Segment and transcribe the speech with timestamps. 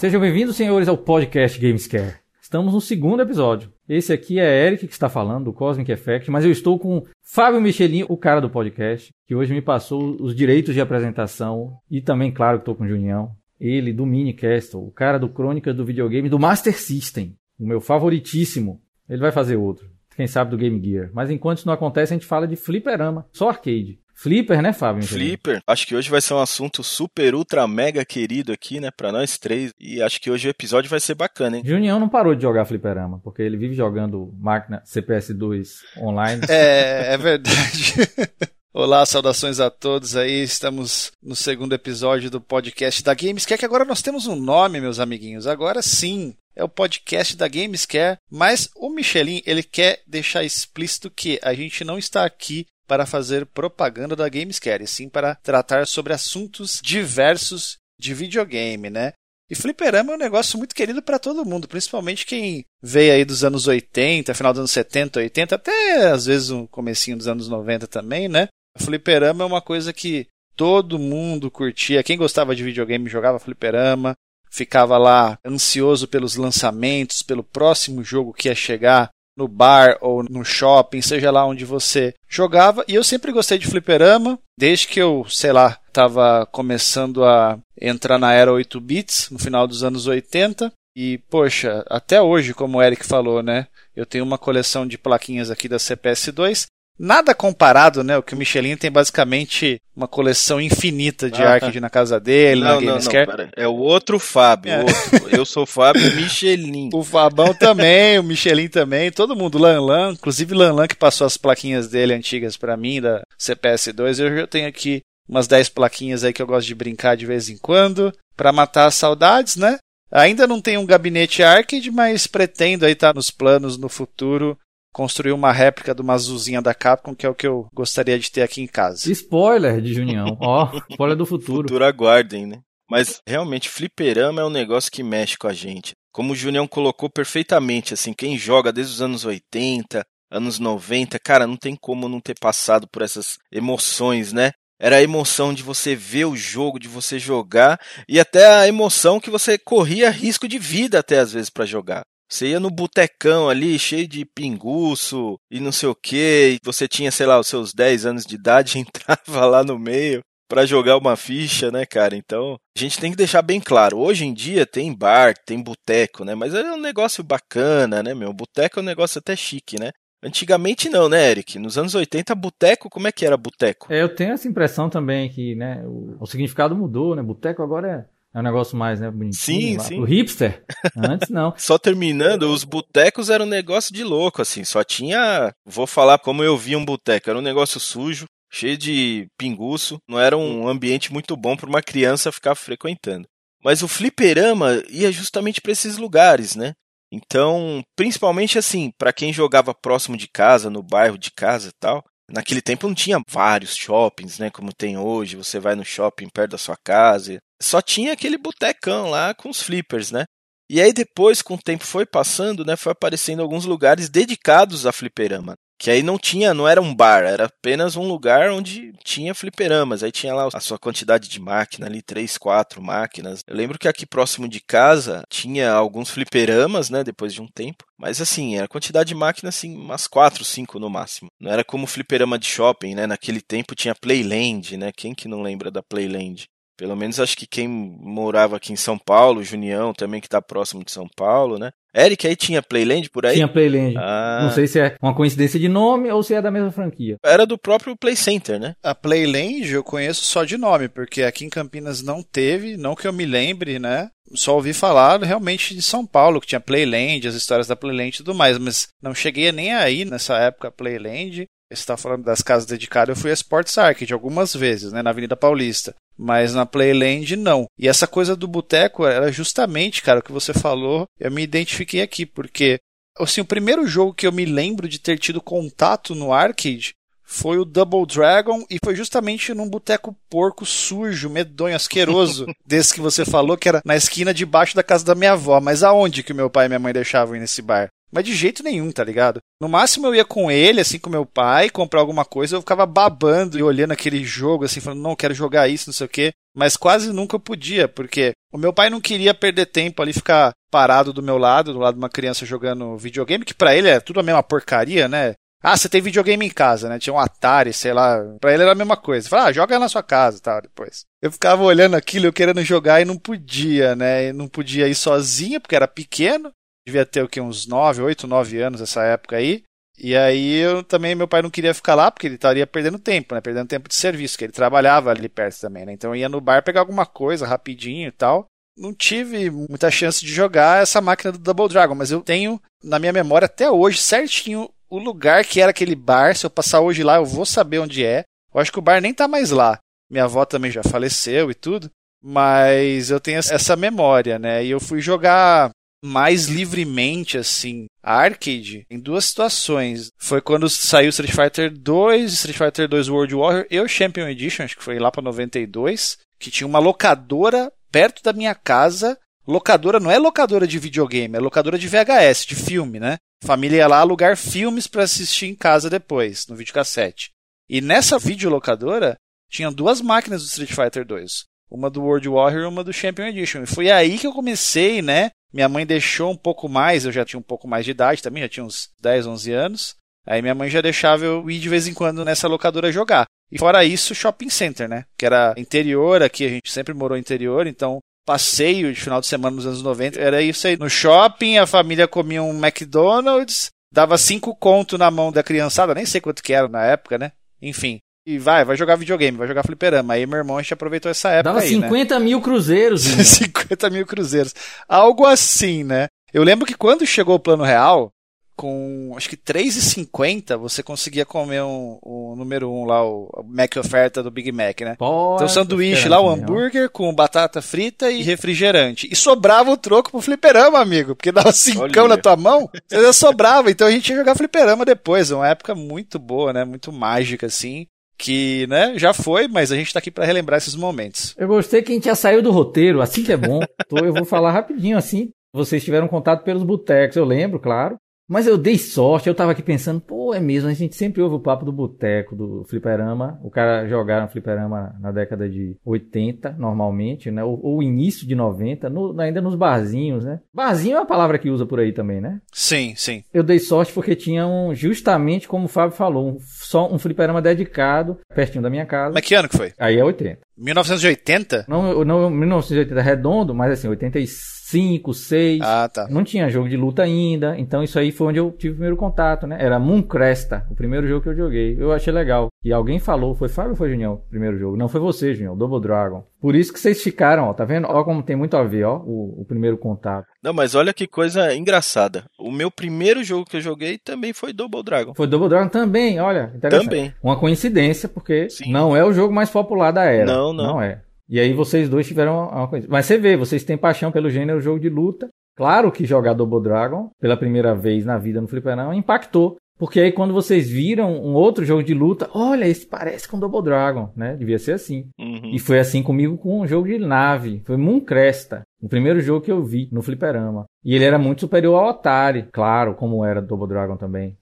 [0.00, 2.14] Sejam bem-vindos, senhores, ao podcast Gamescare.
[2.40, 3.70] Estamos no segundo episódio.
[3.86, 7.60] Esse aqui é Eric que está falando, do Cosmic Effect, mas eu estou com Fábio
[7.60, 12.32] Michelin, o cara do podcast, que hoje me passou os direitos de apresentação e também,
[12.32, 13.32] claro, que estou com o Junião.
[13.60, 18.80] Ele, do Minicastle, o cara do Crônicas do Videogame, do Master System, o meu favoritíssimo.
[19.06, 19.86] Ele vai fazer outro,
[20.16, 21.10] quem sabe do Game Gear.
[21.12, 23.99] Mas enquanto isso não acontece, a gente fala de fliperama, só arcade.
[24.20, 25.02] Flipper, né, Fábio?
[25.02, 25.62] Flipper.
[25.66, 29.38] Acho que hoje vai ser um assunto super, ultra, mega querido aqui, né, pra nós
[29.38, 29.72] três.
[29.80, 31.62] E acho que hoje o episódio vai ser bacana, hein?
[31.64, 36.42] Junião não parou de jogar fliperama, porque ele vive jogando máquina CPS2 online.
[36.50, 37.94] É, é verdade.
[38.74, 40.42] Olá, saudações a todos aí.
[40.42, 45.00] Estamos no segundo episódio do podcast da Gamescare, que agora nós temos um nome, meus
[45.00, 45.46] amiguinhos.
[45.46, 51.40] Agora sim, é o podcast da Gamescare, mas o Michelin, ele quer deixar explícito que
[51.42, 56.12] a gente não está aqui para fazer propaganda da Gamescare, e sim para tratar sobre
[56.12, 59.12] assuntos diversos de videogame, né?
[59.48, 63.44] E fliperama é um negócio muito querido para todo mundo, principalmente quem veio aí dos
[63.44, 67.86] anos 80, final dos anos 70, 80, até às vezes o comecinho dos anos 90
[67.86, 68.48] também, né?
[68.76, 72.02] Fliperama é uma coisa que todo mundo curtia.
[72.02, 74.14] Quem gostava de videogame jogava fliperama,
[74.50, 80.44] ficava lá ansioso pelos lançamentos, pelo próximo jogo que ia chegar no bar ou no
[80.44, 82.84] shopping, seja lá onde você jogava.
[82.86, 88.18] E eu sempre gostei de fliperama, desde que eu, sei lá, estava começando a entrar
[88.18, 90.72] na era 8 bits, no final dos anos 80.
[90.96, 93.68] E, poxa, até hoje, como o Eric falou, né?
[93.94, 96.66] Eu tenho uma coleção de plaquinhas aqui da CPS2
[97.02, 98.18] Nada comparado, né?
[98.18, 102.60] O que o Michelin tem basicamente uma coleção infinita de ah, arcade na casa dele,
[102.60, 103.26] não, na Gamescare.
[103.26, 104.80] Não, não, é o outro Fábio, é.
[104.80, 105.34] outro.
[105.34, 106.90] Eu sou o Fábio Michelin.
[106.92, 111.26] O Fabão também, o Michelin também, todo mundo, Lan Lan, inclusive Lan Lan que passou
[111.26, 116.22] as plaquinhas dele antigas para mim, da CPS2, eu já tenho aqui umas 10 plaquinhas
[116.22, 119.78] aí que eu gosto de brincar de vez em quando, para matar as saudades, né?
[120.12, 124.58] Ainda não tenho um gabinete arcade, mas pretendo aí estar tá nos planos no futuro
[124.92, 128.30] construir uma réplica de uma azulzinha da Capcom, que é o que eu gostaria de
[128.30, 129.10] ter aqui em casa.
[129.10, 130.36] Spoiler de Junião.
[130.40, 131.62] Ó, oh, spoiler do futuro.
[131.62, 132.60] Futuro aguardem, né?
[132.90, 135.92] Mas realmente, fliperama é um negócio que mexe com a gente.
[136.12, 141.46] Como o Junião colocou perfeitamente, assim, quem joga desde os anos 80, anos 90, cara,
[141.46, 144.50] não tem como não ter passado por essas emoções, né?
[144.80, 147.78] Era a emoção de você ver o jogo, de você jogar,
[148.08, 152.02] e até a emoção que você corria risco de vida até às vezes para jogar.
[152.30, 156.58] Você ia no botecão ali, cheio de pinguço e não sei o que.
[156.62, 160.66] Você tinha, sei lá, os seus 10 anos de idade, entrava lá no meio para
[160.66, 162.16] jogar uma ficha, né, cara?
[162.16, 163.98] Então, a gente tem que deixar bem claro.
[163.98, 166.34] Hoje em dia tem bar, tem boteco, né?
[166.34, 168.32] Mas é um negócio bacana, né, meu?
[168.32, 169.90] Boteco é um negócio até chique, né?
[170.22, 171.58] Antigamente não, né, Eric?
[171.58, 173.92] Nos anos 80, boteco, como é que era boteco?
[173.92, 177.22] É, eu tenho essa impressão também que, né, o, o significado mudou, né?
[177.22, 179.34] Boteco agora é é um negócio mais, né, bonitinho.
[179.34, 179.84] Sim, lá.
[179.84, 179.98] sim.
[179.98, 180.64] O hipster.
[180.96, 181.52] Antes não.
[181.58, 184.64] só terminando, os botecos eram um negócio de louco, assim.
[184.64, 185.52] Só tinha.
[185.66, 187.28] Vou falar como eu vi um boteco.
[187.28, 189.98] Era um negócio sujo, cheio de pinguço.
[190.08, 193.26] Não era um ambiente muito bom para uma criança ficar frequentando.
[193.64, 196.72] Mas o fliperama ia justamente para esses lugares, né?
[197.12, 202.04] Então, principalmente assim, para quem jogava próximo de casa, no bairro de casa e tal,
[202.30, 204.50] Naquele tempo não tinha vários shoppings, né?
[204.50, 205.36] Como tem hoje.
[205.36, 207.40] Você vai no shopping perto da sua casa.
[207.62, 210.24] Só tinha aquele botecão lá com os flippers, né?
[210.70, 212.76] E aí depois, com o tempo foi passando, né?
[212.76, 215.54] Foi aparecendo alguns lugares dedicados a fliperama.
[215.80, 220.02] Que aí não tinha, não era um bar, era apenas um lugar onde tinha fliperamas.
[220.02, 223.40] Aí tinha lá a sua quantidade de máquina ali, três, quatro máquinas.
[223.48, 227.82] Eu lembro que aqui próximo de casa tinha alguns fliperamas, né, depois de um tempo.
[227.98, 231.30] Mas assim, era quantidade de máquina assim, umas quatro, cinco no máximo.
[231.40, 233.06] Não era como fliperama de shopping, né?
[233.06, 234.92] Naquele tempo tinha Playland, né?
[234.94, 236.46] Quem que não lembra da Playland?
[236.80, 240.82] Pelo menos acho que quem morava aqui em São Paulo, Junião também que está próximo
[240.82, 241.72] de São Paulo, né?
[241.94, 243.34] Eric, aí tinha Playland por aí?
[243.34, 243.98] Tinha Playland.
[243.98, 244.40] Ah.
[244.44, 247.18] Não sei se é uma coincidência de nome ou se é da mesma franquia.
[247.22, 248.74] Era do próprio Play Center, né?
[248.82, 253.06] A Playland eu conheço só de nome, porque aqui em Campinas não teve, não que
[253.06, 254.08] eu me lembre, né?
[254.32, 258.16] Só ouvi falar realmente de São Paulo, que tinha Playland, as histórias da Playland e
[258.16, 261.44] tudo mais, mas não cheguei nem aí nessa época Playland.
[261.70, 265.10] Você está falando das casas dedicadas, eu fui a Sports Arcade algumas vezes, né, na
[265.10, 265.94] Avenida Paulista.
[266.22, 267.64] Mas na Playland não.
[267.78, 272.02] E essa coisa do boteco era justamente, cara, o que você falou, eu me identifiquei
[272.02, 272.78] aqui, porque
[273.18, 276.92] assim, o primeiro jogo que eu me lembro de ter tido contato no arcade
[277.30, 283.00] foi o Double Dragon e foi justamente num boteco porco sujo, medonho, asqueroso, desse que
[283.00, 285.60] você falou, que era na esquina debaixo da casa da minha avó.
[285.60, 287.88] Mas aonde que meu pai e minha mãe deixavam ir nesse bar?
[288.12, 289.38] Mas de jeito nenhum, tá ligado?
[289.62, 292.84] No máximo eu ia com ele, assim, com meu pai, comprar alguma coisa, eu ficava
[292.84, 296.32] babando e olhando aquele jogo, assim, falando, não, quero jogar isso, não sei o quê.
[296.52, 300.50] Mas quase nunca eu podia, porque o meu pai não queria perder tempo ali, ficar
[300.68, 304.00] parado do meu lado, do lado de uma criança jogando videogame, que para ele é
[304.00, 305.34] tudo a mesma porcaria, né?
[305.62, 306.98] Ah, você tem videogame em casa, né?
[306.98, 308.18] Tinha um Atari, sei lá.
[308.40, 309.28] Pra ele era a mesma coisa.
[309.28, 310.58] Fala, ah, joga na sua casa, tá?
[310.60, 311.04] Depois.
[311.22, 314.28] Eu ficava olhando aquilo, eu querendo jogar e não podia, né?
[314.28, 316.50] E não podia ir sozinho, porque era pequeno.
[316.86, 317.40] Devia ter o quê?
[317.40, 319.62] Uns 9, 8, 9 anos essa época aí.
[319.98, 323.34] E aí eu também, meu pai não queria ficar lá, porque ele estaria perdendo tempo,
[323.34, 323.40] né?
[323.42, 325.92] Perdendo tempo de serviço, que ele trabalhava ali perto também, né?
[325.92, 328.46] Então eu ia no bar pegar alguma coisa rapidinho e tal.
[328.78, 332.98] Não tive muita chance de jogar essa máquina do Double Dragon, mas eu tenho na
[332.98, 336.36] minha memória até hoje certinho o lugar que era aquele bar.
[336.36, 338.24] Se eu passar hoje lá, eu vou saber onde é.
[338.52, 339.78] Eu acho que o bar nem tá mais lá.
[340.10, 341.88] Minha avó também já faleceu e tudo.
[342.22, 344.64] Mas eu tenho essa memória, né?
[344.64, 345.70] E eu fui jogar
[346.04, 350.08] mais livremente, assim, arcade em duas situações.
[350.18, 354.64] Foi quando saiu Street Fighter 2, Street Fighter 2 World Warrior e o Champion Edition,
[354.64, 359.18] acho que foi lá para 92, que tinha uma locadora perto da minha casa.
[359.46, 363.16] Locadora não é locadora de videogame, é locadora de VHS, de filme, né?
[363.42, 367.30] Família ia lá alugar filmes para assistir em casa depois, no videocassete.
[367.68, 369.16] E nessa videolocadora
[369.50, 371.44] tinha duas máquinas do Street Fighter 2.
[371.70, 373.62] Uma do World Warrior e uma do Champion Edition.
[373.62, 375.30] E foi aí que eu comecei, né?
[375.52, 378.42] Minha mãe deixou um pouco mais, eu já tinha um pouco mais de idade também,
[378.42, 379.96] já tinha uns 10, 11 anos.
[380.26, 383.24] Aí minha mãe já deixava eu ir de vez em quando nessa locadora jogar.
[383.50, 385.04] E fora isso, shopping center, né?
[385.18, 389.56] Que era interior aqui, a gente sempre morou interior, então passeio de final de semana
[389.56, 390.76] nos anos 90, era isso aí.
[390.76, 396.06] No shopping, a família comia um McDonald's, dava cinco conto na mão da criançada, nem
[396.06, 397.32] sei quanto que era na época, né?
[397.60, 397.98] Enfim.
[398.26, 400.14] E vai, vai jogar videogame, vai jogar fliperama.
[400.14, 401.54] Aí meu irmão a gente aproveitou essa época.
[401.54, 402.24] Dava aí, 50 né?
[402.24, 403.02] mil cruzeiros.
[403.02, 404.54] 50 mil cruzeiros.
[404.88, 406.06] Algo assim, né?
[406.32, 408.12] Eu lembro que quando chegou o plano real,
[408.60, 413.74] com acho que 3,50 você conseguia comer um, o número 1 um lá, o Mac
[413.78, 414.96] oferta do Big Mac, né?
[414.98, 419.08] Pô, então o sanduíche lá, o hambúrguer com batata frita e refrigerante.
[419.10, 423.14] E sobrava o troco pro fliperama, amigo, porque dava cincão na tua mão, você já
[423.14, 423.70] sobrava.
[423.70, 426.62] Então a gente ia jogar fliperama depois, uma época muito boa, né?
[426.62, 427.86] Muito mágica, assim
[428.18, 431.34] que, né, já foi, mas a gente tá aqui para relembrar esses momentos.
[431.38, 433.60] Eu gostei que a gente já saiu do roteiro, assim que é bom.
[433.86, 435.30] Então eu vou falar rapidinho assim.
[435.54, 437.96] Vocês tiveram contato pelos botecos, eu lembro, claro.
[438.30, 441.34] Mas eu dei sorte, eu tava aqui pensando, pô, é mesmo, a gente sempre ouve
[441.34, 443.40] o papo do boteco, do fliperama.
[443.42, 447.42] O cara jogar no fliperama na década de 80, normalmente, né?
[447.42, 450.38] Ou, ou início de 90, no, ainda nos barzinhos, né?
[450.54, 452.40] Barzinho é uma palavra que usa por aí também, né?
[452.52, 453.24] Sim, sim.
[453.34, 457.42] Eu dei sorte porque tinha um, justamente como o Fábio falou, um, só um fliperama
[457.42, 459.12] dedicado, pertinho da minha casa.
[459.12, 459.72] Mas que ano que foi?
[459.76, 460.38] Aí é 80.
[460.56, 461.64] 1980?
[461.66, 464.59] Não, não 1980 redondo, mas assim, 86.
[464.70, 465.60] 5, 6.
[465.62, 466.06] Ah, tá.
[466.08, 467.58] Não tinha jogo de luta ainda.
[467.58, 469.56] Então isso aí foi onde eu tive o primeiro contato, né?
[469.60, 471.76] Era Mooncresta, o primeiro jogo que eu joguei.
[471.78, 472.48] Eu achei legal.
[472.64, 474.76] E alguém falou, foi Fábio ou foi Junião, o primeiro jogo?
[474.76, 476.24] Não, foi você, Junião, Double Dragon.
[476.40, 477.86] Por isso que vocês ficaram, ó, tá vendo?
[477.86, 480.26] Ó como tem muito a ver, ó, o, o primeiro contato.
[480.42, 482.24] Não, mas olha que coisa engraçada.
[482.38, 485.14] O meu primeiro jogo que eu joguei também foi Double Dragon.
[485.14, 486.52] Foi Double Dragon também, olha.
[486.60, 487.12] Também.
[487.22, 488.70] Uma coincidência, porque Sim.
[488.72, 490.26] não é o jogo mais popular da era.
[490.26, 490.64] Não, não.
[490.64, 491.00] Não é.
[491.30, 492.88] E aí vocês dois tiveram uma coisa.
[492.90, 495.28] Mas você vê, vocês têm paixão pelo gênero jogo de luta.
[495.56, 499.56] Claro que jogar Double Dragon pela primeira vez na vida no Fliperama impactou.
[499.78, 503.62] Porque aí quando vocês viram um outro jogo de luta, olha, esse parece com Double
[503.62, 504.36] Dragon, né?
[504.36, 505.08] Devia ser assim.
[505.18, 505.52] Uhum.
[505.54, 507.62] E foi assim comigo com um jogo de nave.
[507.64, 508.62] Foi Mooncresta.
[508.82, 510.66] O primeiro jogo que eu vi no Fliperama.
[510.84, 514.36] E ele era muito superior ao Atari, claro, como era Double Dragon também.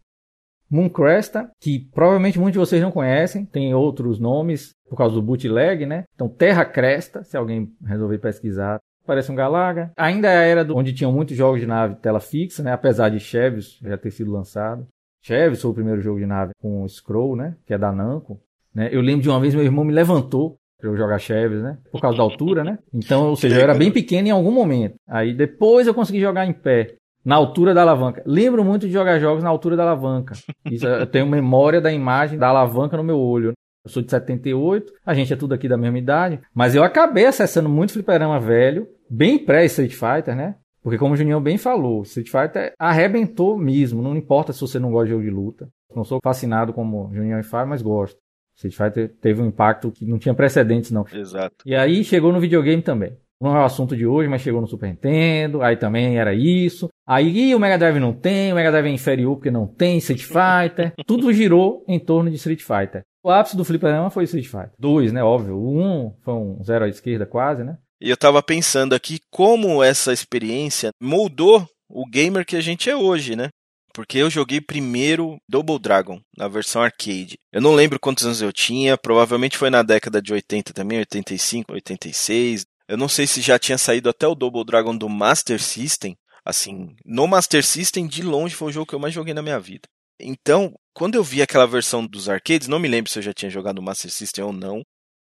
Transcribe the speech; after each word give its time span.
Mooncresta, 0.70 1.50
que 1.60 1.78
provavelmente 1.92 2.38
muitos 2.38 2.52
de 2.52 2.58
vocês 2.58 2.82
não 2.82 2.90
conhecem, 2.90 3.44
tem 3.44 3.74
outros 3.74 4.18
nomes 4.18 4.72
por 4.88 4.96
causa 4.96 5.14
do 5.14 5.22
bootleg, 5.22 5.86
né? 5.86 6.04
Então 6.14 6.28
Terra 6.28 6.64
Cresta, 6.64 7.22
se 7.22 7.36
alguém 7.36 7.72
resolver 7.84 8.18
pesquisar, 8.18 8.78
parece 9.06 9.32
um 9.32 9.34
Galaga. 9.34 9.90
Ainda 9.96 10.28
é 10.28 10.50
era 10.50 10.64
do, 10.64 10.76
onde 10.76 10.92
tinham 10.92 11.10
muitos 11.10 11.36
jogos 11.36 11.60
de 11.60 11.66
nave 11.66 11.96
tela 11.96 12.20
fixa, 12.20 12.62
né? 12.62 12.72
Apesar 12.72 13.08
de 13.08 13.18
Chevios 13.18 13.78
já 13.82 13.96
ter 13.96 14.10
sido 14.10 14.30
lançado. 14.30 14.86
Chevios 15.22 15.62
foi 15.62 15.70
o 15.70 15.74
primeiro 15.74 16.00
jogo 16.00 16.18
de 16.18 16.26
nave 16.26 16.52
com 16.60 16.86
Scroll, 16.86 17.34
né? 17.34 17.56
Que 17.66 17.74
é 17.74 17.78
da 17.78 17.90
Namco. 17.90 18.38
Né? 18.74 18.90
Eu 18.92 19.00
lembro 19.00 19.22
de 19.22 19.28
uma 19.28 19.40
vez 19.40 19.54
meu 19.54 19.64
irmão 19.64 19.84
me 19.84 19.92
levantou 19.92 20.56
para 20.78 20.90
eu 20.90 20.96
jogar 20.96 21.18
Chevios, 21.18 21.62
né? 21.62 21.78
Por 21.90 22.00
causa 22.00 22.18
da 22.18 22.22
altura, 22.22 22.62
né? 22.62 22.78
Então, 22.94 23.30
ou 23.30 23.36
seja, 23.36 23.56
eu 23.56 23.62
era 23.62 23.74
bem 23.74 23.90
pequeno 23.90 24.28
em 24.28 24.30
algum 24.30 24.52
momento. 24.52 24.94
Aí 25.08 25.34
depois 25.34 25.86
eu 25.86 25.94
consegui 25.94 26.20
jogar 26.20 26.46
em 26.46 26.52
pé 26.52 26.94
na 27.24 27.36
altura 27.36 27.74
da 27.74 27.82
alavanca. 27.82 28.22
Lembro 28.26 28.64
muito 28.64 28.86
de 28.86 28.92
jogar 28.92 29.18
jogos 29.18 29.42
na 29.42 29.50
altura 29.50 29.76
da 29.76 29.82
alavanca. 29.82 30.34
Isso, 30.64 30.86
eu 30.86 31.06
tenho 31.06 31.26
memória 31.26 31.80
da 31.80 31.92
imagem 31.92 32.38
da 32.38 32.48
alavanca 32.48 32.96
no 32.96 33.04
meu 33.04 33.18
olho. 33.18 33.52
Eu 33.84 33.90
sou 33.90 34.02
de 34.02 34.10
78, 34.10 34.92
a 35.04 35.14
gente 35.14 35.32
é 35.32 35.36
tudo 35.36 35.54
aqui 35.54 35.68
da 35.68 35.76
mesma 35.76 35.98
idade, 35.98 36.40
mas 36.54 36.74
eu 36.74 36.82
acabei 36.82 37.26
acessando 37.26 37.68
muito 37.68 37.92
fliperama 37.92 38.38
velho, 38.38 38.86
bem 39.08 39.38
pré-Street 39.38 39.92
Fighter, 39.92 40.36
né? 40.36 40.56
Porque 40.82 40.98
como 40.98 41.14
o 41.14 41.16
Juninho 41.16 41.40
bem 41.40 41.56
falou, 41.58 42.02
Street 42.02 42.28
Fighter 42.28 42.72
arrebentou 42.78 43.56
mesmo, 43.56 44.02
não 44.02 44.16
importa 44.16 44.52
se 44.52 44.60
você 44.60 44.78
não 44.78 44.90
gosta 44.90 45.06
de 45.06 45.12
jogo 45.12 45.24
de 45.24 45.30
luta. 45.30 45.68
Não 45.94 46.04
sou 46.04 46.18
fascinado 46.22 46.72
como 46.72 47.10
Juninho 47.14 47.38
e 47.38 47.42
Fábio, 47.42 47.70
mas 47.70 47.82
gosto. 47.82 48.18
Street 48.56 48.74
Fighter 48.74 49.16
teve 49.20 49.40
um 49.40 49.46
impacto 49.46 49.90
que 49.90 50.04
não 50.04 50.18
tinha 50.18 50.34
precedentes, 50.34 50.90
não. 50.90 51.04
Exato. 51.12 51.56
E 51.64 51.74
aí 51.74 52.02
chegou 52.02 52.32
no 52.32 52.40
videogame 52.40 52.82
também. 52.82 53.16
Não 53.40 53.56
é 53.56 53.60
o 53.60 53.64
assunto 53.64 53.96
de 53.96 54.06
hoje, 54.06 54.28
mas 54.28 54.42
chegou 54.42 54.60
no 54.60 54.66
Super 54.66 54.88
Nintendo, 54.88 55.62
aí 55.62 55.76
também 55.76 56.18
era 56.18 56.34
isso. 56.34 56.88
Aí 57.06 57.54
o 57.54 57.60
Mega 57.60 57.78
Drive 57.78 58.00
não 58.00 58.12
tem, 58.12 58.52
o 58.52 58.56
Mega 58.56 58.70
Drive 58.70 58.86
é 58.86 58.90
inferior 58.90 59.36
porque 59.36 59.50
não 59.50 59.66
tem 59.66 59.98
Street 59.98 60.22
Fighter. 60.22 60.92
Tudo 61.06 61.32
girou 61.32 61.84
em 61.86 61.98
torno 61.98 62.30
de 62.30 62.36
Street 62.36 62.60
Fighter. 62.60 63.02
O 63.22 63.30
ápice 63.30 63.56
do 63.56 63.64
fliperama 63.64 64.10
foi 64.10 64.24
Street 64.24 64.46
Fighter. 64.46 64.72
Dois, 64.78 65.12
né? 65.12 65.22
Óbvio. 65.22 65.56
O 65.56 65.78
um 65.78 66.14
foi 66.22 66.34
um 66.34 66.62
zero 66.64 66.84
à 66.84 66.88
esquerda 66.88 67.26
quase, 67.26 67.62
né? 67.62 67.78
E 68.00 68.10
eu 68.10 68.16
tava 68.16 68.42
pensando 68.42 68.94
aqui 68.94 69.18
como 69.30 69.82
essa 69.82 70.12
experiência 70.12 70.90
moldou 71.00 71.66
o 71.88 72.08
gamer 72.08 72.44
que 72.44 72.56
a 72.56 72.60
gente 72.60 72.90
é 72.90 72.96
hoje, 72.96 73.34
né? 73.34 73.48
porque 73.98 74.18
eu 74.18 74.30
joguei 74.30 74.60
primeiro 74.60 75.38
Double 75.48 75.76
Dragon, 75.76 76.20
na 76.36 76.46
versão 76.46 76.80
arcade. 76.80 77.36
Eu 77.52 77.60
não 77.60 77.74
lembro 77.74 77.98
quantos 77.98 78.24
anos 78.24 78.40
eu 78.40 78.52
tinha, 78.52 78.96
provavelmente 78.96 79.58
foi 79.58 79.70
na 79.70 79.82
década 79.82 80.22
de 80.22 80.32
80 80.32 80.72
também, 80.72 81.00
85, 81.00 81.72
86. 81.72 82.64
Eu 82.88 82.96
não 82.96 83.08
sei 83.08 83.26
se 83.26 83.42
já 83.42 83.58
tinha 83.58 83.76
saído 83.76 84.08
até 84.08 84.26
o 84.26 84.34
Double 84.34 84.64
Dragon 84.64 84.96
do 84.96 85.08
Master 85.08 85.60
System. 85.60 86.16
Assim, 86.44 86.96
no 87.04 87.26
Master 87.26 87.62
System, 87.62 88.06
de 88.06 88.22
longe, 88.22 88.54
foi 88.54 88.68
o 88.68 88.72
jogo 88.72 88.86
que 88.86 88.94
eu 88.94 88.98
mais 88.98 89.12
joguei 89.12 89.34
na 89.34 89.42
minha 89.42 89.60
vida. 89.60 89.86
Então, 90.18 90.74
quando 90.94 91.14
eu 91.14 91.22
vi 91.22 91.42
aquela 91.42 91.66
versão 91.66 92.06
dos 92.06 92.28
arcades, 92.28 92.66
não 92.66 92.78
me 92.78 92.88
lembro 92.88 93.10
se 93.10 93.18
eu 93.18 93.22
já 93.22 93.34
tinha 93.34 93.50
jogado 93.50 93.76
no 93.76 93.82
Master 93.82 94.10
System 94.10 94.44
ou 94.44 94.52
não, 94.52 94.82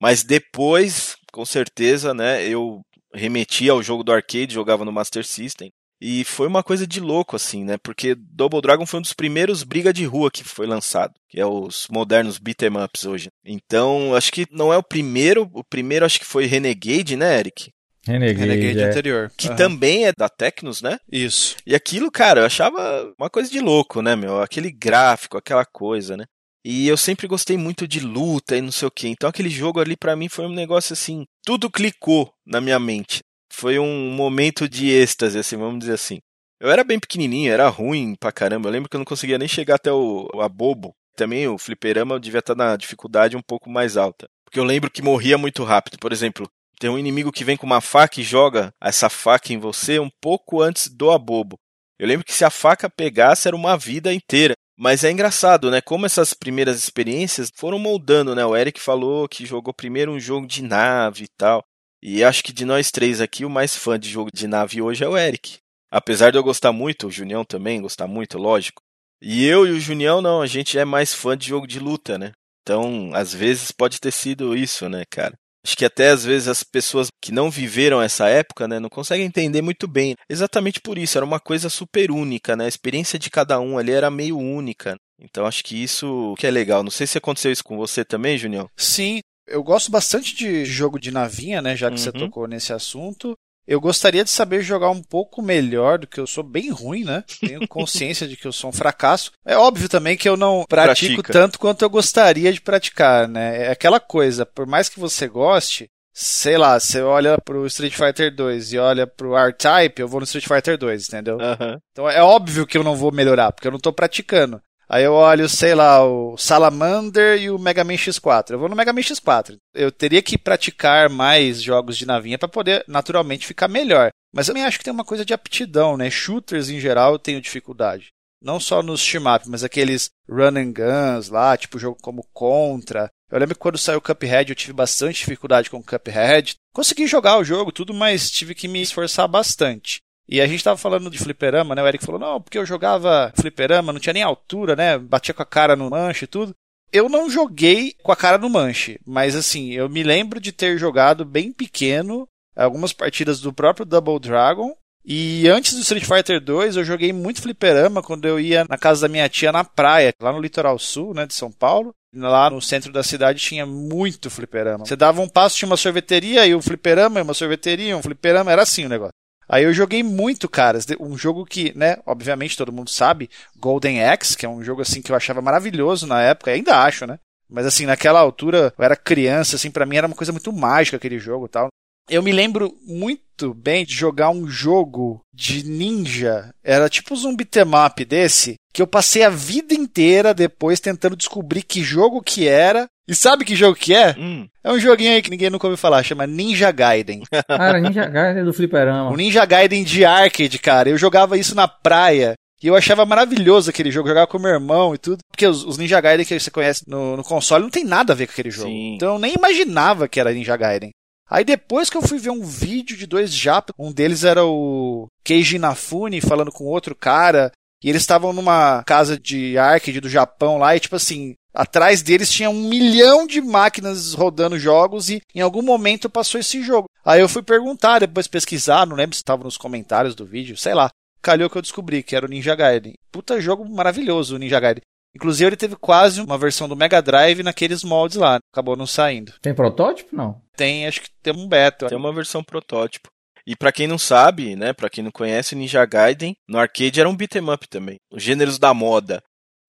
mas 0.01 0.23
depois, 0.23 1.15
com 1.31 1.45
certeza, 1.45 2.13
né, 2.13 2.45
eu 2.45 2.81
remeti 3.13 3.69
ao 3.69 3.81
jogo 3.81 4.03
do 4.03 4.11
arcade, 4.11 4.53
jogava 4.53 4.83
no 4.83 4.91
Master 4.91 5.25
System. 5.25 5.71
E 6.07 6.23
foi 6.23 6.45
uma 6.45 6.61
coisa 6.61 6.85
de 6.85 6.99
louco, 6.99 7.35
assim, 7.35 7.63
né? 7.63 7.77
Porque 7.81 8.13
Double 8.13 8.61
Dragon 8.61 8.85
foi 8.85 8.99
um 8.99 9.01
dos 9.01 9.13
primeiros 9.13 9.63
briga 9.63 9.91
de 9.91 10.05
rua 10.05 10.29
que 10.29 10.43
foi 10.43 10.67
lançado, 10.67 11.15
que 11.27 11.41
é 11.41 11.45
os 11.47 11.87
modernos 11.89 12.37
beat'em 12.37 12.77
ups 12.77 13.05
hoje. 13.05 13.29
Então, 13.43 14.13
acho 14.13 14.31
que 14.31 14.45
não 14.51 14.71
é 14.71 14.77
o 14.77 14.83
primeiro, 14.83 15.49
o 15.51 15.63
primeiro 15.63 16.05
acho 16.05 16.19
que 16.19 16.25
foi 16.25 16.45
Renegade, 16.45 17.15
né, 17.15 17.39
Eric? 17.39 17.71
Renegade, 18.05 18.39
Renegade 18.39 18.79
é. 18.81 18.83
anterior. 18.83 19.31
Que 19.35 19.47
Aham. 19.47 19.55
também 19.55 20.05
é 20.05 20.13
da 20.15 20.29
Tecnos, 20.29 20.79
né? 20.79 20.99
Isso. 21.11 21.55
E 21.65 21.73
aquilo, 21.73 22.11
cara, 22.11 22.41
eu 22.41 22.45
achava 22.45 23.11
uma 23.19 23.29
coisa 23.31 23.49
de 23.49 23.59
louco, 23.59 24.03
né, 24.03 24.15
meu? 24.15 24.39
Aquele 24.43 24.69
gráfico, 24.71 25.39
aquela 25.39 25.65
coisa, 25.65 26.15
né? 26.15 26.25
E 26.63 26.87
eu 26.87 26.97
sempre 26.97 27.25
gostei 27.25 27.57
muito 27.57 27.87
de 27.87 27.99
luta 27.99 28.55
e 28.55 28.61
não 28.61 28.71
sei 28.71 28.87
o 28.87 28.91
quê. 28.91 29.07
Então 29.07 29.27
aquele 29.27 29.49
jogo 29.49 29.79
ali 29.79 29.97
pra 29.97 30.15
mim 30.15 30.29
foi 30.29 30.45
um 30.45 30.53
negócio 30.53 30.93
assim, 30.93 31.25
tudo 31.43 31.67
clicou 31.67 32.31
na 32.45 32.61
minha 32.61 32.79
mente. 32.79 33.21
Foi 33.57 33.79
um 33.79 34.11
momento 34.11 34.67
de 34.67 34.89
êxtase, 34.89 35.39
assim, 35.39 35.55
vamos 35.55 35.79
dizer 35.79 35.93
assim. 35.93 36.19
Eu 36.59 36.69
era 36.69 36.83
bem 36.83 36.99
pequenininho, 36.99 37.53
era 37.53 37.69
ruim 37.69 38.13
pra 38.19 38.31
caramba. 38.31 38.67
Eu 38.67 38.73
lembro 38.73 38.89
que 38.89 38.97
eu 38.97 38.99
não 38.99 39.05
conseguia 39.05 39.37
nem 39.37 39.47
chegar 39.47 39.75
até 39.75 39.93
o 39.93 40.29
abobo. 40.41 40.93
Também 41.15 41.47
o 41.47 41.57
fliperama 41.57 42.19
devia 42.19 42.39
estar 42.39 42.53
na 42.53 42.75
dificuldade 42.75 43.37
um 43.37 43.41
pouco 43.41 43.69
mais 43.69 43.95
alta. 43.95 44.27
Porque 44.43 44.59
eu 44.59 44.63
lembro 44.65 44.91
que 44.91 45.01
morria 45.01 45.37
muito 45.37 45.63
rápido. 45.63 45.97
Por 45.97 46.11
exemplo, 46.11 46.49
tem 46.79 46.89
um 46.89 46.99
inimigo 46.99 47.31
que 47.31 47.45
vem 47.45 47.55
com 47.55 47.65
uma 47.65 47.79
faca 47.79 48.19
e 48.19 48.23
joga 48.23 48.73
essa 48.81 49.09
faca 49.09 49.53
em 49.53 49.57
você 49.57 49.99
um 49.99 50.09
pouco 50.21 50.61
antes 50.61 50.89
do 50.89 51.09
abobo. 51.09 51.57
Eu 51.97 52.07
lembro 52.07 52.25
que 52.25 52.33
se 52.33 52.43
a 52.43 52.49
faca 52.49 52.89
pegasse 52.89 53.47
era 53.47 53.55
uma 53.55 53.77
vida 53.77 54.13
inteira. 54.13 54.53
Mas 54.77 55.05
é 55.05 55.11
engraçado, 55.11 55.71
né? 55.71 55.79
Como 55.79 56.05
essas 56.05 56.33
primeiras 56.33 56.77
experiências 56.77 57.49
foram 57.55 57.79
moldando, 57.79 58.35
né? 58.35 58.45
O 58.45 58.55
Eric 58.55 58.81
falou 58.81 59.29
que 59.29 59.45
jogou 59.45 59.73
primeiro 59.73 60.11
um 60.11 60.19
jogo 60.19 60.45
de 60.45 60.61
nave 60.61 61.23
e 61.23 61.29
tal. 61.37 61.63
E 62.07 62.23
acho 62.23 62.43
que 62.43 62.53
de 62.53 62.65
nós 62.65 62.91
três 62.91 63.19
aqui, 63.19 63.43
o 63.43 63.49
mais 63.49 63.75
fã 63.75 63.99
de 63.99 64.07
jogo 64.07 64.29
de 64.31 64.47
nave 64.47 64.79
hoje 64.79 65.03
é 65.03 65.07
o 65.09 65.17
Eric. 65.17 65.57
Apesar 65.89 66.29
de 66.29 66.37
eu 66.37 66.43
gostar 66.43 66.71
muito, 66.71 67.07
o 67.07 67.11
Junião 67.11 67.43
também 67.43 67.81
gostar 67.81 68.05
muito, 68.05 68.37
lógico. 68.37 68.79
E 69.19 69.43
eu 69.43 69.65
e 69.65 69.71
o 69.71 69.79
Junião 69.79 70.21
não, 70.21 70.39
a 70.39 70.45
gente 70.45 70.77
é 70.77 70.85
mais 70.85 71.15
fã 71.15 71.35
de 71.35 71.47
jogo 71.47 71.65
de 71.65 71.79
luta, 71.79 72.15
né? 72.15 72.31
Então, 72.61 73.09
às 73.11 73.33
vezes 73.33 73.71
pode 73.71 73.99
ter 73.99 74.11
sido 74.11 74.55
isso, 74.55 74.87
né, 74.87 75.01
cara? 75.09 75.33
Acho 75.65 75.75
que 75.75 75.83
até 75.83 76.09
às 76.09 76.23
vezes 76.23 76.47
as 76.47 76.61
pessoas 76.61 77.07
que 77.19 77.31
não 77.31 77.49
viveram 77.49 77.99
essa 77.99 78.29
época, 78.29 78.67
né, 78.67 78.79
não 78.79 78.87
conseguem 78.87 79.25
entender 79.25 79.63
muito 79.63 79.87
bem. 79.87 80.13
Exatamente 80.29 80.79
por 80.79 80.99
isso, 80.99 81.17
era 81.17 81.25
uma 81.25 81.39
coisa 81.39 81.71
super 81.71 82.11
única, 82.11 82.55
né? 82.55 82.65
A 82.65 82.69
experiência 82.69 83.17
de 83.17 83.31
cada 83.31 83.59
um 83.59 83.79
ali 83.79 83.91
era 83.91 84.11
meio 84.11 84.37
única. 84.37 84.95
Então 85.19 85.47
acho 85.47 85.63
que 85.63 85.81
isso 85.81 86.35
que 86.37 86.45
é 86.45 86.51
legal. 86.51 86.83
Não 86.83 86.91
sei 86.91 87.07
se 87.07 87.17
aconteceu 87.17 87.51
isso 87.51 87.63
com 87.63 87.77
você 87.77 88.05
também, 88.05 88.37
Junião. 88.37 88.69
Sim, 88.77 89.21
eu 89.47 89.63
gosto 89.63 89.91
bastante 89.91 90.35
de 90.35 90.65
jogo 90.65 90.99
de 90.99 91.11
navinha, 91.11 91.61
né? 91.61 91.75
Já 91.75 91.89
que 91.91 91.99
você 91.99 92.09
Uhum. 92.09 92.19
tocou 92.19 92.47
nesse 92.47 92.73
assunto. 92.73 93.33
Eu 93.67 93.81
gostaria 93.81 94.23
de 94.23 94.29
saber 94.29 94.61
jogar 94.61 94.91
um 94.91 95.01
pouco 95.01 95.41
melhor 95.41 95.97
do 95.97 96.05
que 96.05 96.19
eu 96.19 96.27
sou 96.27 96.43
bem 96.43 96.69
ruim, 96.69 97.03
né? 97.03 97.23
Tenho 97.39 97.67
consciência 97.67 98.27
de 98.27 98.37
que 98.37 98.45
eu 98.47 98.51
sou 98.51 98.69
um 98.69 98.73
fracasso. 98.73 99.31
É 99.43 99.57
óbvio 99.57 99.89
também 99.89 100.15
que 100.15 100.29
eu 100.29 100.37
não 100.37 100.63
pratico 100.69 101.15
Pratica. 101.15 101.33
tanto 101.33 101.57
quanto 101.57 101.81
eu 101.83 101.89
gostaria 101.89 102.53
de 102.53 102.61
praticar, 102.61 103.27
né? 103.27 103.63
É 103.65 103.71
aquela 103.71 103.99
coisa, 103.99 104.45
por 104.45 104.67
mais 104.67 104.87
que 104.87 104.99
você 104.99 105.27
goste, 105.27 105.87
sei 106.13 106.59
lá, 106.59 106.79
você 106.79 107.01
olha 107.01 107.39
pro 107.43 107.65
Street 107.65 107.93
Fighter 107.95 108.33
2 108.35 108.73
e 108.73 108.77
olha 108.77 109.07
pro 109.07 109.35
R-Type, 109.35 109.99
eu 109.99 110.07
vou 110.07 110.19
no 110.19 110.25
Street 110.25 110.47
Fighter 110.47 110.77
2, 110.77 111.07
entendeu? 111.07 111.41
Aham. 111.41 111.79
Então 111.91 112.07
é 112.07 112.21
óbvio 112.21 112.67
que 112.67 112.77
eu 112.77 112.83
não 112.83 112.95
vou 112.95 113.11
melhorar, 113.11 113.51
porque 113.51 113.67
eu 113.67 113.71
não 113.71 113.79
tô 113.79 113.91
praticando. 113.91 114.61
Aí 114.87 115.03
eu 115.03 115.13
olho, 115.13 115.49
sei 115.49 115.73
lá, 115.73 116.05
o 116.05 116.37
Salamander 116.37 117.41
e 117.41 117.49
o 117.49 117.57
Mega 117.57 117.83
Man 117.83 117.93
X4. 117.93 118.51
Eu 118.51 118.59
vou 118.59 118.69
no 118.69 118.75
Mega 118.75 118.93
Man 118.93 119.01
X4. 119.01 119.57
Eu 119.73 119.91
teria 119.91 120.21
que 120.21 120.37
praticar 120.37 121.09
mais 121.09 121.61
jogos 121.61 121.97
de 121.97 122.05
navinha 122.05 122.37
para 122.37 122.47
poder 122.47 122.83
naturalmente 122.87 123.47
ficar 123.47 123.67
melhor. 123.67 124.09
Mas 124.33 124.47
eu 124.47 124.53
também 124.53 124.65
acho 124.65 124.77
que 124.77 124.83
tem 124.83 124.93
uma 124.93 125.05
coisa 125.05 125.25
de 125.25 125.33
aptidão, 125.33 125.97
né? 125.97 126.09
Shooters 126.09 126.69
em 126.69 126.79
geral 126.79 127.13
eu 127.13 127.19
tenho 127.19 127.41
dificuldade. 127.41 128.09
Não 128.41 128.59
só 128.59 128.83
nos 128.83 129.01
shmup, 129.01 129.49
mas 129.49 129.63
aqueles 129.63 130.09
run 130.29 130.57
and 130.57 130.71
guns 130.71 131.29
lá, 131.29 131.57
tipo 131.57 131.79
jogo 131.79 131.97
como 132.01 132.27
Contra. 132.31 133.09
Eu 133.31 133.39
lembro 133.39 133.55
que 133.55 133.61
quando 133.61 133.77
saiu 133.77 133.97
o 133.97 134.01
Cuphead 134.01 134.51
eu 134.51 134.55
tive 134.55 134.71
bastante 134.71 135.17
dificuldade 135.19 135.69
com 135.69 135.77
o 135.77 135.83
Cuphead. 135.83 136.55
Consegui 136.73 137.07
jogar 137.07 137.37
o 137.37 137.43
jogo, 137.43 137.71
tudo, 137.71 137.93
mas 137.93 138.29
tive 138.29 138.53
que 138.53 138.67
me 138.67 138.81
esforçar 138.81 139.27
bastante. 139.27 139.99
E 140.27 140.41
a 140.41 140.47
gente 140.47 140.63
tava 140.63 140.77
falando 140.77 141.09
de 141.09 141.19
fliperama, 141.19 141.75
né? 141.75 141.83
O 141.83 141.87
Eric 141.87 142.03
falou, 142.03 142.19
não, 142.19 142.41
porque 142.41 142.57
eu 142.57 142.65
jogava 142.65 143.31
fliperama, 143.35 143.93
não 143.93 143.99
tinha 143.99 144.13
nem 144.13 144.23
altura, 144.23 144.75
né? 144.75 144.97
Batia 144.97 145.33
com 145.33 145.43
a 145.43 145.45
cara 145.45 145.75
no 145.75 145.89
manche 145.89 146.25
e 146.25 146.27
tudo. 146.27 146.53
Eu 146.91 147.09
não 147.09 147.29
joguei 147.29 147.93
com 148.01 148.11
a 148.11 148.15
cara 148.15 148.37
no 148.37 148.49
manche, 148.49 148.99
mas 149.05 149.35
assim, 149.35 149.73
eu 149.73 149.89
me 149.89 150.01
lembro 150.01 150.39
de 150.39 150.51
ter 150.51 150.77
jogado 150.77 151.25
bem 151.25 151.51
pequeno 151.51 152.27
algumas 152.55 152.93
partidas 152.93 153.39
do 153.39 153.53
próprio 153.53 153.85
Double 153.85 154.19
Dragon. 154.19 154.75
E 155.07 155.47
antes 155.47 155.75
do 155.75 155.81
Street 155.81 156.03
Fighter 156.03 156.41
2, 156.41 156.77
eu 156.77 156.83
joguei 156.83 157.13
muito 157.13 157.41
fliperama 157.41 158.01
quando 158.01 158.25
eu 158.25 158.39
ia 158.39 158.65
na 158.67 158.77
casa 158.77 159.01
da 159.01 159.11
minha 159.11 159.29
tia 159.29 159.51
na 159.51 159.63
praia, 159.63 160.11
lá 160.19 160.31
no 160.31 160.41
litoral 160.41 160.79
sul, 160.79 161.13
né, 161.13 161.27
de 161.27 161.33
São 161.35 161.51
Paulo. 161.51 161.93
Lá 162.15 162.49
no 162.49 162.61
centro 162.61 162.91
da 162.91 163.03
cidade 163.03 163.39
tinha 163.39 163.65
muito 163.65 164.29
fliperama. 164.29 164.85
Você 164.85 164.95
dava 164.95 165.21
um 165.21 165.27
passo, 165.27 165.57
tinha 165.57 165.67
uma 165.67 165.77
sorveteria 165.77 166.47
e 166.47 166.55
um 166.55 166.61
fliperama, 166.61 167.19
e 167.19 167.23
uma 167.23 167.33
sorveteria, 167.33 167.95
um 167.95 168.01
fliperama, 168.01 168.51
era 168.51 168.63
assim 168.63 168.85
o 168.85 168.89
negócio. 168.89 169.13
Aí 169.47 169.63
eu 169.63 169.73
joguei 169.73 170.03
muito, 170.03 170.49
caras. 170.49 170.85
Um 170.99 171.17
jogo 171.17 171.45
que, 171.45 171.75
né, 171.77 171.97
obviamente 172.05 172.57
todo 172.57 172.71
mundo 172.71 172.89
sabe, 172.89 173.29
Golden 173.57 174.03
Axe, 174.03 174.37
que 174.37 174.45
é 174.45 174.49
um 174.49 174.63
jogo 174.63 174.81
assim 174.81 175.01
que 175.01 175.11
eu 175.11 175.15
achava 175.15 175.41
maravilhoso 175.41 176.07
na 176.07 176.21
época, 176.21 176.51
ainda 176.51 176.81
acho, 176.83 177.05
né? 177.05 177.19
Mas 177.49 177.65
assim, 177.65 177.85
naquela 177.85 178.19
altura, 178.19 178.73
eu 178.77 178.83
era 178.83 178.95
criança, 178.95 179.55
assim, 179.55 179.69
para 179.69 179.85
mim 179.85 179.97
era 179.97 180.07
uma 180.07 180.15
coisa 180.15 180.31
muito 180.31 180.51
mágica 180.51 180.97
aquele 180.97 181.19
jogo, 181.19 181.47
tal. 181.47 181.67
Eu 182.09 182.21
me 182.21 182.31
lembro 182.31 182.73
muito 182.85 183.53
bem 183.53 183.83
de 183.85 183.93
jogar 183.93 184.29
um 184.29 184.47
jogo 184.47 185.21
de 185.33 185.63
ninja, 185.65 186.51
era 186.63 186.87
tipo 186.87 187.15
um 187.15 187.35
beat'em 187.35 187.63
up 187.85 188.05
desse, 188.05 188.55
que 188.73 188.81
eu 188.81 188.87
passei 188.87 189.23
a 189.23 189.29
vida 189.29 189.73
inteira 189.73 190.33
depois 190.33 190.79
tentando 190.79 191.15
descobrir 191.15 191.63
que 191.63 191.81
jogo 191.83 192.21
que 192.21 192.47
era. 192.47 192.85
E 193.07 193.13
sabe 193.13 193.45
que 193.45 193.55
jogo 193.55 193.75
que 193.75 193.93
é? 193.93 194.15
Hum, 194.17 194.47
É 194.63 194.71
um 194.71 194.79
joguinho 194.79 195.11
aí 195.11 195.21
que 195.21 195.29
ninguém 195.29 195.49
nunca 195.49 195.67
ouviu 195.67 195.77
falar, 195.77 196.01
chama 196.03 196.25
Ninja 196.25 196.71
Gaiden. 196.71 197.21
Cara, 197.47 197.79
Ninja 197.79 198.05
Gaiden 198.07 198.43
do 198.43 198.53
fliperama. 198.53 199.11
O 199.11 199.15
Ninja 199.15 199.45
Gaiden 199.45 199.83
de 199.83 200.03
arcade, 200.03 200.57
cara. 200.57 200.89
Eu 200.89 200.97
jogava 200.97 201.37
isso 201.37 201.53
na 201.55 201.67
praia. 201.67 202.33
E 202.63 202.67
eu 202.67 202.75
achava 202.75 203.05
maravilhoso 203.05 203.69
aquele 203.69 203.91
jogo, 203.91 204.07
jogava 204.07 204.25
com 204.25 204.39
meu 204.39 204.49
irmão 204.49 204.95
e 204.95 204.97
tudo. 204.97 205.19
Porque 205.31 205.45
os, 205.45 205.63
os 205.63 205.77
Ninja 205.77 206.01
Gaiden 206.01 206.25
que 206.25 206.39
você 206.39 206.49
conhece 206.49 206.83
no, 206.87 207.15
no 207.17 207.23
console 207.23 207.61
não 207.63 207.69
tem 207.69 207.83
nada 207.83 208.13
a 208.13 208.15
ver 208.15 208.25
com 208.25 208.31
aquele 208.31 208.49
jogo. 208.49 208.69
Sim. 208.69 208.95
Então 208.95 209.13
eu 209.13 209.19
nem 209.19 209.35
imaginava 209.35 210.07
que 210.07 210.19
era 210.19 210.33
Ninja 210.33 210.57
Gaiden. 210.57 210.89
Aí 211.29 211.43
depois 211.43 211.89
que 211.89 211.97
eu 211.97 212.01
fui 212.01 212.19
ver 212.19 212.29
um 212.29 212.43
vídeo 212.43 212.95
de 212.95 213.07
dois 213.07 213.33
japas, 213.33 213.73
um 213.79 213.91
deles 213.91 214.23
era 214.23 214.45
o 214.45 215.07
Keiji 215.23 215.55
Inafune 215.55 216.21
falando 216.21 216.51
com 216.51 216.65
outro 216.65 216.95
cara, 216.95 217.51
e 217.83 217.89
eles 217.89 218.03
estavam 218.03 218.31
numa 218.31 218.83
casa 218.83 219.19
de 219.19 219.57
arcade 219.57 219.99
do 219.99 220.09
Japão 220.09 220.57
lá, 220.57 220.75
e 220.75 220.79
tipo 220.79 220.95
assim, 220.95 221.35
atrás 221.53 222.01
deles 222.01 222.31
tinha 222.31 222.49
um 222.49 222.67
milhão 222.67 223.25
de 223.25 223.41
máquinas 223.41 224.13
rodando 224.13 224.59
jogos, 224.59 225.09
e 225.09 225.21
em 225.33 225.41
algum 225.41 225.61
momento 225.61 226.09
passou 226.09 226.39
esse 226.39 226.61
jogo. 226.63 226.87
Aí 227.03 227.21
eu 227.21 227.29
fui 227.29 227.41
perguntar, 227.41 227.99
depois 227.99 228.27
pesquisar, 228.27 228.85
não 228.85 228.95
lembro 228.95 229.15
se 229.15 229.21
estava 229.21 229.43
nos 229.43 229.57
comentários 229.57 230.15
do 230.15 230.25
vídeo, 230.25 230.57
sei 230.57 230.73
lá. 230.73 230.89
Calhou 231.21 231.49
que 231.49 231.57
eu 231.57 231.61
descobri 231.61 232.03
que 232.03 232.15
era 232.15 232.25
o 232.25 232.29
Ninja 232.29 232.55
Gaiden. 232.55 232.93
Puta 233.11 233.41
jogo 233.41 233.67
maravilhoso 233.67 234.35
o 234.35 234.37
Ninja 234.37 234.59
Gaiden. 234.59 234.81
Inclusive 235.15 235.49
ele 235.49 235.55
teve 235.55 235.75
quase 235.75 236.19
uma 236.21 236.37
versão 236.37 236.67
do 236.67 236.75
Mega 236.75 237.01
Drive 237.01 237.41
naqueles 237.41 237.83
moldes 237.83 238.17
lá, 238.17 238.39
acabou 238.51 238.75
não 238.75 238.85
saindo. 238.85 239.33
Tem 239.41 239.53
protótipo? 239.53 240.15
Não. 240.15 240.41
Tem, 240.55 240.85
acho 240.85 241.01
que 241.01 241.09
tem 241.23 241.33
um 241.33 241.47
beta. 241.47 241.87
tem 241.87 241.97
uma 241.97 242.13
versão 242.13 242.43
protótipo. 242.43 243.09
E 243.47 243.55
pra 243.55 243.71
quem 243.71 243.87
não 243.87 243.97
sabe, 243.97 244.55
né, 244.55 244.73
para 244.73 244.89
quem 244.89 245.03
não 245.03 245.11
conhece, 245.11 245.55
Ninja 245.55 245.85
Gaiden 245.85 246.35
no 246.47 246.57
arcade 246.57 246.99
era 246.99 247.07
um 247.07 247.15
beat'em 247.15 247.49
up 247.49 247.67
também, 247.67 247.97
os 248.11 248.21
gêneros 248.21 248.57
da 248.57 248.73
moda. 248.73 249.21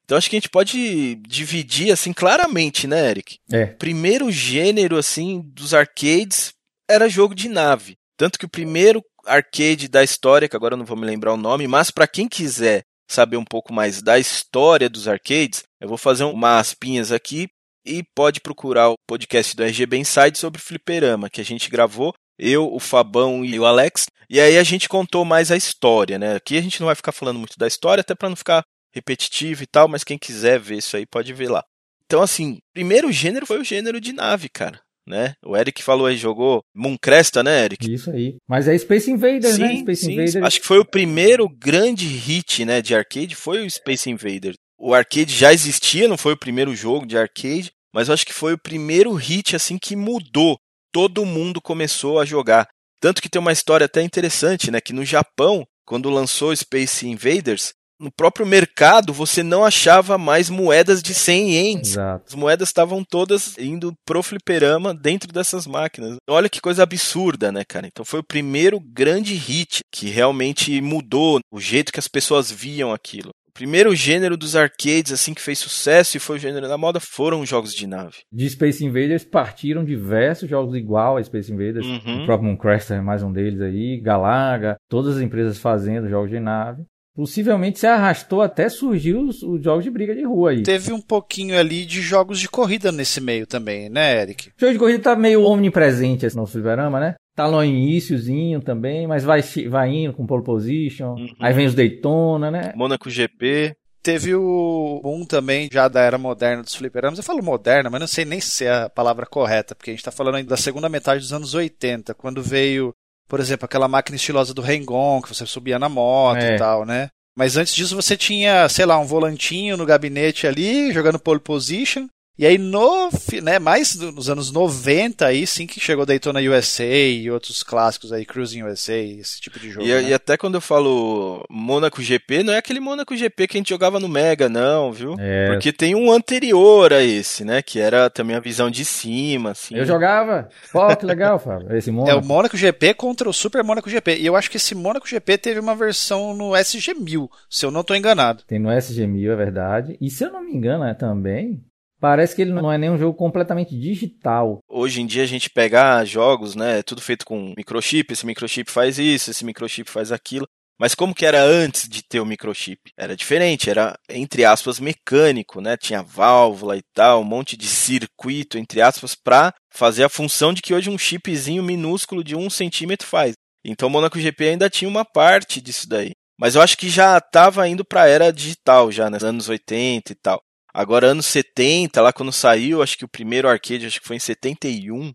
Então 0.05 0.17
acho 0.17 0.31
que 0.31 0.37
a 0.37 0.39
gente 0.39 0.49
pode 0.49 1.17
dividir 1.17 1.93
assim 1.93 2.13
claramente, 2.13 2.87
né, 2.87 3.11
Eric? 3.11 3.39
É. 3.53 3.67
Primeiro 3.67 4.31
gênero 4.31 4.97
assim 4.97 5.43
dos 5.53 5.75
arcades 5.75 6.55
era 6.89 7.09
jogo 7.09 7.35
de 7.35 7.49
nave. 7.49 7.97
Tanto 8.17 8.39
que 8.39 8.47
o 8.47 8.49
primeiro 8.49 9.05
arcade 9.27 9.89
da 9.89 10.03
história, 10.03 10.49
que 10.49 10.57
agora 10.57 10.75
eu 10.75 10.79
não 10.79 10.87
vou 10.87 10.97
me 10.97 11.05
lembrar 11.05 11.35
o 11.35 11.37
nome, 11.37 11.67
mas 11.67 11.91
pra 11.91 12.07
quem 12.07 12.29
quiser 12.29 12.83
saber 13.09 13.37
um 13.37 13.45
pouco 13.45 13.73
mais 13.73 14.03
da 14.03 14.19
história 14.19 14.89
dos 14.89 15.07
arcades, 15.09 15.63
eu 15.81 15.89
vou 15.89 15.99
fazer 15.99 16.25
umas 16.25 16.69
aspinhas 16.69 17.13
aqui 17.13 17.49
e 17.85 18.03
pode 18.15 18.41
procurar 18.41 18.91
o 18.91 18.97
podcast 19.07 19.55
do 19.57 19.63
RGB 19.63 19.99
Inside 19.99 20.37
sobre 20.37 20.61
fliperama, 20.61 21.31
que 21.31 21.41
a 21.41 21.45
gente 21.45 21.71
gravou, 21.71 22.13
eu, 22.39 22.73
o 22.73 22.81
Fabão 22.81 23.45
e 23.45 23.59
o 23.59 23.65
Alex, 23.65 24.07
e 24.29 24.41
aí 24.41 24.59
a 24.59 24.63
gente 24.63 24.89
contou 24.89 25.25
mais 25.25 25.51
a 25.51 25.57
história, 25.57 26.19
né? 26.19 26.35
Aqui 26.35 26.59
a 26.59 26.61
gente 26.61 26.81
não 26.81 26.87
vai 26.87 26.95
ficar 26.95 27.13
falando 27.13 27.39
muito 27.39 27.57
da 27.59 27.67
história, 27.67 28.01
até 28.01 28.15
para 28.15 28.29
não 28.29 28.37
ficar 28.37 28.63
repetitivo 28.93 29.63
e 29.63 29.67
tal, 29.67 29.89
mas 29.89 30.03
quem 30.03 30.19
quiser 30.19 30.59
ver 30.59 30.79
isso 30.79 30.97
aí 30.97 31.07
pode 31.07 31.33
ver 31.33 31.51
lá. 31.51 31.63
Então, 32.05 32.23
assim, 32.23 32.59
primeiro 32.73 33.11
gênero 33.13 33.47
foi 33.47 33.61
o 33.61 33.65
gênero 33.65 34.01
de 34.01 34.13
nave, 34.13 34.49
cara. 34.49 34.81
Né? 35.07 35.35
O 35.45 35.57
Eric 35.57 35.83
falou 35.85 36.07
aí, 36.07 36.17
jogou 36.17 36.63
Mooncresta, 36.75 37.43
né, 37.43 37.65
Eric? 37.65 37.93
Isso 37.93 38.11
aí. 38.11 38.37
Mas 38.49 38.67
é 38.67 38.77
Space 38.77 39.09
Invaders, 39.09 39.57
né? 39.57 39.69
Sim, 39.69 39.81
Space 39.83 40.05
sim. 40.05 40.13
Invaders. 40.13 40.37
Acho 40.37 40.61
que 40.61 40.67
foi 40.67 40.79
o 40.81 40.85
primeiro 40.85 41.49
grande 41.49 42.07
hit, 42.07 42.65
né, 42.65 42.83
de 42.83 42.95
arcade, 42.95 43.37
foi 43.37 43.65
o 43.65 43.71
Space 43.71 44.11
Invaders. 44.11 44.57
O 44.79 44.93
arcade 44.93 45.33
já 45.33 45.53
existia, 45.53 46.09
não 46.09 46.19
foi 46.19 46.33
o 46.33 46.39
primeiro 46.39 46.75
jogo 46.75 47.07
de 47.07 47.17
arcade, 47.17 47.71
mas 47.95 48.09
eu 48.09 48.15
acho 48.15 48.27
que 48.27 48.35
foi 48.35 48.53
o 48.55 48.59
primeiro 48.59 49.13
hit 49.15 49.55
assim 49.55 49.79
que 49.79 49.95
mudou. 49.95 50.59
Todo 50.93 51.25
mundo 51.25 51.61
começou 51.63 52.19
a 52.19 52.25
jogar. 52.25 52.67
Tanto 53.01 53.23
que 53.23 53.29
tem 53.29 53.41
uma 53.41 53.53
história 53.53 53.85
até 53.85 54.03
interessante, 54.03 54.71
né, 54.71 54.81
que 54.81 54.93
no 54.93 55.05
Japão, 55.05 55.65
quando 55.87 56.11
lançou 56.11 56.55
Space 56.55 57.07
Invaders, 57.07 57.73
no 58.01 58.11
próprio 58.11 58.47
mercado 58.47 59.13
você 59.13 59.43
não 59.43 59.65
achava 59.65 60.19
mais 60.19 60.51
moedas 60.51 61.03
de 61.03 61.15
100 61.15 61.51
ienes. 61.51 61.89
Exato. 61.91 62.25
As 62.29 62.35
moedas 62.35 62.69
estavam 62.69 63.05
todas 63.05 63.57
indo 63.59 63.95
pro 64.05 64.23
fliperama 64.23 64.95
dentro 64.95 65.33
dessas 65.33 65.67
máquinas. 65.67 66.17
Olha 66.29 66.49
que 66.49 66.61
coisa 66.61 66.83
absurda, 66.83 67.51
né, 67.51 67.65
cara? 67.65 67.87
Então 67.87 68.05
foi 68.05 68.21
o 68.21 68.27
primeiro 68.27 68.81
grande 68.81 69.35
hit 69.35 69.81
que 69.93 70.09
realmente 70.09 70.81
mudou 70.81 71.41
o 71.51 71.61
jeito 71.61 71.93
que 71.93 72.01
as 72.01 72.09
pessoas 72.09 72.51
viam 72.51 72.93
aquilo. 72.93 73.31
O 73.49 73.53
primeiro 73.57 73.95
gênero 73.95 74.37
dos 74.37 74.55
arcades 74.55 75.13
assim 75.13 75.33
que 75.33 75.41
fez 75.41 75.59
sucesso 75.59 76.17
e 76.17 76.21
foi 76.21 76.37
o 76.37 76.39
gênero 76.39 76.69
da 76.69 76.77
moda 76.77 77.01
foram 77.01 77.41
os 77.41 77.49
jogos 77.49 77.73
de 77.73 77.87
nave. 77.87 78.19
De 78.31 78.51
Space 78.51 78.85
Invaders 78.85 79.25
partiram 79.25 79.83
diversos 79.83 80.49
jogos 80.49 80.75
igual 80.75 81.17
a 81.17 81.25
Space 81.25 81.51
Invaders. 81.51 81.87
Uhum. 81.87 82.23
O 82.23 82.27
próprio 82.27 82.51
Mooncraster 82.51 82.99
é 82.99 83.01
mais 83.01 83.23
um 83.23 83.33
deles 83.33 83.63
aí. 83.63 83.99
Galaga. 83.99 84.77
Todas 84.91 85.17
as 85.17 85.23
empresas 85.23 85.59
fazendo 85.59 86.07
jogos 86.07 86.29
de 86.29 86.39
nave. 86.39 86.85
Possivelmente 87.17 87.79
se 87.79 87.87
arrastou 87.87 88.43
até 88.43 88.69
surgiu 88.69 89.23
os, 89.23 89.43
os 89.43 89.65
jogos 89.65 89.83
de 89.83 89.91
briga 89.91 90.15
de 90.15 90.23
rua 90.23 90.51
aí. 90.51 90.63
Teve 90.63 90.93
um 90.93 91.01
pouquinho 91.01 91.59
ali 91.59 91.87
de 91.87 92.03
jogos 92.03 92.39
de 92.39 92.47
corrida 92.47 92.93
nesse 92.93 93.23
meio 93.23 93.47
também, 93.47 93.89
né, 93.89 94.21
Eric? 94.21 94.51
O 94.51 94.53
jogo 94.61 94.73
de 94.75 94.79
corrida 94.79 95.03
tá 95.03 95.17
meio 95.17 95.43
omnipresente 95.43 96.27
assim, 96.27 96.37
no 96.37 96.47
fliperama, 96.47 97.01
né? 97.01 97.15
Tá 97.35 97.47
lá 97.47 97.59
no 97.59 97.65
iníciozinho 97.65 98.61
também, 98.61 99.07
mas 99.07 99.25
vai, 99.25 99.41
vai 99.69 99.91
indo 99.91 100.13
com 100.13 100.27
pole 100.27 100.45
position. 100.45 101.15
Uhum. 101.15 101.29
Aí 101.41 101.55
vem 101.55 101.67
os 101.67 101.75
Daytona, 101.75 102.51
né? 102.51 102.73
Monaco 102.77 103.09
GP. 103.09 103.75
Teve 104.03 104.35
o 104.35 105.01
boom 105.03 105.25
também 105.25 105.69
já 105.73 105.89
da 105.89 106.01
era 106.01 106.17
moderna 106.17 106.63
dos 106.63 106.75
fliperamas. 106.75 107.19
Eu 107.19 107.25
falo 107.25 107.43
moderna, 107.43 107.91
mas 107.91 108.01
não 108.01 108.07
sei 108.07 108.25
nem 108.25 108.41
se 108.41 108.65
é 108.65 108.85
a 108.85 108.89
palavra 108.89 109.27
correta, 109.27 109.75
porque 109.75 109.91
a 109.91 109.95
gente 109.95 110.05
tá 110.05 110.13
falando 110.13 110.37
ainda 110.37 110.51
da 110.51 110.57
segunda 110.57 110.89
metade 110.89 111.21
dos 111.21 111.33
anos 111.33 111.55
80, 111.55 112.15
quando 112.15 112.41
veio, 112.43 112.95
por 113.29 113.41
exemplo, 113.41 113.65
aquela 113.65 113.89
máquina 113.89 114.17
estilosa 114.17 114.55
do 114.55 114.63
Hang-On, 114.63 115.21
que 115.23 115.29
você 115.29 115.47
subia 115.47 115.79
na 115.79 115.89
moto 115.89 116.39
É. 116.39 116.55
e 116.55 116.59
tal, 116.59 116.85
né? 116.85 117.09
Mas 117.37 117.57
antes 117.57 117.75
disso 117.75 117.95
você 117.95 118.17
tinha, 118.17 118.67
sei 118.69 118.87
lá, 118.87 118.99
um 118.99 119.05
volantinho 119.05 119.77
no 119.77 119.85
gabinete 119.85 120.47
ali, 120.47 120.91
jogando 120.93 121.19
pole 121.19 121.41
position. 121.41 122.07
E 122.39 122.45
aí, 122.45 122.59
no, 122.59 123.09
né, 123.43 123.59
mais 123.59 123.97
nos 123.97 124.29
anos 124.29 124.53
90, 124.53 125.25
aí 125.25 125.47
sim 125.47 125.67
que 125.67 125.81
chegou 125.81 126.05
Daytona 126.05 126.41
USA 126.41 126.85
e 126.85 127.31
outros 127.31 127.63
clássicos 127.63 128.13
aí, 128.13 128.27
Cruising 128.27 128.63
USA, 128.63 128.95
esse 128.95 129.41
tipo 129.41 129.59
de 129.59 129.71
jogo. 129.71 129.87
E, 129.87 129.91
né? 129.91 130.11
e 130.11 130.15
até 130.15 130.37
quando 130.37 130.57
eu 130.57 130.61
falo 130.61 131.43
Monaco 131.49 132.03
GP, 132.03 132.43
não 132.43 132.53
é 132.53 132.59
aquele 132.59 132.79
Monaco 132.79 133.17
GP 133.17 133.49
que 133.49 133.57
a 133.57 133.61
gente 133.61 133.71
jogava 133.71 133.99
no 133.99 134.07
Mega, 134.07 134.51
não, 134.51 134.93
viu? 134.93 135.17
É. 135.19 135.49
Porque 135.49 135.73
tem 135.73 135.95
um 135.95 136.13
anterior 136.13 136.93
a 136.93 137.03
esse, 137.03 137.43
né? 137.43 137.63
Que 137.63 137.81
era 137.81 138.11
também 138.11 138.37
a 138.37 138.41
visão 138.41 138.71
de 138.71 138.85
cima, 138.85 139.53
assim. 139.53 139.75
Eu 139.75 139.87
jogava. 139.87 140.51
Pô, 140.71 140.95
que 140.95 141.07
legal, 141.07 141.39
Fábio. 141.39 141.75
Esse 141.75 141.91
mundo. 141.91 142.11
É 142.11 142.15
o 142.15 142.23
Mônaco 142.23 142.57
GP 142.57 142.93
contra 142.95 143.31
o 143.31 143.33
Super 143.33 143.65
Mônaco 143.65 143.89
GP. 143.89 144.19
E 144.19 144.27
eu 144.27 144.37
acho 144.37 144.51
que 144.51 144.59
esse 144.59 144.75
Mônaco 144.75 145.09
GP 145.09 145.39
teve 145.39 145.59
uma 145.59 145.75
versão 145.75 146.35
no 146.35 146.51
SG-1000, 146.51 147.29
se 147.49 147.65
eu 147.65 147.71
não 147.71 147.81
estou 147.81 147.97
enganado. 147.97 148.43
Tem 148.47 148.59
no 148.59 148.69
SG-1000, 148.69 149.33
é 149.33 149.37
verdade. 149.37 149.97
E 150.01 150.11
se 150.11 150.23
eu 150.23 150.31
não 150.31 150.45
me 150.45 150.53
engano, 150.53 150.85
é 150.85 150.93
também. 150.93 151.65
Parece 152.01 152.37
que 152.37 152.43
ele 152.43 152.53
não 152.53 152.71
é 152.71 152.77
nem 152.77 152.91
um 152.91 152.99
jogo 152.99 153.17
completamente 153.17 153.79
digital. 153.79 154.61
Hoje 154.69 155.01
em 155.01 155.07
dia 155.07 155.23
a 155.23 155.27
gente 155.27 155.49
pegar 155.49 156.05
jogos, 156.05 156.55
né? 156.55 156.83
Tudo 156.83 157.01
feito 157.01 157.25
com 157.25 157.55
microchip, 157.57 158.13
esse 158.13 158.27
microchip 158.27 158.71
faz 158.71 158.99
isso, 158.99 159.31
esse 159.31 159.45
microchip 159.45 159.91
faz 159.91 160.13
aquilo. 160.13 160.47
Mas 160.79 160.95
como 160.95 161.15
que 161.15 161.25
era 161.25 161.43
antes 161.43 161.89
de 161.89 162.03
ter 162.03 162.21
o 162.21 162.27
microchip? 162.27 162.93
Era 162.99 163.17
diferente, 163.17 163.71
era, 163.71 163.99
entre 164.11 164.45
aspas, 164.45 164.79
mecânico, 164.79 165.61
né? 165.61 165.75
Tinha 165.75 166.03
válvula 166.03 166.77
e 166.77 166.83
tal, 166.95 167.23
um 167.23 167.25
monte 167.25 167.57
de 167.57 167.67
circuito, 167.67 168.59
entre 168.59 168.83
aspas, 168.83 169.15
para 169.15 169.55
fazer 169.73 170.05
a 170.05 170.09
função 170.11 170.53
de 170.53 170.61
que 170.61 170.75
hoje 170.75 170.91
um 170.91 170.99
chipzinho 170.99 171.63
minúsculo 171.63 172.23
de 172.23 172.37
um 172.37 172.51
centímetro 172.51 173.07
faz. 173.07 173.33
Então 173.65 173.89
o 173.89 173.91
Monaco 173.91 174.21
GP 174.21 174.51
ainda 174.51 174.69
tinha 174.69 174.89
uma 174.89 175.05
parte 175.05 175.63
disso 175.63 175.89
daí. 175.89 176.13
Mas 176.39 176.55
eu 176.55 176.61
acho 176.61 176.77
que 176.77 176.91
já 176.91 177.17
estava 177.17 177.67
indo 177.67 177.83
para 177.83 178.03
a 178.03 178.09
era 178.09 178.31
digital, 178.31 178.93
já, 178.93 179.09
nos 179.09 179.25
anos 179.25 179.49
80 179.49 180.13
e 180.13 180.15
tal. 180.17 180.43
Agora, 180.79 181.07
anos 181.07 181.25
70, 181.25 182.03
lá 182.03 182.13
quando 182.13 182.31
saiu, 182.31 182.83
acho 182.83 182.99
que 182.99 183.05
o 183.07 183.09
primeiro 183.09 183.49
arcade, 183.49 183.87
acho 183.87 183.99
que 183.99 184.07
foi 184.07 184.17
em 184.17 184.21
71, 184.21 185.11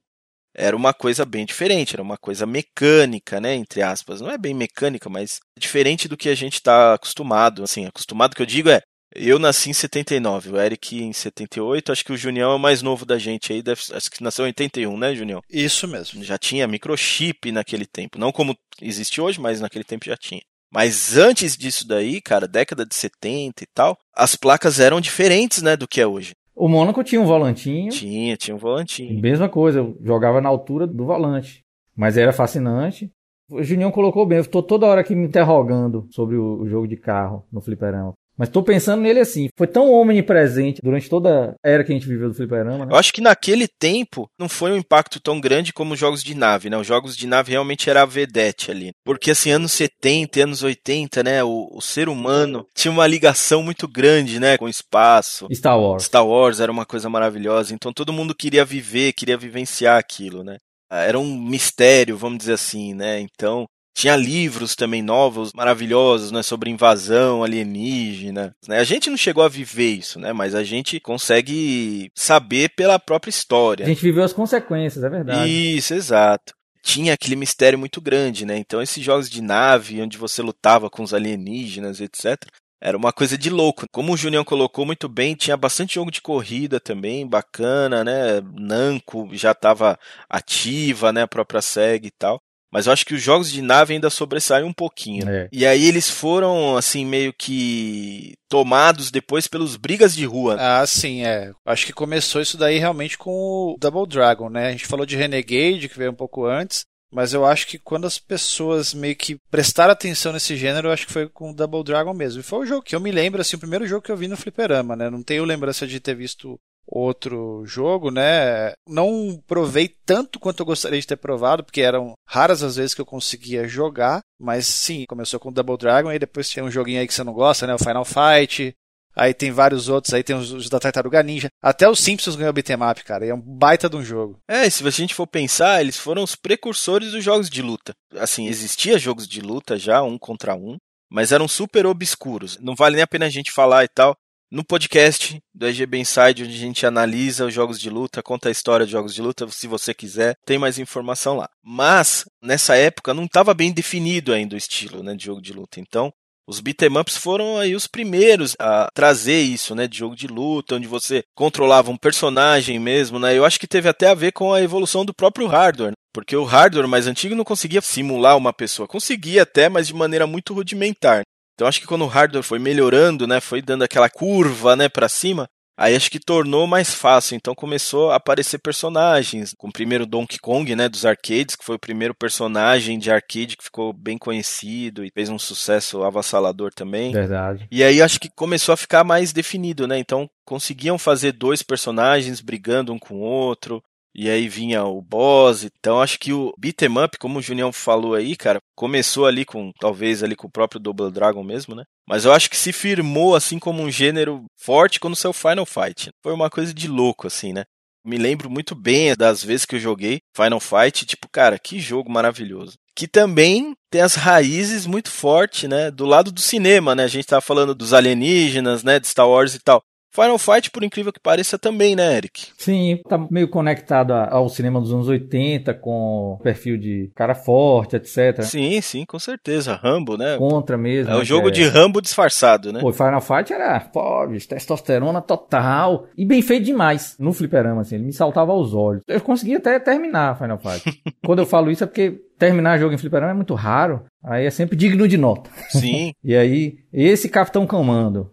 era 0.56 0.76
uma 0.76 0.92
coisa 0.92 1.24
bem 1.24 1.46
diferente, 1.46 1.94
era 1.94 2.02
uma 2.02 2.18
coisa 2.18 2.48
mecânica, 2.48 3.40
né, 3.40 3.54
entre 3.54 3.84
aspas. 3.84 4.22
Não 4.22 4.32
é 4.32 4.40
bem 4.40 4.56
mecânica, 4.56 5.08
mas 5.08 5.40
diferente 5.56 6.08
do 6.08 6.18
que 6.18 6.30
a 6.30 6.34
gente 6.34 6.56
está 6.56 6.96
acostumado. 6.96 7.62
Assim, 7.62 7.86
acostumado 7.86 8.36
que 8.36 8.42
eu 8.42 8.46
digo 8.48 8.70
é, 8.70 8.82
eu 9.14 9.38
nasci 9.38 9.70
em 9.70 9.74
79, 9.74 10.50
o 10.50 10.60
Eric 10.60 11.00
em 11.00 11.14
78, 11.14 11.92
acho 11.92 12.06
que 12.06 12.12
o 12.12 12.18
Junião 12.18 12.54
é 12.54 12.56
o 12.56 12.60
mais 12.60 12.82
novo 12.82 13.06
da 13.06 13.20
gente 13.20 13.54
aí, 13.54 13.62
deve, 13.62 13.82
acho 13.94 14.10
que 14.10 14.24
nasceu 14.24 14.46
em 14.46 14.48
81, 14.48 14.98
né, 14.98 15.14
Junião? 15.14 15.42
Isso 15.48 15.88
mesmo. 15.88 16.24
Já 16.24 16.40
tinha 16.40 16.68
microchip 16.68 17.52
naquele 17.52 17.86
tempo, 17.86 18.18
não 18.18 18.32
como 18.32 18.58
existe 18.82 19.22
hoje, 19.22 19.40
mas 19.40 19.62
naquele 19.62 19.84
tempo 19.84 20.06
já 20.06 20.18
tinha. 20.18 20.42
Mas 20.72 21.18
antes 21.18 21.58
disso 21.58 21.88
daí, 21.88 22.22
cara, 22.22 22.48
década 22.48 22.86
de 22.86 22.96
70 22.96 23.64
e 23.64 23.68
tal, 23.74 23.98
as 24.16 24.36
placas 24.36 24.80
eram 24.80 25.02
diferentes, 25.02 25.62
né, 25.62 25.76
do 25.76 25.88
que 25.88 26.00
é 26.00 26.08
hoje. 26.08 26.34
O 26.56 26.68
Mônaco 26.68 27.04
tinha 27.04 27.20
um 27.20 27.26
volantinho. 27.26 27.92
Tinha, 27.92 28.38
tinha 28.38 28.56
um 28.56 28.60
volantinho. 28.60 29.20
Mesma 29.20 29.50
coisa, 29.50 29.80
eu 29.80 29.98
jogava 30.04 30.40
na 30.40 30.48
altura 30.48 30.88
do 30.88 31.06
volante. 31.06 31.64
Mas 31.96 32.18
era 32.18 32.32
fascinante. 32.32 33.12
O 33.50 33.62
Junião 33.62 33.92
colocou 33.92 34.26
bem, 34.26 34.38
eu 34.38 34.44
estou 34.44 34.64
toda 34.64 34.86
hora 34.86 35.02
aqui 35.02 35.14
me 35.14 35.28
interrogando 35.28 36.08
sobre 36.12 36.38
o, 36.38 36.62
o 36.62 36.70
jogo 36.70 36.88
de 36.88 36.96
carro 36.96 37.46
no 37.52 37.60
fliperama. 37.60 38.14
Mas 38.42 38.50
tô 38.50 38.64
pensando 38.64 39.04
nele 39.04 39.20
assim, 39.20 39.50
foi 39.56 39.68
tão 39.68 39.94
omnipresente 39.94 40.82
durante 40.84 41.08
toda 41.08 41.56
a 41.64 41.70
era 41.70 41.84
que 41.84 41.92
a 41.92 41.96
gente 41.96 42.08
viveu 42.08 42.28
do 42.28 42.34
fliperama, 42.34 42.88
né? 42.88 42.92
Eu 42.92 42.98
acho 42.98 43.14
que 43.14 43.22
naquele 43.22 43.68
tempo 43.68 44.28
não 44.40 44.50
foi 44.50 44.72
um 44.72 44.78
impacto 44.78 45.20
tão 45.20 45.40
grande 45.40 45.72
como 45.72 45.94
os 45.94 46.00
jogos 46.00 46.24
de 46.24 46.34
nave, 46.34 46.68
né? 46.68 46.76
Os 46.76 46.88
jogos 46.88 47.16
de 47.16 47.28
nave 47.28 47.52
realmente 47.52 47.88
era 47.88 48.02
a 48.02 48.06
vedete 48.06 48.72
ali. 48.72 48.94
Porque 49.06 49.30
assim, 49.30 49.52
anos 49.52 49.74
70, 49.74 50.42
anos 50.42 50.64
80, 50.64 51.22
né? 51.22 51.44
O, 51.44 51.70
o 51.72 51.82
ser 51.82 52.10
humano 52.10 52.66
tinha 52.74 52.92
uma 52.92 53.06
ligação 53.06 53.62
muito 53.62 53.88
grande, 53.88 54.40
né? 54.40 54.58
Com 54.58 54.66
o 54.66 54.70
espaço. 54.70 55.48
Star 55.54 55.80
Wars. 55.80 56.06
Star 56.06 56.26
Wars 56.26 56.60
era 56.60 56.72
uma 56.72 56.84
coisa 56.84 57.08
maravilhosa, 57.12 57.76
então 57.76 57.94
todo 57.94 58.12
mundo 58.12 58.34
queria 58.34 58.66
viver, 58.66 59.14
queria 59.14 59.38
vivenciar 59.38 60.00
aquilo, 60.00 60.44
né? 60.44 60.58
Era 60.92 61.20
um 61.20 61.38
mistério, 61.38 62.18
vamos 62.18 62.40
dizer 62.40 62.54
assim, 62.54 62.96
né? 62.96 63.20
Então, 63.20 63.68
tinha 63.94 64.16
livros 64.16 64.76
também 64.76 65.02
novos, 65.02 65.52
maravilhosos, 65.54 66.32
né, 66.32 66.42
sobre 66.42 66.70
invasão 66.70 67.44
alienígena. 67.44 68.56
Né? 68.68 68.80
A 68.80 68.84
gente 68.84 69.10
não 69.10 69.18
chegou 69.18 69.44
a 69.44 69.50
viver 69.50 69.92
isso, 69.92 70.20
né, 70.20 70.34
mas 70.34 70.56
a 70.56 70.64
gente 70.64 71.00
consegue 71.00 72.12
saber 72.16 72.70
pela 72.76 72.98
própria 73.00 73.30
história. 73.30 73.86
A 73.86 73.90
gente 73.90 74.02
viveu 74.02 74.24
as 74.24 74.34
consequências, 74.34 75.04
é 75.04 75.10
verdade. 75.10 75.50
Isso, 75.50 75.94
exato. 75.94 76.54
Tinha 76.84 77.14
aquele 77.14 77.36
mistério 77.36 77.78
muito 77.78 78.02
grande, 78.02 78.44
né? 78.44 78.58
Então 78.58 78.82
esses 78.82 79.04
jogos 79.04 79.30
de 79.30 79.40
nave, 79.40 80.02
onde 80.02 80.18
você 80.18 80.42
lutava 80.42 80.90
com 80.90 81.04
os 81.04 81.14
alienígenas, 81.14 82.02
etc., 82.02 82.44
era 82.82 82.98
uma 82.98 83.14
coisa 83.14 83.38
de 83.38 83.52
louco. 83.52 83.86
Como 83.92 84.12
o 84.12 84.18
Julião 84.18 84.44
colocou 84.44 84.84
muito 84.84 85.08
bem, 85.08 85.36
tinha 85.36 85.56
bastante 85.56 85.94
jogo 85.94 86.10
de 86.10 86.20
corrida 86.20 86.80
também, 86.80 87.28
bacana, 87.28 88.04
né? 88.04 88.42
Namco 88.56 89.30
já 89.34 89.52
estava 89.52 90.00
ativa, 90.28 91.14
né? 91.14 91.22
A 91.22 91.28
própria 91.28 91.62
SEG 91.62 92.08
e 92.08 92.12
tal. 92.12 92.42
Mas 92.72 92.86
eu 92.86 92.94
acho 92.94 93.06
que 93.06 93.14
os 93.14 93.22
jogos 93.22 93.52
de 93.52 93.62
nave 93.62 93.94
ainda 93.94 94.10
sobressaem 94.10 94.66
um 94.66 94.72
pouquinho. 94.74 95.30
É. 95.30 95.50
E 95.52 95.66
aí 95.66 95.86
eles 95.86 96.10
foram, 96.10 96.78
assim, 96.78 97.06
meio 97.06 97.34
que 97.34 98.34
tomados 98.50 99.12
depois 99.12 99.48
pelos 99.48 99.76
brigas 99.76 100.16
de 100.16 100.26
rua. 100.26 100.56
Ah, 100.58 100.86
sim, 100.88 101.26
é. 101.26 101.52
Acho 101.66 101.86
que 101.86 101.94
começou 101.94 102.42
isso 102.42 102.58
daí 102.58 102.78
realmente 102.78 103.18
com 103.18 103.32
o 103.32 103.78
Double 103.80 104.08
Dragon, 104.08 104.50
né? 104.50 104.70
A 104.70 104.72
gente 104.72 104.88
falou 104.88 105.06
de 105.06 105.18
Renegade, 105.18 105.90
que 105.90 105.98
veio 105.98 106.12
um 106.12 106.16
pouco 106.16 106.46
antes. 106.46 106.86
Mas 107.14 107.34
eu 107.34 107.46
acho 107.46 107.68
que 107.68 107.78
quando 107.78 108.08
as 108.08 108.18
pessoas 108.18 108.94
meio 108.94 109.18
que 109.18 109.38
prestaram 109.50 109.92
atenção 109.92 110.32
nesse 110.32 110.56
gênero, 110.56 110.88
eu 110.88 110.94
acho 110.94 111.06
que 111.06 111.12
foi 111.12 111.28
com 111.28 111.52
o 111.52 111.54
Double 111.54 111.84
Dragon 111.84 112.14
mesmo. 112.14 112.40
E 112.40 112.44
foi 112.44 112.60
o 112.60 112.66
jogo 112.66 112.82
que 112.82 112.96
eu 112.96 113.02
me 113.02 113.12
lembro, 113.12 113.42
assim, 113.42 113.58
o 113.58 113.60
primeiro 113.60 113.86
jogo 113.86 114.02
que 114.02 114.12
eu 114.12 114.16
vi 114.16 114.30
no 114.30 114.38
Fliperama, 114.38 114.96
né? 114.96 115.10
Não 115.10 115.22
tenho 115.22 115.44
lembrança 115.44 115.86
de 115.86 116.00
ter 116.00 116.16
visto 116.16 116.58
outro 116.92 117.64
jogo, 117.66 118.12
né? 118.12 118.74
Não 118.88 119.42
provei 119.48 119.88
tanto 120.06 120.40
quanto 120.40 120.60
eu 120.60 120.66
gostaria 120.66 121.00
de 121.00 121.08
ter 121.08 121.16
provado, 121.16 121.64
porque 121.64 121.82
eram 121.82 122.14
raras 122.28 122.62
as 122.62 122.76
vezes 122.76 122.94
que 122.94 123.00
eu 123.00 123.06
conseguia 123.06 123.68
jogar. 123.68 124.20
Mas 124.40 124.68
sim, 124.68 125.06
começou 125.08 125.40
com 125.40 125.52
Double 125.52 125.78
Dragon, 125.78 126.12
e 126.12 126.20
depois 126.20 126.50
tinha 126.50 126.66
um 126.66 126.72
joguinho 126.72 127.00
aí 127.00 127.08
que 127.08 127.14
você 127.14 127.24
não 127.24 127.34
gosta, 127.34 127.66
né? 127.66 127.74
O 127.74 127.80
Final 127.80 128.06
Fight. 128.06 128.76
Aí 129.16 129.34
tem 129.34 129.52
vários 129.52 129.90
outros, 129.90 130.14
aí 130.14 130.24
tem 130.24 130.36
os, 130.36 130.70
da 130.70 130.80
Tartaruga 130.80 131.22
Ninja. 131.22 131.50
Até 131.62 131.90
os 131.90 132.00
Simpsons 132.00 132.36
ganhou 132.36 132.54
beat'em 132.54 132.78
cara. 133.06 133.26
E 133.26 133.30
é 133.30 133.36
um 133.36 133.42
baita 133.42 133.90
de 133.90 133.98
um 133.98 134.04
jogo. 134.04 134.40
É, 134.48 134.70
se 134.70 134.86
a 134.88 134.90
gente 134.90 135.14
for 135.14 135.28
pensar, 135.28 135.82
eles 135.82 135.98
foram 135.98 136.24
os 136.24 136.36
precursores 136.36 137.12
dos 137.12 137.24
jogos 137.24 137.50
de 137.50 137.62
luta. 137.62 137.94
Assim, 138.16 138.48
existia 138.48 138.98
jogos 138.98 139.28
de 139.28 139.42
luta 139.42 139.78
já, 139.78 140.02
um 140.02 140.18
contra 140.18 140.56
um, 140.56 140.78
mas 141.10 141.32
eram 141.32 141.48
super 141.48 141.86
obscuros. 141.86 142.58
Não 142.60 142.74
vale 142.74 142.96
nem 142.96 143.04
a 143.04 143.08
pena 143.08 143.26
a 143.26 143.30
gente 143.30 143.52
falar 143.52 143.84
e 143.84 143.90
tal. 143.90 144.16
No 144.52 144.66
podcast 144.66 145.40
do 145.56 145.66
EGB 145.66 146.00
Inside, 146.00 146.44
onde 146.44 146.54
a 146.54 146.60
gente 146.60 146.86
analisa 146.86 147.46
os 147.46 147.54
jogos 147.54 147.80
de 147.80 147.90
luta, 147.90 148.22
conta 148.22 148.50
a 148.50 148.52
história 148.52 148.86
de 148.86 148.92
jogos 148.92 149.16
de 149.16 149.22
luta, 149.22 149.48
se 149.48 149.66
você 149.66 149.94
quiser, 149.94 150.36
tem 150.46 150.58
mais 150.58 150.78
informação 150.78 151.38
lá. 151.38 151.48
Mas, 151.64 152.26
nessa 152.44 152.76
época, 152.76 153.14
não 153.14 153.24
estava 153.24 153.54
bem 153.54 153.72
definido 153.72 154.34
ainda 154.34 154.54
o 154.54 154.58
estilo 154.58 155.02
né, 155.02 155.16
de 155.16 155.24
jogo 155.24 155.42
de 155.42 155.54
luta. 155.54 155.80
Então, 155.80 156.12
os 156.46 156.60
beat'em 156.60 156.98
ups 156.98 157.16
foram 157.16 157.60
aí 157.60 157.74
os 157.74 157.88
primeiros 157.88 158.54
a 158.60 158.90
trazer 158.94 159.40
isso, 159.40 159.74
né, 159.74 159.88
de 159.88 159.98
jogo 159.98 160.18
de 160.18 160.28
luta, 160.28 160.76
onde 160.76 160.86
você 160.86 161.24
controlava 161.34 161.90
um 161.90 161.96
personagem 161.96 162.78
mesmo, 162.78 163.20
né? 163.20 163.38
Eu 163.38 163.46
acho 163.46 163.58
que 163.58 163.68
teve 163.68 163.88
até 163.88 164.10
a 164.10 164.14
ver 164.14 164.34
com 164.34 164.54
a 164.54 164.62
evolução 164.62 165.06
do 165.06 165.14
próprio 165.14 165.48
hardware, 165.48 165.94
porque 166.14 166.36
o 166.36 166.44
hardware 166.44 166.90
mais 166.90 167.08
antigo 167.08 167.36
não 167.36 167.46
conseguia 167.46 167.80
simular 167.80 168.36
uma 168.36 168.52
pessoa, 168.52 168.86
conseguia 168.86 169.44
até, 169.44 169.70
mas 169.70 169.88
de 169.88 169.94
maneira 169.94 170.28
muito 170.28 170.54
rudimentar. 170.54 171.22
Então 171.54 171.68
acho 171.68 171.80
que 171.80 171.88
quando 171.88 172.04
o 172.04 172.08
hardware 172.08 172.44
foi 172.44 172.60
melhorando, 172.60 173.28
né, 173.28 173.40
foi 173.40 173.62
dando 173.62 173.84
aquela 173.84 174.10
curva, 174.10 174.76
né, 174.76 174.90
para 174.90 175.08
cima, 175.08 175.48
aí 175.78 175.96
acho 175.96 176.12
que 176.12 176.20
tornou 176.20 176.68
mais 176.68 176.94
fácil. 176.94 177.36
Então 177.36 177.56
começou 177.56 178.12
a 178.12 178.16
aparecer 178.16 178.60
personagens, 178.60 179.54
com 179.58 179.68
o 179.68 179.72
primeiro 179.72 180.06
Donkey 180.06 180.40
Kong, 180.40 180.76
né, 180.76 180.88
dos 180.88 181.06
arcades, 181.06 181.56
que 181.56 181.66
foi 181.66 181.76
o 181.76 181.80
primeiro 181.80 182.14
personagem 182.14 183.00
de 183.00 183.12
arcade 183.12 183.58
que 183.58 183.64
ficou 183.64 183.94
bem 183.94 184.18
conhecido 184.18 185.04
e 185.04 185.12
fez 185.12 185.30
um 185.30 185.40
sucesso 185.40 186.04
avassalador 186.04 186.72
também. 186.74 187.12
Verdade. 187.12 187.68
E 187.72 187.84
aí 187.84 188.02
acho 188.02 188.20
que 188.20 188.30
começou 188.30 188.74
a 188.74 188.78
ficar 188.78 189.04
mais 189.04 189.34
definido, 189.34 189.88
né? 189.88 189.98
Então 189.98 190.30
conseguiam 190.46 190.98
fazer 190.98 191.32
dois 191.32 191.64
personagens 191.64 192.42
brigando 192.42 192.94
um 192.94 193.00
com 193.00 193.16
o 193.16 193.22
outro. 193.22 193.82
E 194.14 194.30
aí 194.30 194.48
vinha 194.48 194.84
o 194.84 195.02
boss. 195.02 195.64
Então 195.64 196.02
acho 196.02 196.20
que 196.20 196.34
o 196.34 196.54
beat'em 196.58 197.04
up, 197.04 197.18
como 197.18 197.40
o 197.40 197.42
Junião 197.42 197.72
falou 197.72 198.14
aí, 198.14 198.36
cara, 198.36 198.60
começou 198.76 199.26
ali 199.26 199.46
com 199.46 199.72
talvez 199.80 200.24
ali 200.24 200.36
com 200.36 200.48
o 200.48 200.52
próprio 200.52 200.80
Double 200.80 201.12
Dragon 201.12 201.44
mesmo, 201.44 201.76
né? 201.76 201.84
Mas 202.08 202.26
eu 202.26 202.34
acho 202.34 202.50
que 202.50 202.58
se 202.58 202.74
firmou 202.74 203.36
assim 203.36 203.58
como 203.58 203.82
um 203.82 203.92
gênero 203.92 204.46
forte 204.60 205.00
quando 205.00 205.16
saiu 205.16 205.34
Final 205.34 205.66
Fight. 205.66 206.10
Foi 206.24 206.34
uma 206.34 206.50
coisa 206.50 206.74
de 206.74 206.88
louco 206.88 207.28
assim, 207.28 207.54
né? 207.54 207.64
Me 208.04 208.18
lembro 208.18 208.50
muito 208.50 208.74
bem 208.74 209.14
das 209.16 209.44
vezes 209.44 209.66
que 209.66 209.76
eu 209.76 209.80
joguei 209.80 210.22
Final 210.36 210.60
Fight, 210.60 211.06
tipo, 211.06 211.30
cara, 211.32 211.60
que 211.60 211.80
jogo 211.80 212.12
maravilhoso. 212.12 212.74
Que 212.96 213.08
também 213.08 213.76
tem 213.92 214.02
as 214.02 214.16
raízes 214.16 214.88
muito 214.88 215.10
fortes, 215.10 215.70
né, 215.70 215.92
do 215.92 216.06
lado 216.06 216.32
do 216.32 216.42
cinema, 216.42 216.96
né? 216.96 217.04
A 217.04 217.08
gente 217.08 217.28
tava 217.28 217.42
falando 217.42 217.76
dos 217.76 217.94
alienígenas, 217.94 218.84
né, 218.84 219.00
de 219.00 219.08
Star 219.08 219.30
Wars 219.30 219.54
e 219.54 219.60
tal. 219.60 219.84
Final 220.12 220.38
Fight, 220.38 220.70
por 220.70 220.84
incrível 220.84 221.14
que 221.14 221.20
pareça, 221.20 221.58
também, 221.58 221.96
né, 221.96 222.18
Eric? 222.18 222.48
Sim, 222.58 223.00
tá 223.08 223.18
meio 223.30 223.48
conectado 223.48 224.12
ao 224.12 224.50
cinema 224.50 224.80
dos 224.80 224.94
anos 224.94 225.08
80, 225.08 225.74
com 225.76 226.38
perfil 226.44 226.78
de 226.78 227.10
cara 227.16 227.34
forte, 227.34 227.96
etc. 227.96 228.42
Sim, 228.44 228.82
sim, 228.82 229.06
com 229.06 229.18
certeza. 229.18 229.80
Rambo, 229.82 230.18
né? 230.18 230.38
Contra 230.38 230.78
mesmo. 230.78 231.12
É 231.12 231.16
o 231.16 231.20
né, 231.20 231.26
jogo 231.26 231.46
que 231.46 231.52
de 231.52 231.64
Rambo 231.64 232.02
disfarçado, 232.02 232.74
né? 232.74 232.82
Pô, 232.82 232.92
Final 232.92 233.22
Fight 233.22 233.54
era, 233.54 233.90
bicho, 234.30 234.50
testosterona 234.50 235.22
total. 235.22 236.08
E 236.18 236.26
bem 236.26 236.42
feito 236.42 236.66
demais 236.66 237.16
no 237.18 237.32
fliperama, 237.32 237.82
assim. 237.82 237.96
Ele 237.96 238.06
me 238.06 238.14
saltava 238.14 238.52
aos 238.52 238.74
olhos. 238.74 239.02
Eu 239.08 239.22
conseguia 239.22 239.58
até 239.58 239.80
terminar 239.80 240.38
Final 240.38 240.60
Fight. 240.60 241.02
Quando 241.26 241.40
eu 241.40 241.46
falo 241.46 241.72
isso 241.72 241.84
é 241.84 241.88
porque 241.88 242.20
terminar 242.38 242.80
jogo 242.80 242.94
em 242.94 242.98
fliperama 242.98 243.32
é 243.32 243.36
muito 243.36 243.54
raro. 243.54 244.04
Aí 244.24 244.46
é 244.46 244.50
sempre 244.50 244.76
digno 244.76 245.08
de 245.08 245.18
nota. 245.18 245.50
Sim. 245.70 246.14
E 246.24 246.36
aí, 246.36 246.78
esse 246.94 247.28
Capitão 247.28 247.66
Comando, 247.66 248.32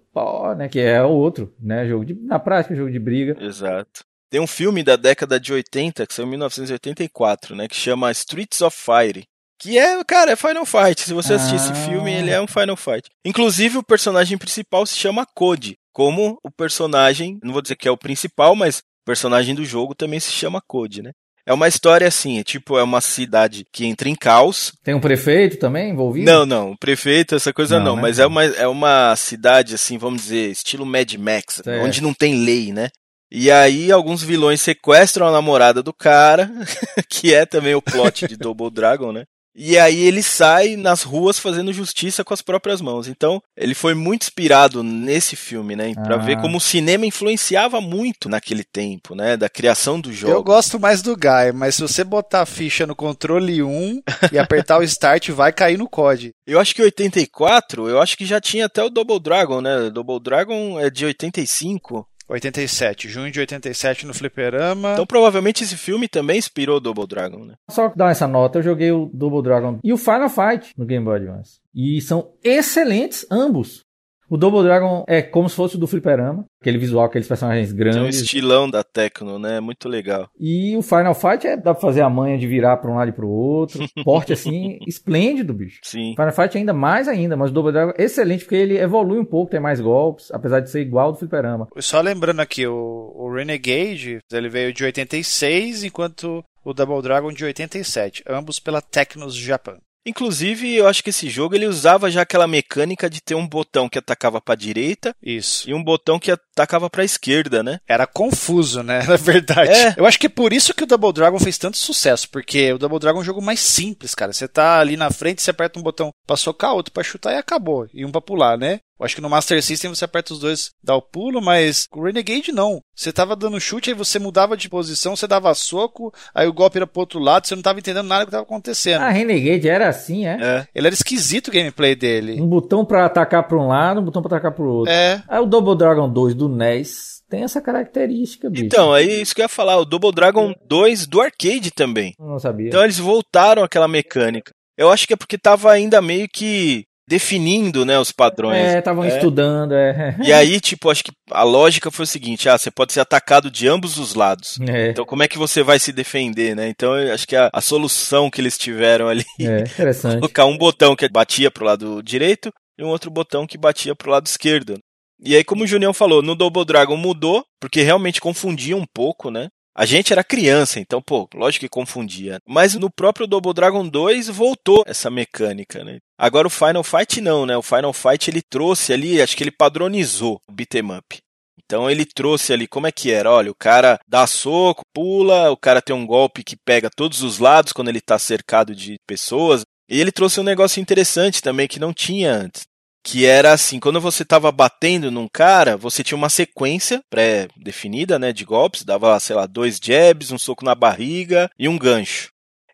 né, 0.56 0.68
que 0.68 0.78
é 0.80 1.02
o 1.02 1.10
outro, 1.10 1.54
né, 1.60 1.86
jogo 1.88 2.04
de, 2.04 2.14
na 2.14 2.38
prática, 2.38 2.74
jogo 2.74 2.90
de 2.90 2.98
briga. 2.98 3.36
Exato. 3.40 4.04
Tem 4.30 4.40
um 4.40 4.46
filme 4.46 4.82
da 4.82 4.96
década 4.96 5.40
de 5.40 5.52
80, 5.52 6.06
que 6.06 6.12
saiu 6.14 6.26
em 6.26 6.30
1984, 6.30 7.54
né, 7.56 7.66
que 7.68 7.76
chama 7.76 8.10
Streets 8.10 8.60
of 8.60 8.76
Fire. 8.76 9.24
Que 9.60 9.76
é, 9.78 10.04
cara, 10.04 10.30
é 10.32 10.36
Final 10.36 10.64
Fight. 10.64 11.00
Se 11.00 11.12
você 11.12 11.34
assistir 11.34 11.56
esse 11.56 11.72
Ah. 11.72 11.74
filme, 11.74 12.12
ele 12.12 12.30
é 12.30 12.40
um 12.40 12.46
Final 12.46 12.76
Fight. 12.76 13.08
Inclusive, 13.24 13.78
o 13.78 13.82
personagem 13.82 14.38
principal 14.38 14.86
se 14.86 14.94
chama 14.96 15.26
Code. 15.34 15.76
Como 15.92 16.38
o 16.44 16.50
personagem, 16.50 17.40
não 17.42 17.52
vou 17.52 17.60
dizer 17.62 17.74
que 17.74 17.88
é 17.88 17.90
o 17.90 17.96
principal, 17.96 18.54
mas 18.54 18.78
o 18.78 18.82
personagem 19.04 19.54
do 19.56 19.64
jogo 19.64 19.96
também 19.96 20.20
se 20.20 20.30
chama 20.30 20.62
Code, 20.64 21.02
né? 21.02 21.10
É 21.48 21.52
uma 21.54 21.66
história 21.66 22.06
assim, 22.06 22.38
é 22.38 22.44
tipo, 22.44 22.76
é 22.76 22.82
uma 22.82 23.00
cidade 23.00 23.64
que 23.72 23.86
entra 23.86 24.06
em 24.06 24.14
caos, 24.14 24.70
Tem 24.84 24.92
um 24.92 25.00
prefeito 25.00 25.56
também 25.56 25.88
envolvido? 25.88 26.30
não, 26.30 26.44
não, 26.44 26.72
o 26.72 26.78
prefeito, 26.78 27.34
essa 27.34 27.54
coisa 27.54 27.78
Não, 27.78 27.86
não, 27.86 27.96
né? 27.96 28.02
mas 28.02 28.18
é 28.18 28.26
uma, 28.26 28.44
é 28.44 28.68
uma 28.68 29.16
cidade, 29.16 29.74
assim, 29.74 29.96
vamos 29.96 30.20
dizer, 30.20 30.50
estilo 30.50 30.84
Mad 30.84 31.10
Max, 31.14 31.62
Certo. 31.64 31.82
onde 31.82 32.02
não 32.02 32.12
tem 32.12 32.44
lei, 32.44 32.70
né? 32.70 32.90
E 33.32 33.50
aí 33.50 33.90
alguns 33.90 34.22
vilões 34.22 34.60
sequestram 34.60 35.26
a 35.26 35.32
namorada 35.32 35.82
do 35.82 35.92
cara, 35.92 36.50
que 37.08 37.32
é 37.32 37.46
também 37.46 37.74
o 37.74 37.80
plot 37.80 38.28
de 38.28 38.36
Double 38.36 38.70
Dragon, 38.70 39.10
né? 39.10 39.24
E 39.60 39.76
aí 39.76 39.98
ele 39.98 40.22
sai 40.22 40.76
nas 40.76 41.02
ruas 41.02 41.36
fazendo 41.36 41.72
justiça 41.72 42.22
com 42.22 42.32
as 42.32 42.40
próprias 42.40 42.80
mãos. 42.80 43.08
Então, 43.08 43.42
ele 43.56 43.74
foi 43.74 43.92
muito 43.92 44.22
inspirado 44.22 44.84
nesse 44.84 45.34
filme, 45.34 45.74
né? 45.74 45.92
Pra 45.94 46.14
Ah. 46.14 46.18
ver 46.18 46.40
como 46.40 46.58
o 46.58 46.60
cinema 46.60 47.04
influenciava 47.04 47.80
muito 47.80 48.28
naquele 48.28 48.62
tempo, 48.62 49.16
né? 49.16 49.36
Da 49.36 49.48
criação 49.48 50.00
do 50.00 50.12
jogo. 50.12 50.32
Eu 50.32 50.44
gosto 50.44 50.78
mais 50.78 51.02
do 51.02 51.16
Guy, 51.16 51.50
mas 51.52 51.74
se 51.74 51.82
você 51.82 52.04
botar 52.04 52.42
a 52.42 52.46
ficha 52.46 52.86
no 52.86 52.94
controle 52.94 53.60
1 53.60 54.00
e 54.32 54.38
apertar 54.38 54.78
o 54.78 54.82
start, 54.84 55.30
vai 55.30 55.52
cair 55.52 55.76
no 55.76 55.88
COD. 55.88 56.30
Eu 56.46 56.60
acho 56.60 56.72
que 56.72 56.80
84, 56.82 57.88
eu 57.88 58.00
acho 58.00 58.16
que 58.16 58.24
já 58.24 58.40
tinha 58.40 58.66
até 58.66 58.84
o 58.84 58.88
Double 58.90 59.18
Dragon, 59.18 59.60
né? 59.60 59.90
Double 59.90 60.20
Dragon 60.20 60.78
é 60.78 60.88
de 60.88 61.04
85. 61.04 62.06
87, 62.28 63.08
junho 63.08 63.30
de 63.30 63.40
87 63.40 64.06
no 64.06 64.14
Fliperama. 64.14 64.92
Então 64.92 65.06
provavelmente 65.06 65.64
esse 65.64 65.76
filme 65.76 66.08
também 66.08 66.38
inspirou 66.38 66.76
o 66.76 66.80
Double 66.80 67.06
Dragon, 67.06 67.44
né? 67.44 67.54
Só 67.70 67.88
dar 67.94 68.10
essa 68.10 68.28
nota, 68.28 68.58
eu 68.58 68.62
joguei 68.62 68.92
o 68.92 69.10
Double 69.12 69.42
Dragon 69.42 69.78
e 69.82 69.92
o 69.92 69.96
Final 69.96 70.28
Fight 70.28 70.72
no 70.76 70.84
Game 70.84 71.04
Boy 71.04 71.16
Advance. 71.16 71.60
E 71.74 72.00
são 72.00 72.32
excelentes 72.42 73.26
ambos. 73.30 73.87
O 74.30 74.36
Double 74.36 74.62
Dragon 74.62 75.04
é 75.08 75.22
como 75.22 75.48
se 75.48 75.56
fosse 75.56 75.76
o 75.76 75.78
do 75.78 75.86
Fliperama, 75.86 76.44
aquele 76.60 76.76
visual, 76.78 77.04
aqueles 77.06 77.26
personagens 77.26 77.68
Tem 77.68 77.74
um 77.76 77.78
grandes. 77.78 78.20
estilão 78.20 78.68
da 78.68 78.84
Tecno, 78.84 79.38
né? 79.38 79.58
Muito 79.60 79.88
legal. 79.88 80.28
E 80.38 80.76
o 80.76 80.82
Final 80.82 81.14
Fight 81.14 81.46
é, 81.46 81.56
dá 81.56 81.72
pra 81.72 81.80
fazer 81.80 82.02
a 82.02 82.10
manha 82.10 82.36
de 82.36 82.46
virar 82.46 82.76
pra 82.76 82.90
um 82.90 82.96
lado 82.96 83.08
e 83.08 83.12
pro 83.12 83.28
outro. 83.28 83.86
Porte 84.04 84.32
assim, 84.32 84.78
esplêndido, 84.86 85.54
bicho. 85.54 85.80
Sim. 85.82 86.14
Final 86.14 86.32
Fight 86.32 86.58
ainda 86.58 86.72
mais 86.74 87.08
ainda, 87.08 87.36
mas 87.36 87.50
o 87.50 87.54
Double 87.54 87.72
Dragon 87.72 87.92
é 87.96 88.04
excelente 88.04 88.44
porque 88.44 88.56
ele 88.56 88.76
evolui 88.78 89.18
um 89.18 89.24
pouco, 89.24 89.50
tem 89.50 89.60
mais 89.60 89.80
golpes, 89.80 90.30
apesar 90.30 90.60
de 90.60 90.70
ser 90.70 90.80
igual 90.80 91.06
ao 91.06 91.12
do 91.12 91.18
Fliperama. 91.18 91.68
Só 91.78 92.00
lembrando 92.00 92.40
aqui, 92.40 92.66
o, 92.66 93.12
o 93.14 93.32
Renegade, 93.32 94.18
ele 94.30 94.48
veio 94.48 94.72
de 94.72 94.84
86, 94.84 95.84
enquanto 95.84 96.44
o 96.64 96.74
Double 96.74 97.00
Dragon 97.00 97.32
de 97.32 97.44
87, 97.44 98.24
ambos 98.28 98.60
pela 98.60 98.82
Tecnos 98.82 99.34
Japan. 99.34 99.78
Inclusive, 100.06 100.74
eu 100.74 100.86
acho 100.86 101.02
que 101.02 101.10
esse 101.10 101.28
jogo 101.28 101.54
ele 101.54 101.66
usava 101.66 102.10
já 102.10 102.22
aquela 102.22 102.46
mecânica 102.46 103.10
de 103.10 103.20
ter 103.20 103.34
um 103.34 103.46
botão 103.46 103.88
que 103.88 103.98
atacava 103.98 104.40
pra 104.40 104.54
direita 104.54 105.14
Isso. 105.22 105.68
e 105.68 105.74
um 105.74 105.82
botão 105.82 106.18
que 106.18 106.30
atacava 106.30 106.88
pra 106.88 107.04
esquerda, 107.04 107.62
né? 107.62 107.80
Era 107.86 108.06
confuso, 108.06 108.82
né? 108.82 109.02
Na 109.06 109.16
verdade. 109.16 109.70
É. 109.70 109.94
Eu 109.96 110.06
acho 110.06 110.18
que 110.18 110.26
é 110.26 110.30
por 110.30 110.52
isso 110.52 110.72
que 110.74 110.84
o 110.84 110.86
Double 110.86 111.12
Dragon 111.12 111.38
fez 111.38 111.58
tanto 111.58 111.76
sucesso, 111.76 112.28
porque 112.30 112.72
o 112.72 112.78
Double 112.78 112.98
Dragon 112.98 113.18
é 113.18 113.22
um 113.22 113.24
jogo 113.24 113.42
mais 113.42 113.60
simples, 113.60 114.14
cara. 114.14 114.32
Você 114.32 114.48
tá 114.48 114.78
ali 114.78 114.96
na 114.96 115.10
frente, 115.10 115.42
você 115.42 115.50
aperta 115.50 115.78
um 115.78 115.82
botão 115.82 116.10
pra 116.26 116.36
socar, 116.36 116.72
outro 116.72 116.92
pra 116.92 117.02
chutar 117.02 117.32
e 117.32 117.36
acabou. 117.36 117.86
E 117.92 118.04
um 118.04 118.10
pra 118.10 118.20
pular, 118.20 118.56
né? 118.56 118.80
Eu 118.98 119.04
acho 119.04 119.14
que 119.14 119.20
no 119.20 119.30
Master 119.30 119.62
System 119.62 119.94
você 119.94 120.04
aperta 120.04 120.32
os 120.32 120.40
dois, 120.40 120.72
dá 120.82 120.96
o 120.96 121.02
pulo, 121.02 121.40
mas 121.40 121.86
o 121.92 122.02
Renegade 122.02 122.50
não. 122.50 122.80
Você 122.94 123.12
tava 123.12 123.36
dando 123.36 123.60
chute, 123.60 123.90
aí 123.90 123.94
você 123.94 124.18
mudava 124.18 124.56
de 124.56 124.68
posição, 124.68 125.14
você 125.14 125.26
dava 125.26 125.54
soco, 125.54 126.12
aí 126.34 126.48
o 126.48 126.52
golpe 126.52 126.78
era 126.78 126.86
pro 126.86 127.00
outro 127.00 127.20
lado, 127.20 127.46
você 127.46 127.54
não 127.54 127.62
tava 127.62 127.78
entendendo 127.78 128.06
nada 128.06 128.24
do 128.24 128.26
que 128.26 128.32
tava 128.32 128.42
acontecendo. 128.42 129.02
A 129.02 129.10
Renegade 129.10 129.68
era 129.68 129.88
assim, 129.88 130.26
é? 130.26 130.36
É. 130.40 130.66
Ele 130.74 130.88
era 130.88 130.94
esquisito 130.94 131.48
o 131.48 131.52
gameplay 131.52 131.94
dele. 131.94 132.40
Um 132.40 132.48
botão 132.48 132.84
pra 132.84 133.06
atacar 133.06 133.46
pra 133.46 133.56
um 133.56 133.68
lado, 133.68 134.00
um 134.00 134.04
botão 134.04 134.20
pra 134.20 134.36
atacar 134.36 134.52
pro 134.52 134.68
outro. 134.68 134.92
É. 134.92 135.22
Aí 135.28 135.40
o 135.40 135.46
Double 135.46 135.76
Dragon 135.76 136.08
2 136.08 136.34
do 136.34 136.48
NES 136.48 137.22
tem 137.28 137.44
essa 137.44 137.60
característica, 137.60 138.50
bicho. 138.50 138.64
Então, 138.64 138.92
aí 138.92 139.20
isso 139.20 139.34
que 139.34 139.40
eu 139.40 139.44
ia 139.44 139.48
falar, 139.48 139.76
o 139.76 139.84
Double 139.84 140.12
Dragon 140.12 140.52
2 140.66 141.06
do 141.06 141.20
arcade 141.20 141.70
também. 141.70 142.14
Eu 142.18 142.26
não 142.26 142.38
sabia. 142.38 142.68
Então 142.68 142.82
eles 142.82 142.98
voltaram 142.98 143.62
àquela 143.62 143.86
mecânica. 143.86 144.50
Eu 144.76 144.90
acho 144.90 145.06
que 145.06 145.12
é 145.12 145.16
porque 145.16 145.36
tava 145.36 145.70
ainda 145.70 146.00
meio 146.00 146.28
que 146.32 146.84
definindo, 147.08 147.84
né, 147.84 147.98
os 147.98 148.12
padrões. 148.12 148.56
é, 148.56 148.78
estavam 148.78 149.04
É. 149.04 149.08
estudando, 149.08 149.72
é. 149.72 150.16
E 150.22 150.32
aí, 150.32 150.60
tipo, 150.60 150.90
acho 150.90 151.02
que 151.02 151.10
a 151.30 151.42
lógica 151.42 151.90
foi 151.90 152.04
o 152.04 152.06
seguinte: 152.06 152.48
ah, 152.48 152.58
você 152.58 152.70
pode 152.70 152.92
ser 152.92 153.00
atacado 153.00 153.50
de 153.50 153.66
ambos 153.66 153.98
os 153.98 154.14
lados. 154.14 154.58
É, 154.68 154.90
Então, 154.90 155.04
como 155.04 155.22
é 155.22 155.28
que 155.28 155.38
você 155.38 155.62
vai 155.62 155.78
se 155.78 155.92
defender, 155.92 156.54
né? 156.54 156.68
Então, 156.68 156.96
eu 156.98 157.12
acho 157.14 157.26
que 157.26 157.34
a, 157.34 157.48
a 157.52 157.60
solução 157.60 158.30
que 158.30 158.40
eles 158.40 158.58
tiveram 158.58 159.08
ali 159.08 159.24
é, 159.40 159.60
interessante. 159.62 160.18
colocar 160.20 160.44
um 160.44 160.58
botão 160.58 160.94
que 160.94 161.08
batia 161.08 161.50
pro 161.50 161.64
lado 161.64 162.02
direito 162.02 162.52
e 162.78 162.84
um 162.84 162.88
outro 162.88 163.10
botão 163.10 163.46
que 163.46 163.56
batia 163.58 163.94
pro 163.94 164.10
lado 164.10 164.26
esquerdo. 164.26 164.78
E 165.20 165.34
aí, 165.34 165.42
como 165.42 165.64
o 165.64 165.66
Junião 165.66 165.92
falou, 165.92 166.22
no 166.22 166.36
Double 166.36 166.64
Dragon 166.64 166.96
mudou, 166.96 167.44
porque 167.60 167.82
realmente 167.82 168.20
confundia 168.20 168.76
um 168.76 168.84
pouco, 168.94 169.30
né? 169.30 169.48
A 169.76 169.84
gente 169.86 170.12
era 170.12 170.24
criança, 170.24 170.80
então, 170.80 171.00
pô, 171.00 171.28
lógico 171.34 171.64
que 171.64 171.68
confundia. 171.68 172.38
Mas 172.48 172.74
no 172.74 172.90
próprio 172.90 173.28
Double 173.28 173.52
Dragon 173.54 173.88
2 173.88 174.28
voltou 174.28 174.82
essa 174.86 175.08
mecânica, 175.08 175.84
né? 175.84 175.98
Agora 176.18 176.48
o 176.48 176.50
Final 176.50 176.82
Fight 176.82 177.20
não, 177.20 177.46
né? 177.46 177.56
O 177.56 177.62
Final 177.62 177.92
Fight 177.92 178.28
ele 178.28 178.42
trouxe 178.42 178.92
ali, 178.92 179.22
acho 179.22 179.36
que 179.36 179.44
ele 179.44 179.52
padronizou 179.52 180.40
o 180.48 180.52
beat'em 180.52 180.96
up. 180.96 181.18
Então 181.64 181.88
ele 181.90 182.04
trouxe 182.06 182.52
ali 182.52 182.66
como 182.66 182.86
é 182.86 182.92
que 182.92 183.10
era, 183.12 183.30
olha, 183.30 183.50
o 183.50 183.54
cara 183.54 184.00
dá 184.08 184.26
soco, 184.26 184.82
pula, 184.92 185.50
o 185.50 185.56
cara 185.56 185.82
tem 185.82 185.94
um 185.94 186.06
golpe 186.06 186.42
que 186.42 186.56
pega 186.56 186.88
todos 186.88 187.22
os 187.22 187.38
lados 187.38 187.72
quando 187.72 187.88
ele 187.88 188.00
tá 188.00 188.18
cercado 188.18 188.74
de 188.74 188.96
pessoas. 189.06 189.62
E 189.88 190.00
ele 190.00 190.10
trouxe 190.10 190.40
um 190.40 190.44
negócio 190.44 190.80
interessante 190.80 191.42
também 191.42 191.68
que 191.68 191.78
não 191.78 191.92
tinha 191.92 192.32
antes. 192.32 192.66
que 193.04 193.24
era 193.24 193.52
assim, 193.52 193.80
quando 193.80 194.00
você 194.00 194.22
tava 194.22 194.52
batendo 194.52 195.10
num 195.10 195.26
cara, 195.32 195.78
você 195.78 196.04
tinha 196.04 196.16
uma 196.16 196.28
sequência 196.28 197.00
pré-definida, 197.08 198.18
né, 198.18 198.34
de 198.34 198.44
golpes, 198.44 198.84
dava, 198.84 199.18
sei 199.18 199.34
lá, 199.34 199.46
dois 199.46 199.78
jabs, 199.82 200.30
um 200.30 200.38
soco 200.38 200.62
na 200.62 200.74
barriga 200.74 201.50
e 201.58 201.68
um 201.68 201.78
gancho. 201.78 202.28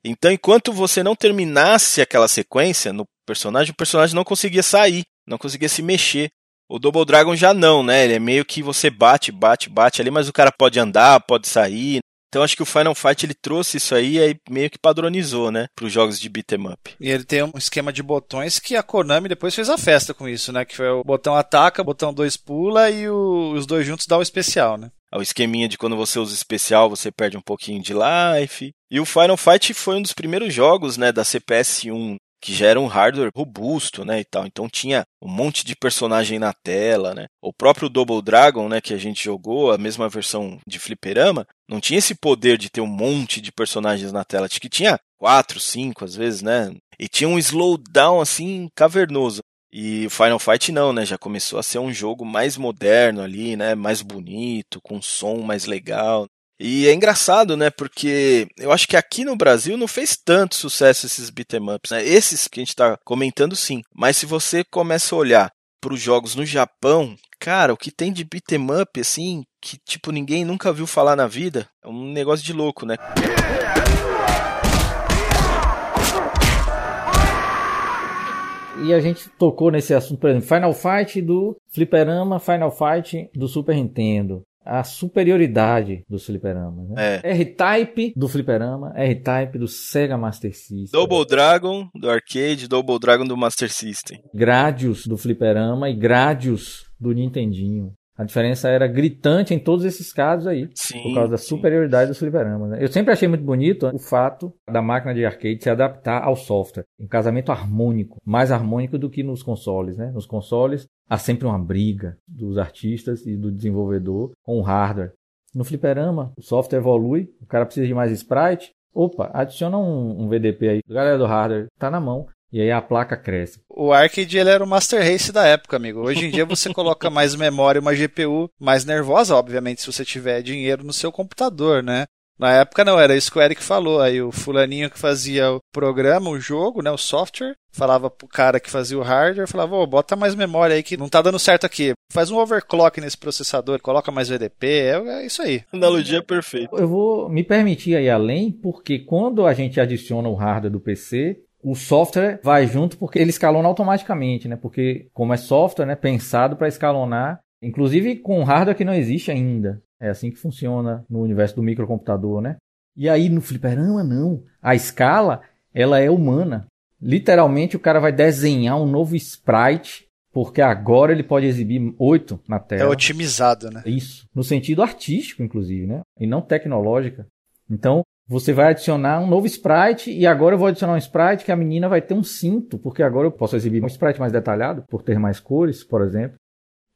Então, 0.05 0.33
enquanto 0.33 0.73
você 0.73 1.03
não 1.03 1.15
terminasse 1.15 2.03
aquela 2.03 2.27
sequência 2.27 2.93
no 2.93 3.07
personagem, 3.25 3.73
o 3.73 3.77
personagem 3.77 4.15
não 4.15 4.25
conseguia 4.25 4.63
sair, 4.63 5.03
não 5.27 5.39
conseguia 5.39 5.69
se 5.69 5.83
mexer. 5.83 6.31
O 6.69 6.79
Double 6.79 7.05
Dragon 7.05 7.37
já 7.37 7.53
não, 7.53 7.83
né? 7.83 8.05
Ele 8.05 8.15
é 8.15 8.19
meio 8.19 8.45
que 8.45 8.63
você 8.63 8.89
bate, 8.89 9.31
bate, 9.31 9.69
bate 9.69 10.01
ali, 10.01 10.11
mas 10.11 10.29
o 10.29 10.33
cara 10.33 10.51
pode 10.51 10.79
andar, 10.81 11.21
pode 11.21 11.47
sair. 11.47 12.01
Então 12.35 12.43
acho 12.43 12.57
que 12.57 12.63
o 12.65 12.67
Final 12.67 12.97
Fight 12.97 13.25
ele 13.25 13.33
trouxe 13.33 13.77
isso 13.77 13.95
aí 13.95 14.19
e 14.19 14.37
meio 14.51 14.69
que 14.69 14.77
padronizou, 14.77 15.53
né, 15.53 15.69
para 15.73 15.87
os 15.87 15.93
jogos 15.93 16.19
de 16.19 16.29
beat'em 16.29 16.67
up. 16.67 16.97
E 16.99 17.09
ele 17.09 17.23
tem 17.23 17.45
um 17.45 17.53
esquema 17.55 17.93
de 17.93 18.03
botões 18.03 18.59
que 18.59 18.75
a 18.75 18.83
Konami 18.83 19.29
depois 19.29 19.55
fez 19.55 19.71
a 19.71 19.79
festa 19.79 20.13
com 20.13 20.29
isso, 20.29 20.53
né, 20.53 20.65
que 20.65 20.75
foi 20.75 20.89
o 20.89 21.05
botão 21.05 21.37
ataca, 21.37 21.81
o 21.81 21.85
botão 21.85 22.13
2 22.13 22.37
pula 22.39 22.91
e 22.91 23.09
o, 23.09 23.53
os 23.53 23.67
dois 23.67 23.87
juntos 23.87 24.09
dá 24.09 24.19
o 24.19 24.23
especial, 24.23 24.77
né? 24.77 24.91
O 25.15 25.23
esqueminha 25.23 25.69
de 25.69 25.79
quando 25.79 25.95
você 25.95 26.19
usa 26.19 26.35
especial, 26.35 26.91
você 26.91 27.13
perde 27.13 27.37
um 27.37 27.41
pouquinho 27.41 27.81
de 27.81 27.93
life. 27.95 28.73
E 28.91 28.99
o 28.99 29.05
Final 29.05 29.37
Fight 29.37 29.73
foi 29.73 29.95
um 29.95 30.03
dos 30.03 30.13
primeiros 30.13 30.53
jogos, 30.53 30.97
né, 30.97 31.13
da 31.13 31.23
CPS 31.23 31.85
1 31.85 32.17
que 32.45 32.53
já 32.53 32.67
era 32.67 32.79
um 32.79 32.87
hardware 32.87 33.31
robusto, 33.35 34.05
né, 34.05 34.21
e 34.21 34.25
tal. 34.25 34.47
Então 34.47 34.69
tinha 34.69 35.07
um 35.23 35.29
monte 35.29 35.65
de 35.65 35.75
personagem 35.75 36.39
na 36.39 36.53
tela, 36.53 37.15
né. 37.15 37.25
O 37.43 37.55
próprio 37.55 37.89
Double 37.89 38.21
Dragon, 38.21 38.69
né, 38.69 38.83
que 38.83 38.93
a 38.93 38.99
gente 38.99 39.25
jogou, 39.25 39.73
a 39.73 39.79
mesma 39.79 40.11
versão 40.11 40.59
de 40.69 40.79
fliperama, 40.79 41.47
não 41.67 41.81
tinha 41.81 41.99
esse 41.99 42.15
poder 42.15 42.59
de 42.59 42.69
ter 42.69 42.83
um 42.83 42.87
monte 42.87 43.41
de 43.41 43.51
personagens 43.51 44.13
na 44.13 44.25
tela. 44.25 44.45
Acho 44.45 44.61
que 44.61 44.69
tinha 44.69 44.99
quatro, 45.19 45.59
cinco 45.59 46.05
às 46.05 46.15
vezes, 46.15 46.43
né. 46.43 46.71
E 46.99 47.09
tinha 47.09 47.29
um 47.29 47.39
slowdown 47.39 48.21
assim 48.21 48.69
cavernoso. 48.77 49.41
E 49.73 50.07
o 50.07 50.11
Final 50.11 50.39
Fight 50.39 50.71
não, 50.71 50.93
né? 50.93 51.05
Já 51.05 51.17
começou 51.17 51.59
a 51.59 51.63
ser 51.63 51.79
um 51.79 51.93
jogo 51.93 52.25
mais 52.27 52.57
moderno 52.59 53.23
ali, 53.23 53.57
né? 53.57 53.75
Mais 53.75 54.03
bonito, 54.03 54.81
com 54.83 55.03
som 55.03 55.39
mais 55.39 55.65
legal. 55.65 56.27
E 56.59 56.87
é 56.87 56.95
engraçado, 56.95 57.57
né? 57.57 57.69
Porque 57.69 58.47
eu 58.59 58.71
acho 58.71 58.87
que 58.87 58.97
aqui 58.97 59.25
no 59.25 59.37
Brasil 59.37 59.77
não 59.77 59.89
fez 59.89 60.17
tanto 60.17 60.55
sucesso 60.55 61.07
esses 61.07 61.29
beat'em 61.29 61.75
ups, 61.75 61.91
né? 61.91 62.05
Esses 62.05 62.47
que 62.47 62.61
a 62.61 62.63
gente 62.63 62.77
tá 62.77 62.97
comentando 63.05 63.57
sim. 63.57 63.83
Mas 63.93 64.17
se 64.17 64.25
você 64.25 64.63
começa 64.63 65.15
a 65.15 65.19
olhar 65.19 65.51
para 65.81 65.93
os 65.93 66.01
jogos 66.01 66.37
no 66.37 66.47
Japão, 66.47 67.17
cara, 67.41 67.73
o 67.73 67.77
que 67.77 67.91
tem 67.91 68.13
de 68.13 68.25
beat'em 68.25 68.67
up, 68.81 69.01
assim, 69.01 69.43
que 69.61 69.77
tipo 69.85 70.13
ninguém 70.13 70.45
nunca 70.45 70.73
viu 70.73 70.87
falar 70.87 71.17
na 71.17 71.27
vida, 71.27 71.69
é 71.85 71.89
um 71.89 72.13
negócio 72.13 72.45
de 72.45 72.53
louco, 72.53 72.87
né? 72.87 72.97
E 78.87 78.93
a 78.93 79.01
gente 79.01 79.29
tocou 79.31 79.71
nesse 79.71 79.93
assunto, 79.93 80.21
por 80.21 80.31
exemplo, 80.31 80.49
Final 80.49 80.73
Fight 80.73 81.21
do 81.21 81.57
Fliperama, 81.73 82.39
Final 82.39 82.71
Fight 82.71 83.29
do 83.35 83.49
Super 83.49 83.75
Nintendo 83.75 84.45
a 84.65 84.83
superioridade 84.83 86.05
do 86.09 86.19
fliperama. 86.19 86.85
Né? 86.89 87.21
É. 87.23 87.31
R-Type 87.33 88.13
do 88.17 88.29
fliperama, 88.29 88.93
R-Type 88.97 89.59
do 89.59 89.69
Sega 89.69 90.17
Master 90.17 90.55
System. 90.55 90.87
Double 90.93 91.27
Dragon 91.27 91.89
do 91.95 92.11
arcade, 92.11 92.69
Double 92.69 92.99
Dragon 92.99 93.25
do 93.25 93.37
Master 93.37 93.71
System. 93.71 94.21
Gradius 94.33 95.07
do 95.07 95.17
fliperama 95.17 95.91
e 95.91 95.95
Gradius 95.95 96.87
do 96.99 97.13
Nintendinho. 97.13 97.93
A 98.17 98.23
diferença 98.23 98.69
era 98.69 98.87
gritante 98.87 99.53
em 99.53 99.59
todos 99.59 99.85
esses 99.85 100.13
casos 100.13 100.47
aí, 100.47 100.69
sim, 100.73 101.03
por 101.03 101.15
causa 101.15 101.33
da 101.33 101.37
superioridade 101.37 102.09
dos 102.09 102.19
fliperamas. 102.19 102.71
Né? 102.71 102.79
Eu 102.81 102.87
sempre 102.87 103.13
achei 103.13 103.27
muito 103.27 103.43
bonito 103.43 103.91
o 103.93 103.99
fato 103.99 104.53
da 104.71 104.81
máquina 104.81 105.13
de 105.13 105.25
arcade 105.25 105.61
se 105.61 105.69
adaptar 105.69 106.23
ao 106.23 106.37
software. 106.37 106.85
Um 106.99 107.09
casamento 107.09 107.51
harmônico, 107.51 108.21
mais 108.25 108.53
harmônico 108.53 108.97
do 108.99 109.11
que 109.11 109.25
nos 109.25 109.43
consoles. 109.43 109.97
Né? 109.97 110.13
Nos 110.13 110.27
consoles 110.27 110.87
há 111.09 111.19
sempre 111.19 111.47
uma 111.47 111.59
briga 111.59 112.17
dos 112.27 112.59
artistas 112.59 113.27
e 113.27 113.37
do 113.37 113.51
desenvolvedor 113.51 114.33
com 114.43 114.59
o 114.59 114.63
hardware. 114.63 115.13
No 115.55 115.65
fliperama, 115.65 116.33
o 116.37 116.43
software 116.43 116.79
evolui, 116.79 117.29
o 117.41 117.47
cara 117.47 117.65
precisa 117.65 117.87
de 117.87 117.95
mais 117.95 118.11
sprite. 118.13 118.73
Opa, 118.93 119.31
adiciona 119.33 119.79
um, 119.79 120.23
um 120.23 120.29
VDP 120.29 120.69
aí. 120.69 120.81
Galera 120.89 121.19
do 121.19 121.27
hardware, 121.27 121.67
tá 121.79 121.91
na 121.91 122.01
mão. 122.01 122.27
E 122.53 122.61
aí 122.61 122.71
a 122.71 122.81
placa 122.81 123.17
cresce. 123.17 123.61
O 123.69 123.93
arcade 123.93 124.39
ele 124.39 124.49
era 124.49 124.63
o 124.63 124.67
master 124.67 125.03
race 125.03 125.33
da 125.33 125.45
época, 125.45 125.77
amigo. 125.77 126.01
Hoje 126.01 126.27
em 126.27 126.31
dia 126.31 126.45
você 126.45 126.71
coloca 126.73 127.11
mais 127.11 127.35
memória, 127.35 127.81
uma 127.81 127.93
GPU 127.93 128.49
mais 128.61 128.85
nervosa, 128.85 129.35
obviamente, 129.35 129.81
se 129.81 129.93
você 129.93 130.05
tiver 130.05 130.41
dinheiro 130.41 130.85
no 130.85 130.93
seu 130.93 131.11
computador, 131.11 131.83
né? 131.83 132.07
Na 132.39 132.53
época 132.53 132.85
não, 132.85 132.99
era 132.99 133.17
isso 133.17 133.31
que 133.31 133.39
o 133.39 133.43
Eric 133.43 133.63
falou. 133.63 134.01
Aí 134.01 134.21
o 134.21 134.33
fulaninho 134.33 134.91
que 134.91 134.99
fazia 134.99 135.53
o 135.53 135.61
programa, 135.73 136.31
o 136.31 136.41
jogo, 136.41 136.83
né, 136.83 136.91
o 136.91 136.99
software, 136.99 137.55
falava 137.73 138.11
pro 138.11 138.29
cara 138.29 138.61
que 138.61 138.71
fazia 138.71 138.99
o 138.99 139.03
hardware, 139.03 139.49
falava, 139.49 139.77
ô, 139.77 139.87
bota 139.87 140.17
mais 140.17 140.35
memória 140.35 140.77
aí 140.77 140.83
que 140.83 140.97
não 140.97 141.09
tá 141.09 141.23
dando 141.23 141.39
certo 141.39 141.65
aqui. 141.65 141.93
Faz 142.13 142.31
um 142.31 142.39
overclock 142.39 143.01
nesse 143.01 143.19
processador, 143.19 143.81
coloca 143.81 144.11
mais 144.11 144.29
VDP, 144.29 144.67
é, 144.67 144.97
é 144.97 145.27
isso 145.27 145.43
aí. 145.43 145.63
Analogia 145.73 146.23
perfeita. 146.23 146.77
Eu 146.77 146.89
vou 146.89 147.29
me 147.29 147.43
permitir 147.43 148.01
ir 148.01 148.11
além, 148.11 148.51
porque 148.51 148.99
quando 148.99 149.47
a 149.47 149.53
gente 149.53 149.81
adiciona 149.81 150.29
o 150.29 150.35
hardware 150.35 150.73
do 150.73 150.81
PC, 150.81 151.39
o 151.63 151.75
software 151.75 152.41
vai 152.43 152.67
junto 152.67 152.99
porque 152.99 153.19
ele 153.19 153.31
escalona 153.31 153.67
automaticamente, 153.67 154.47
né? 154.47 154.57
Porque 154.57 155.09
como 155.13 155.33
é 155.33 155.37
software, 155.37 155.87
né, 155.87 155.97
pensado 155.97 156.57
para 156.57 156.69
escalonar, 156.69 157.41
inclusive 157.63 158.17
com 158.17 158.45
hardware 158.45 158.77
que 158.77 158.85
não 158.85 158.93
existe 158.93 159.31
ainda. 159.31 159.83
É 160.05 160.11
assim 160.11 160.31
que 160.31 160.39
funciona 160.39 161.03
no 161.09 161.23
universo 161.23 161.57
do 161.57 161.63
microcomputador, 161.63 162.43
né? 162.43 162.57
E 162.95 163.09
aí 163.09 163.31
no 163.31 163.41
fliperama 163.41 164.05
não. 164.05 164.43
A 164.61 164.75
escala, 164.75 165.41
ela 165.73 165.99
é 165.99 166.11
humana. 166.11 166.67
Literalmente 167.01 167.75
o 167.75 167.81
cara 167.81 167.99
vai 167.99 168.13
desenhar 168.13 168.79
um 168.79 168.87
novo 168.87 169.17
sprite 169.17 170.07
porque 170.31 170.61
agora 170.61 171.13
ele 171.13 171.23
pode 171.23 171.47
exibir 171.47 171.95
oito 171.99 172.39
na 172.47 172.59
tela. 172.59 172.83
É 172.83 172.87
otimizado, 172.87 173.71
né? 173.71 173.83
Isso. 173.87 174.27
No 174.35 174.45
sentido 174.45 174.83
artístico, 174.83 175.43
inclusive, 175.43 175.87
né? 175.87 176.03
E 176.21 176.27
não 176.27 176.43
tecnológica. 176.43 177.27
Então, 177.71 178.03
você 178.29 178.53
vai 178.53 178.73
adicionar 178.73 179.21
um 179.21 179.27
novo 179.27 179.47
sprite 179.47 180.11
e 180.11 180.27
agora 180.27 180.55
eu 180.55 180.59
vou 180.59 180.69
adicionar 180.69 180.95
um 180.95 180.99
sprite 180.99 181.45
que 181.45 181.53
a 181.53 181.57
menina 181.57 181.89
vai 181.89 182.03
ter 182.03 182.15
um 182.15 182.23
cinto, 182.23 182.79
porque 182.79 183.03
agora 183.03 183.29
eu 183.29 183.33
posso 183.33 183.57
exibir 183.57 183.83
um 183.83 183.87
sprite 183.87 184.21
mais 184.21 184.33
detalhado, 184.33 184.83
por 184.89 185.03
ter 185.03 185.19
mais 185.19 185.41
cores, 185.41 185.83
por 185.83 186.03
exemplo. 186.03 186.37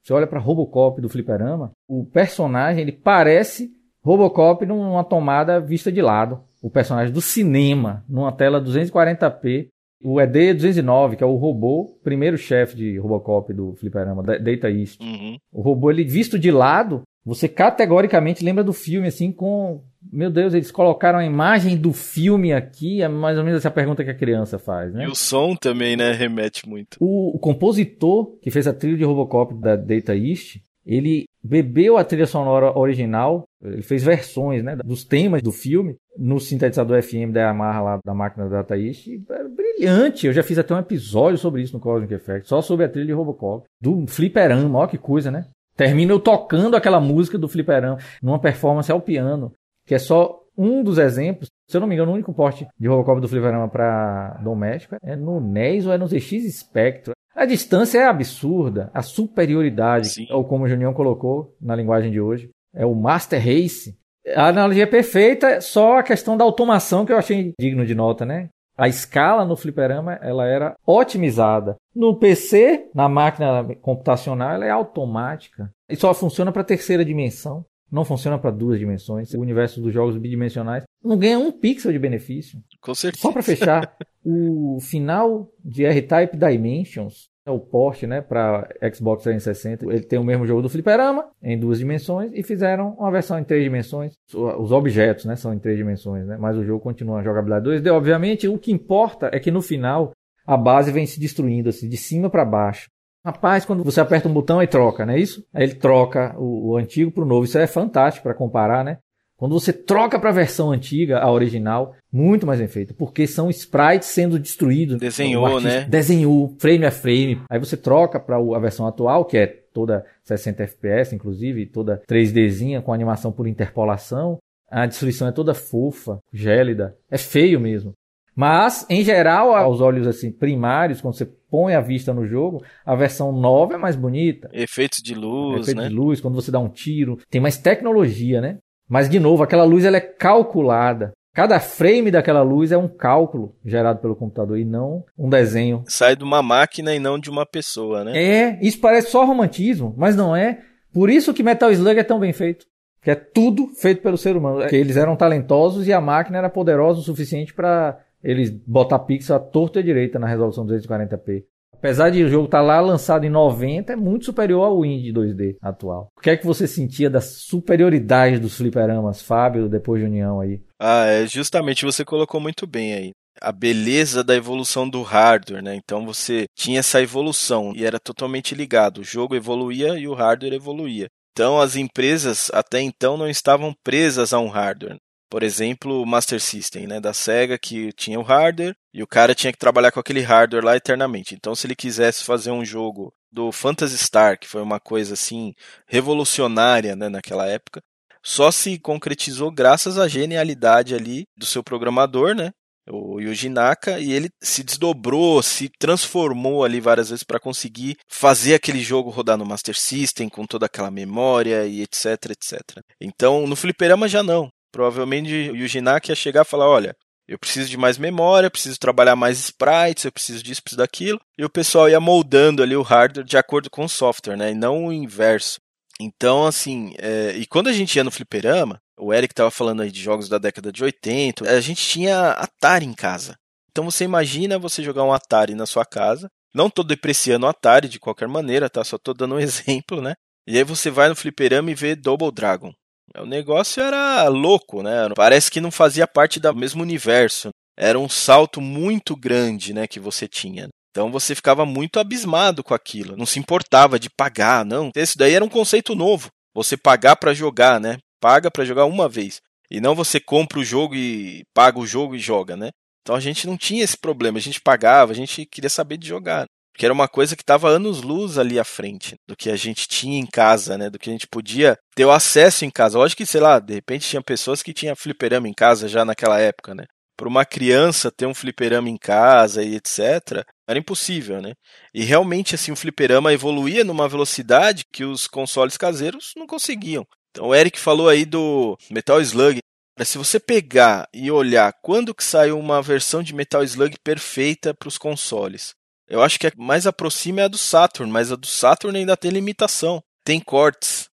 Você 0.09 0.15
olha 0.15 0.27
para 0.27 0.41
Robocop 0.41 1.03
do 1.03 1.09
Fliperama, 1.11 1.71
o 1.87 2.03
personagem 2.03 2.81
ele 2.81 2.93
parece 2.93 3.71
Robocop 4.03 4.65
numa 4.65 5.05
tomada 5.05 5.61
vista 5.61 5.93
de 5.93 6.01
lado. 6.01 6.41
O 6.63 6.71
personagem 6.71 7.13
do 7.13 7.21
cinema, 7.21 8.03
numa 8.09 8.33
tela 8.33 8.59
240p. 8.59 9.69
O 10.03 10.19
ED 10.19 10.55
209, 10.55 11.17
que 11.17 11.23
é 11.23 11.27
o 11.27 11.37
robô, 11.37 11.99
primeiro 12.03 12.39
chefe 12.39 12.75
de 12.75 12.97
Robocop 12.97 13.53
do 13.53 13.75
Fliperama, 13.75 14.23
Data 14.23 14.71
East. 14.71 14.99
Uhum. 15.03 15.37
O 15.53 15.61
robô, 15.61 15.91
ele 15.91 16.05
visto 16.05 16.39
de 16.39 16.51
lado, 16.51 17.03
você 17.23 17.47
categoricamente 17.47 18.43
lembra 18.43 18.65
do 18.65 18.73
filme, 18.73 19.09
assim, 19.09 19.31
com 19.31 19.83
meu 20.13 20.31
Deus, 20.31 20.55
eles 20.55 20.71
colocaram 20.71 21.19
a 21.19 21.25
imagem 21.25 21.77
do 21.77 21.93
filme 21.93 22.53
aqui, 22.53 23.03
é 23.03 23.09
mais 23.09 23.37
ou 23.37 23.45
menos 23.45 23.59
essa 23.59 23.71
pergunta 23.71 24.05
que 24.05 24.11
a 24.11 24.15
criança 24.15 24.59
faz, 24.59 24.93
né? 24.93 25.05
E 25.05 25.09
o 25.09 25.15
som 25.15 25.55
também, 25.57 25.97
né, 25.97 26.13
remete 26.13 26.69
muito. 26.69 26.97
O, 27.01 27.37
o 27.37 27.39
compositor 27.39 28.37
que 28.41 28.51
fez 28.51 28.67
a 28.67 28.73
trilha 28.73 28.97
de 28.97 29.05
Robocop 29.05 29.55
da 29.55 29.77
Data 29.77 30.15
East, 30.17 30.61
ele 30.87 31.27
bebeu 31.43 31.99
a 31.99 32.05
trilha 32.05 32.27
sonora 32.27 32.77
original, 32.79 33.45
ele 33.63 33.83
fez 33.83 34.03
versões, 34.03 34.63
né, 34.63 34.77
dos 34.77 35.05
temas 35.05 35.43
do 35.43 35.53
filme 35.53 35.97
no 36.17 36.41
sintetizador 36.41 37.03
FM 37.03 37.33
da 37.33 37.41
Yamaha 37.41 37.81
lá 37.81 37.99
da 38.05 38.15
máquina 38.15 38.49
da 38.49 38.59
Data 38.59 38.79
East, 38.79 39.07
era 39.29 39.49
brilhante. 39.49 40.27
Eu 40.27 40.33
já 40.33 40.43
fiz 40.43 40.59
até 40.59 40.75
um 40.75 40.79
episódio 40.79 41.39
sobre 41.39 41.63
isso 41.63 41.75
no 41.75 41.81
Cosmic 41.81 42.15
Effect, 42.15 42.49
só 42.49 42.63
sobre 42.63 42.87
a 42.87 42.89
trilha 42.89 43.07
de 43.07 43.13
Robocop, 43.13 43.67
do 43.81 44.07
fliperama, 44.07 44.79
olha 44.79 44.89
que 44.89 44.99
coisa, 44.99 45.31
né? 45.31 45.47
Termina 45.77 46.13
eu 46.13 46.19
tocando 46.19 46.75
aquela 46.75 46.99
música 46.99 47.39
do 47.39 47.47
fliperama 47.47 47.99
numa 48.21 48.41
performance 48.41 48.91
ao 48.91 49.01
piano 49.01 49.53
que 49.89 49.95
é 49.95 49.99
só 49.99 50.45
um 50.57 50.83
dos 50.85 50.99
exemplos. 50.99 51.49
Se 51.67 51.77
eu 51.77 51.81
não 51.81 51.89
me 51.89 51.95
engano, 51.95 52.11
o 52.11 52.15
único 52.15 52.35
porte 52.35 52.69
de 52.79 52.89
Robocop 52.89 53.21
do 53.21 53.29
Fliperama 53.29 53.69
para 53.69 54.39
doméstico 54.43 54.97
é 55.03 55.17
no 55.17 55.41
NES 55.41 55.87
ou 55.87 55.93
é 55.93 55.99
no 55.99 56.07
ZX 56.07 56.59
Spectrum. 56.59 57.15
A 57.35 57.47
distância 57.47 57.99
é 57.99 58.05
absurda, 58.05 58.91
a 58.93 59.01
superioridade, 59.01 60.09
Sim. 60.09 60.27
ou 60.31 60.45
como 60.45 60.65
o 60.65 60.69
Junião 60.69 60.93
colocou 60.93 61.55
na 61.61 61.75
linguagem 61.75 62.11
de 62.11 62.21
hoje, 62.21 62.51
é 62.75 62.85
o 62.85 62.95
Master 62.95 63.41
Race. 63.41 63.97
A 64.35 64.49
analogia 64.49 64.83
é 64.83 64.87
perfeita, 64.87 65.61
só 65.61 65.99
a 65.99 66.03
questão 66.03 66.37
da 66.37 66.45
automação 66.45 67.07
que 67.07 67.13
eu 67.13 67.17
achei 67.17 67.55
digno 67.59 67.87
de 67.87 67.95
nota, 67.95 68.27
né? 68.27 68.51
A 68.77 68.89
escala 68.89 69.45
no 69.45 69.57
fliperama 69.57 70.15
ela 70.15 70.47
era 70.47 70.77
otimizada. 70.87 71.77
No 71.95 72.19
PC, 72.19 72.91
na 72.95 73.09
máquina 73.09 73.65
computacional, 73.81 74.53
ela 74.53 74.67
é 74.67 74.71
automática. 74.71 75.71
E 75.89 75.97
só 75.97 76.13
funciona 76.13 76.53
para 76.53 76.63
terceira 76.63 77.05
dimensão 77.05 77.65
não 77.91 78.05
funciona 78.05 78.39
para 78.39 78.51
duas 78.51 78.79
dimensões. 78.79 79.33
O 79.35 79.41
universo 79.41 79.81
dos 79.81 79.93
jogos 79.93 80.17
bidimensionais 80.17 80.85
não 81.03 81.17
ganha 81.17 81.39
um 81.39 81.51
pixel 81.51 81.93
de 81.93 81.99
benefício. 81.99 82.61
Com 82.81 82.95
certeza. 82.95 83.23
Só 83.23 83.33
para 83.33 83.43
fechar, 83.43 83.97
o 84.25 84.79
final 84.81 85.51
de 85.65 85.85
R-Type 85.85 86.37
Dimensions 86.37 87.29
é 87.47 87.51
o 87.51 87.59
porte, 87.59 88.07
né, 88.07 88.21
para 88.21 88.69
Xbox 88.95 89.23
360. 89.23 89.87
Ele 89.87 90.03
tem 90.03 90.19
o 90.19 90.25
mesmo 90.25 90.47
jogo 90.47 90.61
do 90.61 90.69
Fliperama 90.69 91.31
em 91.43 91.59
duas 91.59 91.79
dimensões 91.79 92.31
e 92.35 92.43
fizeram 92.43 92.91
uma 92.99 93.11
versão 93.11 93.39
em 93.39 93.45
três 93.45 93.65
dimensões. 93.65 94.13
Os 94.35 94.71
objetos, 94.71 95.25
né, 95.25 95.35
são 95.35 95.55
em 95.55 95.59
três 95.59 95.79
dimensões, 95.79 96.27
né, 96.27 96.37
mas 96.39 96.57
o 96.59 96.65
jogo 96.65 96.81
continua 96.81 97.21
a 97.21 97.23
jogabilidade 97.23 97.65
2D. 97.65 97.91
Obviamente, 97.91 98.47
o 98.47 98.59
que 98.59 98.71
importa 98.71 99.31
é 99.33 99.41
que 99.41 99.51
no 99.51 99.63
final 99.63 100.13
a 100.47 100.57
base 100.57 100.93
vem 100.93 101.07
se 101.07 101.19
destruindo 101.19 101.71
assim 101.71 101.89
de 101.89 101.97
cima 101.97 102.29
para 102.29 102.45
baixo. 102.45 102.91
Rapaz, 103.25 103.65
quando 103.65 103.85
você 103.85 104.01
aperta 104.01 104.29
um 104.29 104.33
botão 104.33 104.63
e 104.63 104.67
troca, 104.67 105.05
não 105.05 105.15
é 105.15 105.19
isso? 105.19 105.45
Aí 105.53 105.65
ele 105.65 105.75
troca 105.75 106.35
o, 106.39 106.71
o 106.71 106.77
antigo 106.77 107.11
pro 107.11 107.27
novo. 107.27 107.45
Isso 107.45 107.59
é 107.59 107.67
fantástico 107.67 108.23
para 108.23 108.35
comparar, 108.35 108.85
né? 108.85 108.99
Quando 109.39 109.53
você 109.53 109.73
troca 109.73 110.19
para 110.19 110.31
a 110.31 110.33
versão 110.33 110.73
antiga, 110.73 111.21
a 111.21 111.31
original, 111.31 111.95
muito 112.13 112.45
mais 112.45 112.59
bem 112.59 112.67
feita, 112.67 112.93
porque 112.93 113.25
são 113.25 113.49
sprites 113.49 114.09
sendo 114.09 114.37
destruídos. 114.37 114.99
Desenhou, 114.99 115.61
né? 115.61 115.85
Desenhou, 115.85 116.57
frame 116.59 116.85
a 116.85 116.91
frame. 116.91 117.41
Aí 117.49 117.59
você 117.59 117.77
troca 117.77 118.19
para 118.19 118.37
a 118.37 118.59
versão 118.59 118.85
atual, 118.85 119.25
que 119.25 119.39
é 119.39 119.47
toda 119.47 120.05
60 120.25 120.65
FPS, 120.65 121.15
inclusive, 121.15 121.67
toda 121.67 122.03
3Dzinha 122.11 122.83
com 122.83 122.93
animação 122.93 123.31
por 123.31 123.47
interpolação. 123.47 124.39
A 124.69 124.87
destruição 124.87 125.29
é 125.29 125.33
toda 125.33 125.55
fofa, 125.55 126.19
gélida. 126.33 126.97
É 127.09 127.17
feio 127.17 127.61
mesmo. 127.61 127.93
Mas, 128.39 128.87
em 128.89 129.03
geral, 129.03 129.53
aos 129.53 129.81
olhos 129.81 130.07
assim 130.07 130.31
primários, 130.31 131.01
quando 131.01 131.17
você 131.17 131.27
põe 131.27 131.75
a 131.75 131.81
vista 131.81 132.15
no 132.15 132.25
jogo, 132.25 132.63
a 132.87 132.95
versão 132.95 133.33
nova 133.33 133.75
é 133.75 133.77
mais 133.77 133.97
bonita. 133.97 134.49
Efeitos 134.53 135.01
de 135.03 135.13
luz, 135.13 135.63
Efeito 135.63 135.81
né? 135.81 135.89
de 135.89 135.93
luz, 135.93 136.21
quando 136.21 136.37
você 136.37 136.49
dá 136.49 136.61
um 136.61 136.69
tiro, 136.69 137.19
tem 137.29 137.41
mais 137.41 137.59
tecnologia, 137.59 138.41
né? 138.41 138.59
Mas, 138.89 139.11
de 139.11 139.19
novo, 139.19 139.43
aquela 139.43 139.65
luz 139.65 139.85
ela 139.85 139.97
é 139.97 140.01
calculada. 140.01 141.11
Cada 141.35 141.59
frame 141.59 142.13
daquela 142.13 142.43
luz 142.43 142.71
é 142.71 142.79
um 142.79 142.87
cálculo 142.87 143.57
gerado 143.65 143.99
pelo 143.99 144.15
computador 144.15 144.57
e 144.57 144.65
não 144.65 145.05
um 145.19 145.29
desenho. 145.29 145.83
Sai 145.89 146.15
de 146.15 146.23
uma 146.23 146.41
máquina 146.41 146.95
e 146.95 147.01
não 147.01 147.19
de 147.19 147.31
uma 147.31 147.45
pessoa, 147.45 148.05
né? 148.05 148.17
É, 148.17 148.59
isso 148.63 148.79
parece 148.79 149.11
só 149.11 149.25
romantismo, 149.25 149.93
mas 149.99 150.15
não 150.15 150.37
é. 150.37 150.61
Por 150.93 151.11
isso 151.11 151.35
que 151.35 151.43
Metal 151.43 151.73
Slug 151.73 151.99
é 151.99 152.05
tão 152.05 152.21
bem 152.21 152.33
feito. 152.33 152.67
Que 153.03 153.11
é 153.11 153.15
tudo 153.17 153.67
feito 153.75 154.01
pelo 154.01 154.17
ser 154.17 154.37
humano. 154.37 154.65
Que 154.69 154.77
eles 154.77 154.97
eram 154.97 155.17
talentosos 155.17 155.89
e 155.89 155.93
a 155.93 156.01
máquina 156.01 156.39
era 156.39 156.49
poderosa 156.49 157.01
o 157.01 157.05
suficiente 157.05 157.53
para 157.53 157.99
eles 158.23 158.51
botar 158.51 158.99
pixel 159.01 159.37
à 159.37 159.41
torta 159.41 159.79
e 159.79 159.83
à 159.83 159.85
direita 159.85 160.19
na 160.19 160.27
resolução 160.27 160.67
240p. 160.67 161.45
Apesar 161.79 162.11
de 162.11 162.25
o 162.25 162.29
jogo 162.29 162.47
estar 162.47 162.59
tá 162.59 162.65
lá 162.65 162.81
lançado 162.81 163.25
em 163.25 163.31
90, 163.31 163.93
é 163.93 163.97
muito 163.97 164.25
superior 164.25 164.65
ao 164.65 164.85
Indie 164.85 165.13
2D 165.13 165.57
atual. 165.63 166.09
O 166.17 166.21
que 166.21 166.31
é 166.31 166.37
que 166.37 166.45
você 166.45 166.67
sentia 166.67 167.09
da 167.09 167.21
superioridade 167.21 168.41
dos 168.41 168.57
fliperamas, 168.57 169.23
Fábio, 169.23 169.69
depois 169.69 170.01
de 170.01 170.09
União 170.09 170.41
aí? 170.41 170.61
Ah, 170.81 171.05
é 171.07 171.27
justamente 171.27 171.85
você 171.85 172.05
colocou 172.05 172.41
muito 172.41 172.67
bem 172.67 172.95
aí. 172.95 173.11
A 173.41 173.53
beleza 173.53 174.25
da 174.25 174.35
evolução 174.35 174.91
do 174.91 175.03
hardware, 175.03 175.63
né? 175.63 175.77
Então 175.77 176.05
você 176.05 176.47
tinha 176.57 176.81
essa 176.81 177.01
evolução 177.01 177.73
e 177.77 177.85
era 177.85 178.01
totalmente 178.01 178.57
ligado. 178.57 178.99
O 178.99 179.05
jogo 179.05 179.37
evoluía 179.37 179.97
e 179.97 180.09
o 180.09 180.15
hardware 180.15 180.55
evoluía. 180.55 181.07
Então 181.31 181.61
as 181.61 181.77
empresas 181.77 182.51
até 182.53 182.81
então 182.81 183.17
não 183.17 183.29
estavam 183.29 183.73
presas 183.85 184.33
a 184.33 184.41
um 184.41 184.49
hardware. 184.49 184.97
Por 185.31 185.43
exemplo, 185.43 186.03
o 186.03 186.07
Master 186.07 186.41
System, 186.41 186.87
né, 186.87 187.01
da 187.01 187.13
Sega, 187.13 187.59
que 187.59 187.93
tinha 187.93 188.19
o 188.19 188.23
hardware 188.23 188.75
e 188.95 189.03
o 189.03 189.07
cara 189.07 189.35
tinha 189.35 189.53
que 189.53 189.59
trabalhar 189.59 189.93
com 189.93 190.01
aquele 190.01 190.21
hardware 190.21 190.65
lá 190.65 190.77
eternamente. 190.77 191.35
Então, 191.35 191.55
se 191.55 191.67
ele 191.67 191.77
quisesse 191.77 192.25
fazer 192.25 192.51
um 192.51 192.65
jogo 192.65 193.13
do 193.31 193.53
Phantasy 193.53 193.99
Star, 193.99 194.39
que 194.39 194.49
foi 194.49 194.63
uma 194.63 194.81
coisa 194.81 195.15
assim 195.15 195.55
revolucionária, 195.87 196.97
né, 196.97 197.09
naquela 197.09 197.47
época, 197.47 197.83
só 198.23 198.51
se 198.51 198.79
concretizou 198.79 199.51
graças 199.51 199.99
à 199.99 200.09
genialidade 200.09 200.95
ali 200.95 201.25
do 201.37 201.45
seu 201.45 201.63
programador, 201.63 202.35
né, 202.35 202.51
o 202.91 203.21
Yuji 203.21 203.51
Naka, 203.51 204.01
e 204.01 204.13
ele 204.13 204.31
se 204.43 204.63
desdobrou, 204.63 205.43
se 205.43 205.71
transformou 205.79 206.65
ali 206.65 206.81
várias 206.81 207.11
vezes 207.11 207.23
para 207.23 207.39
conseguir 207.39 207.97
fazer 208.09 208.55
aquele 208.55 208.81
jogo 208.81 209.11
rodar 209.11 209.37
no 209.37 209.45
Master 209.45 209.79
System 209.79 210.29
com 210.29 210.47
toda 210.47 210.67
aquela 210.67 210.91
memória 210.91 211.67
e 211.67 211.83
etc, 211.83 212.31
etc. 212.31 212.61
Então, 213.01 213.47
no 213.47 213.55
fliperama 213.55 214.09
já 214.09 214.23
não. 214.23 214.51
Provavelmente 214.73 215.51
o 215.51 215.57
Yuji 215.57 215.81
Naka 215.81 216.13
ia 216.13 216.17
chegar 216.17 216.43
e 216.43 216.49
falar, 216.49 216.69
olha, 216.69 216.97
eu 217.29 217.39
preciso 217.39 217.69
de 217.69 217.77
mais 217.77 217.99
memória, 217.99 218.51
preciso 218.51 218.79
trabalhar 218.79 219.15
mais 219.15 219.39
sprites, 219.39 220.05
eu 220.05 220.13
preciso 220.13 220.43
disso, 220.43 220.63
preciso 220.63 220.79
daquilo. 220.79 221.21
E 221.37 221.45
o 221.45 221.51
pessoal 221.51 221.89
ia 221.89 222.01
moldando 222.01 222.63
ali 222.63 222.75
o 222.75 222.83
hardware 222.83 223.27
de 223.27 223.37
acordo 223.37 223.69
com 223.69 223.85
o 223.85 223.89
software, 223.89 224.37
né? 224.37 224.53
E 224.53 224.55
não 224.55 224.87
o 224.87 224.93
inverso. 224.93 225.61
Então, 226.01 226.47
assim, 226.47 226.95
é... 226.99 227.33
e 227.37 227.45
quando 227.47 227.69
a 227.69 227.73
gente 227.73 227.95
ia 227.97 228.05
no 228.05 228.11
fliperama, 228.11 228.81
o 228.99 229.13
Eric 229.13 229.33
estava 229.33 229.51
falando 229.51 229.83
aí 229.83 229.91
de 229.91 230.01
jogos 230.01 230.29
da 230.29 230.39
década 230.39 230.73
de 230.73 230.83
80, 230.83 231.49
a 231.49 231.61
gente 231.61 231.83
tinha 231.83 232.31
Atari 232.31 232.87
em 232.87 232.95
casa. 232.95 233.37
Então 233.71 233.85
você 233.85 234.05
imagina 234.05 234.59
você 234.59 234.83
jogar 234.83 235.05
um 235.05 235.13
Atari 235.13 235.55
na 235.55 235.67
sua 235.67 235.85
casa. 235.85 236.29
Não 236.55 236.71
tô 236.71 236.83
depreciando 236.83 237.47
o 237.47 237.49
Atari 237.49 237.89
de 237.89 238.01
qualquer 238.01 238.27
maneira, 238.27 238.71
tá? 238.71 238.83
Só 238.83 238.99
tô 238.99 239.13
dando 239.13 239.35
um 239.35 239.39
exemplo, 239.41 240.01
né? 240.01 240.15
E 240.47 240.57
aí 240.57 240.65
você 240.65 240.91
vai 240.91 241.09
no 241.09 241.15
fliperama 241.15 241.71
e 241.71 241.75
vê 241.75 241.95
Double 241.95 242.33
Dragon. 242.33 242.73
O 243.17 243.27
negócio 243.27 243.83
era 243.83 244.29
louco, 244.29 244.83
né? 244.83 245.09
Parece 245.15 245.51
que 245.51 245.61
não 245.61 245.71
fazia 245.71 246.07
parte 246.07 246.39
do 246.39 246.55
mesmo 246.55 246.83
universo. 246.83 247.51
Era 247.77 247.99
um 247.99 248.09
salto 248.09 248.61
muito 248.61 249.17
grande, 249.17 249.73
né, 249.73 249.87
que 249.87 250.01
você 250.01 250.27
tinha. 250.27 250.69
Então 250.91 251.13
você 251.13 251.35
ficava 251.35 251.65
muito 251.65 252.01
abismado 252.01 252.65
com 252.65 252.75
aquilo. 252.75 253.17
Não 253.17 253.25
se 253.25 253.39
importava 253.39 253.99
de 253.99 254.11
pagar, 254.11 254.65
não. 254.65 254.91
Esse 254.97 255.17
daí 255.17 255.35
era 255.35 255.45
um 255.45 255.49
conceito 255.49 255.95
novo. 255.95 256.29
Você 256.55 256.77
pagar 256.77 257.17
para 257.17 257.33
jogar, 257.33 257.81
né? 257.81 257.99
Paga 258.21 258.51
para 258.51 258.65
jogar 258.65 258.85
uma 258.85 259.09
vez. 259.09 259.41
E 259.71 259.81
não 259.81 259.95
você 259.95 260.19
compra 260.19 260.59
o 260.59 260.65
jogo 260.65 260.95
e 260.95 261.45
paga 261.55 261.79
o 261.79 261.87
jogo 261.87 262.17
e 262.17 262.19
joga, 262.19 262.57
né? 262.57 262.71
Então 263.03 263.15
a 263.15 263.21
gente 263.21 263.47
não 263.47 263.57
tinha 263.57 263.85
esse 263.85 263.97
problema. 263.97 264.39
A 264.39 264.43
gente 264.43 264.61
pagava, 264.61 265.13
a 265.13 265.15
gente 265.15 265.47
queria 265.47 265.71
saber 265.71 265.99
de 265.99 266.09
jogar 266.09 266.47
que 266.79 266.87
era 266.87 266.95
uma 266.95 267.09
coisa 267.09 267.35
que 267.35 267.43
estava 267.43 267.69
anos-luz 267.69 268.39
ali 268.39 268.59
à 268.59 268.65
frente 268.65 269.17
do 269.27 269.37
que 269.37 269.51
a 269.51 269.57
gente 269.57 269.89
tinha 269.89 270.17
em 270.17 270.25
casa, 270.25 270.79
né? 270.79 270.89
Do 270.89 270.99
que 270.99 271.11
a 271.11 271.13
gente 271.13 271.27
podia 271.27 271.77
ter 271.95 272.05
o 272.05 272.13
acesso 272.13 272.65
em 272.65 272.71
casa. 272.71 272.97
Lógico 272.97 273.19
que, 273.19 273.27
sei 273.27 273.41
lá, 273.41 273.59
de 273.59 273.75
repente 273.75 274.09
tinha 274.09 274.23
pessoas 274.23 274.63
que 274.63 274.73
tinham 274.73 274.95
fliperama 274.95 275.49
em 275.49 275.53
casa 275.53 275.89
já 275.89 276.05
naquela 276.05 276.39
época, 276.39 276.77
né? 276.77 276.85
Para 277.17 277.29
uma 277.29 277.45
criança 277.45 278.13
ter 278.13 278.27
um 278.27 278.35
fliperama 278.35 278.89
em 278.89 278.97
casa 278.97 279.65
e 279.65 279.75
etc., 279.75 280.45
era 280.69 280.79
impossível, 280.79 281.43
né? 281.43 281.55
E 281.93 282.05
realmente, 282.05 282.55
assim, 282.55 282.71
o 282.71 282.77
fliperama 282.77 283.33
evoluía 283.33 283.83
numa 283.83 284.09
velocidade 284.09 284.85
que 284.93 285.05
os 285.05 285.27
consoles 285.27 285.77
caseiros 285.77 286.33
não 286.37 286.47
conseguiam. 286.47 287.05
Então, 287.31 287.49
o 287.49 287.55
Eric 287.55 287.77
falou 287.79 288.09
aí 288.09 288.25
do 288.25 288.79
Metal 288.89 289.21
Slug. 289.21 289.59
Se 290.05 290.17
você 290.17 290.39
pegar 290.39 291.09
e 291.13 291.29
olhar 291.29 291.73
quando 291.83 292.15
que 292.15 292.23
saiu 292.23 292.57
uma 292.57 292.81
versão 292.81 293.21
de 293.21 293.35
Metal 293.35 293.65
Slug 293.65 293.97
perfeita 294.05 294.73
para 294.73 294.87
os 294.87 294.97
consoles, 294.97 295.75
eu 296.09 296.23
acho 296.23 296.39
que 296.39 296.47
a 296.47 296.53
mais 296.57 296.87
aproxima 296.87 297.43
é 297.43 297.45
a 297.45 297.49
do 297.49 297.59
Saturn, 297.59 298.11
mas 298.11 298.33
a 298.33 298.37
do 298.37 298.47
Saturn 298.47 298.99
ainda 298.99 299.17
tem 299.17 299.31
limitação. 299.31 300.03
Tem 300.25 300.41
cortes. 300.41 301.09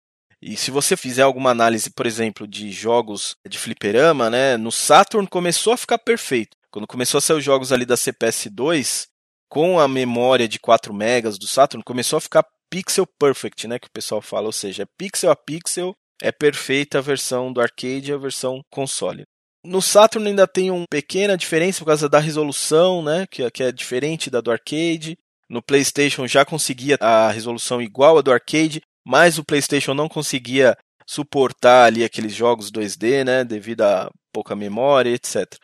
E 0.42 0.57
se 0.57 0.70
você 0.70 0.96
fizer 0.96 1.22
alguma 1.22 1.50
análise, 1.50 1.90
por 1.90 2.07
exemplo, 2.07 2.46
de 2.46 2.70
jogos 2.72 3.37
de 3.46 3.59
fliperama, 3.59 4.31
né, 4.31 4.57
no 4.57 4.72
Saturn 4.72 5.29
começou 5.29 5.72
a 5.74 5.76
ficar 5.76 5.98
perfeito. 5.98 6.57
Quando 6.70 6.87
começou 6.87 7.18
a 7.18 7.20
sair 7.20 7.37
os 7.37 7.44
jogos 7.44 7.72
ali 7.72 7.85
da 7.85 7.94
CPS2, 7.94 9.07
com 9.50 9.79
a 9.79 9.87
memória 9.87 10.48
de 10.48 10.59
4 10.59 10.94
megas 10.94 11.38
do 11.38 11.46
Saturn, 11.46 11.85
começou 11.85 12.16
a 12.16 12.20
ficar 12.20 12.44
pixel 12.70 13.07
perfect, 13.18 13.66
né, 13.68 13.79
que 13.79 13.88
o 13.88 13.92
pessoal 13.92 14.22
fala, 14.22 14.46
ou 14.46 14.53
seja, 14.53 14.85
é 14.85 14.87
pixel 14.96 15.31
a 15.31 15.37
pixel, 15.37 15.92
é 16.22 16.31
perfeita 16.31 16.98
a 16.98 17.03
versão 17.03 17.53
do 17.53 17.61
arcade 17.61 18.11
e 18.11 18.14
a 18.14 18.18
versão 18.18 18.61
console. 18.70 19.24
No 19.64 19.83
Saturn 19.83 20.27
ainda 20.27 20.46
tem 20.46 20.70
uma 20.70 20.87
pequena 20.88 21.37
diferença 21.37 21.81
por 21.81 21.87
causa 21.87 22.09
da 22.09 22.18
resolução, 22.18 23.03
né? 23.03 23.27
Que, 23.31 23.49
que 23.51 23.62
é 23.62 23.70
diferente 23.70 24.31
da 24.31 24.40
do 24.40 24.51
arcade. 24.51 25.18
No 25.49 25.62
PlayStation 25.62 26.27
já 26.27 26.44
conseguia 26.44 26.96
a 27.01 27.31
resolução 27.31 27.83
igual 27.83 28.18
à 28.18 28.23
do 28.23 28.33
arcade, 28.33 28.81
mas 29.05 29.38
o 29.38 29.44
PlayStation 29.44 29.92
não 29.92 30.09
conseguia 30.09 30.77
suportar 31.07 31.87
ali 31.87 32.05
aqueles 32.05 32.33
jogos 32.33 32.70
2D, 32.70 33.25
né? 33.25 33.45
Devido 33.45 33.82
a 33.82 34.11
pouca 34.32 34.57
memória, 34.57 35.11
etc. 35.11 35.57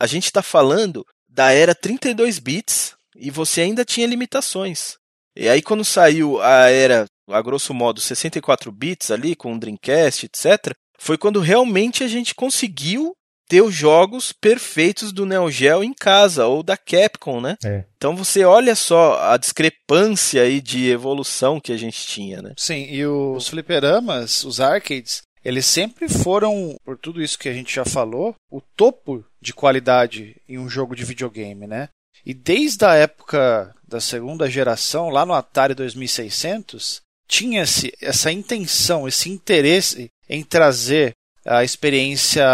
A 0.00 0.06
gente 0.06 0.24
está 0.24 0.42
falando 0.42 1.04
da 1.28 1.52
era 1.52 1.74
32 1.74 2.38
bits 2.38 2.94
e 3.16 3.30
você 3.30 3.62
ainda 3.62 3.84
tinha 3.84 4.06
limitações. 4.06 4.96
E 5.36 5.48
aí 5.48 5.60
quando 5.60 5.84
saiu 5.84 6.40
a 6.40 6.70
era, 6.70 7.06
a 7.28 7.42
grosso 7.42 7.74
modo, 7.74 8.00
64 8.00 8.70
bits 8.70 9.10
ali 9.10 9.34
com 9.34 9.52
o 9.52 9.58
Dreamcast, 9.58 10.26
etc, 10.26 10.72
foi 10.98 11.18
quando 11.18 11.40
realmente 11.40 12.04
a 12.04 12.08
gente 12.08 12.34
conseguiu 12.34 13.14
ter 13.54 13.62
os 13.62 13.72
jogos 13.72 14.32
perfeitos 14.32 15.12
do 15.12 15.24
Neo 15.24 15.48
Geo 15.48 15.84
em 15.84 15.94
casa 15.94 16.44
ou 16.44 16.60
da 16.60 16.76
Capcom, 16.76 17.40
né? 17.40 17.56
É. 17.64 17.84
Então 17.96 18.16
você 18.16 18.44
olha 18.44 18.74
só 18.74 19.30
a 19.30 19.36
discrepância 19.36 20.42
aí 20.42 20.60
de 20.60 20.90
evolução 20.90 21.60
que 21.60 21.70
a 21.70 21.76
gente 21.76 22.04
tinha, 22.04 22.42
né? 22.42 22.52
Sim, 22.56 22.84
e 22.90 23.06
os 23.06 23.46
fliperamas, 23.46 24.42
os 24.42 24.60
arcades, 24.60 25.22
eles 25.44 25.66
sempre 25.66 26.08
foram, 26.08 26.74
por 26.84 26.98
tudo 26.98 27.22
isso 27.22 27.38
que 27.38 27.48
a 27.48 27.52
gente 27.52 27.72
já 27.72 27.84
falou, 27.84 28.34
o 28.50 28.60
topo 28.60 29.24
de 29.40 29.54
qualidade 29.54 30.34
em 30.48 30.58
um 30.58 30.68
jogo 30.68 30.96
de 30.96 31.04
videogame, 31.04 31.68
né? 31.68 31.90
E 32.26 32.34
desde 32.34 32.84
a 32.84 32.94
época 32.94 33.72
da 33.86 34.00
segunda 34.00 34.50
geração, 34.50 35.10
lá 35.10 35.24
no 35.24 35.32
Atari 35.32 35.74
2600, 35.74 37.02
tinha-se 37.28 37.92
essa 38.00 38.32
intenção, 38.32 39.06
esse 39.06 39.30
interesse 39.30 40.10
em 40.28 40.42
trazer 40.42 41.12
a 41.46 41.62
experiência 41.62 42.44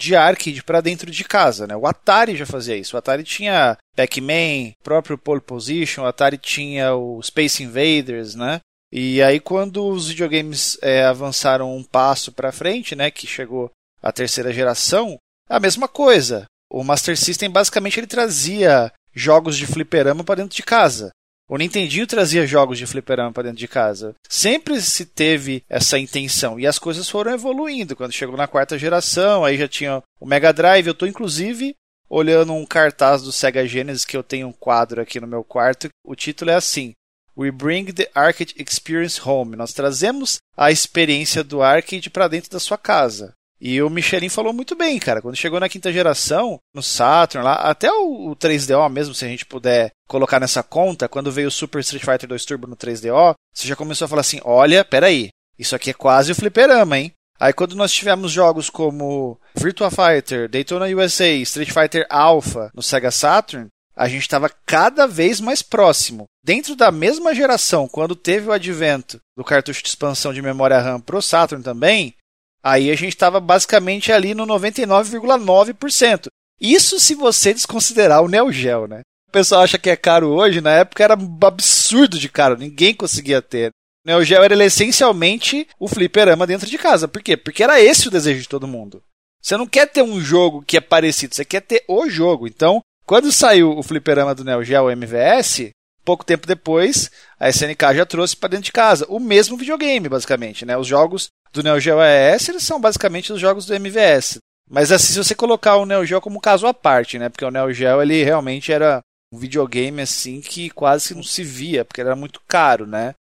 de 0.00 0.16
arcade 0.16 0.62
para 0.62 0.80
dentro 0.80 1.10
de 1.10 1.22
casa, 1.22 1.66
né? 1.66 1.76
O 1.76 1.86
Atari 1.86 2.34
já 2.34 2.46
fazia 2.46 2.74
isso. 2.74 2.96
O 2.96 2.98
Atari 2.98 3.22
tinha 3.22 3.76
Pac-Man, 3.94 4.72
próprio 4.82 5.18
Pole 5.18 5.42
Position, 5.42 6.02
o 6.02 6.06
Atari 6.06 6.38
tinha 6.38 6.94
o 6.94 7.22
Space 7.22 7.62
Invaders, 7.62 8.34
né? 8.34 8.60
E 8.90 9.22
aí 9.22 9.38
quando 9.38 9.86
os 9.86 10.08
videogames 10.08 10.78
é, 10.80 11.04
avançaram 11.04 11.76
um 11.76 11.84
passo 11.84 12.32
para 12.32 12.50
frente, 12.50 12.96
né, 12.96 13.10
que 13.10 13.26
chegou 13.26 13.70
a 14.02 14.10
terceira 14.10 14.52
geração, 14.52 15.16
a 15.48 15.60
mesma 15.60 15.86
coisa. 15.86 16.46
O 16.72 16.82
Master 16.82 17.16
System 17.16 17.50
basicamente 17.50 18.00
ele 18.00 18.06
trazia 18.06 18.90
jogos 19.14 19.56
de 19.56 19.66
fliperama 19.66 20.24
para 20.24 20.36
dentro 20.36 20.56
de 20.56 20.62
casa. 20.62 21.10
O 21.50 21.58
Nintendinho 21.58 22.06
trazia 22.06 22.46
jogos 22.46 22.78
de 22.78 22.86
fliperama 22.86 23.32
para 23.32 23.42
dentro 23.42 23.58
de 23.58 23.66
casa. 23.66 24.14
Sempre 24.28 24.80
se 24.80 25.04
teve 25.04 25.64
essa 25.68 25.98
intenção 25.98 26.60
e 26.60 26.64
as 26.64 26.78
coisas 26.78 27.08
foram 27.08 27.32
evoluindo. 27.32 27.96
Quando 27.96 28.12
chegou 28.12 28.36
na 28.36 28.46
quarta 28.46 28.78
geração, 28.78 29.44
aí 29.44 29.58
já 29.58 29.66
tinha 29.66 30.00
o 30.20 30.24
Mega 30.24 30.52
Drive. 30.52 30.86
Eu 30.86 30.92
estou 30.92 31.08
inclusive 31.08 31.74
olhando 32.08 32.52
um 32.52 32.64
cartaz 32.64 33.22
do 33.22 33.32
Sega 33.32 33.66
Genesis 33.66 34.04
que 34.04 34.16
eu 34.16 34.22
tenho 34.22 34.46
um 34.46 34.52
quadro 34.52 35.02
aqui 35.02 35.18
no 35.18 35.26
meu 35.26 35.42
quarto. 35.42 35.88
O 36.06 36.14
título 36.14 36.52
é 36.52 36.54
assim: 36.54 36.92
We 37.36 37.50
bring 37.50 37.86
the 37.86 38.08
arcade 38.14 38.54
experience 38.56 39.20
home. 39.20 39.56
Nós 39.56 39.72
trazemos 39.72 40.38
a 40.56 40.70
experiência 40.70 41.42
do 41.42 41.62
arcade 41.62 42.10
para 42.10 42.28
dentro 42.28 42.48
da 42.48 42.60
sua 42.60 42.78
casa. 42.78 43.32
E 43.60 43.82
o 43.82 43.90
Michelin 43.90 44.28
falou 44.30 44.52
muito 44.52 44.74
bem, 44.74 44.98
cara. 44.98 45.20
Quando 45.20 45.36
chegou 45.36 45.60
na 45.60 45.68
quinta 45.68 45.92
geração, 45.92 46.58
no 46.74 46.82
Saturn 46.82 47.44
lá, 47.44 47.54
até 47.56 47.92
o 47.92 48.34
3DO 48.34 48.88
mesmo, 48.88 49.14
se 49.14 49.24
a 49.24 49.28
gente 49.28 49.44
puder 49.44 49.90
colocar 50.08 50.40
nessa 50.40 50.62
conta, 50.62 51.08
quando 51.08 51.30
veio 51.30 51.48
o 51.48 51.52
Super 51.52 51.80
Street 51.80 52.04
Fighter 52.04 52.28
2 52.28 52.44
Turbo 52.44 52.66
no 52.66 52.76
3DO, 52.76 53.34
você 53.54 53.68
já 53.68 53.76
começou 53.76 54.06
a 54.06 54.08
falar 54.08 54.22
assim: 54.22 54.40
olha, 54.44 54.84
peraí, 54.84 55.28
isso 55.58 55.76
aqui 55.76 55.90
é 55.90 55.94
quase 55.94 56.32
o 56.32 56.34
fliperama, 56.34 56.98
hein? 56.98 57.12
Aí 57.38 57.52
quando 57.52 57.74
nós 57.74 57.92
tivemos 57.92 58.32
jogos 58.32 58.68
como 58.68 59.38
Virtua 59.54 59.90
Fighter, 59.90 60.48
Daytona 60.48 60.86
USA, 60.86 61.28
Street 61.28 61.70
Fighter 61.70 62.06
Alpha 62.10 62.70
no 62.74 62.82
Sega 62.82 63.10
Saturn, 63.10 63.68
a 63.96 64.08
gente 64.08 64.22
estava 64.22 64.50
cada 64.66 65.06
vez 65.06 65.40
mais 65.40 65.62
próximo. 65.62 66.24
Dentro 66.44 66.76
da 66.76 66.90
mesma 66.90 67.34
geração, 67.34 67.88
quando 67.88 68.16
teve 68.16 68.48
o 68.48 68.52
advento 68.52 69.18
do 69.36 69.44
cartucho 69.44 69.82
de 69.82 69.88
expansão 69.88 70.32
de 70.32 70.40
memória 70.40 70.78
RAM 70.78 71.00
pro 71.00 71.20
Saturn 71.20 71.62
também, 71.62 72.14
Aí 72.62 72.90
a 72.90 72.96
gente 72.96 73.14
estava 73.14 73.40
basicamente 73.40 74.12
ali 74.12 74.34
no 74.34 74.46
99,9%. 74.46 76.26
Isso 76.60 77.00
se 77.00 77.14
você 77.14 77.54
desconsiderar 77.54 78.22
o 78.22 78.28
Neo 78.28 78.52
Geo, 78.52 78.86
né? 78.86 79.00
O 79.28 79.32
pessoal 79.32 79.62
acha 79.62 79.78
que 79.78 79.88
é 79.88 79.96
caro 79.96 80.28
hoje, 80.28 80.60
na 80.60 80.72
época 80.72 81.02
era 81.02 81.16
um 81.16 81.38
absurdo 81.42 82.18
de 82.18 82.28
caro, 82.28 82.58
ninguém 82.58 82.94
conseguia 82.94 83.40
ter. 83.40 83.70
O 84.04 84.08
Neo 84.08 84.24
Geo 84.24 84.42
era 84.42 84.64
essencialmente 84.64 85.66
o 85.78 85.88
fliperama 85.88 86.46
dentro 86.46 86.68
de 86.68 86.76
casa. 86.76 87.06
Por 87.06 87.22
quê? 87.22 87.36
Porque 87.36 87.62
era 87.62 87.80
esse 87.80 88.08
o 88.08 88.10
desejo 88.10 88.42
de 88.42 88.48
todo 88.48 88.66
mundo. 88.66 89.02
Você 89.40 89.56
não 89.56 89.66
quer 89.66 89.86
ter 89.86 90.02
um 90.02 90.20
jogo 90.20 90.62
que 90.62 90.76
é 90.76 90.80
parecido, 90.80 91.34
você 91.34 91.44
quer 91.44 91.62
ter 91.62 91.84
o 91.88 92.08
jogo. 92.10 92.46
Então, 92.46 92.82
quando 93.06 93.32
saiu 93.32 93.76
o 93.76 93.82
fliperama 93.82 94.34
do 94.34 94.44
Neo 94.44 94.62
Geo 94.62 94.90
MVS, 94.90 95.70
pouco 96.04 96.24
tempo 96.24 96.46
depois, 96.46 97.10
a 97.38 97.48
SNK 97.48 97.94
já 97.94 98.04
trouxe 98.04 98.36
para 98.36 98.50
dentro 98.50 98.64
de 98.64 98.72
casa 98.72 99.06
o 99.08 99.18
mesmo 99.18 99.56
videogame, 99.56 100.08
basicamente, 100.08 100.66
né? 100.66 100.76
Os 100.76 100.86
jogos 100.86 101.30
do 101.52 101.62
Neo 101.62 101.80
Geo 101.80 101.98
ES, 102.02 102.48
eles 102.48 102.62
são 102.62 102.80
basicamente 102.80 103.32
os 103.32 103.40
jogos 103.40 103.66
do 103.66 103.74
MVS. 103.74 104.38
Mas 104.68 104.92
assim, 104.92 105.12
se 105.12 105.18
você 105.18 105.34
colocar 105.34 105.76
o 105.76 105.86
Neo 105.86 106.06
Geo 106.06 106.20
como 106.20 106.40
caso 106.40 106.66
à 106.66 106.72
parte, 106.72 107.18
né? 107.18 107.28
Porque 107.28 107.44
o 107.44 107.50
Neo 107.50 107.72
Geo, 107.72 108.00
ele 108.00 108.22
realmente 108.22 108.72
era 108.72 109.00
um 109.32 109.38
videogame 109.38 110.02
assim 110.02 110.40
que 110.40 110.70
quase 110.70 111.14
não 111.14 111.22
se 111.22 111.42
via, 111.42 111.84
porque 111.84 112.00
era 112.00 112.14
muito 112.14 112.40
caro, 112.46 112.86
né? 112.86 113.14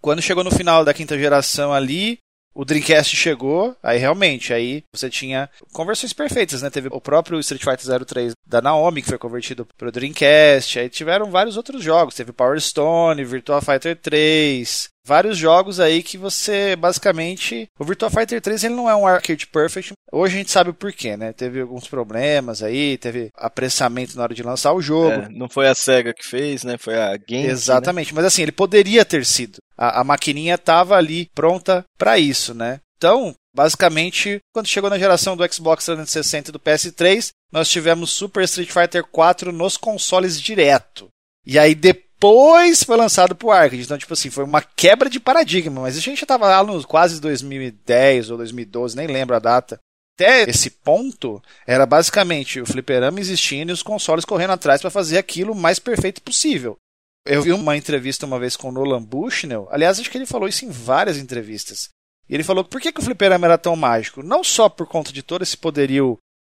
Quando 0.00 0.22
chegou 0.22 0.44
no 0.44 0.50
final 0.50 0.84
da 0.84 0.94
quinta 0.94 1.18
geração 1.18 1.72
ali, 1.72 2.18
o 2.56 2.64
Dreamcast 2.64 3.14
chegou, 3.14 3.76
aí 3.82 3.98
realmente, 3.98 4.52
aí 4.52 4.82
você 4.94 5.10
tinha 5.10 5.50
conversões 5.72 6.14
perfeitas, 6.14 6.62
né? 6.62 6.70
Teve 6.70 6.88
o 6.90 7.00
próprio 7.00 7.38
Street 7.40 7.62
Fighter 7.62 8.04
03 8.04 8.32
da 8.46 8.62
Naomi, 8.62 9.02
que 9.02 9.08
foi 9.08 9.18
convertido 9.18 9.66
para 9.76 9.88
o 9.88 9.92
Dreamcast, 9.92 10.78
aí 10.78 10.88
tiveram 10.88 11.30
vários 11.30 11.56
outros 11.58 11.82
jogos, 11.82 12.14
teve 12.14 12.32
Power 12.32 12.58
Stone, 12.58 13.22
Virtua 13.24 13.60
Fighter 13.60 13.94
3, 13.94 14.88
vários 15.06 15.38
jogos 15.38 15.78
aí 15.78 16.02
que 16.02 16.18
você 16.18 16.74
basicamente. 16.74 17.68
O 17.78 17.84
Virtua 17.84 18.10
Fighter 18.10 18.40
3 18.40 18.64
ele 18.64 18.74
não 18.74 18.90
é 18.90 18.96
um 18.96 19.06
arcade 19.06 19.46
perfect. 19.46 19.92
Hoje 20.12 20.34
a 20.34 20.38
gente 20.38 20.50
sabe 20.50 20.70
o 20.70 20.74
porquê, 20.74 21.16
né? 21.16 21.32
Teve 21.32 21.60
alguns 21.60 21.86
problemas 21.86 22.62
aí, 22.62 22.98
teve 22.98 23.30
apressamento 23.36 24.16
na 24.16 24.24
hora 24.24 24.34
de 24.34 24.42
lançar 24.42 24.72
o 24.72 24.82
jogo. 24.82 25.12
É, 25.12 25.28
não 25.28 25.48
foi 25.48 25.68
a 25.68 25.74
SEGA 25.74 26.12
que 26.12 26.26
fez, 26.26 26.64
né? 26.64 26.76
Foi 26.76 26.98
a 26.98 27.16
Game. 27.16 27.46
Exatamente, 27.46 28.12
né? 28.12 28.16
mas 28.16 28.24
assim, 28.26 28.42
ele 28.42 28.52
poderia 28.52 29.04
ter 29.04 29.24
sido. 29.24 29.58
A, 29.76 30.00
a 30.00 30.04
maquininha 30.04 30.56
estava 30.56 30.96
ali 30.96 31.30
pronta 31.34 31.84
para 31.96 32.18
isso, 32.18 32.52
né? 32.52 32.80
Então, 32.96 33.34
basicamente, 33.54 34.38
quando 34.52 34.68
chegou 34.68 34.88
na 34.88 34.98
geração 34.98 35.36
do 35.36 35.52
Xbox 35.52 35.84
360 35.84 36.50
e 36.50 36.52
do 36.52 36.58
PS3, 36.58 37.28
nós 37.52 37.68
tivemos 37.68 38.10
Super 38.10 38.44
Street 38.44 38.70
Fighter 38.70 39.04
4 39.04 39.52
nos 39.52 39.76
consoles 39.76 40.40
direto. 40.40 41.08
E 41.44 41.58
aí 41.58 41.74
depois 41.74 42.05
depois 42.18 42.82
foi 42.82 42.96
lançado 42.96 43.36
pro 43.36 43.50
arcade. 43.50 43.82
Então, 43.82 43.98
tipo 43.98 44.12
assim, 44.14 44.30
foi 44.30 44.44
uma 44.44 44.62
quebra 44.62 45.08
de 45.08 45.20
paradigma. 45.20 45.82
Mas 45.82 45.96
a 45.96 46.00
gente 46.00 46.20
já 46.20 46.26
tava 46.26 46.48
lá 46.48 46.64
nos 46.64 46.84
quase 46.84 47.20
2010 47.20 48.30
ou 48.30 48.38
2012, 48.38 48.96
nem 48.96 49.06
lembro 49.06 49.36
a 49.36 49.38
data. 49.38 49.78
Até 50.18 50.48
esse 50.48 50.70
ponto, 50.70 51.42
era 51.66 51.84
basicamente 51.84 52.58
o 52.58 52.66
fliperama 52.66 53.20
existindo 53.20 53.70
e 53.70 53.74
os 53.74 53.82
consoles 53.82 54.24
correndo 54.24 54.54
atrás 54.54 54.80
para 54.80 54.90
fazer 54.90 55.18
aquilo 55.18 55.52
o 55.52 55.56
mais 55.56 55.78
perfeito 55.78 56.22
possível. 56.22 56.78
Eu 57.26 57.42
vi 57.42 57.52
uma 57.52 57.76
entrevista 57.76 58.24
uma 58.24 58.38
vez 58.38 58.56
com 58.56 58.70
o 58.70 58.72
Nolan 58.72 59.02
Bushnell. 59.02 59.68
Aliás, 59.70 60.00
acho 60.00 60.10
que 60.10 60.16
ele 60.16 60.24
falou 60.24 60.48
isso 60.48 60.64
em 60.64 60.70
várias 60.70 61.18
entrevistas. 61.18 61.90
E 62.28 62.34
ele 62.34 62.44
falou 62.44 62.64
por 62.64 62.80
que, 62.80 62.92
que 62.92 63.00
o 63.00 63.02
fliperama 63.02 63.46
era 63.46 63.58
tão 63.58 63.76
mágico? 63.76 64.22
Não 64.22 64.42
só 64.42 64.70
por 64.70 64.86
conta 64.86 65.12
de 65.12 65.22
todo 65.22 65.42
esse 65.42 65.56
poderio 65.56 66.16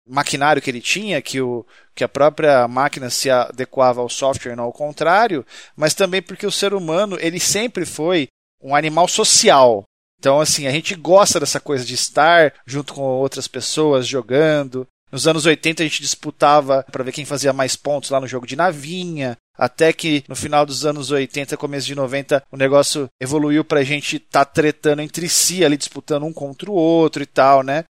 maquinário 0.07 0.63
que 0.63 0.71
ele 0.71 0.81
tinha, 0.81 1.21
que, 1.21 1.41
o, 1.41 1.67
que 1.95 2.05
a 2.05 2.09
própria 2.09 2.67
máquina 2.69 3.11
se 3.11 3.29
adequava 3.29 4.01
ao 4.01 4.09
software 4.09 4.57
não 4.57 4.65
ao 4.65 4.73
contrário, 4.73 5.45
mas 5.75 5.95
também 5.95 6.23
porque 6.23 6.47
o 6.47 6.53
ser 6.53 6.75
humano 6.75 7.19
ele 7.21 7.41
sempre 7.41 7.85
foi 7.85 8.29
um 8.63 8.75
animal 8.75 9.09
social. 9.09 9.85
Então, 10.19 10.41
assim, 10.41 10.67
a 10.67 10.71
gente 10.71 10.95
gosta 10.95 11.39
dessa 11.39 11.61
coisa 11.61 11.85
de 11.85 11.95
estar 11.95 12.53
junto 12.65 12.95
com 12.95 13.03
outras 13.03 13.47
pessoas 13.47 14.07
jogando. 14.07 14.87
Nos 15.13 15.29
anos 15.29 15.47
80 15.47 15.83
a 15.83 15.87
gente 15.87 16.03
disputava 16.03 16.85
para 16.91 17.05
ver 17.05 17.13
quem 17.13 17.25
fazia 17.25 17.53
mais 17.53 17.77
pontos 17.77 18.11
lá 18.11 18.21
no 18.21 18.27
jogo 18.27 18.47
de 18.47 18.57
navinha. 18.57 19.37
Até 19.57 19.93
que 19.93 20.25
no 20.29 20.37
final 20.37 20.67
dos 20.67 20.85
anos 20.85 21.11
80, 21.11 21.57
começo 21.57 21.87
de 21.87 21.95
90, 21.95 22.43
o 22.51 22.57
negócio 22.57 23.09
evoluiu 23.21 23.65
para 23.65 23.81
a 23.81 23.85
gente 23.85 24.17
estar 24.17 24.45
tá 24.45 24.51
tretando 24.51 25.01
entre 25.01 25.29
si 25.29 25.65
ali, 25.65 25.77
disputando 25.77 26.25
um 26.25 26.33
contra 26.33 26.71
o 26.71 26.75
outro 26.75 27.23
e 27.23 27.27
tal, 27.27 27.63
né? 27.63 27.85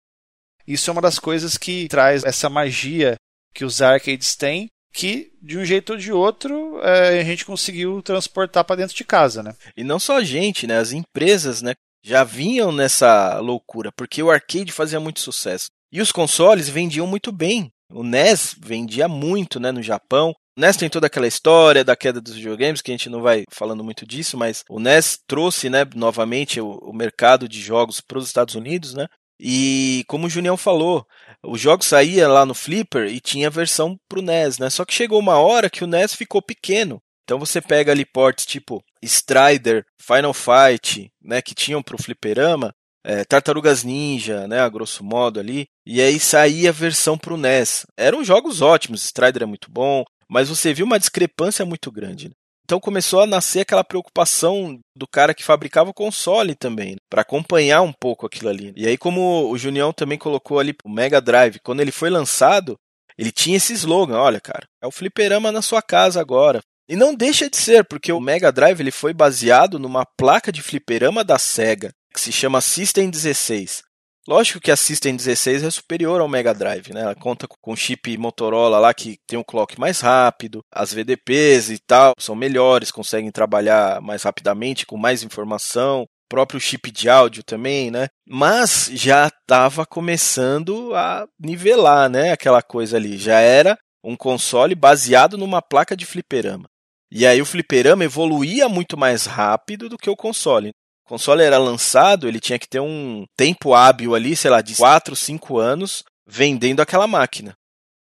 Isso 0.67 0.89
é 0.89 0.93
uma 0.93 1.01
das 1.01 1.19
coisas 1.19 1.57
que 1.57 1.87
traz 1.87 2.23
essa 2.23 2.49
magia 2.49 3.15
que 3.53 3.63
os 3.63 3.81
arcades 3.81 4.35
têm, 4.35 4.67
que 4.93 5.31
de 5.41 5.57
um 5.57 5.65
jeito 5.65 5.91
ou 5.91 5.97
de 5.97 6.11
outro 6.11 6.79
é, 6.81 7.19
a 7.19 7.23
gente 7.23 7.45
conseguiu 7.45 8.01
transportar 8.01 8.63
para 8.63 8.77
dentro 8.77 8.95
de 8.95 9.03
casa, 9.03 9.43
né? 9.43 9.53
E 9.75 9.83
não 9.83 9.99
só 9.99 10.17
a 10.17 10.23
gente, 10.23 10.65
né? 10.65 10.77
As 10.77 10.91
empresas, 10.91 11.61
né? 11.61 11.73
Já 12.03 12.23
vinham 12.23 12.71
nessa 12.71 13.39
loucura, 13.39 13.91
porque 13.91 14.21
o 14.21 14.31
arcade 14.31 14.71
fazia 14.71 14.99
muito 14.99 15.19
sucesso. 15.19 15.67
E 15.91 16.01
os 16.01 16.11
consoles 16.11 16.69
vendiam 16.69 17.07
muito 17.07 17.31
bem. 17.31 17.69
O 17.91 18.03
NES 18.03 18.55
vendia 18.59 19.07
muito, 19.07 19.59
né, 19.59 19.71
no 19.71 19.81
Japão. 19.81 20.33
O 20.57 20.61
NES 20.61 20.77
tem 20.77 20.89
toda 20.89 21.07
aquela 21.07 21.27
história 21.27 21.83
da 21.83 21.95
queda 21.95 22.21
dos 22.21 22.35
videogames, 22.35 22.81
que 22.81 22.91
a 22.91 22.93
gente 22.93 23.09
não 23.09 23.21
vai 23.21 23.43
falando 23.49 23.83
muito 23.83 24.05
disso, 24.05 24.37
mas 24.37 24.63
o 24.69 24.79
NES 24.79 25.19
trouxe, 25.27 25.69
né, 25.69 25.85
novamente 25.95 26.59
o, 26.59 26.77
o 26.79 26.93
mercado 26.93 27.47
de 27.47 27.61
jogos 27.61 28.01
para 28.01 28.17
os 28.17 28.27
Estados 28.27 28.55
Unidos, 28.55 28.93
né? 28.93 29.07
E 29.39 30.03
como 30.07 30.27
o 30.27 30.29
Junião 30.29 30.55
falou, 30.57 31.05
o 31.43 31.57
jogo 31.57 31.83
saía 31.83 32.27
lá 32.27 32.45
no 32.45 32.53
Flipper 32.53 33.07
e 33.07 33.19
tinha 33.19 33.49
versão 33.49 33.97
pro 34.07 34.21
NES, 34.21 34.57
né? 34.57 34.69
Só 34.69 34.85
que 34.85 34.93
chegou 34.93 35.19
uma 35.19 35.37
hora 35.37 35.69
que 35.69 35.83
o 35.83 35.87
NES 35.87 36.13
ficou 36.13 36.41
pequeno. 36.41 37.01
Então 37.23 37.39
você 37.39 37.59
pega 37.59 37.91
ali 37.91 38.05
ports 38.05 38.45
tipo 38.45 38.83
Strider, 39.03 39.83
Final 39.99 40.33
Fight, 40.33 41.11
né, 41.21 41.41
que 41.41 41.55
tinham 41.55 41.81
pro 41.81 42.01
fliperama, 42.01 42.73
é, 43.03 43.23
Tartarugas 43.23 43.83
Ninja, 43.83 44.47
né, 44.47 44.59
a 44.59 44.69
grosso 44.69 45.03
modo 45.03 45.39
ali, 45.39 45.67
e 45.85 46.01
aí 46.01 46.19
saía 46.19 46.69
a 46.69 46.73
versão 46.73 47.17
pro 47.17 47.37
NES. 47.37 47.85
Eram 47.97 48.23
jogos 48.23 48.61
ótimos, 48.61 49.03
Strider 49.03 49.43
é 49.43 49.47
muito 49.47 49.71
bom, 49.71 50.03
mas 50.29 50.49
você 50.49 50.73
viu 50.73 50.85
uma 50.85 50.99
discrepância 50.99 51.65
muito 51.65 51.91
grande. 51.91 52.29
Né? 52.29 52.35
Então 52.65 52.79
começou 52.79 53.21
a 53.21 53.27
nascer 53.27 53.59
aquela 53.59 53.83
preocupação 53.83 54.79
do 54.97 55.07
cara 55.07 55.35
que 55.35 55.43
fabricava 55.43 55.91
o 55.91 55.93
console 55.93 56.55
também, 56.55 56.93
né? 56.93 56.97
para 57.07 57.21
acompanhar 57.21 57.83
um 57.83 57.93
pouco 57.93 58.25
aquilo 58.25 58.49
ali. 58.49 58.73
E 58.75 58.87
aí, 58.87 58.97
como 58.97 59.51
o 59.51 59.57
Junião 59.57 59.93
também 59.93 60.17
colocou 60.17 60.59
ali 60.59 60.75
o 60.83 60.89
Mega 60.89 61.21
Drive, 61.21 61.59
quando 61.63 61.81
ele 61.81 61.91
foi 61.91 62.09
lançado, 62.09 62.75
ele 63.19 63.31
tinha 63.31 63.57
esse 63.57 63.73
slogan: 63.73 64.17
olha, 64.17 64.41
cara, 64.41 64.65
é 64.81 64.87
o 64.87 64.91
fliperama 64.91 65.51
na 65.51 65.61
sua 65.61 65.79
casa 65.79 66.19
agora. 66.19 66.59
E 66.89 66.95
não 66.95 67.13
deixa 67.13 67.49
de 67.49 67.57
ser, 67.57 67.83
porque 67.85 68.11
o 68.11 68.19
Mega 68.19 68.51
Drive 68.51 68.79
ele 68.79 68.91
foi 68.91 69.13
baseado 69.13 69.77
numa 69.77 70.03
placa 70.17 70.51
de 70.51 70.63
fliperama 70.63 71.23
da 71.23 71.37
Sega, 71.37 71.91
que 72.11 72.19
se 72.19 72.31
chama 72.31 72.61
System 72.61 73.11
16. 73.11 73.83
Lógico 74.27 74.59
que 74.59 74.71
a 74.71 74.75
System 74.75 75.15
16 75.15 75.63
é 75.63 75.69
superior 75.69 76.19
ao 76.19 76.27
Mega 76.27 76.51
Drive, 76.51 76.91
né? 76.91 77.01
Ela 77.01 77.13
conta 77.13 77.47
com 77.47 77.75
chip 77.75 78.17
Motorola 78.17 78.79
lá 78.79 78.91
que 78.91 79.17
tem 79.27 79.37
um 79.37 79.43
clock 79.43 79.79
mais 79.79 79.99
rápido, 79.99 80.61
as 80.71 80.91
VDPs 80.91 81.69
e 81.69 81.77
tal 81.77 82.13
são 82.17 82.35
melhores, 82.35 82.91
conseguem 82.91 83.31
trabalhar 83.31 84.01
mais 84.01 84.23
rapidamente, 84.23 84.85
com 84.85 84.97
mais 84.97 85.21
informação, 85.21 86.07
próprio 86.27 86.59
chip 86.59 86.91
de 86.91 87.07
áudio 87.07 87.43
também, 87.43 87.91
né? 87.91 88.07
Mas 88.27 88.89
já 88.93 89.27
estava 89.27 89.85
começando 89.85 90.95
a 90.95 91.27
nivelar, 91.39 92.09
né? 92.09 92.31
Aquela 92.31 92.63
coisa 92.63 92.97
ali. 92.97 93.17
Já 93.17 93.39
era 93.39 93.77
um 94.03 94.15
console 94.15 94.73
baseado 94.73 95.37
numa 95.37 95.61
placa 95.61 95.95
de 95.95 96.05
fliperama. 96.05 96.65
E 97.11 97.25
aí 97.25 97.41
o 97.41 97.45
fliperama 97.45 98.03
evoluía 98.03 98.67
muito 98.67 98.97
mais 98.97 99.25
rápido 99.25 99.87
do 99.87 99.97
que 99.97 100.09
o 100.09 100.15
console. 100.15 100.71
O 101.05 101.09
console 101.09 101.43
era 101.43 101.57
lançado, 101.57 102.27
ele 102.27 102.39
tinha 102.39 102.57
que 102.57 102.67
ter 102.67 102.79
um 102.79 103.25
tempo 103.37 103.73
hábil 103.73 104.15
ali, 104.15 104.35
sei 104.35 104.49
lá, 104.49 104.61
de 104.61 104.75
4, 104.75 105.15
5 105.15 105.59
anos 105.59 106.03
vendendo 106.27 106.81
aquela 106.81 107.07
máquina. 107.07 107.55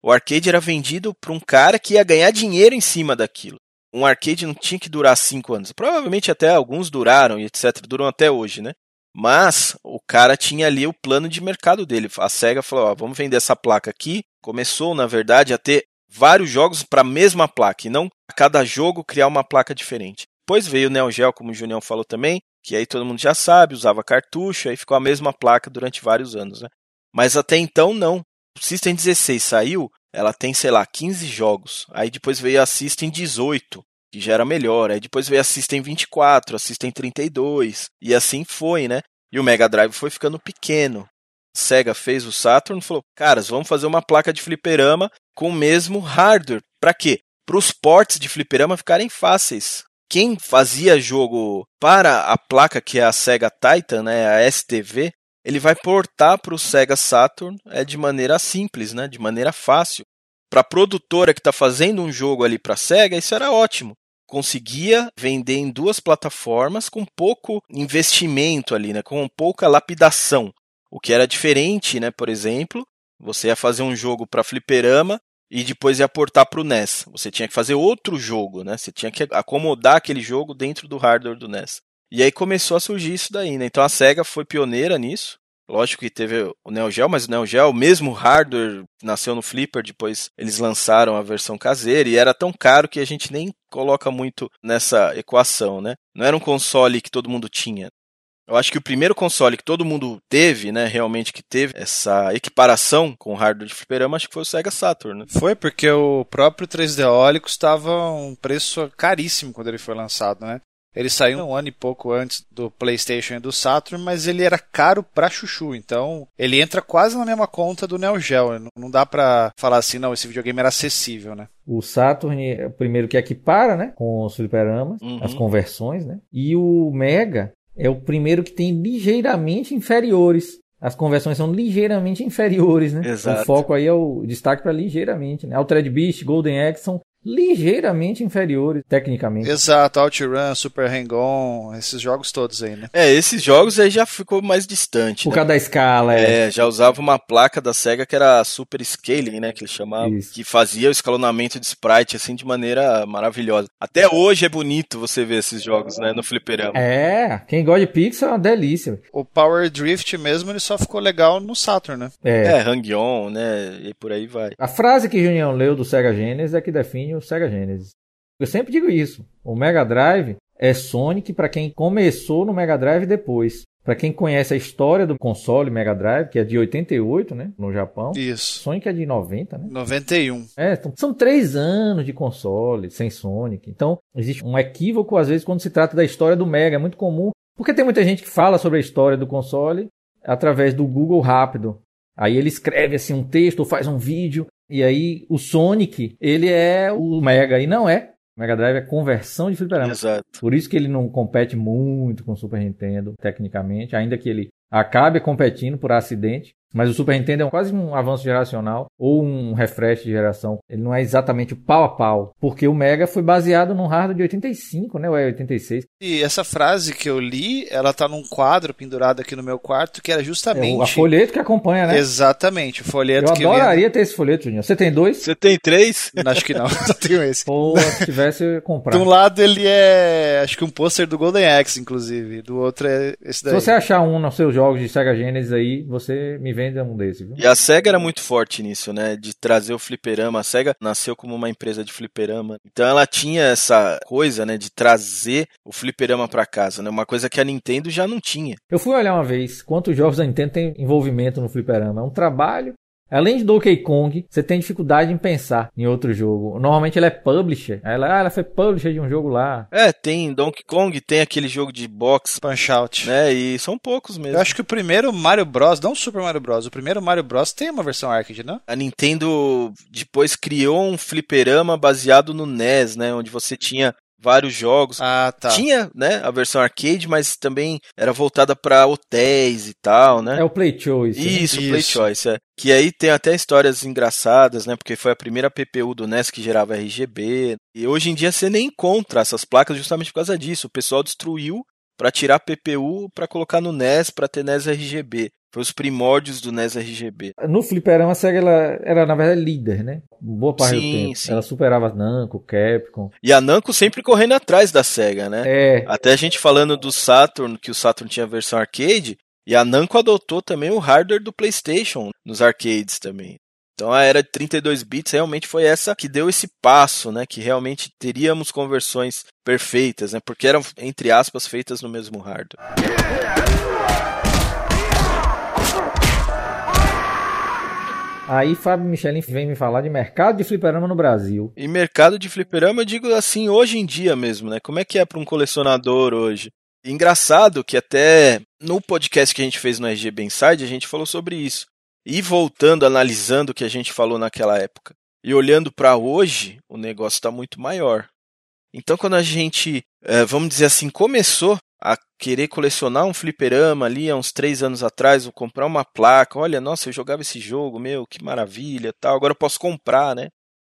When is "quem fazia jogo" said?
50.10-51.66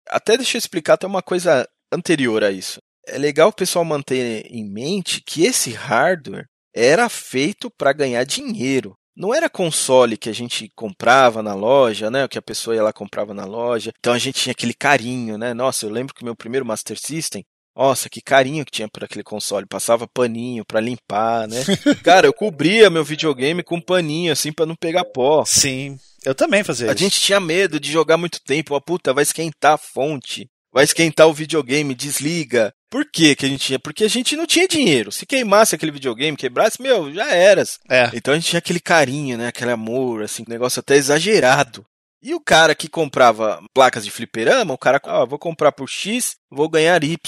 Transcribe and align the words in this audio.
Até 0.09 0.37
deixa 0.37 0.57
eu 0.57 0.59
explicar 0.59 0.95
até 0.95 1.07
uma 1.07 1.23
coisa 1.23 1.69
anterior 1.93 2.43
a 2.43 2.51
isso. 2.51 2.81
É 3.07 3.19
legal 3.19 3.51
o 3.51 3.53
pessoal 3.53 3.85
manter 3.85 4.47
em 4.51 4.65
mente 4.65 5.23
que 5.27 5.45
esse 5.45 5.73
hardware 5.73 6.47
era 6.75 7.09
feito 7.09 7.71
para 7.71 7.93
ganhar 7.93 8.25
dinheiro. 8.25 8.97
Não 9.17 9.33
era 9.33 9.49
console 9.49 10.17
que 10.17 10.29
a 10.29 10.33
gente 10.33 10.69
comprava 10.75 11.41
na 11.41 11.55
loja, 11.55 12.11
né? 12.11 12.27
Que 12.27 12.39
a 12.39 12.43
pessoa 12.43 12.75
ia 12.75 12.83
lá 12.83 12.93
comprava 12.93 13.33
na 13.33 13.45
loja. 13.45 13.93
Então 13.99 14.13
a 14.13 14.19
gente 14.19 14.41
tinha 14.41 14.53
aquele 14.53 14.75
carinho, 14.75 15.39
né? 15.39 15.55
Nossa, 15.55 15.87
eu 15.87 15.91
lembro 15.91 16.13
que 16.13 16.23
o 16.23 16.25
meu 16.25 16.35
primeiro 16.35 16.67
Master 16.67 16.99
System, 16.99 17.45
nossa, 17.77 18.09
que 18.09 18.21
carinho 18.21 18.65
que 18.65 18.71
tinha 18.71 18.89
por 18.89 19.05
aquele 19.05 19.25
console. 19.25 19.67
Passava 19.67 20.07
paninho 20.07 20.65
pra 20.65 20.81
limpar, 20.81 21.49
né? 21.49 21.63
Cara, 22.05 22.27
eu 22.27 22.33
cobria 22.33 22.91
meu 22.91 23.05
videogame 23.05 23.63
com 23.63 23.81
paninho, 23.81 24.33
assim, 24.33 24.53
pra 24.53 24.67
não 24.67 24.77
pegar 24.77 25.05
pó. 25.05 25.45
Sim. 25.45 25.99
Eu 26.25 26.35
também 26.35 26.65
fazia 26.65 26.89
A 26.91 26.95
isso. 26.95 26.99
gente 27.03 27.21
tinha 27.21 27.41
medo 27.41 27.79
de 27.81 27.91
jogar 27.91 28.17
muito 28.17 28.41
tempo. 28.43 28.75
Ó, 28.75 28.81
puta, 28.81 29.13
vai 29.13 29.23
esquentar 29.23 29.73
a 29.73 29.79
fonte. 29.79 30.49
Vai 30.73 30.85
esquentar 30.85 31.29
o 31.29 31.35
videogame, 31.35 31.95
desliga. 31.95 32.73
Por 32.91 33.05
que 33.11 33.37
que 33.37 33.47
a 33.47 33.49
gente 33.49 33.65
tinha? 33.67 33.79
Porque 33.79 34.05
a 34.05 34.09
gente 34.09 34.37
não 34.37 34.47
tinha 34.47 34.67
dinheiro. 34.67 35.13
Se 35.13 35.27
queimasse 35.27 35.75
aquele 35.75 35.93
videogame, 35.93 36.37
quebrasse, 36.37 36.81
meu, 36.81 37.13
já 37.13 37.33
eras. 37.33 37.79
É. 37.89 38.11
Então 38.13 38.35
a 38.35 38.37
gente 38.37 38.49
tinha 38.49 38.59
aquele 38.59 38.81
carinho, 38.81 39.37
né? 39.39 39.49
Aquele 39.49 39.71
amor, 39.73 40.23
assim, 40.23 40.45
negócio 40.49 40.81
até 40.81 40.97
exagerado. 40.97 41.85
E 42.23 42.35
o 42.35 42.41
cara 42.41 42.75
que 42.75 42.89
comprava 42.89 43.63
placas 43.75 44.05
de 44.05 44.11
fliperama, 44.11 44.73
o 44.73 44.79
cara, 44.79 45.01
ah, 45.05 45.25
vou 45.25 45.39
comprar 45.39 45.73
por 45.73 45.89
X, 45.89 46.37
vou 46.51 46.69
ganhar 46.69 47.05
Y. 47.05 47.19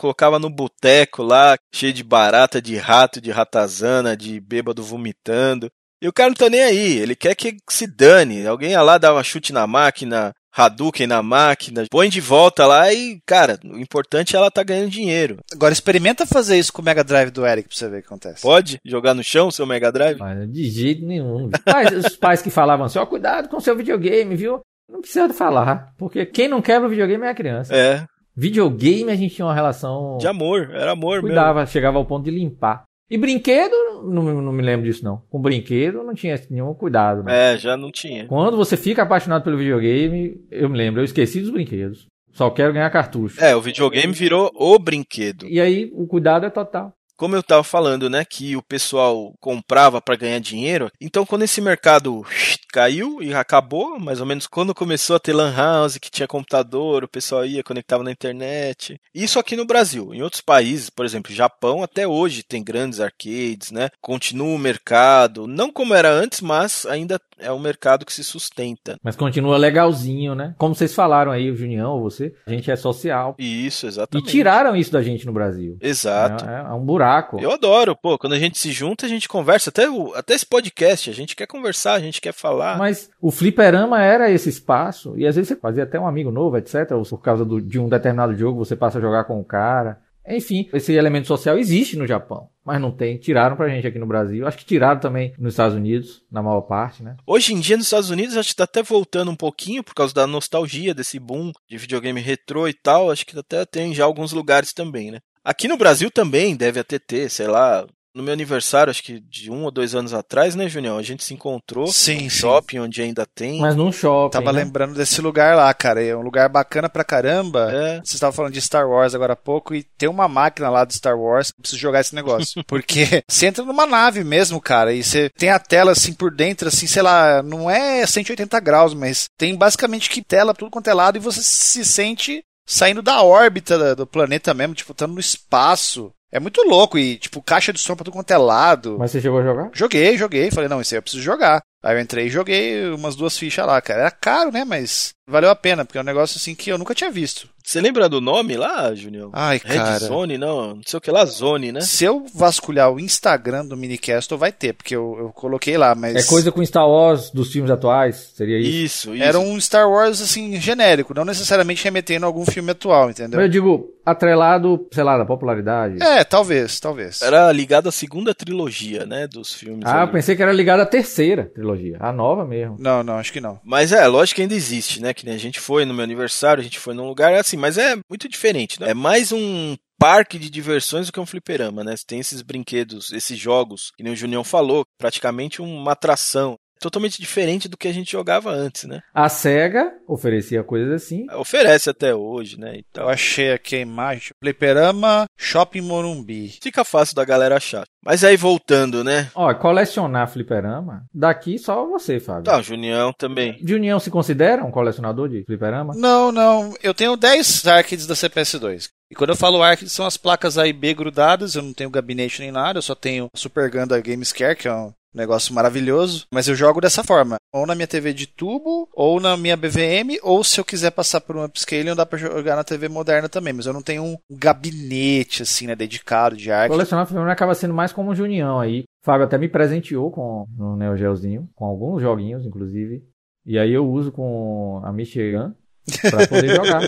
Colocava 0.00 0.38
no 0.38 0.48
boteco 0.48 1.22
lá, 1.22 1.58
cheio 1.74 1.92
de 1.92 2.02
barata, 2.02 2.60
de 2.62 2.74
rato, 2.78 3.20
de 3.20 3.30
ratazana, 3.30 4.16
de 4.16 4.40
bêbado 4.40 4.82
vomitando. 4.82 5.68
E 6.02 6.08
o 6.08 6.12
cara 6.12 6.30
não 6.30 6.34
tá 6.34 6.48
nem 6.48 6.62
aí, 6.62 6.96
ele 6.96 7.14
quer 7.14 7.34
que 7.34 7.58
se 7.68 7.86
dane. 7.86 8.46
Alguém 8.46 8.70
ia 8.70 8.80
lá, 8.80 8.96
dava 8.96 9.22
chute 9.22 9.52
na 9.52 9.66
máquina, 9.66 10.32
Hadouken 10.56 11.06
na 11.06 11.22
máquina, 11.22 11.84
põe 11.90 12.08
de 12.08 12.18
volta 12.18 12.66
lá 12.66 12.90
e, 12.90 13.20
cara, 13.26 13.58
o 13.62 13.76
importante 13.78 14.34
é 14.34 14.38
ela 14.38 14.50
tá 14.50 14.62
ganhando 14.62 14.88
dinheiro. 14.88 15.36
Agora 15.52 15.72
experimenta 15.74 16.24
fazer 16.24 16.58
isso 16.58 16.72
com 16.72 16.80
o 16.80 16.84
Mega 16.84 17.04
Drive 17.04 17.30
do 17.30 17.46
Eric 17.46 17.68
pra 17.68 17.76
você 17.76 17.86
ver 17.88 17.98
o 17.98 18.00
que 18.00 18.06
acontece. 18.06 18.40
Pode 18.40 18.78
jogar 18.82 19.12
no 19.12 19.22
chão 19.22 19.48
o 19.48 19.52
seu 19.52 19.66
Mega 19.66 19.92
Drive? 19.92 20.18
Mas 20.18 20.50
de 20.50 20.70
jeito 20.70 21.04
nenhum. 21.04 21.50
Pais- 21.62 21.92
os 22.06 22.16
pais 22.16 22.40
que 22.40 22.48
falavam 22.48 22.86
assim, 22.86 22.98
ó, 22.98 23.04
cuidado 23.04 23.50
com 23.50 23.58
o 23.58 23.60
seu 23.60 23.76
videogame, 23.76 24.34
viu? 24.34 24.60
Não 24.90 25.02
precisa 25.02 25.32
falar, 25.32 25.92
porque 25.96 26.26
quem 26.26 26.48
não 26.48 26.60
quebra 26.60 26.88
o 26.88 26.90
videogame 26.90 27.24
é 27.24 27.28
a 27.28 27.34
criança. 27.34 27.72
É, 27.76 28.04
Videogame 28.36 29.10
a 29.10 29.16
gente 29.16 29.34
tinha 29.34 29.46
uma 29.46 29.54
relação... 29.54 30.16
de 30.18 30.26
amor, 30.26 30.70
era 30.72 30.92
amor 30.92 31.14
mesmo. 31.16 31.28
Cuidava, 31.28 31.66
chegava 31.66 31.98
ao 31.98 32.04
ponto 32.06 32.24
de 32.24 32.30
limpar. 32.30 32.84
E 33.10 33.18
brinquedo, 33.18 33.74
não, 34.04 34.22
não 34.40 34.52
me 34.52 34.62
lembro 34.62 34.86
disso 34.86 35.04
não. 35.04 35.22
Com 35.28 35.40
brinquedo 35.40 36.04
não 36.04 36.14
tinha 36.14 36.40
nenhum 36.48 36.72
cuidado. 36.72 37.24
né? 37.24 37.54
É, 37.54 37.58
já 37.58 37.76
não 37.76 37.90
tinha. 37.90 38.26
Quando 38.26 38.56
você 38.56 38.76
fica 38.76 39.02
apaixonado 39.02 39.42
pelo 39.42 39.58
videogame, 39.58 40.40
eu 40.50 40.68
me 40.68 40.78
lembro, 40.78 41.00
eu 41.00 41.04
esqueci 41.04 41.40
dos 41.40 41.50
brinquedos. 41.50 42.06
Só 42.32 42.48
quero 42.50 42.72
ganhar 42.72 42.88
cartucho. 42.90 43.42
É, 43.42 43.56
o 43.56 43.60
videogame 43.60 44.12
virou 44.12 44.50
o 44.54 44.78
brinquedo. 44.78 45.44
E 45.48 45.60
aí 45.60 45.90
o 45.92 46.06
cuidado 46.06 46.46
é 46.46 46.50
total. 46.50 46.92
Como 47.20 47.36
eu 47.36 47.42
tava 47.42 47.62
falando, 47.62 48.08
né, 48.08 48.24
que 48.24 48.56
o 48.56 48.62
pessoal 48.62 49.34
comprava 49.38 50.00
para 50.00 50.16
ganhar 50.16 50.38
dinheiro. 50.38 50.90
Então, 50.98 51.26
quando 51.26 51.42
esse 51.42 51.60
mercado 51.60 52.24
caiu 52.72 53.22
e 53.22 53.34
acabou, 53.34 54.00
mais 54.00 54.20
ou 54.20 54.26
menos 54.26 54.46
quando 54.46 54.74
começou 54.74 55.16
a 55.16 55.20
ter 55.20 55.34
lan 55.34 55.54
house, 55.54 55.98
que 55.98 56.10
tinha 56.10 56.26
computador, 56.26 57.04
o 57.04 57.08
pessoal 57.08 57.44
ia, 57.44 57.62
conectava 57.62 58.02
na 58.02 58.10
internet. 58.10 58.98
Isso 59.14 59.38
aqui 59.38 59.54
no 59.54 59.66
Brasil. 59.66 60.14
Em 60.14 60.22
outros 60.22 60.40
países, 60.40 60.88
por 60.88 61.04
exemplo, 61.04 61.34
Japão, 61.34 61.82
até 61.82 62.08
hoje 62.08 62.42
tem 62.42 62.64
grandes 62.64 63.00
arcades, 63.00 63.70
né? 63.70 63.90
Continua 64.00 64.54
o 64.54 64.58
mercado, 64.58 65.46
não 65.46 65.70
como 65.70 65.92
era 65.92 66.10
antes, 66.10 66.40
mas 66.40 66.86
ainda 66.86 67.20
é 67.40 67.52
um 67.52 67.58
mercado 67.58 68.04
que 68.04 68.12
se 68.12 68.22
sustenta. 68.24 68.96
Mas 69.02 69.16
continua 69.16 69.56
legalzinho, 69.56 70.34
né? 70.34 70.54
Como 70.58 70.74
vocês 70.74 70.94
falaram 70.94 71.30
aí, 71.32 71.50
o 71.50 71.56
Junião 71.56 71.92
ou 71.92 72.02
você, 72.02 72.34
a 72.46 72.50
gente 72.50 72.70
é 72.70 72.76
social. 72.76 73.34
Isso, 73.38 73.86
E 73.86 73.88
exatamente. 73.88 74.30
tiraram 74.30 74.76
isso 74.76 74.92
da 74.92 75.02
gente 75.02 75.26
no 75.26 75.32
Brasil. 75.32 75.76
Exato. 75.80 76.44
É, 76.44 76.60
é 76.68 76.72
um 76.72 76.84
buraco. 76.84 77.38
Eu 77.40 77.50
adoro, 77.52 77.96
pô, 77.96 78.18
quando 78.18 78.34
a 78.34 78.38
gente 78.38 78.58
se 78.58 78.70
junta, 78.72 79.06
a 79.06 79.08
gente 79.08 79.28
conversa, 79.28 79.70
até, 79.70 79.88
o, 79.88 80.14
até 80.14 80.34
esse 80.34 80.46
podcast, 80.46 81.10
a 81.10 81.12
gente 81.14 81.34
quer 81.36 81.46
conversar, 81.46 81.94
a 81.94 82.00
gente 82.00 82.20
quer 82.20 82.32
falar. 82.32 82.78
Mas 82.78 83.10
o 83.20 83.30
fliperama 83.30 84.02
era 84.02 84.30
esse 84.30 84.48
espaço, 84.48 85.14
e 85.16 85.26
às 85.26 85.36
vezes 85.36 85.48
você 85.48 85.56
fazia 85.56 85.84
até 85.84 85.98
um 85.98 86.06
amigo 86.06 86.30
novo, 86.30 86.56
etc. 86.56 86.90
Ou 86.92 87.02
por 87.04 87.18
causa 87.22 87.44
do- 87.44 87.60
de 87.60 87.78
um 87.78 87.88
determinado 87.88 88.36
jogo, 88.36 88.64
você 88.64 88.76
passa 88.76 88.98
a 88.98 89.00
jogar 89.00 89.24
com 89.24 89.40
o 89.40 89.44
cara. 89.44 89.98
Enfim, 90.36 90.68
esse 90.72 90.92
elemento 90.92 91.26
social 91.26 91.58
existe 91.58 91.96
no 91.96 92.06
Japão, 92.06 92.48
mas 92.64 92.80
não 92.80 92.90
tem. 92.90 93.18
Tiraram 93.18 93.56
pra 93.56 93.68
gente 93.68 93.86
aqui 93.86 93.98
no 93.98 94.06
Brasil. 94.06 94.46
Acho 94.46 94.58
que 94.58 94.64
tiraram 94.64 95.00
também 95.00 95.34
nos 95.38 95.54
Estados 95.54 95.76
Unidos, 95.76 96.22
na 96.30 96.42
maior 96.42 96.62
parte, 96.62 97.02
né? 97.02 97.16
Hoje 97.26 97.52
em 97.52 97.60
dia, 97.60 97.76
nos 97.76 97.86
Estados 97.86 98.10
Unidos, 98.10 98.36
acho 98.36 98.50
que 98.50 98.56
tá 98.56 98.64
até 98.64 98.82
voltando 98.82 99.30
um 99.30 99.36
pouquinho 99.36 99.82
por 99.82 99.94
causa 99.94 100.14
da 100.14 100.26
nostalgia 100.26 100.94
desse 100.94 101.18
boom 101.18 101.52
de 101.68 101.76
videogame 101.76 102.20
retrô 102.20 102.68
e 102.68 102.74
tal. 102.74 103.10
Acho 103.10 103.26
que 103.26 103.38
até 103.38 103.64
tem 103.64 103.94
já 103.94 104.04
alguns 104.04 104.32
lugares 104.32 104.72
também, 104.72 105.10
né? 105.10 105.18
Aqui 105.42 105.66
no 105.66 105.76
Brasil 105.76 106.10
também 106.10 106.54
deve 106.54 106.78
até 106.80 106.98
ter, 106.98 107.30
sei 107.30 107.46
lá. 107.46 107.86
No 108.14 108.22
meu 108.22 108.32
aniversário, 108.32 108.90
acho 108.90 109.02
que 109.02 109.20
de 109.20 109.50
um 109.50 109.64
ou 109.64 109.70
dois 109.70 109.94
anos 109.94 110.12
atrás, 110.12 110.56
né, 110.56 110.68
Junião? 110.68 110.98
A 110.98 111.02
gente 111.02 111.22
se 111.22 111.32
encontrou 111.32 111.86
Sim, 111.86 112.14
no 112.14 112.20
sim. 112.22 112.30
shopping 112.30 112.80
onde 112.80 113.00
ainda 113.00 113.24
tem. 113.24 113.60
Mas 113.60 113.76
num 113.76 113.92
shopping. 113.92 114.32
Tava 114.32 114.52
né? 114.52 114.64
lembrando 114.64 114.94
desse 114.94 115.20
lugar 115.20 115.56
lá, 115.56 115.72
cara. 115.72 116.02
É 116.02 116.16
um 116.16 116.22
lugar 116.22 116.48
bacana 116.48 116.88
pra 116.88 117.04
caramba. 117.04 117.70
É. 117.72 118.00
Você 118.04 118.14
estava 118.14 118.32
falando 118.32 118.52
de 118.52 118.60
Star 118.60 118.88
Wars 118.88 119.14
agora 119.14 119.34
há 119.34 119.36
pouco 119.36 119.74
e 119.74 119.84
tem 119.96 120.08
uma 120.08 120.26
máquina 120.26 120.68
lá 120.68 120.84
do 120.84 120.92
Star 120.92 121.16
Wars. 121.16 121.50
Eu 121.50 121.62
preciso 121.62 121.80
jogar 121.80 122.00
esse 122.00 122.14
negócio. 122.14 122.62
Porque 122.66 123.22
você 123.28 123.46
entra 123.46 123.64
numa 123.64 123.86
nave 123.86 124.24
mesmo, 124.24 124.60
cara, 124.60 124.92
e 124.92 125.04
você 125.04 125.30
tem 125.30 125.50
a 125.50 125.58
tela 125.58 125.92
assim 125.92 126.12
por 126.12 126.34
dentro, 126.34 126.68
assim, 126.68 126.86
sei 126.86 127.02
lá, 127.02 127.42
não 127.42 127.70
é 127.70 128.04
180 128.06 128.58
graus, 128.60 128.92
mas 128.92 129.28
tem 129.38 129.54
basicamente 129.56 130.10
que 130.10 130.22
tela 130.22 130.54
tudo 130.54 130.70
quanto 130.70 130.90
é 130.90 130.94
lado 130.94 131.16
e 131.16 131.20
você 131.20 131.40
se 131.42 131.84
sente 131.84 132.42
saindo 132.66 133.02
da 133.02 133.22
órbita 133.22 133.96
do 133.96 134.06
planeta 134.06 134.54
mesmo, 134.54 134.74
tipo, 134.74 134.92
estando 134.92 135.14
no 135.14 135.20
espaço. 135.20 136.12
É 136.32 136.38
muito 136.38 136.62
louco 136.62 136.98
e, 136.98 137.16
tipo, 137.18 137.42
caixa 137.42 137.72
de 137.72 137.80
som 137.80 137.96
pra 137.96 138.04
tudo 138.04 138.14
quanto 138.14 138.30
é 138.30 138.38
lado. 138.38 138.96
Mas 138.98 139.10
você 139.10 139.20
chegou 139.20 139.40
a 139.40 139.42
jogar? 139.42 139.70
Joguei, 139.72 140.16
joguei. 140.16 140.50
Falei, 140.50 140.68
não, 140.68 140.80
isso 140.80 140.94
aí 140.94 140.98
eu 140.98 141.02
preciso 141.02 141.22
jogar. 141.22 141.60
Aí 141.82 141.96
eu 141.96 142.00
entrei 142.00 142.26
e 142.26 142.30
joguei 142.30 142.88
umas 142.90 143.16
duas 143.16 143.36
fichas 143.36 143.66
lá, 143.66 143.80
cara. 143.80 144.00
Era 144.00 144.10
caro, 144.10 144.52
né? 144.52 144.64
Mas 144.64 145.12
valeu 145.26 145.50
a 145.50 145.56
pena, 145.56 145.84
porque 145.84 145.98
é 145.98 146.00
um 146.00 146.04
negócio 146.04 146.36
assim 146.36 146.54
que 146.54 146.70
eu 146.70 146.78
nunca 146.78 146.94
tinha 146.94 147.10
visto. 147.10 147.48
Você 147.70 147.80
lembra 147.80 148.08
do 148.08 148.20
nome 148.20 148.56
lá, 148.56 148.92
Junião? 148.96 149.30
Ai, 149.32 149.60
Red 149.64 149.76
cara. 149.76 149.98
Zone, 150.00 150.36
não, 150.36 150.74
não 150.74 150.82
sei 150.84 150.98
o 150.98 151.00
que 151.00 151.08
lá, 151.08 151.24
Zone, 151.24 151.70
né? 151.70 151.80
Se 151.82 152.02
eu 152.04 152.26
vasculhar 152.34 152.92
o 152.92 152.98
Instagram 152.98 153.64
do 153.64 153.76
Minicastle, 153.76 154.36
vai 154.36 154.50
ter, 154.50 154.72
porque 154.72 154.96
eu, 154.96 155.16
eu 155.16 155.28
coloquei 155.28 155.78
lá, 155.78 155.94
mas. 155.94 156.16
É 156.16 156.28
coisa 156.28 156.50
com 156.50 156.66
Star 156.66 156.88
Wars 156.88 157.30
dos 157.30 157.52
filmes 157.52 157.70
atuais? 157.70 158.32
Seria 158.34 158.58
isso? 158.58 158.70
Isso, 158.70 159.14
isso. 159.14 159.22
Era 159.22 159.38
um 159.38 159.60
Star 159.60 159.88
Wars, 159.88 160.20
assim, 160.20 160.60
genérico, 160.60 161.14
não 161.14 161.24
necessariamente 161.24 161.84
remetendo 161.84 162.26
a 162.26 162.28
algum 162.28 162.44
filme 162.44 162.72
atual, 162.72 163.08
entendeu? 163.08 163.40
Eu 163.40 163.48
digo, 163.48 163.94
atrelado, 164.04 164.88
sei 164.90 165.04
lá, 165.04 165.16
da 165.16 165.24
popularidade. 165.24 166.02
É, 166.02 166.24
talvez, 166.24 166.80
talvez. 166.80 167.22
Era 167.22 167.50
ligado 167.52 167.88
à 167.88 167.92
segunda 167.92 168.34
trilogia, 168.34 169.06
né, 169.06 169.26
dos 169.26 169.54
filmes. 169.54 169.84
Ah, 169.86 169.98
eu 169.98 170.02
ali. 170.02 170.12
pensei 170.12 170.34
que 170.34 170.42
era 170.42 170.52
ligado 170.52 170.80
à 170.80 170.86
terceira 170.86 171.44
trilogia, 171.44 171.96
a 172.00 172.12
nova 172.12 172.44
mesmo. 172.44 172.76
Não, 172.78 173.02
não, 173.02 173.14
acho 173.14 173.32
que 173.32 173.40
não. 173.40 173.60
Mas 173.64 173.92
é, 173.92 174.06
lógico 174.06 174.36
que 174.36 174.42
ainda 174.42 174.54
existe, 174.54 175.00
né? 175.00 175.14
Que 175.14 175.24
nem 175.24 175.34
a 175.34 175.38
gente 175.38 175.60
foi 175.60 175.84
no 175.84 175.94
meu 175.94 176.02
aniversário, 176.02 176.60
a 176.60 176.64
gente 176.64 176.78
foi 176.78 176.94
num 176.94 177.06
lugar 177.06 177.34
assim, 177.34 177.56
mas 177.60 177.78
é 177.78 177.96
muito 178.08 178.28
diferente, 178.28 178.80
né? 178.80 178.90
É 178.90 178.94
mais 178.94 179.30
um 179.30 179.76
parque 179.98 180.38
de 180.38 180.48
diversões 180.48 181.06
do 181.06 181.12
que 181.12 181.20
um 181.20 181.26
fliperama, 181.26 181.84
né? 181.84 181.94
Tem 182.06 182.18
esses 182.18 182.40
brinquedos, 182.40 183.12
esses 183.12 183.38
jogos, 183.38 183.92
que 183.96 184.02
nem 184.02 184.14
o 184.14 184.16
Junião 184.16 184.42
falou, 184.42 184.84
praticamente 184.98 185.60
uma 185.60 185.92
atração. 185.92 186.56
Totalmente 186.80 187.20
diferente 187.20 187.68
do 187.68 187.76
que 187.76 187.86
a 187.88 187.92
gente 187.92 188.10
jogava 188.12 188.50
antes, 188.50 188.84
né? 188.84 189.00
A 189.14 189.28
SEGA 189.28 189.92
oferecia 190.08 190.64
coisas 190.64 190.90
assim. 191.02 191.26
Oferece 191.32 191.90
até 191.90 192.14
hoje, 192.14 192.58
né? 192.58 192.78
Então, 192.78 193.04
Eu 193.04 193.10
achei 193.10 193.52
aqui 193.52 193.76
a 193.76 193.80
imagem. 193.80 194.30
Fliperama 194.42 195.26
Shopping 195.38 195.80
Morumbi. 195.82 196.58
fica 196.62 196.84
fácil 196.84 197.14
da 197.14 197.24
galera 197.24 197.56
achar. 197.56 197.84
Mas 198.04 198.24
aí 198.24 198.36
voltando, 198.36 199.04
né? 199.04 199.30
Ó, 199.34 199.52
colecionar 199.54 200.26
fliperama, 200.30 201.04
daqui 201.12 201.58
só 201.58 201.86
você, 201.86 202.18
Fábio. 202.18 202.44
Tá, 202.44 202.58
o 202.58 202.62
Junião 202.62 203.12
também. 203.12 203.62
De 203.62 203.74
União 203.74 204.00
se 204.00 204.10
considera 204.10 204.64
um 204.64 204.70
colecionador 204.70 205.28
de 205.28 205.44
fliperama? 205.44 205.92
Não, 205.94 206.32
não. 206.32 206.74
Eu 206.82 206.94
tenho 206.94 207.16
10 207.16 207.66
arcades 207.66 208.06
da 208.06 208.14
CPS2. 208.14 208.88
E 209.10 209.14
quando 209.14 209.30
eu 209.30 209.36
falo 209.36 209.62
arcade, 209.62 209.90
são 209.90 210.06
as 210.06 210.16
placas 210.16 210.56
A 210.56 210.66
e 210.68 210.72
B 210.72 210.94
grudadas. 210.94 211.54
Eu 211.56 211.62
não 211.62 211.74
tenho 211.74 211.90
gabinete 211.90 212.40
nem 212.40 212.52
nada. 212.52 212.78
Eu 212.78 212.82
só 212.82 212.94
tenho 212.94 213.28
Super 213.34 213.68
Ganda 213.68 214.00
Gamescare, 214.00 214.56
que 214.56 214.68
é 214.68 214.72
um 214.72 214.92
negócio 215.14 215.54
maravilhoso. 215.54 216.26
Mas 216.32 216.48
eu 216.48 216.54
jogo 216.54 216.80
dessa 216.80 217.04
forma. 217.04 217.36
Ou 217.52 217.66
na 217.66 217.74
minha 217.74 217.86
TV 217.86 218.12
de 218.12 218.26
tubo, 218.26 218.88
ou 218.92 219.20
na 219.20 219.36
minha 219.36 219.56
BVM, 219.56 220.18
ou 220.22 220.42
se 220.44 220.60
eu 220.60 220.64
quiser 220.64 220.90
passar 220.90 221.20
por 221.20 221.36
um 221.36 221.44
upscaling, 221.44 221.94
dá 221.94 222.06
pra 222.06 222.18
jogar 222.18 222.56
na 222.56 222.64
TV 222.64 222.88
moderna 222.88 223.28
também. 223.28 223.52
Mas 223.52 223.66
eu 223.66 223.72
não 223.72 223.82
tenho 223.82 224.04
um 224.04 224.16
gabinete, 224.30 225.42
assim, 225.42 225.66
né, 225.66 225.74
dedicado 225.74 226.36
de 226.36 226.50
arcade. 226.50 226.70
Colecionar 226.70 227.06
fliperama 227.06 227.32
acaba 227.32 227.54
sendo 227.54 227.74
mais 227.74 227.92
como 227.92 228.10
um 228.10 228.14
Junião 228.14 228.60
aí. 228.60 228.80
O 228.80 229.04
Fábio 229.04 229.26
até 229.26 229.38
me 229.38 229.48
presenteou 229.48 230.10
com 230.10 230.46
no 230.56 230.76
Neo 230.76 230.96
Geozinho, 230.96 231.48
com 231.54 231.64
alguns 231.64 232.02
joguinhos, 232.02 232.44
inclusive. 232.44 233.02
E 233.46 233.58
aí 233.58 233.72
eu 233.72 233.88
uso 233.88 234.12
com 234.12 234.80
a 234.84 234.92
Michigan 234.92 235.54
pra 236.02 236.26
poder 236.26 236.48
jogar. 236.54 236.82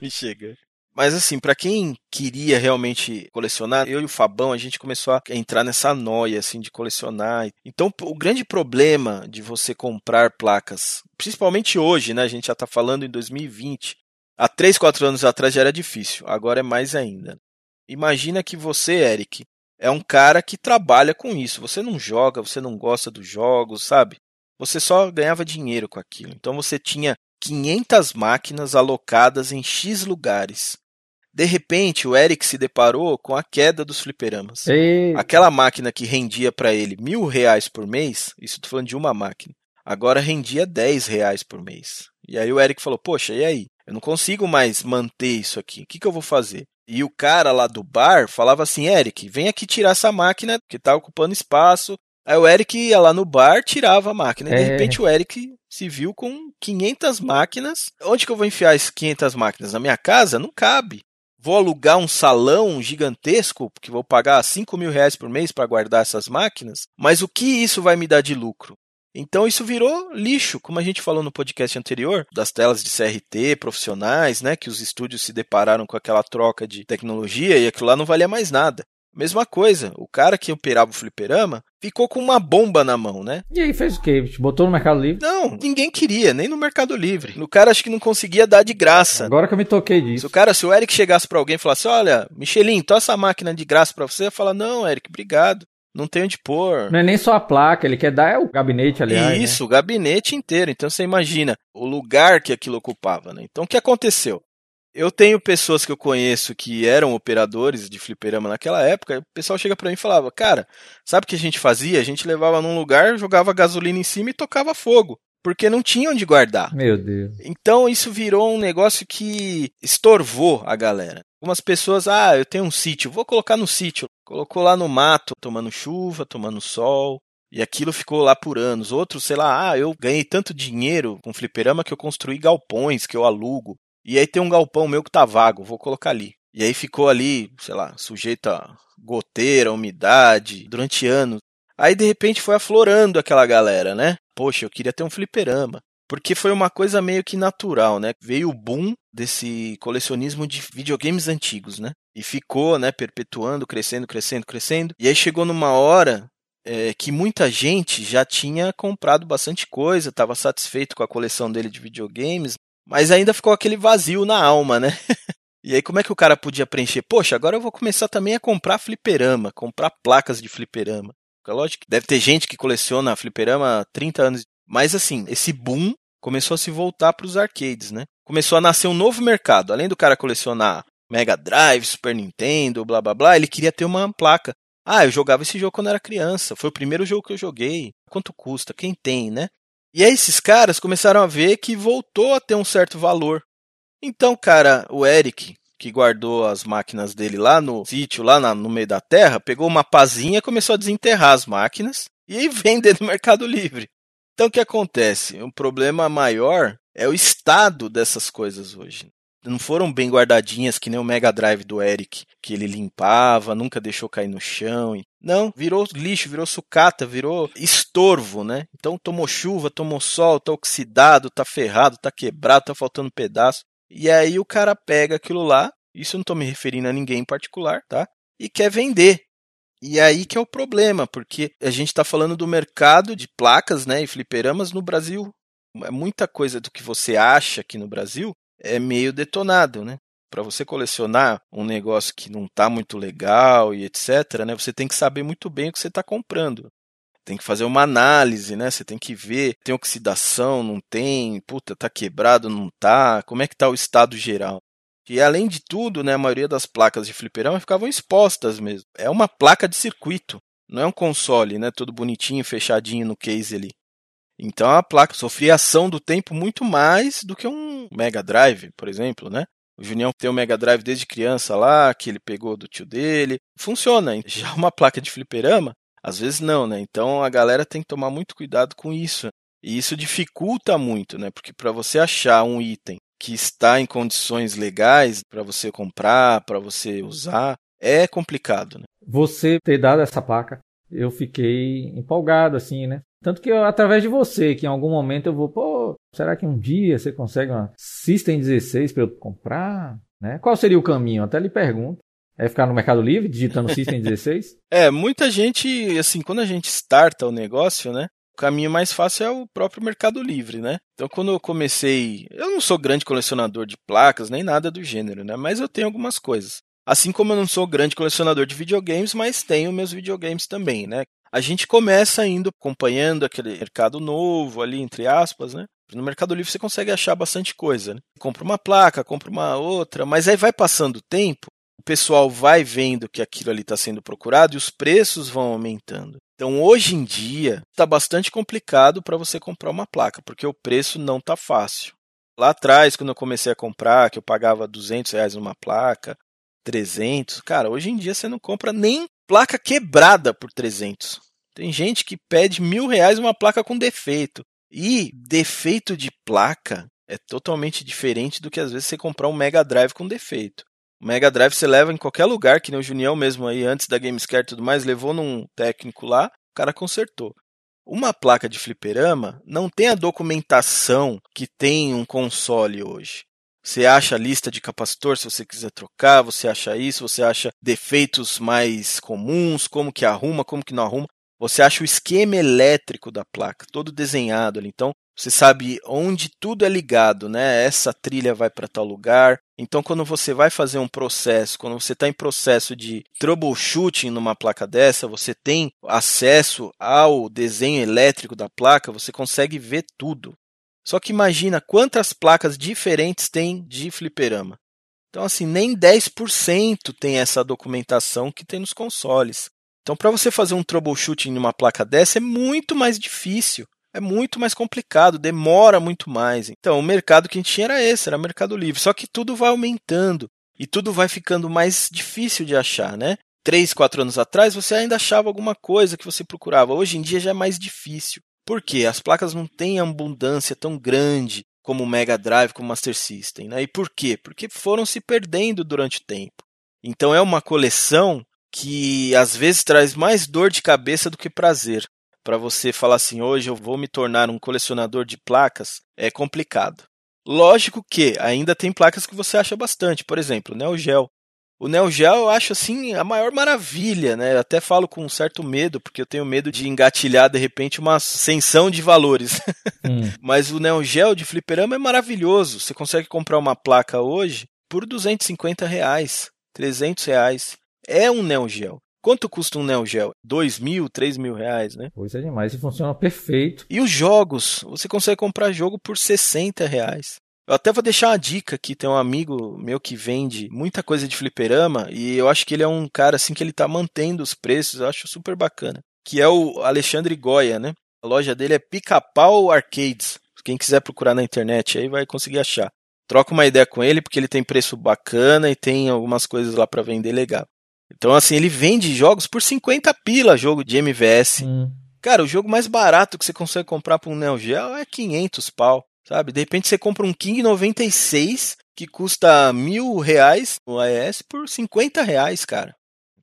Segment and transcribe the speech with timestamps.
[0.00, 0.54] Me chega.
[0.96, 5.22] Mas assim, pra quem queria realmente colecionar, eu e o Fabão, a gente começou a
[5.30, 7.48] entrar nessa noia assim de colecionar.
[7.64, 12.66] Então, o grande problema de você comprar placas, principalmente hoje, né, a gente já tá
[12.66, 13.96] falando em 2020.
[14.38, 17.36] Há 3, 4 anos atrás já era difícil, agora é mais ainda.
[17.88, 19.44] Imagina que você, Eric,
[19.78, 21.60] é um cara que trabalha com isso.
[21.60, 24.16] Você não joga, você não gosta dos jogos, sabe?
[24.58, 26.32] Você só ganhava dinheiro com aquilo.
[26.34, 30.78] Então você tinha 500 máquinas alocadas em X lugares.
[31.34, 34.68] De repente, o Eric se deparou com a queda dos fliperamas.
[35.16, 39.12] Aquela máquina que rendia para ele mil reais por mês, isso tô falando de uma
[39.12, 39.52] máquina,
[39.84, 42.04] agora rendia 10 reais por mês.
[42.28, 43.66] E aí o Eric falou: Poxa, e aí?
[43.86, 45.82] Eu não consigo mais manter isso aqui.
[45.82, 46.64] O que, que eu vou fazer?
[46.88, 50.78] E o cara lá do bar falava assim: Eric, vem aqui tirar essa máquina que
[50.78, 51.96] tá ocupando espaço.
[52.26, 54.50] Aí o Eric ia lá no bar, tirava a máquina.
[54.50, 54.64] E de É.
[54.64, 57.90] repente o Eric se viu com 500 máquinas.
[58.02, 59.72] Onde que eu vou enfiar essas 500 máquinas?
[59.74, 60.38] Na minha casa?
[60.38, 61.02] Não cabe.
[61.44, 66.00] Vou alugar um salão gigantesco, porque vou pagar 5 mil reais por mês para guardar
[66.00, 66.86] essas máquinas.
[66.96, 68.78] Mas o que isso vai me dar de lucro?
[69.14, 73.56] Então isso virou lixo, como a gente falou no podcast anterior, das telas de CRT
[73.56, 77.94] profissionais, né, que os estúdios se depararam com aquela troca de tecnologia e aquilo lá
[77.94, 78.82] não valia mais nada.
[79.16, 83.42] Mesma coisa, o cara que operava o fliperama ficou com uma bomba na mão, né?
[83.52, 84.24] E aí fez o quê?
[84.38, 85.18] Botou no Mercado Livre?
[85.22, 87.40] Não, ninguém queria, nem no Mercado Livre.
[87.40, 89.26] O cara acho que não conseguia dar de graça.
[89.26, 90.26] Agora que eu me toquei Se disso.
[90.26, 93.54] o cara, se o Eric chegasse pra alguém e falasse, olha, Michelin, tô essa máquina
[93.54, 95.66] de graça pra você, ia falar, não, Eric, obrigado.
[95.94, 96.90] Não tenho onde pôr.
[96.90, 99.28] Não é nem só a placa, ele quer dar é o gabinete, aliás.
[99.28, 99.36] né?
[99.38, 100.68] Isso, o gabinete inteiro.
[100.72, 103.42] Então você imagina o lugar que aquilo ocupava, né?
[103.44, 104.42] Então o que aconteceu?
[104.94, 109.58] Eu tenho pessoas que eu conheço que eram operadores de fliperama naquela época, o pessoal
[109.58, 110.68] chega pra mim e falava: "Cara,
[111.04, 111.98] sabe o que a gente fazia?
[111.98, 116.10] A gente levava num lugar, jogava gasolina em cima e tocava fogo, porque não tinha
[116.10, 116.72] onde guardar".
[116.72, 117.36] Meu Deus.
[117.40, 121.22] Então isso virou um negócio que estorvou a galera.
[121.42, 124.06] Algumas pessoas, ah, eu tenho um sítio, vou colocar no sítio.
[124.24, 127.18] Colocou lá no mato, tomando chuva, tomando sol.
[127.52, 128.90] E aquilo ficou lá por anos.
[128.90, 133.16] Outros, sei lá, ah, eu ganhei tanto dinheiro com fliperama que eu construí galpões que
[133.16, 133.76] eu alugo.
[134.04, 136.34] E aí tem um galpão meu que tá vago, vou colocar ali.
[136.52, 141.40] E aí ficou ali, sei lá, sujeito a goteira, umidade, durante anos.
[141.76, 144.16] Aí de repente foi aflorando aquela galera, né?
[144.36, 145.80] Poxa, eu queria ter um fliperama.
[146.08, 148.12] Porque foi uma coisa meio que natural, né?
[148.22, 151.92] Veio o boom desse colecionismo de videogames antigos, né?
[152.14, 154.94] E ficou, né, perpetuando, crescendo, crescendo, crescendo.
[154.98, 156.28] E aí chegou numa hora
[156.64, 161.68] é, que muita gente já tinha comprado bastante coisa, estava satisfeito com a coleção dele
[161.68, 162.54] de videogames,
[162.86, 164.88] mas ainda ficou aquele vazio na alma, né?
[165.64, 167.02] e aí como é que o cara podia preencher?
[167.02, 171.14] Poxa, agora eu vou começar também a comprar fliperama, comprar placas de fliperama.
[171.46, 175.94] É lógico deve ter gente que coleciona fliperama há 30 anos, mas assim, esse boom
[176.20, 178.04] começou a se voltar para os arcades, né?
[178.24, 179.72] Começou a nascer um novo mercado.
[179.72, 184.10] Além do cara colecionar Mega Drive, Super Nintendo, blá blá blá, ele queria ter uma
[184.10, 184.54] placa.
[184.86, 186.56] Ah, eu jogava esse jogo quando era criança.
[186.56, 187.92] Foi o primeiro jogo que eu joguei.
[188.10, 188.72] Quanto custa?
[188.72, 189.48] Quem tem, né?
[189.94, 193.42] E aí esses caras começaram a ver que voltou a ter um certo valor.
[194.02, 198.68] Então, cara, o Eric, que guardou as máquinas dele lá no sítio, lá na- no
[198.68, 203.06] meio da terra, pegou uma pazinha e começou a desenterrar as máquinas e vender no
[203.06, 203.88] Mercado Livre.
[204.34, 205.40] Então o que acontece?
[205.40, 209.13] Um problema maior é o estado dessas coisas hoje.
[209.44, 213.80] Não foram bem guardadinhas que nem o Mega Drive do Eric, que ele limpava, nunca
[213.80, 214.98] deixou cair no chão.
[215.20, 218.66] Não, virou lixo, virou sucata, virou estorvo, né?
[218.74, 223.64] Então tomou chuva, tomou sol, tá oxidado, tá ferrado, tá quebrado, tá faltando pedaço.
[223.90, 227.18] E aí o cara pega aquilo lá, isso eu não tô me referindo a ninguém
[227.18, 228.08] em particular, tá?
[228.40, 229.20] E quer vender.
[229.82, 233.84] E aí que é o problema, porque a gente está falando do mercado de placas,
[233.84, 235.30] né, e fliperamas no Brasil.
[235.82, 238.34] É muita coisa do que você acha aqui no Brasil
[238.64, 239.98] é meio detonado, né?
[240.30, 244.88] Para você colecionar um negócio que não está muito legal e etc, né, você tem
[244.88, 246.68] que saber muito bem o que você está comprando.
[247.24, 248.70] Tem que fazer uma análise, né?
[248.70, 253.46] Você tem que ver, tem oxidação, não tem, puta, tá quebrado, não tá, como é
[253.48, 254.60] que tá o estado geral.
[255.08, 258.86] E além de tudo, né, a maioria das placas de fliperama ficavam expostas mesmo.
[258.96, 260.38] É uma placa de circuito,
[260.68, 263.70] não é um console, né, todo bonitinho, fechadinho no case ali.
[264.38, 268.88] Então a placa sofria ação do tempo muito mais do que um Mega Drive, por
[268.88, 269.44] exemplo, né?
[269.76, 273.38] O Junião tem o Mega Drive desde criança lá, que ele pegou do tio dele.
[273.58, 274.12] Funciona.
[274.26, 275.72] Já uma placa de fliperama,
[276.02, 276.80] às vezes não, né?
[276.80, 279.28] Então a galera tem que tomar muito cuidado com isso.
[279.62, 281.30] E isso dificulta muito, né?
[281.30, 286.58] Porque para você achar um item que está em condições legais para você comprar, para
[286.58, 288.84] você usar, é complicado, né?
[289.06, 290.60] Você ter dado essa placa,
[290.90, 293.00] eu fiquei empolgado assim, né?
[293.24, 296.44] Tanto que eu, através de você, que em algum momento eu vou, pô, será que
[296.44, 299.98] um dia você consegue uma System 16 para eu comprar?
[300.20, 300.38] Né?
[300.40, 301.22] Qual seria o caminho?
[301.22, 302.00] Até lhe pergunto.
[302.36, 304.56] É ficar no Mercado Livre digitando System 16?
[304.70, 308.08] é, muita gente, assim, quando a gente starta o negócio, né?
[308.34, 310.78] O caminho mais fácil é o próprio Mercado Livre, né?
[310.92, 315.24] Então, quando eu comecei, eu não sou grande colecionador de placas nem nada do gênero,
[315.24, 315.34] né?
[315.34, 316.60] Mas eu tenho algumas coisas.
[316.86, 321.04] Assim como eu não sou grande colecionador de videogames, mas tenho meus videogames também, né?
[321.34, 325.64] A gente começa indo acompanhando aquele mercado novo ali, entre aspas, né?
[325.92, 328.00] No Mercado Livre você consegue achar bastante coisa, né?
[328.20, 332.62] Compra uma placa, compra uma outra, mas aí vai passando o tempo, o pessoal vai
[332.62, 336.18] vendo que aquilo ali está sendo procurado e os preços vão aumentando.
[336.36, 341.00] Então hoje em dia está bastante complicado para você comprar uma placa, porque o preço
[341.00, 341.94] não está fácil.
[342.38, 346.16] Lá atrás, quando eu comecei a comprar, que eu pagava 200 reais numa placa,
[346.64, 351.20] 300, cara, hoje em dia você não compra nem placa quebrada por 300.
[351.54, 354.42] Tem gente que pede mil reais uma placa com defeito.
[354.70, 359.62] E defeito de placa é totalmente diferente do que às vezes você comprar um Mega
[359.62, 360.64] Drive com defeito.
[361.00, 363.86] O Mega Drive você leva em qualquer lugar, que nem o Junião mesmo aí, antes
[363.86, 367.34] da Gamescare e tudo mais, levou num técnico lá, o cara consertou.
[367.86, 373.24] Uma placa de fliperama não tem a documentação que tem um console hoje.
[373.64, 377.50] Você acha a lista de capacitor se você quiser trocar, você acha isso, você acha
[377.62, 381.06] defeitos mais comuns, como que arruma, como que não arruma.
[381.38, 384.68] Você acha o esquema elétrico da placa, todo desenhado ali.
[384.68, 387.64] Então, você sabe onde tudo é ligado, né?
[387.64, 389.38] Essa trilha vai para tal lugar.
[389.56, 394.34] Então, quando você vai fazer um processo, quando você está em processo de troubleshooting numa
[394.34, 400.34] placa dessa, você tem acesso ao desenho elétrico da placa, você consegue ver tudo.
[400.86, 404.58] Só que imagina quantas placas diferentes tem de fliperama.
[405.08, 409.48] Então, assim, nem 10% tem essa documentação que tem nos consoles.
[409.82, 414.40] Então, para você fazer um troubleshooting numa placa dessa é muito mais difícil, é muito
[414.40, 416.50] mais complicado, demora muito mais.
[416.50, 418.80] Então, o mercado que a gente tinha era esse, era Mercado Livre.
[418.80, 420.28] Só que tudo vai aumentando
[420.58, 423.16] e tudo vai ficando mais difícil de achar, né?
[423.44, 426.74] Três, quatro anos atrás, você ainda achava alguma coisa que você procurava.
[426.74, 428.20] Hoje em dia já é mais difícil.
[428.44, 428.86] Por quê?
[428.86, 433.48] As placas não têm abundância tão grande como o Mega Drive, como o Master System.
[433.48, 433.62] Né?
[433.62, 434.16] E por quê?
[434.16, 436.44] Porque foram se perdendo durante o tempo.
[436.82, 441.88] Então é uma coleção que às vezes traz mais dor de cabeça do que prazer.
[442.22, 446.84] Para você falar assim, hoje eu vou me tornar um colecionador de placas, é complicado.
[447.26, 451.10] Lógico que ainda tem placas que você acha bastante, por exemplo, o Neo Geo.
[451.58, 454.34] O Neo Geo eu acho assim a maior maravilha, né?
[454.34, 457.80] Eu até falo com um certo medo, porque eu tenho medo de engatilhar de repente
[457.80, 459.40] uma ascensão de valores.
[459.86, 460.10] Hum.
[460.18, 462.58] Mas o Neo Geo de fliperama é maravilhoso.
[462.58, 467.56] Você consegue comprar uma placa hoje por 250 reais, 300 reais.
[467.86, 468.78] É um Neo Geo.
[469.02, 470.12] Quanto custa um Neo Geo?
[470.24, 471.90] 2 mil, 3 mil reais, né?
[471.94, 473.66] Pois é demais, e funciona perfeito.
[473.68, 474.64] E os jogos?
[474.66, 477.16] Você consegue comprar jogo por 60 reais.
[477.46, 481.06] Eu até vou deixar uma dica aqui, tem um amigo meu que vende muita coisa
[481.06, 484.22] de fliperama e eu acho que ele é um cara assim que ele tá mantendo
[484.22, 485.80] os preços, eu acho super bacana.
[486.06, 487.74] Que é o Alexandre Goya, né?
[488.02, 490.18] A loja dele é Pica-Pau Arcades.
[490.42, 492.70] Quem quiser procurar na internet aí vai conseguir achar.
[493.06, 496.66] Troca uma ideia com ele porque ele tem preço bacana e tem algumas coisas lá
[496.66, 497.46] para vender legal.
[497.94, 501.42] Então assim, ele vende jogos por 50 pila, jogo de MVS.
[501.42, 501.70] Hum.
[502.00, 505.50] Cara, o jogo mais barato que você consegue comprar para um Neo Geo é 500
[505.50, 505.84] pau.
[506.06, 506.32] Sabe?
[506.32, 512.02] De repente você compra um King 96 que custa mil reais no AES por 50
[512.02, 512.74] reais, cara.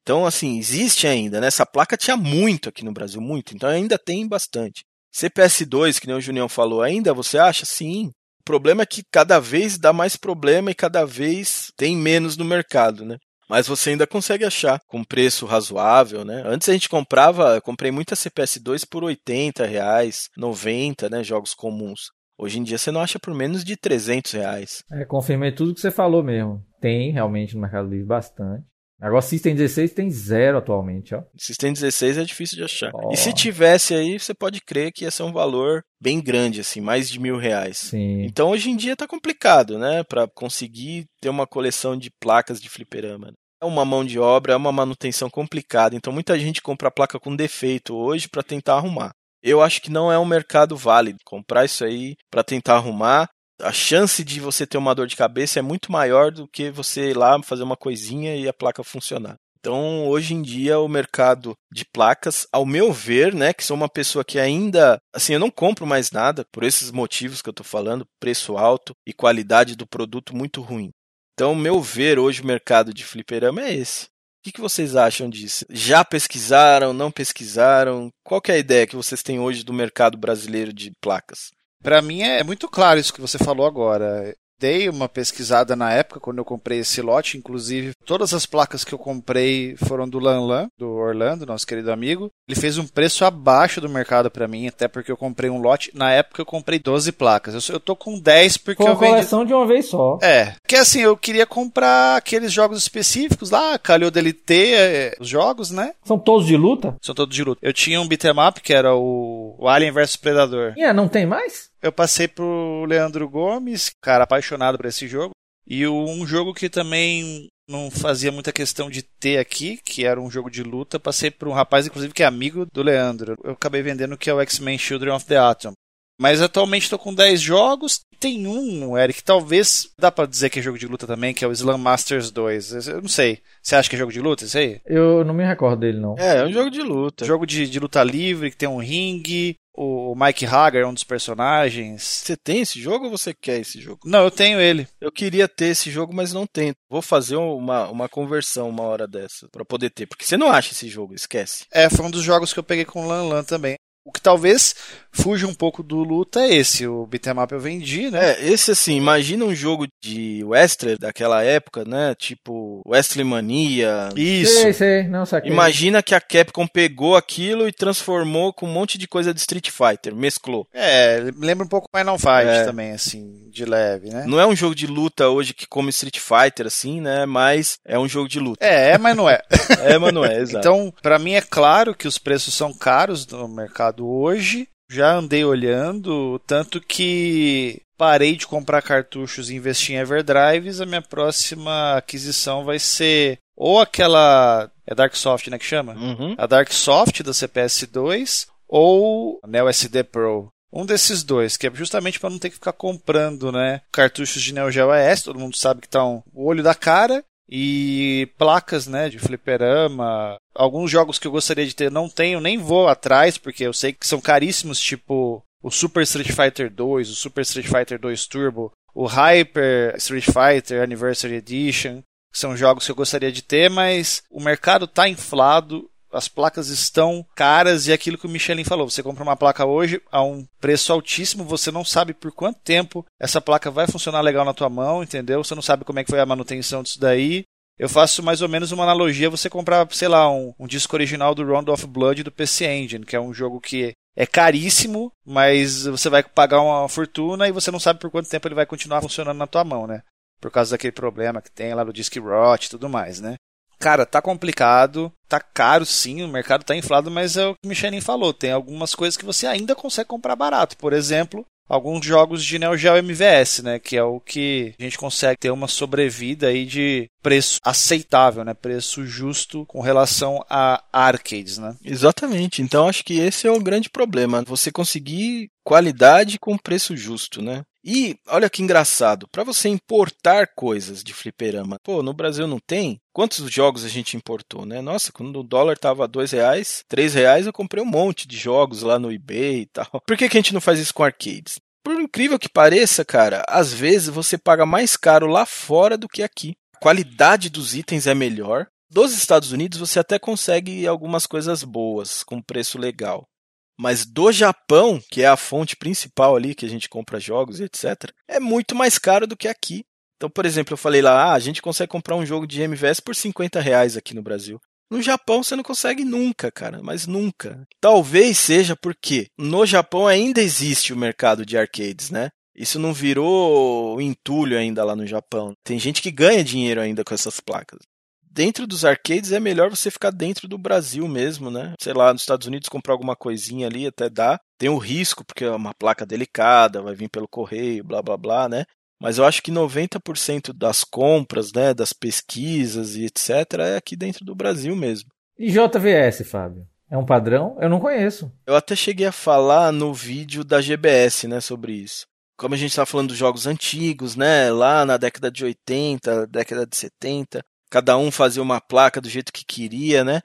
[0.02, 1.48] Então, assim, existe ainda, né?
[1.48, 3.56] Essa placa tinha muito aqui no Brasil, muito.
[3.56, 4.84] Então ainda tem bastante.
[5.14, 7.66] CPS2, que nem o Junião falou, ainda você acha?
[7.66, 8.12] Sim.
[8.40, 12.46] O problema é que cada vez dá mais problema e cada vez tem menos no
[12.46, 13.18] mercado, né?
[13.48, 16.42] Mas você ainda consegue achar com preço razoável, né?
[16.46, 21.24] Antes a gente comprava, comprei muita CPS2 por 80 reais, 90, né?
[21.24, 22.10] Jogos comuns.
[22.42, 24.84] Hoje em dia você não acha por menos de 300 reais.
[24.92, 26.66] É, confirmei tudo que você falou mesmo.
[26.82, 28.66] Tem realmente no Mercado Livre bastante.
[29.00, 31.22] Agora System 16 tem zero atualmente, ó.
[31.38, 32.92] System 16 é difícil de achar.
[32.96, 33.12] Oh.
[33.12, 36.82] E se tivesse aí, você pode crer que ia ser um valor bem grande, assim,
[36.82, 37.78] mais de mil reais.
[37.78, 38.24] Sim.
[38.24, 40.04] Então hoje em dia tá complicado, né?
[40.04, 43.32] Pra conseguir ter uma coleção de placas de fliperama.
[43.62, 45.96] É uma mão de obra, é uma manutenção complicada.
[45.96, 49.12] Então muita gente compra a placa com defeito hoje para tentar arrumar.
[49.44, 53.30] Eu acho que não é um mercado válido comprar isso aí para tentar arrumar.
[53.62, 57.12] A chance de você ter uma dor de cabeça é muito maior do que você
[57.12, 59.36] ir lá fazer uma coisinha e a placa funcionar.
[59.62, 63.88] Então, hoje em dia, o mercado de placas, ao meu ver, né, que sou uma
[63.88, 67.64] pessoa que ainda, assim, eu não compro mais nada por esses motivos que eu tô
[67.64, 70.90] falando, preço alto e qualidade do produto muito ruim.
[71.34, 74.08] Então, meu ver, hoje o mercado de fliperama é esse.
[74.42, 75.64] O que, que vocês acham disso?
[75.70, 78.10] Já pesquisaram, não pesquisaram?
[78.24, 81.52] Qual é a ideia que vocês têm hoje do mercado brasileiro de placas?
[81.84, 84.36] Para mim é muito claro isso que você falou agora.
[84.62, 88.94] Dei uma pesquisada na época quando eu comprei esse lote, inclusive todas as placas que
[88.94, 92.30] eu comprei foram do Lanlan, do Orlando, nosso querido amigo.
[92.48, 95.90] Ele fez um preço abaixo do mercado para mim, até porque eu comprei um lote.
[95.96, 97.68] Na época eu comprei 12 placas.
[97.68, 99.12] Eu, eu tô com 10 porque Foi eu vendi.
[99.14, 100.20] coleção de uma vez só.
[100.22, 105.28] É, porque assim, eu queria comprar aqueles jogos específicos lá, calhou dele ter é, os
[105.28, 105.94] jogos, né?
[106.04, 106.96] São todos de luta?
[107.02, 107.60] São todos de luta.
[107.64, 110.74] Eu tinha um beat'em up que era o, o Alien vs Predador.
[110.78, 111.71] E é, não tem mais?
[111.82, 115.32] Eu passei pro Leandro Gomes, cara apaixonado por esse jogo.
[115.66, 120.30] E um jogo que também não fazia muita questão de ter aqui, que era um
[120.30, 123.36] jogo de luta, passei por um rapaz, inclusive, que é amigo do Leandro.
[123.44, 125.74] Eu acabei vendendo que é o X-Men Children of the Atom.
[126.22, 128.02] Mas atualmente estou com 10 jogos.
[128.20, 131.48] Tem um, Eric, talvez dá pra dizer que é jogo de luta também, que é
[131.48, 132.88] o Slam Masters 2.
[132.90, 133.40] Eu não sei.
[133.60, 134.46] Você acha que é jogo de luta?
[134.46, 134.80] Isso aí?
[134.86, 136.16] Eu não me recordo dele, não.
[136.20, 137.26] É, é um jogo de luta.
[137.26, 139.56] Jogo de, de luta livre, que tem um ringue.
[139.74, 142.04] O Mike Hagar é um dos personagens.
[142.04, 144.02] Você tem esse jogo ou você quer esse jogo?
[144.06, 144.88] Não, eu tenho ele.
[145.00, 146.76] Eu queria ter esse jogo, mas não tenho.
[146.88, 150.06] Vou fazer uma, uma conversão uma hora dessa pra poder ter.
[150.06, 151.66] Porque você não acha esse jogo, esquece.
[151.74, 153.76] É, foi um dos jogos que eu peguei com o Lan Lan também.
[154.04, 154.74] O que talvez
[155.12, 156.88] fuja um pouco do luta é esse.
[156.88, 158.32] O beat'em up eu vendi, né?
[158.32, 162.16] É, esse assim, imagina um jogo de wrestler daquela época, né?
[162.16, 164.10] Tipo Wrestling Mania.
[164.16, 164.62] Isso.
[164.62, 165.52] Sei, sei, não saquei.
[165.52, 169.70] Imagina que a Capcom pegou aquilo e transformou com um monte de coisa de Street
[169.70, 170.66] Fighter, mesclou.
[170.74, 172.64] É, lembra um pouco Final Fight É.
[172.64, 174.24] também, assim, de leve, né?
[174.26, 177.26] Não é um jogo de luta hoje que come Street Fighter, assim, né?
[177.26, 178.66] Mas é um jogo de luta.
[178.66, 179.42] É, é, mas não é.
[179.82, 180.60] É, mas não é, exato.
[180.60, 184.68] Então, pra mim é claro que os preços são caros no mercado hoje.
[184.90, 190.82] Já andei olhando, tanto que parei de comprar cartuchos e investir em Everdrives.
[190.82, 194.72] A minha próxima aquisição vai ser ou aquela.
[194.88, 195.60] É Darksoft, né?
[195.60, 195.94] Que chama?
[195.94, 196.36] Uhum.
[196.38, 200.50] A Darksoft da CPS2 ou a Neo SD Pro.
[200.74, 203.82] Um desses dois, que é justamente para não ter que ficar comprando, né?
[203.92, 207.24] Cartuchos de Neo Geo ES, todo mundo sabe que tá um, o olho da cara.
[207.54, 210.38] E placas, né, de fliperama.
[210.54, 213.94] Alguns jogos que eu gostaria de ter não tenho, nem vou atrás, porque eu sei
[213.94, 218.72] que são caríssimos, tipo o Super Street Fighter 2, o Super Street Fighter 2 Turbo,
[218.94, 224.24] o Hyper Street Fighter Anniversary Edition, que são jogos que eu gostaria de ter, mas
[224.30, 228.90] o mercado tá inflado, as placas estão caras e é aquilo que o Michelin falou,
[228.90, 233.06] você compra uma placa hoje a um preço altíssimo, você não sabe por quanto tempo
[233.20, 235.44] essa placa vai funcionar legal na tua mão, entendeu?
[235.44, 237.44] Você não sabe como é que foi a manutenção disso daí.
[237.82, 241.34] Eu faço mais ou menos uma analogia você comprar, sei lá, um, um disco original
[241.34, 245.88] do Round of Blood do PC Engine, que é um jogo que é caríssimo, mas
[245.88, 249.02] você vai pagar uma fortuna e você não sabe por quanto tempo ele vai continuar
[249.02, 250.04] funcionando na tua mão, né?
[250.40, 253.34] Por causa daquele problema que tem lá no Disk Rot e tudo mais, né?
[253.80, 257.68] Cara, tá complicado, tá caro sim, o mercado tá inflado, mas é o que o
[257.68, 260.78] Michelin falou, tem algumas coisas que você ainda consegue comprar barato.
[260.78, 264.98] Por exemplo, alguns jogos de Neo Geo MVS, né, que é o que a gente
[264.98, 271.58] consegue ter uma sobrevida aí de preço aceitável, né, preço justo com relação a arcades,
[271.58, 271.76] né?
[271.84, 272.62] Exatamente.
[272.62, 277.64] Então acho que esse é o grande problema, você conseguir qualidade com preço justo, né?
[277.84, 283.02] E olha que engraçado, para você importar coisas de fliperama, pô, no Brasil não tem?
[283.12, 284.82] Quantos jogos a gente importou, né?
[284.82, 288.84] Nossa, quando o dólar tava dois reais, três reais, eu comprei um monte de jogos
[288.84, 290.02] lá no eBay e tal.
[290.06, 291.60] Por que, que a gente não faz isso com arcades?
[291.84, 296.22] Por incrível que pareça, cara, às vezes você paga mais caro lá fora do que
[296.22, 296.54] aqui.
[296.76, 298.68] A qualidade dos itens é melhor.
[298.90, 303.26] Dos Estados Unidos você até consegue algumas coisas boas, com preço legal.
[303.82, 307.64] Mas do Japão, que é a fonte principal ali que a gente compra jogos e
[307.64, 309.84] etc., é muito mais caro do que aqui.
[310.16, 313.00] Então, por exemplo, eu falei lá, ah, a gente consegue comprar um jogo de MVS
[313.00, 314.62] por 50 reais aqui no Brasil.
[314.88, 317.66] No Japão você não consegue nunca, cara, mas nunca.
[317.82, 322.30] Talvez seja porque no Japão ainda existe o mercado de arcades, né?
[322.56, 325.54] Isso não virou entulho ainda lá no Japão.
[325.64, 327.80] Tem gente que ganha dinheiro ainda com essas placas.
[328.32, 331.74] Dentro dos arcades é melhor você ficar dentro do Brasil mesmo, né?
[331.80, 334.40] Sei lá, nos Estados Unidos comprar alguma coisinha ali até dá.
[334.58, 338.50] Tem o risco, porque é uma placa delicada, vai vir pelo correio, blá blá blá,
[338.50, 338.66] né?
[339.00, 344.24] Mas eu acho que 90% das compras, né, das pesquisas e etc, é aqui dentro
[344.24, 345.10] do Brasil mesmo.
[345.40, 346.68] E JVS, Fábio?
[346.90, 347.58] É um padrão?
[347.60, 348.32] Eu não conheço.
[348.46, 352.06] Eu até cheguei a falar no vídeo da GBS, né, sobre isso.
[352.38, 356.68] Como a gente está falando dos jogos antigos, né, lá na década de 80, década
[356.68, 357.42] de 70,
[357.72, 360.22] cada um fazia uma placa do jeito que queria, né?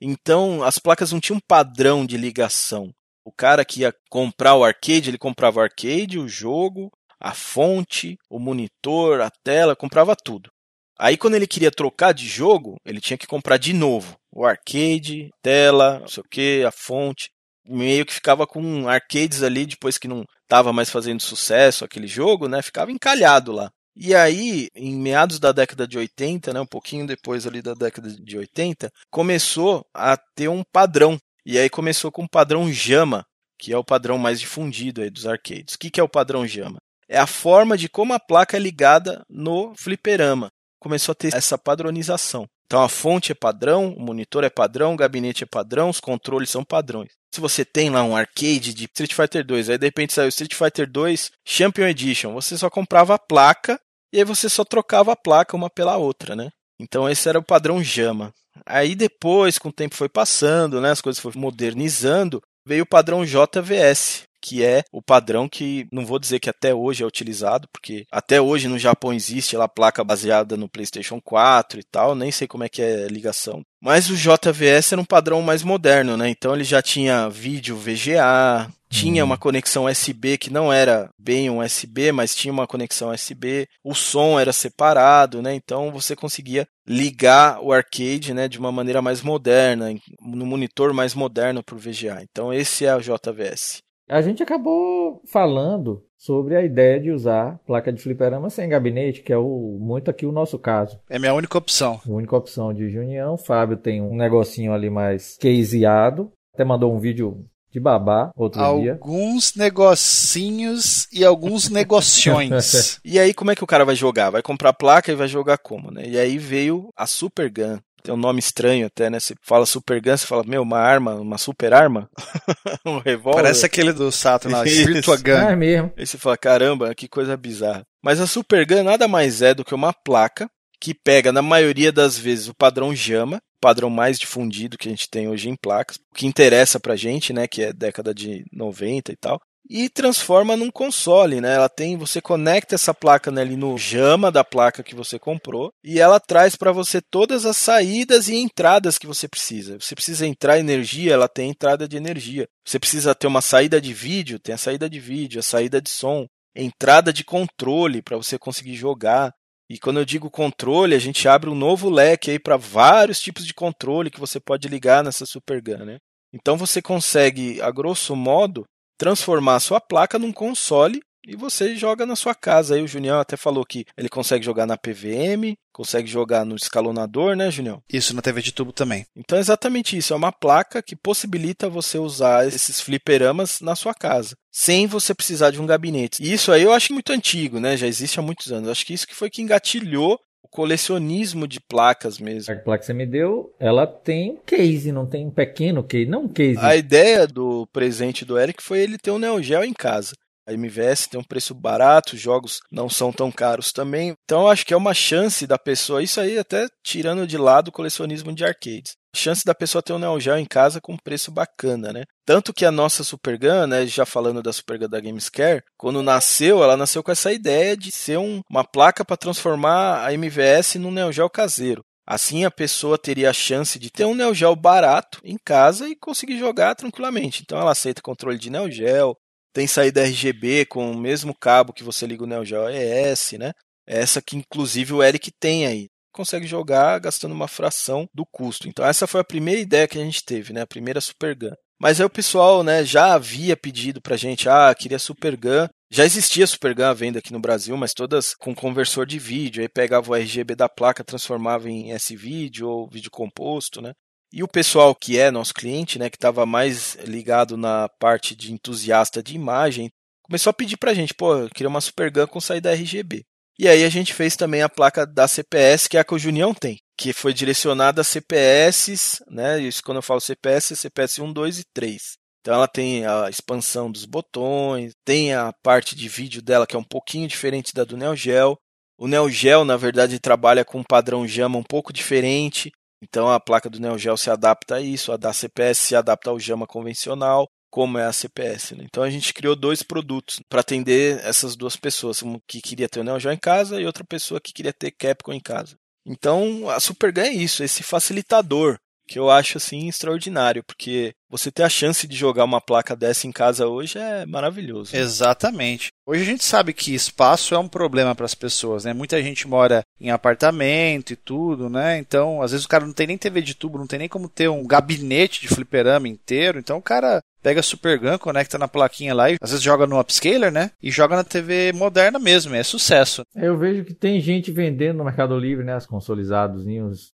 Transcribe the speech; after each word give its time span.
Então, 0.00 0.62
as 0.62 0.78
placas 0.78 1.10
não 1.10 1.18
tinham 1.18 1.40
padrão 1.48 2.06
de 2.06 2.16
ligação. 2.16 2.90
O 3.24 3.32
cara 3.32 3.64
que 3.64 3.80
ia 3.80 3.94
comprar 4.10 4.54
o 4.54 4.64
arcade, 4.64 5.10
ele 5.10 5.18
comprava 5.18 5.58
o 5.58 5.62
arcade, 5.62 6.18
o 6.18 6.28
jogo, 6.28 6.90
a 7.18 7.34
fonte, 7.34 8.16
o 8.30 8.38
monitor, 8.38 9.20
a 9.20 9.30
tela, 9.42 9.74
comprava 9.74 10.14
tudo. 10.14 10.50
Aí 10.98 11.16
quando 11.16 11.34
ele 11.34 11.46
queria 11.46 11.70
trocar 11.70 12.12
de 12.12 12.26
jogo, 12.26 12.76
ele 12.84 13.00
tinha 13.00 13.16
que 13.16 13.26
comprar 13.26 13.56
de 13.56 13.72
novo 13.72 14.16
o 14.30 14.44
arcade, 14.44 15.30
tela, 15.42 16.00
não 16.00 16.08
sei 16.08 16.22
o 16.22 16.28
que, 16.30 16.64
a 16.66 16.70
fonte. 16.70 17.30
Meio 17.66 18.04
que 18.04 18.12
ficava 18.12 18.46
com 18.46 18.88
arcades 18.88 19.42
ali 19.42 19.64
depois 19.64 19.96
que 19.96 20.08
não 20.08 20.24
estava 20.42 20.72
mais 20.72 20.90
fazendo 20.90 21.22
sucesso 21.22 21.84
aquele 21.84 22.06
jogo, 22.06 22.48
né? 22.48 22.60
Ficava 22.62 22.90
encalhado 22.90 23.52
lá. 23.52 23.70
E 24.00 24.14
aí, 24.14 24.68
em 24.74 24.96
meados 24.96 25.38
da 25.38 25.52
década 25.52 25.86
de 25.86 25.98
80, 25.98 26.54
né, 26.54 26.60
um 26.60 26.66
pouquinho 26.66 27.06
depois 27.06 27.46
ali 27.46 27.60
da 27.60 27.74
década 27.74 28.10
de 28.10 28.38
80, 28.38 28.90
começou 29.10 29.84
a 29.94 30.16
ter 30.16 30.48
um 30.48 30.64
padrão. 30.72 31.18
E 31.44 31.58
aí 31.58 31.68
começou 31.68 32.10
com 32.10 32.24
o 32.24 32.28
padrão 32.28 32.72
JAMA, 32.72 33.24
que 33.58 33.72
é 33.72 33.76
o 33.76 33.84
padrão 33.84 34.16
mais 34.16 34.40
difundido 34.40 35.02
aí 35.02 35.10
dos 35.10 35.26
arcades. 35.26 35.74
O 35.74 35.78
que, 35.78 35.90
que 35.90 36.00
é 36.00 36.02
o 36.02 36.08
padrão 36.08 36.46
JAMA? 36.46 36.78
é 37.10 37.18
a 37.18 37.26
forma 37.26 37.76
de 37.76 37.88
como 37.88 38.14
a 38.14 38.20
placa 38.20 38.56
é 38.56 38.60
ligada 38.60 39.22
no 39.28 39.74
fliperama. 39.74 40.48
Começou 40.78 41.12
a 41.12 41.14
ter 41.14 41.34
essa 41.34 41.58
padronização. 41.58 42.46
Então 42.64 42.80
a 42.80 42.88
fonte 42.88 43.32
é 43.32 43.34
padrão, 43.34 43.92
o 43.92 44.00
monitor 44.00 44.44
é 44.44 44.48
padrão, 44.48 44.94
o 44.94 44.96
gabinete 44.96 45.42
é 45.42 45.46
padrão, 45.46 45.90
os 45.90 45.98
controles 45.98 46.48
são 46.48 46.64
padrões. 46.64 47.10
Se 47.34 47.40
você 47.40 47.64
tem 47.64 47.90
lá 47.90 48.04
um 48.04 48.14
arcade 48.14 48.72
de 48.72 48.84
Street 48.84 49.12
Fighter 49.12 49.44
2, 49.44 49.70
aí 49.70 49.78
de 49.78 49.86
repente 49.86 50.12
saiu 50.12 50.28
Street 50.28 50.54
Fighter 50.54 50.88
2 50.88 51.32
Champion 51.44 51.88
Edition, 51.88 52.32
você 52.32 52.56
só 52.56 52.70
comprava 52.70 53.14
a 53.14 53.18
placa 53.18 53.78
e 54.12 54.18
aí 54.18 54.24
você 54.24 54.48
só 54.48 54.64
trocava 54.64 55.12
a 55.12 55.16
placa 55.16 55.56
uma 55.56 55.70
pela 55.70 55.96
outra, 55.96 56.34
né? 56.34 56.50
Então 56.80 57.08
esse 57.08 57.28
era 57.28 57.38
o 57.38 57.44
padrão 57.44 57.82
JAMA. 57.82 58.32
Aí 58.66 58.94
depois, 58.94 59.58
com 59.58 59.68
o 59.68 59.72
tempo 59.72 59.94
foi 59.94 60.08
passando, 60.08 60.80
né, 60.80 60.90
as 60.90 61.00
coisas 61.00 61.20
foram 61.20 61.40
modernizando, 61.40 62.42
veio 62.66 62.82
o 62.82 62.88
padrão 62.88 63.24
JVS, 63.24 64.24
que 64.40 64.64
é 64.64 64.82
o 64.92 65.02
padrão 65.02 65.48
que 65.48 65.86
não 65.92 66.06
vou 66.06 66.18
dizer 66.18 66.40
que 66.40 66.50
até 66.50 66.74
hoje 66.74 67.02
é 67.02 67.06
utilizado, 67.06 67.68
porque 67.72 68.06
até 68.10 68.40
hoje 68.40 68.68
no 68.68 68.78
Japão 68.78 69.12
existe 69.12 69.56
lá 69.56 69.68
placa 69.68 70.02
baseada 70.02 70.56
no 70.56 70.68
PlayStation 70.68 71.20
4 71.20 71.80
e 71.80 71.84
tal, 71.84 72.14
nem 72.14 72.30
sei 72.30 72.48
como 72.48 72.64
é 72.64 72.68
que 72.68 72.82
é 72.82 73.04
a 73.04 73.08
ligação. 73.08 73.62
Mas 73.80 74.10
o 74.10 74.16
JVS 74.16 74.92
era 74.92 75.00
um 75.00 75.04
padrão 75.04 75.40
mais 75.40 75.62
moderno, 75.62 76.16
né? 76.16 76.28
Então 76.28 76.54
ele 76.54 76.64
já 76.64 76.82
tinha 76.82 77.30
vídeo 77.30 77.76
VGA, 77.76 78.70
tinha 78.90 79.24
uma 79.24 79.38
conexão 79.38 79.86
USB 79.86 80.36
que 80.36 80.50
não 80.50 80.72
era 80.72 81.08
bem 81.18 81.48
um 81.48 81.64
USB, 81.64 82.12
mas 82.12 82.34
tinha 82.34 82.52
uma 82.52 82.66
conexão 82.66 83.10
USB. 83.10 83.66
O 83.82 83.94
som 83.94 84.38
era 84.38 84.52
separado, 84.52 85.40
né? 85.40 85.54
Então 85.54 85.90
você 85.90 86.14
conseguia 86.14 86.66
ligar 86.86 87.60
o 87.62 87.72
arcade, 87.72 88.34
né, 88.34 88.48
de 88.48 88.58
uma 88.58 88.72
maneira 88.72 89.00
mais 89.00 89.22
moderna, 89.22 89.94
no 90.20 90.44
monitor 90.44 90.92
mais 90.92 91.14
moderno 91.14 91.62
para 91.62 91.76
o 91.76 91.78
VGA. 91.78 92.20
Então 92.22 92.52
esse 92.52 92.84
é 92.84 92.94
o 92.94 93.00
JVS. 93.00 93.80
A 94.10 94.20
gente 94.20 94.42
acabou 94.42 95.22
falando 95.24 96.04
sobre 96.18 96.56
a 96.56 96.64
ideia 96.64 96.98
de 96.98 97.12
usar 97.12 97.60
placa 97.64 97.92
de 97.92 98.02
fliperama 98.02 98.50
sem 98.50 98.68
gabinete, 98.68 99.22
que 99.22 99.32
é 99.32 99.38
o, 99.38 99.78
muito 99.80 100.10
aqui 100.10 100.26
o 100.26 100.32
nosso 100.32 100.58
caso. 100.58 100.98
É 101.08 101.16
minha 101.16 101.32
única 101.32 101.56
opção. 101.56 102.00
A 102.04 102.10
única 102.10 102.36
opção 102.36 102.74
de 102.74 102.90
Junião. 102.90 103.38
Fábio 103.38 103.76
tem 103.76 104.02
um 104.02 104.16
negocinho 104.16 104.72
ali 104.72 104.90
mais 104.90 105.38
caseado. 105.40 106.32
Até 106.52 106.64
mandou 106.64 106.92
um 106.92 106.98
vídeo 106.98 107.46
de 107.70 107.78
babá 107.78 108.32
outro 108.36 108.60
alguns 108.60 108.82
dia. 108.82 108.92
Alguns 108.94 109.54
negocinhos 109.54 111.08
e 111.12 111.24
alguns 111.24 111.70
negociões. 111.70 112.98
e 113.04 113.18
aí, 113.18 113.32
como 113.32 113.52
é 113.52 113.54
que 113.54 113.62
o 113.62 113.66
cara 113.66 113.84
vai 113.84 113.94
jogar? 113.94 114.30
Vai 114.30 114.42
comprar 114.42 114.72
placa 114.72 115.12
e 115.12 115.14
vai 115.14 115.28
jogar 115.28 115.58
como, 115.58 115.90
né? 115.90 116.02
E 116.04 116.18
aí 116.18 116.36
veio 116.36 116.90
a 116.96 117.06
Super 117.06 117.48
Gun, 117.48 117.78
tem 118.02 118.14
um 118.14 118.18
nome 118.18 118.38
estranho 118.38 118.86
até, 118.86 119.10
né? 119.10 119.20
Você 119.20 119.34
fala 119.42 119.66
Super 119.66 120.00
Gun, 120.00 120.16
você 120.16 120.26
fala, 120.26 120.44
meu, 120.44 120.62
uma 120.62 120.78
arma, 120.78 121.14
uma 121.14 121.38
super 121.38 121.72
arma? 121.72 122.08
um 122.84 122.98
revólver. 122.98 123.42
Parece 123.42 123.66
aquele 123.66 123.92
do 123.92 124.10
Saturn, 124.10 124.56
lá, 124.56 124.64
Virtua 124.64 125.16
Gun. 125.16 125.46
Ah, 125.48 125.52
é 125.52 125.56
mesmo. 125.56 125.92
Aí 125.96 126.06
você 126.06 126.18
fala, 126.18 126.36
caramba, 126.36 126.94
que 126.94 127.08
coisa 127.08 127.36
bizarra. 127.36 127.82
Mas 128.02 128.20
a 128.20 128.26
Super 128.26 128.66
Gun 128.66 128.82
nada 128.82 129.06
mais 129.06 129.42
é 129.42 129.54
do 129.54 129.64
que 129.64 129.74
uma 129.74 129.92
placa 129.92 130.48
que 130.80 130.94
pega, 130.94 131.30
na 131.30 131.42
maioria 131.42 131.92
das 131.92 132.18
vezes, 132.18 132.48
o 132.48 132.54
padrão 132.54 132.94
JAMA, 132.94 133.38
padrão 133.60 133.90
mais 133.90 134.18
difundido 134.18 134.78
que 134.78 134.88
a 134.88 134.90
gente 134.90 135.08
tem 135.10 135.28
hoje 135.28 135.50
em 135.50 135.54
placas, 135.54 135.98
o 136.10 136.14
que 136.14 136.26
interessa 136.26 136.80
pra 136.80 136.96
gente, 136.96 137.32
né, 137.34 137.46
que 137.46 137.62
é 137.62 137.72
década 137.72 138.14
de 138.14 138.42
90 138.50 139.12
e 139.12 139.16
tal, 139.16 139.38
e 139.72 139.88
transforma 139.88 140.56
num 140.56 140.68
console, 140.68 141.40
né? 141.40 141.54
Ela 141.54 141.68
tem, 141.68 141.96
você 141.96 142.20
conecta 142.20 142.74
essa 142.74 142.92
placa 142.92 143.30
né, 143.30 143.42
ali 143.42 143.54
no 143.54 143.78
JAMA 143.78 144.32
da 144.32 144.42
placa 144.42 144.82
que 144.82 144.96
você 144.96 145.16
comprou 145.16 145.72
e 145.84 146.00
ela 146.00 146.18
traz 146.18 146.56
para 146.56 146.72
você 146.72 147.00
todas 147.00 147.46
as 147.46 147.56
saídas 147.56 148.28
e 148.28 148.34
entradas 148.34 148.98
que 148.98 149.06
você 149.06 149.28
precisa. 149.28 149.78
Você 149.78 149.94
precisa 149.94 150.26
entrar 150.26 150.58
energia, 150.58 151.12
ela 151.14 151.28
tem 151.28 151.50
entrada 151.50 151.86
de 151.86 151.96
energia. 151.96 152.48
Você 152.66 152.80
precisa 152.80 153.14
ter 153.14 153.28
uma 153.28 153.40
saída 153.40 153.80
de 153.80 153.94
vídeo, 153.94 154.40
tem 154.40 154.56
a 154.56 154.58
saída 154.58 154.90
de 154.90 154.98
vídeo, 154.98 155.38
a 155.38 155.42
saída 155.42 155.80
de 155.80 155.88
som, 155.88 156.26
entrada 156.52 157.12
de 157.12 157.22
controle 157.22 158.02
para 158.02 158.16
você 158.16 158.36
conseguir 158.36 158.74
jogar. 158.74 159.32
E 159.70 159.78
quando 159.78 160.00
eu 160.00 160.04
digo 160.04 160.28
controle, 160.28 160.96
a 160.96 160.98
gente 160.98 161.28
abre 161.28 161.48
um 161.48 161.54
novo 161.54 161.88
leque 161.88 162.32
aí 162.32 162.40
para 162.40 162.56
vários 162.56 163.20
tipos 163.20 163.46
de 163.46 163.54
controle 163.54 164.10
que 164.10 164.18
você 164.18 164.40
pode 164.40 164.66
ligar 164.66 165.04
nessa 165.04 165.24
Super 165.24 165.62
Gun, 165.62 165.84
né? 165.84 165.98
Então 166.32 166.56
você 166.56 166.82
consegue, 166.82 167.60
a 167.60 167.70
grosso 167.70 168.14
modo, 168.16 168.64
transformar 169.00 169.56
a 169.56 169.60
sua 169.60 169.80
placa 169.80 170.18
num 170.18 170.30
console 170.30 171.00
e 171.26 171.34
você 171.34 171.74
joga 171.74 172.04
na 172.04 172.14
sua 172.14 172.34
casa. 172.34 172.74
Aí 172.74 172.82
o 172.82 172.86
Junião 172.86 173.18
até 173.18 173.34
falou 173.34 173.64
que 173.64 173.86
ele 173.96 174.10
consegue 174.10 174.44
jogar 174.44 174.66
na 174.66 174.76
PVM, 174.76 175.56
consegue 175.72 176.06
jogar 176.06 176.44
no 176.44 176.54
escalonador, 176.54 177.34
né, 177.34 177.50
Junião? 177.50 177.82
Isso, 177.90 178.14
na 178.14 178.20
TV 178.20 178.42
de 178.42 178.52
tubo 178.52 178.74
também. 178.74 179.06
Então 179.16 179.38
é 179.38 179.40
exatamente 179.40 179.96
isso. 179.96 180.12
É 180.12 180.16
uma 180.16 180.30
placa 180.30 180.82
que 180.82 180.94
possibilita 180.94 181.66
você 181.66 181.96
usar 181.96 182.46
esses 182.46 182.78
fliperamas 182.78 183.62
na 183.62 183.74
sua 183.74 183.94
casa, 183.94 184.36
sem 184.52 184.86
você 184.86 185.14
precisar 185.14 185.50
de 185.50 185.60
um 185.60 185.66
gabinete. 185.66 186.22
E 186.22 186.30
isso 186.30 186.52
aí 186.52 186.62
eu 186.62 186.72
acho 186.72 186.92
muito 186.92 187.10
antigo, 187.10 187.58
né? 187.58 187.78
Já 187.78 187.86
existe 187.86 188.18
há 188.18 188.22
muitos 188.22 188.52
anos. 188.52 188.68
Acho 188.68 188.84
que 188.84 188.92
isso 188.92 189.06
que 189.06 189.14
foi 189.14 189.30
que 189.30 189.40
engatilhou 189.40 190.18
colecionismo 190.50 191.46
de 191.46 191.60
placas 191.60 192.18
mesmo. 192.18 192.52
A 192.52 192.56
placa 192.56 192.80
que 192.80 192.86
você 192.86 192.92
me 192.92 193.06
deu, 193.06 193.54
ela 193.58 193.86
tem 193.86 194.32
um 194.32 194.36
case, 194.36 194.92
não 194.92 195.06
tem 195.06 195.26
um 195.26 195.30
pequeno 195.30 195.82
case, 195.82 196.06
não 196.06 196.24
um 196.24 196.28
case. 196.28 196.58
A 196.58 196.76
ideia 196.76 197.26
do 197.26 197.66
presente 197.72 198.24
do 198.24 198.38
Eric 198.38 198.62
foi 198.62 198.80
ele 198.80 198.98
ter 198.98 199.10
um 199.10 199.18
Neo 199.18 199.42
Geo 199.42 199.64
em 199.64 199.72
casa. 199.72 200.14
A 200.46 200.52
MVS 200.52 201.06
tem 201.06 201.20
um 201.20 201.24
preço 201.24 201.54
barato, 201.54 202.16
os 202.16 202.20
jogos 202.20 202.60
não 202.72 202.88
são 202.88 203.12
tão 203.12 203.30
caros 203.30 203.72
também. 203.72 204.14
Então 204.24 204.48
acho 204.48 204.66
que 204.66 204.74
é 204.74 204.76
uma 204.76 204.92
chance 204.92 205.46
da 205.46 205.56
pessoa, 205.56 206.02
isso 206.02 206.20
aí 206.20 206.38
até 206.38 206.66
tirando 206.82 207.26
de 207.26 207.38
lado 207.38 207.68
o 207.68 207.72
colecionismo 207.72 208.34
de 208.34 208.44
arcades. 208.44 208.96
Chance 209.14 209.42
da 209.44 209.54
pessoa 209.54 209.82
ter 209.82 209.92
um 209.92 209.98
Neo 209.98 210.20
Geo 210.20 210.36
em 210.36 210.44
casa 210.44 210.80
com 210.80 210.92
um 210.92 210.98
preço 210.98 211.30
bacana, 211.30 211.92
né? 211.92 212.04
Tanto 212.24 212.52
que 212.52 212.64
a 212.64 212.70
nossa 212.70 213.02
Super 213.02 213.38
Gun, 213.38 213.66
né, 213.66 213.86
já 213.86 214.06
falando 214.06 214.42
da 214.42 214.52
Super 214.52 214.78
Gun 214.78 214.88
da 214.88 215.00
Gamescare, 215.00 215.62
quando 215.76 216.02
nasceu, 216.02 216.62
ela 216.62 216.76
nasceu 216.76 217.02
com 217.02 217.10
essa 217.10 217.32
ideia 217.32 217.76
de 217.76 217.90
ser 217.90 218.18
um, 218.18 218.40
uma 218.48 218.64
placa 218.64 219.04
para 219.04 219.16
transformar 219.16 220.04
a 220.04 220.12
MVS 220.14 220.76
num 220.76 220.92
Neo 220.92 221.12
Geo 221.12 221.28
caseiro. 221.28 221.82
Assim 222.06 222.44
a 222.44 222.50
pessoa 222.50 222.98
teria 222.98 223.30
a 223.30 223.32
chance 223.32 223.78
de 223.78 223.90
ter 223.90 224.04
um 224.04 224.14
Neo 224.14 224.34
Geo 224.34 224.54
barato 224.56 225.20
em 225.24 225.36
casa 225.44 225.88
e 225.88 225.96
conseguir 225.96 226.38
jogar 226.38 226.74
tranquilamente. 226.74 227.42
Então 227.42 227.58
ela 227.58 227.72
aceita 227.72 228.02
controle 228.02 228.38
de 228.38 228.50
Neo 228.50 228.70
Geo, 228.70 229.16
tem 229.52 229.66
saída 229.66 230.02
RGB 230.02 230.66
com 230.66 230.90
o 230.90 230.96
mesmo 230.96 231.34
cabo 231.34 231.72
que 231.72 231.82
você 231.82 232.06
liga 232.06 232.22
o 232.22 232.26
Neo 232.26 232.44
Geo 232.44 232.68
ES, 232.68 233.32
né? 233.32 233.52
Essa 233.86 234.22
que 234.22 234.36
inclusive 234.36 234.92
o 234.92 235.02
Eric 235.02 235.32
tem 235.40 235.66
aí. 235.66 235.88
Consegue 236.12 236.46
jogar 236.46 236.98
gastando 236.98 237.32
uma 237.32 237.48
fração 237.48 238.06
do 238.12 238.26
custo. 238.26 238.68
Então 238.68 238.84
essa 238.84 239.06
foi 239.06 239.20
a 239.20 239.24
primeira 239.24 239.60
ideia 239.60 239.88
que 239.88 239.98
a 239.98 240.04
gente 240.04 240.24
teve, 240.24 240.52
né? 240.52 240.62
A 240.62 240.66
primeira 240.66 241.00
Super 241.00 241.34
Gun. 241.34 241.54
Mas 241.80 241.98
aí 241.98 242.04
o 242.04 242.10
pessoal, 242.10 242.62
né, 242.62 242.84
já 242.84 243.14
havia 243.14 243.56
pedido 243.56 244.02
pra 244.02 244.16
gente, 244.16 244.46
ah, 244.50 244.74
queria 244.74 244.98
Super 244.98 245.34
Gun. 245.34 245.66
Já 245.90 246.04
existia 246.04 246.46
Super 246.46 246.74
Gun 246.74 246.84
à 246.84 246.92
venda 246.92 247.18
aqui 247.18 247.32
no 247.32 247.40
Brasil, 247.40 247.74
mas 247.74 247.94
todas 247.94 248.34
com 248.34 248.54
conversor 248.54 249.06
de 249.06 249.18
vídeo. 249.18 249.62
Aí 249.62 249.68
pegava 249.68 250.10
o 250.10 250.14
RGB 250.14 250.54
da 250.54 250.68
placa, 250.68 251.02
transformava 251.02 251.70
em 251.70 251.92
S-vídeo 251.92 252.68
ou 252.68 252.88
vídeo 252.88 253.10
composto, 253.10 253.80
né? 253.80 253.92
E 254.32 254.42
o 254.42 254.48
pessoal 254.48 254.94
que 254.94 255.18
é 255.18 255.30
nosso 255.30 255.54
cliente, 255.54 255.98
né, 255.98 256.08
que 256.08 256.16
estava 256.16 256.46
mais 256.46 256.96
ligado 257.06 257.56
na 257.56 257.88
parte 257.98 258.36
de 258.36 258.52
entusiasta 258.52 259.22
de 259.22 259.34
imagem, 259.34 259.90
começou 260.22 260.50
a 260.50 260.54
pedir 260.54 260.76
para 260.76 260.92
a 260.92 260.94
gente, 260.94 261.14
pô, 261.14 261.34
eu 261.34 261.48
queria 261.48 261.68
uma 261.68 261.80
Super 261.80 262.10
Gun 262.10 262.26
com 262.26 262.40
saída 262.40 262.72
RGB. 262.72 263.24
E 263.60 263.68
aí 263.68 263.84
a 263.84 263.90
gente 263.90 264.14
fez 264.14 264.36
também 264.36 264.62
a 264.62 264.70
placa 264.70 265.06
da 265.06 265.28
CPS, 265.28 265.86
que 265.86 265.98
é 265.98 266.00
a 266.00 266.04
que 266.04 266.14
o 266.14 266.18
Junião 266.18 266.54
tem, 266.54 266.78
que 266.96 267.12
foi 267.12 267.34
direcionada 267.34 268.00
a 268.00 268.04
CPS, 268.04 269.22
né? 269.28 269.60
Isso 269.60 269.82
quando 269.84 269.96
eu 269.98 270.02
falo 270.02 270.18
CPS, 270.18 270.72
é 270.72 270.76
CPS 270.76 271.18
1, 271.18 271.30
2 271.30 271.58
e 271.58 271.64
3. 271.74 272.02
Então 272.40 272.54
ela 272.54 272.66
tem 272.66 273.04
a 273.04 273.28
expansão 273.28 273.92
dos 273.92 274.06
botões, 274.06 274.92
tem 275.04 275.34
a 275.34 275.52
parte 275.62 275.94
de 275.94 276.08
vídeo 276.08 276.40
dela 276.40 276.66
que 276.66 276.74
é 276.74 276.78
um 276.78 276.82
pouquinho 276.82 277.28
diferente 277.28 277.74
da 277.74 277.84
do 277.84 277.98
Neo 277.98 278.16
Geo. 278.16 278.56
O 278.98 279.06
Neo 279.06 279.28
Geo, 279.28 279.62
na 279.62 279.76
verdade, 279.76 280.18
trabalha 280.18 280.64
com 280.64 280.78
um 280.78 280.84
padrão 280.84 281.28
JAMA 281.28 281.58
um 281.58 281.62
pouco 281.62 281.92
diferente. 281.92 282.70
Então 283.02 283.28
a 283.30 283.38
placa 283.38 283.68
do 283.68 283.78
Neo 283.78 283.98
Geo 283.98 284.16
se 284.16 284.30
adapta 284.30 284.76
a 284.76 284.80
isso, 284.80 285.12
a 285.12 285.18
da 285.18 285.34
CPS 285.34 285.80
se 285.80 285.94
adapta 285.94 286.30
ao 286.30 286.40
JAMA 286.40 286.66
convencional, 286.66 287.46
como 287.70 287.98
é 287.98 288.04
a 288.04 288.12
CPS. 288.12 288.74
Né? 288.74 288.84
Então 288.84 289.02
a 289.02 289.10
gente 289.10 289.32
criou 289.32 289.54
dois 289.54 289.82
produtos 289.82 290.40
para 290.48 290.60
atender 290.60 291.20
essas 291.24 291.56
duas 291.56 291.76
pessoas, 291.76 292.22
uma 292.22 292.40
que 292.46 292.60
queria 292.60 292.88
ter 292.88 293.00
o 293.00 293.04
Neo 293.04 293.20
Geo 293.20 293.32
em 293.32 293.38
casa 293.38 293.80
e 293.80 293.86
outra 293.86 294.04
pessoa 294.04 294.40
que 294.40 294.52
queria 294.52 294.72
ter 294.72 294.90
Capcom 294.90 295.32
em 295.32 295.40
casa. 295.40 295.76
Então 296.04 296.68
a 296.68 296.80
Supergun 296.80 297.20
é 297.20 297.32
isso, 297.32 297.62
esse 297.62 297.82
facilitador 297.82 298.78
que 299.10 299.18
eu 299.18 299.28
acho 299.28 299.58
assim 299.58 299.88
extraordinário, 299.88 300.62
porque 300.62 301.12
você 301.28 301.50
ter 301.50 301.64
a 301.64 301.68
chance 301.68 302.06
de 302.06 302.16
jogar 302.16 302.44
uma 302.44 302.60
placa 302.60 302.94
dessa 302.94 303.26
em 303.26 303.32
casa 303.32 303.66
hoje 303.66 303.98
é 303.98 304.24
maravilhoso. 304.24 304.96
Exatamente. 304.96 305.88
Hoje 306.06 306.22
a 306.22 306.24
gente 306.24 306.44
sabe 306.44 306.72
que 306.72 306.94
espaço 306.94 307.52
é 307.52 307.58
um 307.58 307.66
problema 307.66 308.14
para 308.14 308.24
as 308.24 308.36
pessoas, 308.36 308.84
né? 308.84 308.92
Muita 308.92 309.20
gente 309.20 309.48
mora 309.48 309.82
em 310.00 310.10
apartamento 310.10 311.12
e 311.12 311.16
tudo, 311.16 311.68
né? 311.68 311.98
Então, 311.98 312.40
às 312.40 312.52
vezes 312.52 312.64
o 312.64 312.68
cara 312.68 312.86
não 312.86 312.92
tem 312.92 313.08
nem 313.08 313.18
TV 313.18 313.42
de 313.42 313.56
tubo, 313.56 313.78
não 313.78 313.86
tem 313.86 313.98
nem 313.98 314.08
como 314.08 314.28
ter 314.28 314.48
um 314.48 314.64
gabinete 314.64 315.40
de 315.40 315.48
fliperama 315.48 316.06
inteiro. 316.06 316.60
Então 316.60 316.78
o 316.78 316.82
cara 316.82 317.20
pega 317.42 317.60
a 317.60 317.62
Super 317.62 317.98
Gun, 317.98 318.18
conecta 318.18 318.58
na 318.58 318.68
plaquinha 318.68 319.14
lá 319.14 319.30
e 319.30 319.36
às 319.40 319.50
vezes 319.50 319.64
joga 319.64 319.86
no 319.86 319.98
upscaler, 319.98 320.52
né? 320.52 320.70
E 320.82 320.90
joga 320.90 321.16
na 321.16 321.24
TV 321.24 321.72
moderna 321.72 322.18
mesmo, 322.18 322.54
é 322.54 322.62
sucesso. 322.62 323.22
Eu 323.34 323.56
vejo 323.58 323.84
que 323.84 323.94
tem 323.94 324.20
gente 324.20 324.50
vendendo 324.50 324.98
no 324.98 325.04
Mercado 325.04 325.38
Livre, 325.38 325.64
né? 325.64 325.74
As 325.74 325.86
consolidados 325.86 326.64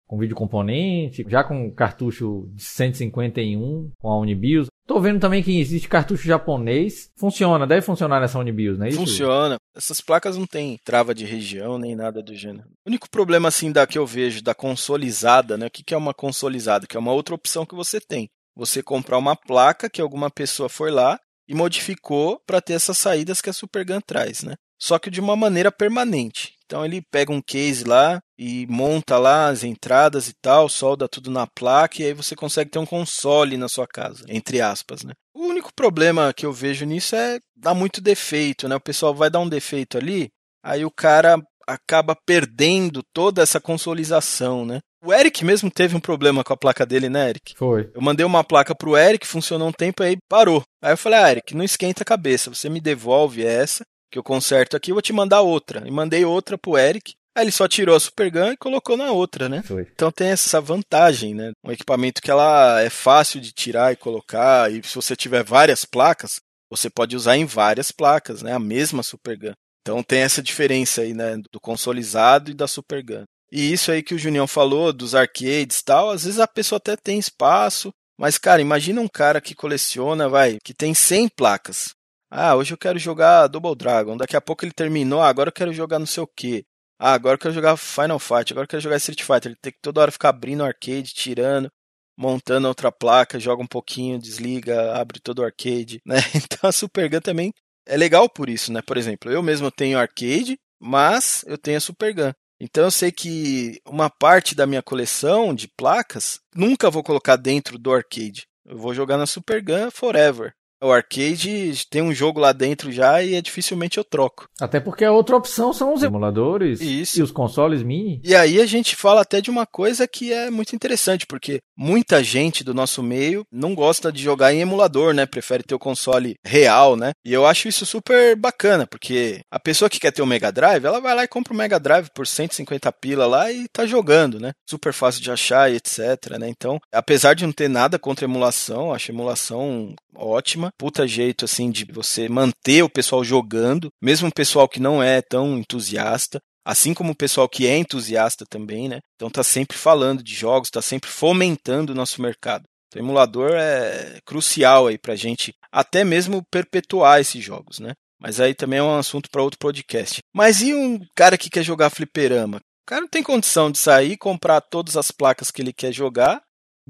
com 0.07 0.17
vídeo 0.17 0.35
componente, 0.35 1.25
já 1.29 1.41
com 1.41 1.71
cartucho 1.71 2.49
de 2.53 2.63
151 2.63 3.91
com 3.97 4.09
a 4.09 4.19
Unibios. 4.19 4.67
Tô 4.85 4.99
vendo 4.99 5.21
também 5.21 5.41
que 5.41 5.57
existe 5.57 5.87
cartucho 5.87 6.27
japonês. 6.27 7.09
Funciona, 7.15 7.65
deve 7.65 7.81
funcionar 7.81 8.19
nessa 8.19 8.37
Unibios, 8.37 8.77
não 8.77 8.85
é 8.85 8.89
isso? 8.89 8.99
Funciona. 8.99 9.55
Essas 9.73 10.01
placas 10.01 10.35
não 10.35 10.45
tem 10.45 10.77
trava 10.83 11.15
de 11.15 11.23
região 11.23 11.77
nem 11.77 11.95
nada 11.95 12.21
do 12.21 12.35
gênero. 12.35 12.67
O 12.85 12.89
único 12.89 13.09
problema 13.09 13.47
assim 13.47 13.71
da 13.71 13.87
que 13.87 13.97
eu 13.97 14.05
vejo 14.05 14.43
da 14.43 14.53
consolizada, 14.53 15.57
né? 15.57 15.67
O 15.67 15.69
que 15.69 15.93
é 15.93 15.97
uma 15.97 16.13
consolizada? 16.13 16.85
Que 16.85 16.97
é 16.97 16.99
uma 16.99 17.13
outra 17.13 17.33
opção 17.33 17.65
que 17.65 17.73
você 17.73 18.01
tem. 18.01 18.29
Você 18.55 18.83
comprar 18.83 19.17
uma 19.17 19.35
placa 19.35 19.89
que 19.89 20.01
alguma 20.01 20.29
pessoa 20.29 20.69
foi 20.69 20.91
lá 20.91 21.19
e 21.47 21.53
modificou 21.53 22.41
para 22.45 22.61
ter 22.61 22.73
essas 22.73 22.97
saídas 22.97 23.41
que 23.41 23.49
a 23.49 23.53
Supergun 23.53 23.99
traz, 24.01 24.43
né? 24.43 24.55
Só 24.81 24.97
que 24.97 25.11
de 25.11 25.19
uma 25.19 25.35
maneira 25.35 25.71
permanente. 25.71 26.55
Então 26.65 26.85
ele 26.85 27.01
pega 27.11 27.31
um 27.31 27.41
case 27.41 27.83
lá 27.83 28.19
e 28.39 28.65
monta 28.67 29.17
lá 29.17 29.49
as 29.49 29.63
entradas 29.63 30.29
e 30.29 30.33
tal, 30.41 30.69
solda 30.69 31.07
tudo 31.07 31.29
na 31.29 31.45
placa 31.45 32.01
e 32.01 32.05
aí 32.05 32.13
você 32.13 32.35
consegue 32.35 32.71
ter 32.71 32.79
um 32.79 32.85
console 32.85 33.57
na 33.57 33.67
sua 33.67 33.85
casa, 33.85 34.25
entre 34.29 34.61
aspas, 34.61 35.03
né? 35.03 35.11
O 35.35 35.45
único 35.45 35.73
problema 35.75 36.33
que 36.33 36.45
eu 36.45 36.53
vejo 36.53 36.85
nisso 36.85 37.15
é 37.15 37.39
dar 37.55 37.73
muito 37.73 37.99
defeito, 38.01 38.67
né? 38.67 38.75
O 38.75 38.81
pessoal 38.81 39.13
vai 39.13 39.29
dar 39.29 39.39
um 39.39 39.49
defeito 39.49 39.97
ali, 39.97 40.29
aí 40.63 40.85
o 40.85 40.91
cara 40.91 41.37
acaba 41.67 42.15
perdendo 42.25 43.01
toda 43.13 43.41
essa 43.41 43.59
consolização, 43.59 44.65
né? 44.65 44.79
O 45.03 45.11
Eric 45.11 45.43
mesmo 45.43 45.71
teve 45.71 45.95
um 45.95 45.99
problema 45.99 46.43
com 46.43 46.53
a 46.53 46.57
placa 46.57 46.85
dele, 46.85 47.09
né, 47.09 47.29
Eric? 47.29 47.55
Foi. 47.55 47.89
Eu 47.93 48.01
mandei 48.01 48.25
uma 48.25 48.43
placa 48.43 48.75
pro 48.75 48.95
Eric, 48.95 49.25
funcionou 49.25 49.67
um 49.67 49.73
tempo 49.73 50.03
aí 50.03 50.17
parou. 50.29 50.63
Aí 50.81 50.93
eu 50.93 50.97
falei, 50.97 51.19
ah, 51.19 51.31
Eric, 51.31 51.55
não 51.55 51.63
esquenta 51.63 52.03
a 52.03 52.05
cabeça, 52.05 52.53
você 52.53 52.69
me 52.69 52.79
devolve 52.79 53.43
essa 53.43 53.83
que 54.11 54.19
eu 54.19 54.23
conserto 54.23 54.75
aqui, 54.75 54.91
eu 54.91 54.95
vou 54.95 55.01
te 55.01 55.13
mandar 55.13 55.41
outra. 55.41 55.87
E 55.87 55.91
mandei 55.91 56.25
outra 56.25 56.57
pro 56.57 56.77
Eric. 56.77 57.13
Aí 57.35 57.45
ele 57.45 57.51
só 57.51 57.65
tirou 57.65 57.95
a 57.95 57.99
Supergun 57.99 58.51
e 58.51 58.57
colocou 58.57 58.97
na 58.97 59.11
outra, 59.11 59.47
né? 59.47 59.63
Foi. 59.63 59.87
Então 59.93 60.11
tem 60.11 60.27
essa 60.27 60.59
vantagem, 60.59 61.33
né? 61.33 61.51
Um 61.65 61.71
equipamento 61.71 62.21
que 62.21 62.29
ela 62.29 62.81
é 62.81 62.89
fácil 62.89 63.39
de 63.39 63.53
tirar 63.53 63.93
e 63.93 63.95
colocar. 63.95 64.69
E 64.69 64.83
se 64.83 64.93
você 64.93 65.15
tiver 65.15 65.43
várias 65.43 65.85
placas, 65.85 66.41
você 66.69 66.89
pode 66.89 67.15
usar 67.15 67.37
em 67.37 67.45
várias 67.45 67.89
placas, 67.89 68.41
né? 68.41 68.53
A 68.53 68.59
mesma 68.59 69.01
Supergun. 69.01 69.53
Então 69.81 70.03
tem 70.03 70.19
essa 70.19 70.43
diferença 70.43 71.01
aí, 71.01 71.13
né? 71.13 71.37
Do 71.51 71.59
consolizado 71.61 72.51
e 72.51 72.53
da 72.53 72.67
Supergun. 72.67 73.23
E 73.51 73.73
isso 73.73 73.91
aí 73.91 74.01
que 74.01 74.15
o 74.15 74.19
Junião 74.19 74.47
falou, 74.47 74.93
dos 74.93 75.13
arcades 75.13 75.79
e 75.79 75.83
tal, 75.83 76.09
às 76.09 76.23
vezes 76.23 76.39
a 76.39 76.47
pessoa 76.47 76.77
até 76.77 76.95
tem 76.95 77.19
espaço, 77.19 77.91
mas, 78.17 78.37
cara, 78.37 78.61
imagina 78.61 79.01
um 79.01 79.07
cara 79.07 79.41
que 79.41 79.55
coleciona, 79.55 80.29
vai, 80.29 80.59
que 80.63 80.73
tem 80.73 80.93
100 80.93 81.29
placas. 81.29 81.95
Ah, 82.29 82.55
hoje 82.55 82.73
eu 82.73 82.77
quero 82.77 82.97
jogar 82.97 83.47
Double 83.47 83.75
Dragon. 83.75 84.15
Daqui 84.15 84.37
a 84.37 84.41
pouco 84.41 84.63
ele 84.63 84.71
terminou. 84.71 85.21
Ah, 85.21 85.27
agora 85.27 85.49
eu 85.49 85.53
quero 85.53 85.73
jogar 85.73 85.99
não 85.99 86.05
sei 86.05 86.23
o 86.23 86.27
que. 86.27 86.63
Ah, 86.99 87.13
agora 87.13 87.33
eu 87.33 87.39
quero 87.39 87.53
jogar 87.53 87.75
Final 87.75 88.19
Fight. 88.19 88.53
Agora 88.53 88.65
eu 88.65 88.67
quero 88.69 88.81
jogar 88.81 88.97
Street 88.97 89.23
Fighter. 89.23 89.47
Ele 89.51 89.57
tem 89.61 89.73
que 89.73 89.79
toda 89.81 90.01
hora 90.01 90.11
ficar 90.11 90.29
abrindo 90.29 90.61
o 90.61 90.63
arcade, 90.63 91.13
tirando, 91.13 91.69
montando 92.17 92.67
outra 92.67 92.91
placa, 92.91 93.39
joga 93.39 93.63
um 93.63 93.67
pouquinho, 93.67 94.19
desliga, 94.19 94.93
abre 94.93 95.19
todo 95.19 95.39
o 95.39 95.43
arcade, 95.43 95.99
né? 96.05 96.17
Então 96.35 96.69
a 96.69 96.71
Super 96.71 97.09
Gun 97.09 97.21
também 97.21 97.51
é 97.87 97.97
legal 97.97 98.29
por 98.29 98.49
isso, 98.49 98.71
né? 98.71 98.81
Por 98.81 98.97
exemplo, 98.97 99.31
eu 99.31 99.41
mesmo 99.41 99.71
tenho 99.71 99.97
arcade, 99.97 100.57
mas 100.79 101.43
eu 101.47 101.57
tenho 101.57 101.77
a 101.77 101.81
Super 101.81 102.13
Gun. 102.13 102.31
Então 102.63 102.83
eu 102.83 102.91
sei 102.91 103.11
que 103.11 103.81
uma 103.83 104.07
parte 104.07 104.53
da 104.53 104.67
minha 104.67 104.83
coleção 104.83 105.51
de 105.51 105.67
placas 105.67 106.39
nunca 106.55 106.91
vou 106.91 107.01
colocar 107.01 107.35
dentro 107.35 107.75
do 107.79 107.91
arcade. 107.91 108.45
Eu 108.63 108.77
vou 108.77 108.93
jogar 108.93 109.17
na 109.17 109.25
Super 109.25 109.63
Gun 109.63 109.89
forever. 109.89 110.53
O 110.83 110.91
arcade 110.91 111.85
tem 111.89 112.01
um 112.01 112.13
jogo 112.13 112.39
lá 112.39 112.51
dentro 112.51 112.91
já 112.91 113.21
e 113.21 113.35
é 113.35 113.41
dificilmente 113.41 113.97
eu 113.97 114.03
troco. 114.03 114.47
Até 114.59 114.79
porque 114.79 115.05
a 115.05 115.11
outra 115.11 115.35
opção 115.35 115.71
são 115.71 115.93
os 115.93 116.01
emuladores 116.01 116.81
Isso. 116.81 117.19
e 117.19 117.23
os 117.23 117.31
consoles 117.31 117.83
mini. 117.83 118.19
E 118.23 118.35
aí 118.35 118.59
a 118.59 118.65
gente 118.65 118.95
fala 118.95 119.21
até 119.21 119.39
de 119.39 119.51
uma 119.51 119.65
coisa 119.65 120.07
que 120.07 120.33
é 120.33 120.49
muito 120.49 120.75
interessante, 120.75 121.27
porque 121.27 121.59
muita 121.77 122.23
gente 122.23 122.63
do 122.63 122.73
nosso 122.73 123.03
meio 123.03 123.43
não 123.51 123.75
gosta 123.75 124.11
de 124.11 124.23
jogar 124.23 124.53
em 124.53 124.61
emulador, 124.61 125.13
né? 125.13 125.25
Prefere 125.25 125.63
ter 125.63 125.75
o 125.75 125.79
console 125.79 126.35
real, 126.43 126.95
né? 126.95 127.11
E 127.23 127.31
eu 127.31 127.45
acho 127.45 127.67
isso 127.67 127.85
super 127.85 128.35
bacana, 128.35 128.87
porque 128.87 129.41
a 129.51 129.59
pessoa 129.59 129.89
que 129.89 129.99
quer 129.99 130.11
ter 130.11 130.23
o 130.23 130.25
Mega 130.25 130.51
Drive, 130.51 130.83
ela 130.83 130.99
vai 130.99 131.13
lá 131.13 131.23
e 131.23 131.27
compra 131.27 131.53
o 131.53 131.57
Mega 131.57 131.79
Drive 131.79 132.09
por 132.13 132.25
150 132.25 132.91
pila 132.93 133.27
lá 133.27 133.51
e 133.51 133.67
tá 133.67 133.85
jogando, 133.85 134.39
né? 134.39 134.51
Super 134.67 134.93
fácil 134.93 135.21
de 135.21 135.31
achar 135.31 135.71
e 135.71 135.75
etc, 135.75 136.39
né? 136.39 136.49
Então, 136.49 136.79
apesar 136.91 137.35
de 137.35 137.45
não 137.45 137.53
ter 137.53 137.67
nada 137.67 137.99
contra 137.99 138.25
emulação, 138.25 138.91
acho 138.91 139.11
emulação 139.11 139.93
ótima. 140.15 140.70
Puta 140.77 141.07
jeito, 141.07 141.45
assim, 141.45 141.69
de 141.69 141.85
você 141.85 142.27
manter 142.29 142.83
o 142.83 142.89
pessoal 142.89 143.23
jogando, 143.23 143.89
mesmo 144.01 144.27
o 144.27 144.33
pessoal 144.33 144.67
que 144.67 144.79
não 144.79 145.01
é 145.01 145.21
tão 145.21 145.57
entusiasta. 145.57 146.39
Assim 146.63 146.93
como 146.93 147.13
o 147.13 147.15
pessoal 147.15 147.49
que 147.49 147.65
é 147.65 147.75
entusiasta 147.75 148.45
também, 148.47 148.87
né? 148.87 148.99
Então 149.15 149.31
tá 149.31 149.43
sempre 149.43 149.75
falando 149.75 150.21
de 150.21 150.35
jogos, 150.35 150.69
tá 150.69 150.81
sempre 150.81 151.09
fomentando 151.09 151.91
o 151.91 151.95
nosso 151.95 152.21
mercado. 152.21 152.65
Então, 152.87 153.01
o 153.01 153.05
emulador 153.05 153.51
é 153.53 154.19
crucial 154.25 154.87
aí 154.87 154.97
pra 154.97 155.15
gente 155.15 155.53
até 155.71 156.03
mesmo 156.03 156.43
perpetuar 156.51 157.19
esses 157.19 157.43
jogos, 157.43 157.79
né? 157.79 157.93
Mas 158.21 158.39
aí 158.39 158.53
também 158.53 158.77
é 158.77 158.83
um 158.83 158.97
assunto 158.97 159.29
para 159.31 159.41
outro 159.41 159.57
podcast. 159.57 160.19
Mas 160.35 160.61
e 160.61 160.75
um 160.75 160.99
cara 161.15 161.37
que 161.37 161.49
quer 161.49 161.63
jogar 161.63 161.89
fliperama? 161.89 162.57
O 162.57 162.85
cara 162.85 163.01
não 163.01 163.07
tem 163.07 163.23
condição 163.23 163.71
de 163.71 163.79
sair, 163.79 164.17
comprar 164.17 164.61
todas 164.61 164.95
as 164.95 165.09
placas 165.09 165.49
que 165.49 165.61
ele 165.61 165.73
quer 165.73 165.91
jogar 165.91 166.41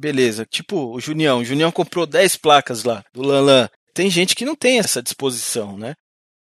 Beleza. 0.01 0.47
Tipo, 0.49 0.95
o 0.95 0.99
Junião. 0.99 1.39
O 1.39 1.45
Junião 1.45 1.71
comprou 1.71 2.07
10 2.07 2.37
placas 2.37 2.83
lá 2.83 3.03
do 3.13 3.21
Lanlan. 3.21 3.69
Tem 3.93 4.09
gente 4.09 4.35
que 4.35 4.43
não 4.43 4.55
tem 4.55 4.79
essa 4.79 5.01
disposição, 5.01 5.77
né? 5.77 5.93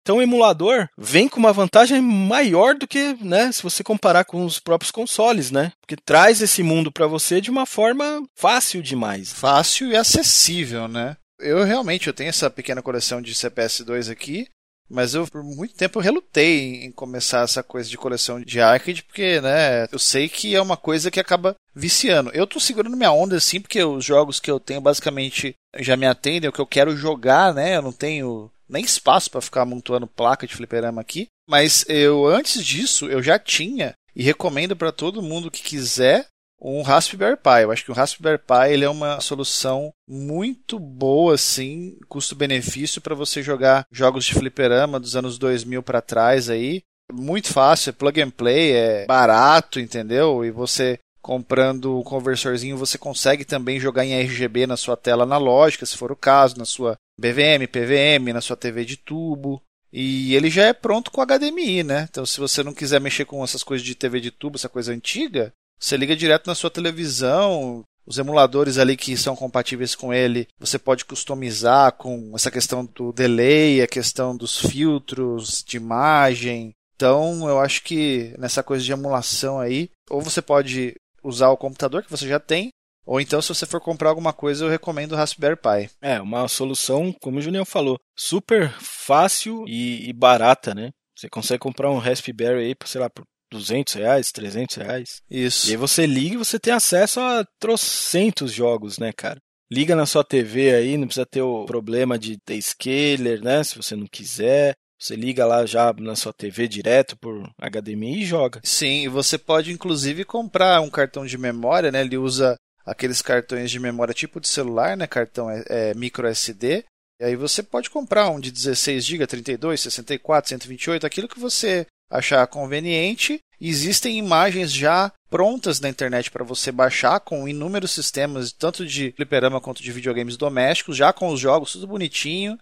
Então 0.00 0.16
o 0.16 0.22
emulador 0.22 0.88
vem 0.96 1.28
com 1.28 1.38
uma 1.38 1.52
vantagem 1.52 2.00
maior 2.00 2.74
do 2.74 2.88
que, 2.88 3.14
né, 3.20 3.52
se 3.52 3.62
você 3.62 3.84
comparar 3.84 4.24
com 4.24 4.44
os 4.44 4.58
próprios 4.58 4.90
consoles, 4.90 5.50
né? 5.52 5.70
Porque 5.80 5.94
traz 6.02 6.40
esse 6.40 6.62
mundo 6.62 6.90
para 6.90 7.06
você 7.06 7.40
de 7.40 7.50
uma 7.50 7.66
forma 7.66 8.20
fácil 8.34 8.82
demais. 8.82 9.32
Fácil 9.32 9.90
e 9.90 9.96
acessível, 9.96 10.88
né? 10.88 11.16
Eu 11.38 11.62
realmente 11.62 12.06
eu 12.06 12.12
tenho 12.12 12.30
essa 12.30 12.50
pequena 12.50 12.82
coleção 12.82 13.20
de 13.20 13.34
CPS2 13.34 14.10
aqui 14.10 14.46
mas 14.90 15.14
eu, 15.14 15.26
por 15.26 15.42
muito 15.42 15.74
tempo, 15.74 15.98
eu 15.98 16.02
relutei 16.02 16.84
em 16.84 16.92
começar 16.92 17.42
essa 17.42 17.62
coisa 17.62 17.88
de 17.88 17.96
coleção 17.96 18.40
de 18.40 18.60
arcade, 18.60 19.02
porque, 19.02 19.40
né, 19.40 19.86
eu 19.90 19.98
sei 19.98 20.28
que 20.28 20.54
é 20.54 20.60
uma 20.60 20.76
coisa 20.76 21.10
que 21.10 21.20
acaba 21.20 21.54
viciando. 21.74 22.30
Eu 22.34 22.46
tô 22.46 22.60
segurando 22.60 22.96
minha 22.96 23.12
onda 23.12 23.36
assim, 23.36 23.60
porque 23.60 23.82
os 23.82 24.04
jogos 24.04 24.38
que 24.38 24.50
eu 24.50 24.60
tenho 24.60 24.80
basicamente 24.80 25.54
já 25.78 25.96
me 25.96 26.06
atendem, 26.06 26.50
o 26.50 26.52
que 26.52 26.60
eu 26.60 26.66
quero 26.66 26.96
jogar, 26.96 27.54
né, 27.54 27.76
eu 27.76 27.82
não 27.82 27.92
tenho 27.92 28.50
nem 28.68 28.84
espaço 28.84 29.30
para 29.30 29.40
ficar 29.40 29.62
amontoando 29.62 30.06
placa 30.06 30.46
de 30.46 30.54
fliperama 30.54 31.00
aqui. 31.00 31.26
Mas 31.48 31.84
eu, 31.88 32.26
antes 32.26 32.64
disso, 32.64 33.06
eu 33.06 33.22
já 33.22 33.38
tinha, 33.38 33.94
e 34.14 34.22
recomendo 34.22 34.76
para 34.76 34.92
todo 34.92 35.22
mundo 35.22 35.50
que 35.50 35.62
quiser, 35.62 36.26
um 36.62 36.82
Raspberry 36.82 37.36
Pi. 37.36 37.62
Eu 37.62 37.72
acho 37.72 37.84
que 37.84 37.90
o 37.90 37.94
Raspberry 37.94 38.38
Pi 38.38 38.70
ele 38.70 38.84
é 38.84 38.88
uma 38.88 39.20
solução 39.20 39.92
muito 40.08 40.78
boa, 40.78 41.34
assim, 41.34 41.98
custo-benefício 42.08 43.00
para 43.00 43.14
você 43.14 43.42
jogar 43.42 43.84
jogos 43.90 44.24
de 44.24 44.34
fliperama 44.34 45.00
dos 45.00 45.16
anos 45.16 45.36
2000 45.38 45.82
para 45.82 46.00
trás 46.00 46.48
aí. 46.48 46.82
Muito 47.12 47.52
fácil, 47.52 47.90
é 47.90 47.92
plug 47.92 48.22
and 48.22 48.30
play, 48.30 48.72
é 48.72 49.06
barato, 49.06 49.80
entendeu? 49.80 50.44
E 50.44 50.50
você 50.50 50.98
comprando 51.20 51.98
o 51.98 52.02
conversorzinho, 52.02 52.76
você 52.76 52.98
consegue 52.98 53.44
também 53.44 53.78
jogar 53.78 54.04
em 54.04 54.14
RGB 54.20 54.66
na 54.66 54.76
sua 54.76 54.96
tela 54.96 55.22
analógica, 55.22 55.86
se 55.86 55.96
for 55.96 56.10
o 56.10 56.16
caso, 56.16 56.58
na 56.58 56.64
sua 56.64 56.96
BVM, 57.18 57.66
PVM, 57.70 58.32
na 58.32 58.40
sua 58.40 58.56
TV 58.56 58.84
de 58.84 58.96
tubo. 58.96 59.62
E 59.92 60.34
ele 60.34 60.48
já 60.48 60.64
é 60.64 60.72
pronto 60.72 61.10
com 61.10 61.20
HDMI, 61.24 61.84
né? 61.84 62.08
Então, 62.10 62.24
se 62.24 62.40
você 62.40 62.62
não 62.62 62.72
quiser 62.72 63.00
mexer 63.00 63.26
com 63.26 63.44
essas 63.44 63.62
coisas 63.62 63.86
de 63.86 63.94
TV 63.94 64.20
de 64.20 64.30
tubo, 64.30 64.56
essa 64.56 64.68
coisa 64.68 64.92
antiga, 64.92 65.52
Você 65.82 65.96
liga 65.96 66.14
direto 66.14 66.46
na 66.46 66.54
sua 66.54 66.70
televisão, 66.70 67.82
os 68.06 68.16
emuladores 68.16 68.78
ali 68.78 68.96
que 68.96 69.16
são 69.16 69.34
compatíveis 69.34 69.96
com 69.96 70.14
ele, 70.14 70.46
você 70.56 70.78
pode 70.78 71.04
customizar 71.04 71.90
com 71.94 72.30
essa 72.36 72.52
questão 72.52 72.84
do 72.84 73.12
delay, 73.12 73.82
a 73.82 73.88
questão 73.88 74.36
dos 74.36 74.58
filtros 74.58 75.64
de 75.66 75.78
imagem. 75.78 76.72
Então, 76.94 77.48
eu 77.48 77.58
acho 77.58 77.82
que 77.82 78.32
nessa 78.38 78.62
coisa 78.62 78.84
de 78.84 78.92
emulação 78.92 79.58
aí, 79.58 79.90
ou 80.08 80.20
você 80.20 80.40
pode 80.40 80.94
usar 81.20 81.48
o 81.50 81.56
computador 81.56 82.04
que 82.04 82.10
você 82.10 82.28
já 82.28 82.38
tem, 82.38 82.68
ou 83.04 83.20
então, 83.20 83.42
se 83.42 83.48
você 83.48 83.66
for 83.66 83.80
comprar 83.80 84.10
alguma 84.10 84.32
coisa, 84.32 84.64
eu 84.64 84.70
recomendo 84.70 85.12
o 85.12 85.16
Raspberry 85.16 85.56
Pi. 85.56 85.90
É, 86.00 86.20
uma 86.20 86.46
solução, 86.46 87.12
como 87.20 87.38
o 87.38 87.42
Julião 87.42 87.64
falou, 87.64 87.98
super 88.16 88.72
fácil 88.78 89.64
e, 89.66 90.12
barata, 90.12 90.72
né? 90.72 90.90
Você 91.16 91.28
consegue 91.28 91.58
comprar 91.58 91.90
um 91.90 91.98
Raspberry 91.98 92.66
aí, 92.66 92.76
sei 92.84 93.00
lá, 93.00 93.10
por 93.10 93.24
200 93.52 93.94
reais, 93.94 94.32
300 94.32 94.76
reais. 94.76 95.22
Isso. 95.30 95.68
E 95.68 95.72
aí 95.72 95.76
você 95.76 96.06
liga 96.06 96.34
e 96.34 96.38
você 96.38 96.58
tem 96.58 96.72
acesso 96.72 97.20
a 97.20 97.44
trocentos 97.60 98.52
jogos, 98.52 98.98
né, 98.98 99.12
cara? 99.12 99.38
Liga 99.70 99.94
na 99.94 100.06
sua 100.06 100.24
TV 100.24 100.74
aí, 100.74 100.96
não 100.96 101.06
precisa 101.06 101.26
ter 101.26 101.42
o 101.42 101.64
problema 101.64 102.18
de 102.18 102.38
ter 102.38 102.60
scaler, 102.60 103.42
né? 103.42 103.62
Se 103.62 103.76
você 103.76 103.94
não 103.94 104.06
quiser. 104.06 104.74
Você 104.98 105.16
liga 105.16 105.44
lá 105.44 105.66
já 105.66 105.92
na 105.94 106.14
sua 106.14 106.32
TV 106.32 106.68
direto 106.68 107.16
por 107.16 107.50
HDMI 107.58 108.20
e 108.20 108.24
joga. 108.24 108.60
Sim, 108.62 109.02
e 109.02 109.08
você 109.08 109.36
pode 109.36 109.72
inclusive 109.72 110.24
comprar 110.24 110.80
um 110.80 110.88
cartão 110.88 111.26
de 111.26 111.36
memória, 111.36 111.90
né? 111.90 112.02
Ele 112.02 112.16
usa 112.16 112.54
aqueles 112.86 113.20
cartões 113.20 113.70
de 113.70 113.80
memória 113.80 114.14
tipo 114.14 114.40
de 114.40 114.46
celular, 114.46 114.96
né? 114.96 115.06
Cartão 115.06 115.50
é, 115.50 115.64
é 115.68 115.94
micro 115.94 116.28
SD. 116.28 116.84
E 117.20 117.24
aí 117.24 117.36
você 117.36 117.62
pode 117.62 117.90
comprar 117.90 118.30
um 118.30 118.38
de 118.38 118.52
16 118.52 119.04
GB, 119.04 119.26
32, 119.26 119.80
64, 119.80 120.48
128, 120.50 121.06
aquilo 121.06 121.28
que 121.28 121.40
você 121.40 121.86
achar 122.12 122.46
conveniente. 122.46 123.40
Existem 123.60 124.18
imagens 124.18 124.72
já 124.72 125.10
prontas 125.30 125.80
na 125.80 125.88
internet 125.88 126.30
para 126.30 126.44
você 126.44 126.70
baixar 126.70 127.18
com 127.20 127.48
inúmeros 127.48 127.92
sistemas, 127.92 128.52
tanto 128.52 128.84
de 128.84 129.12
fliperama 129.16 129.60
quanto 129.60 129.82
de 129.82 129.90
videogames 129.90 130.36
domésticos, 130.36 130.96
já 130.96 131.12
com 131.12 131.28
os 131.28 131.40
jogos 131.40 131.72
tudo 131.72 131.86
bonitinho. 131.86 132.58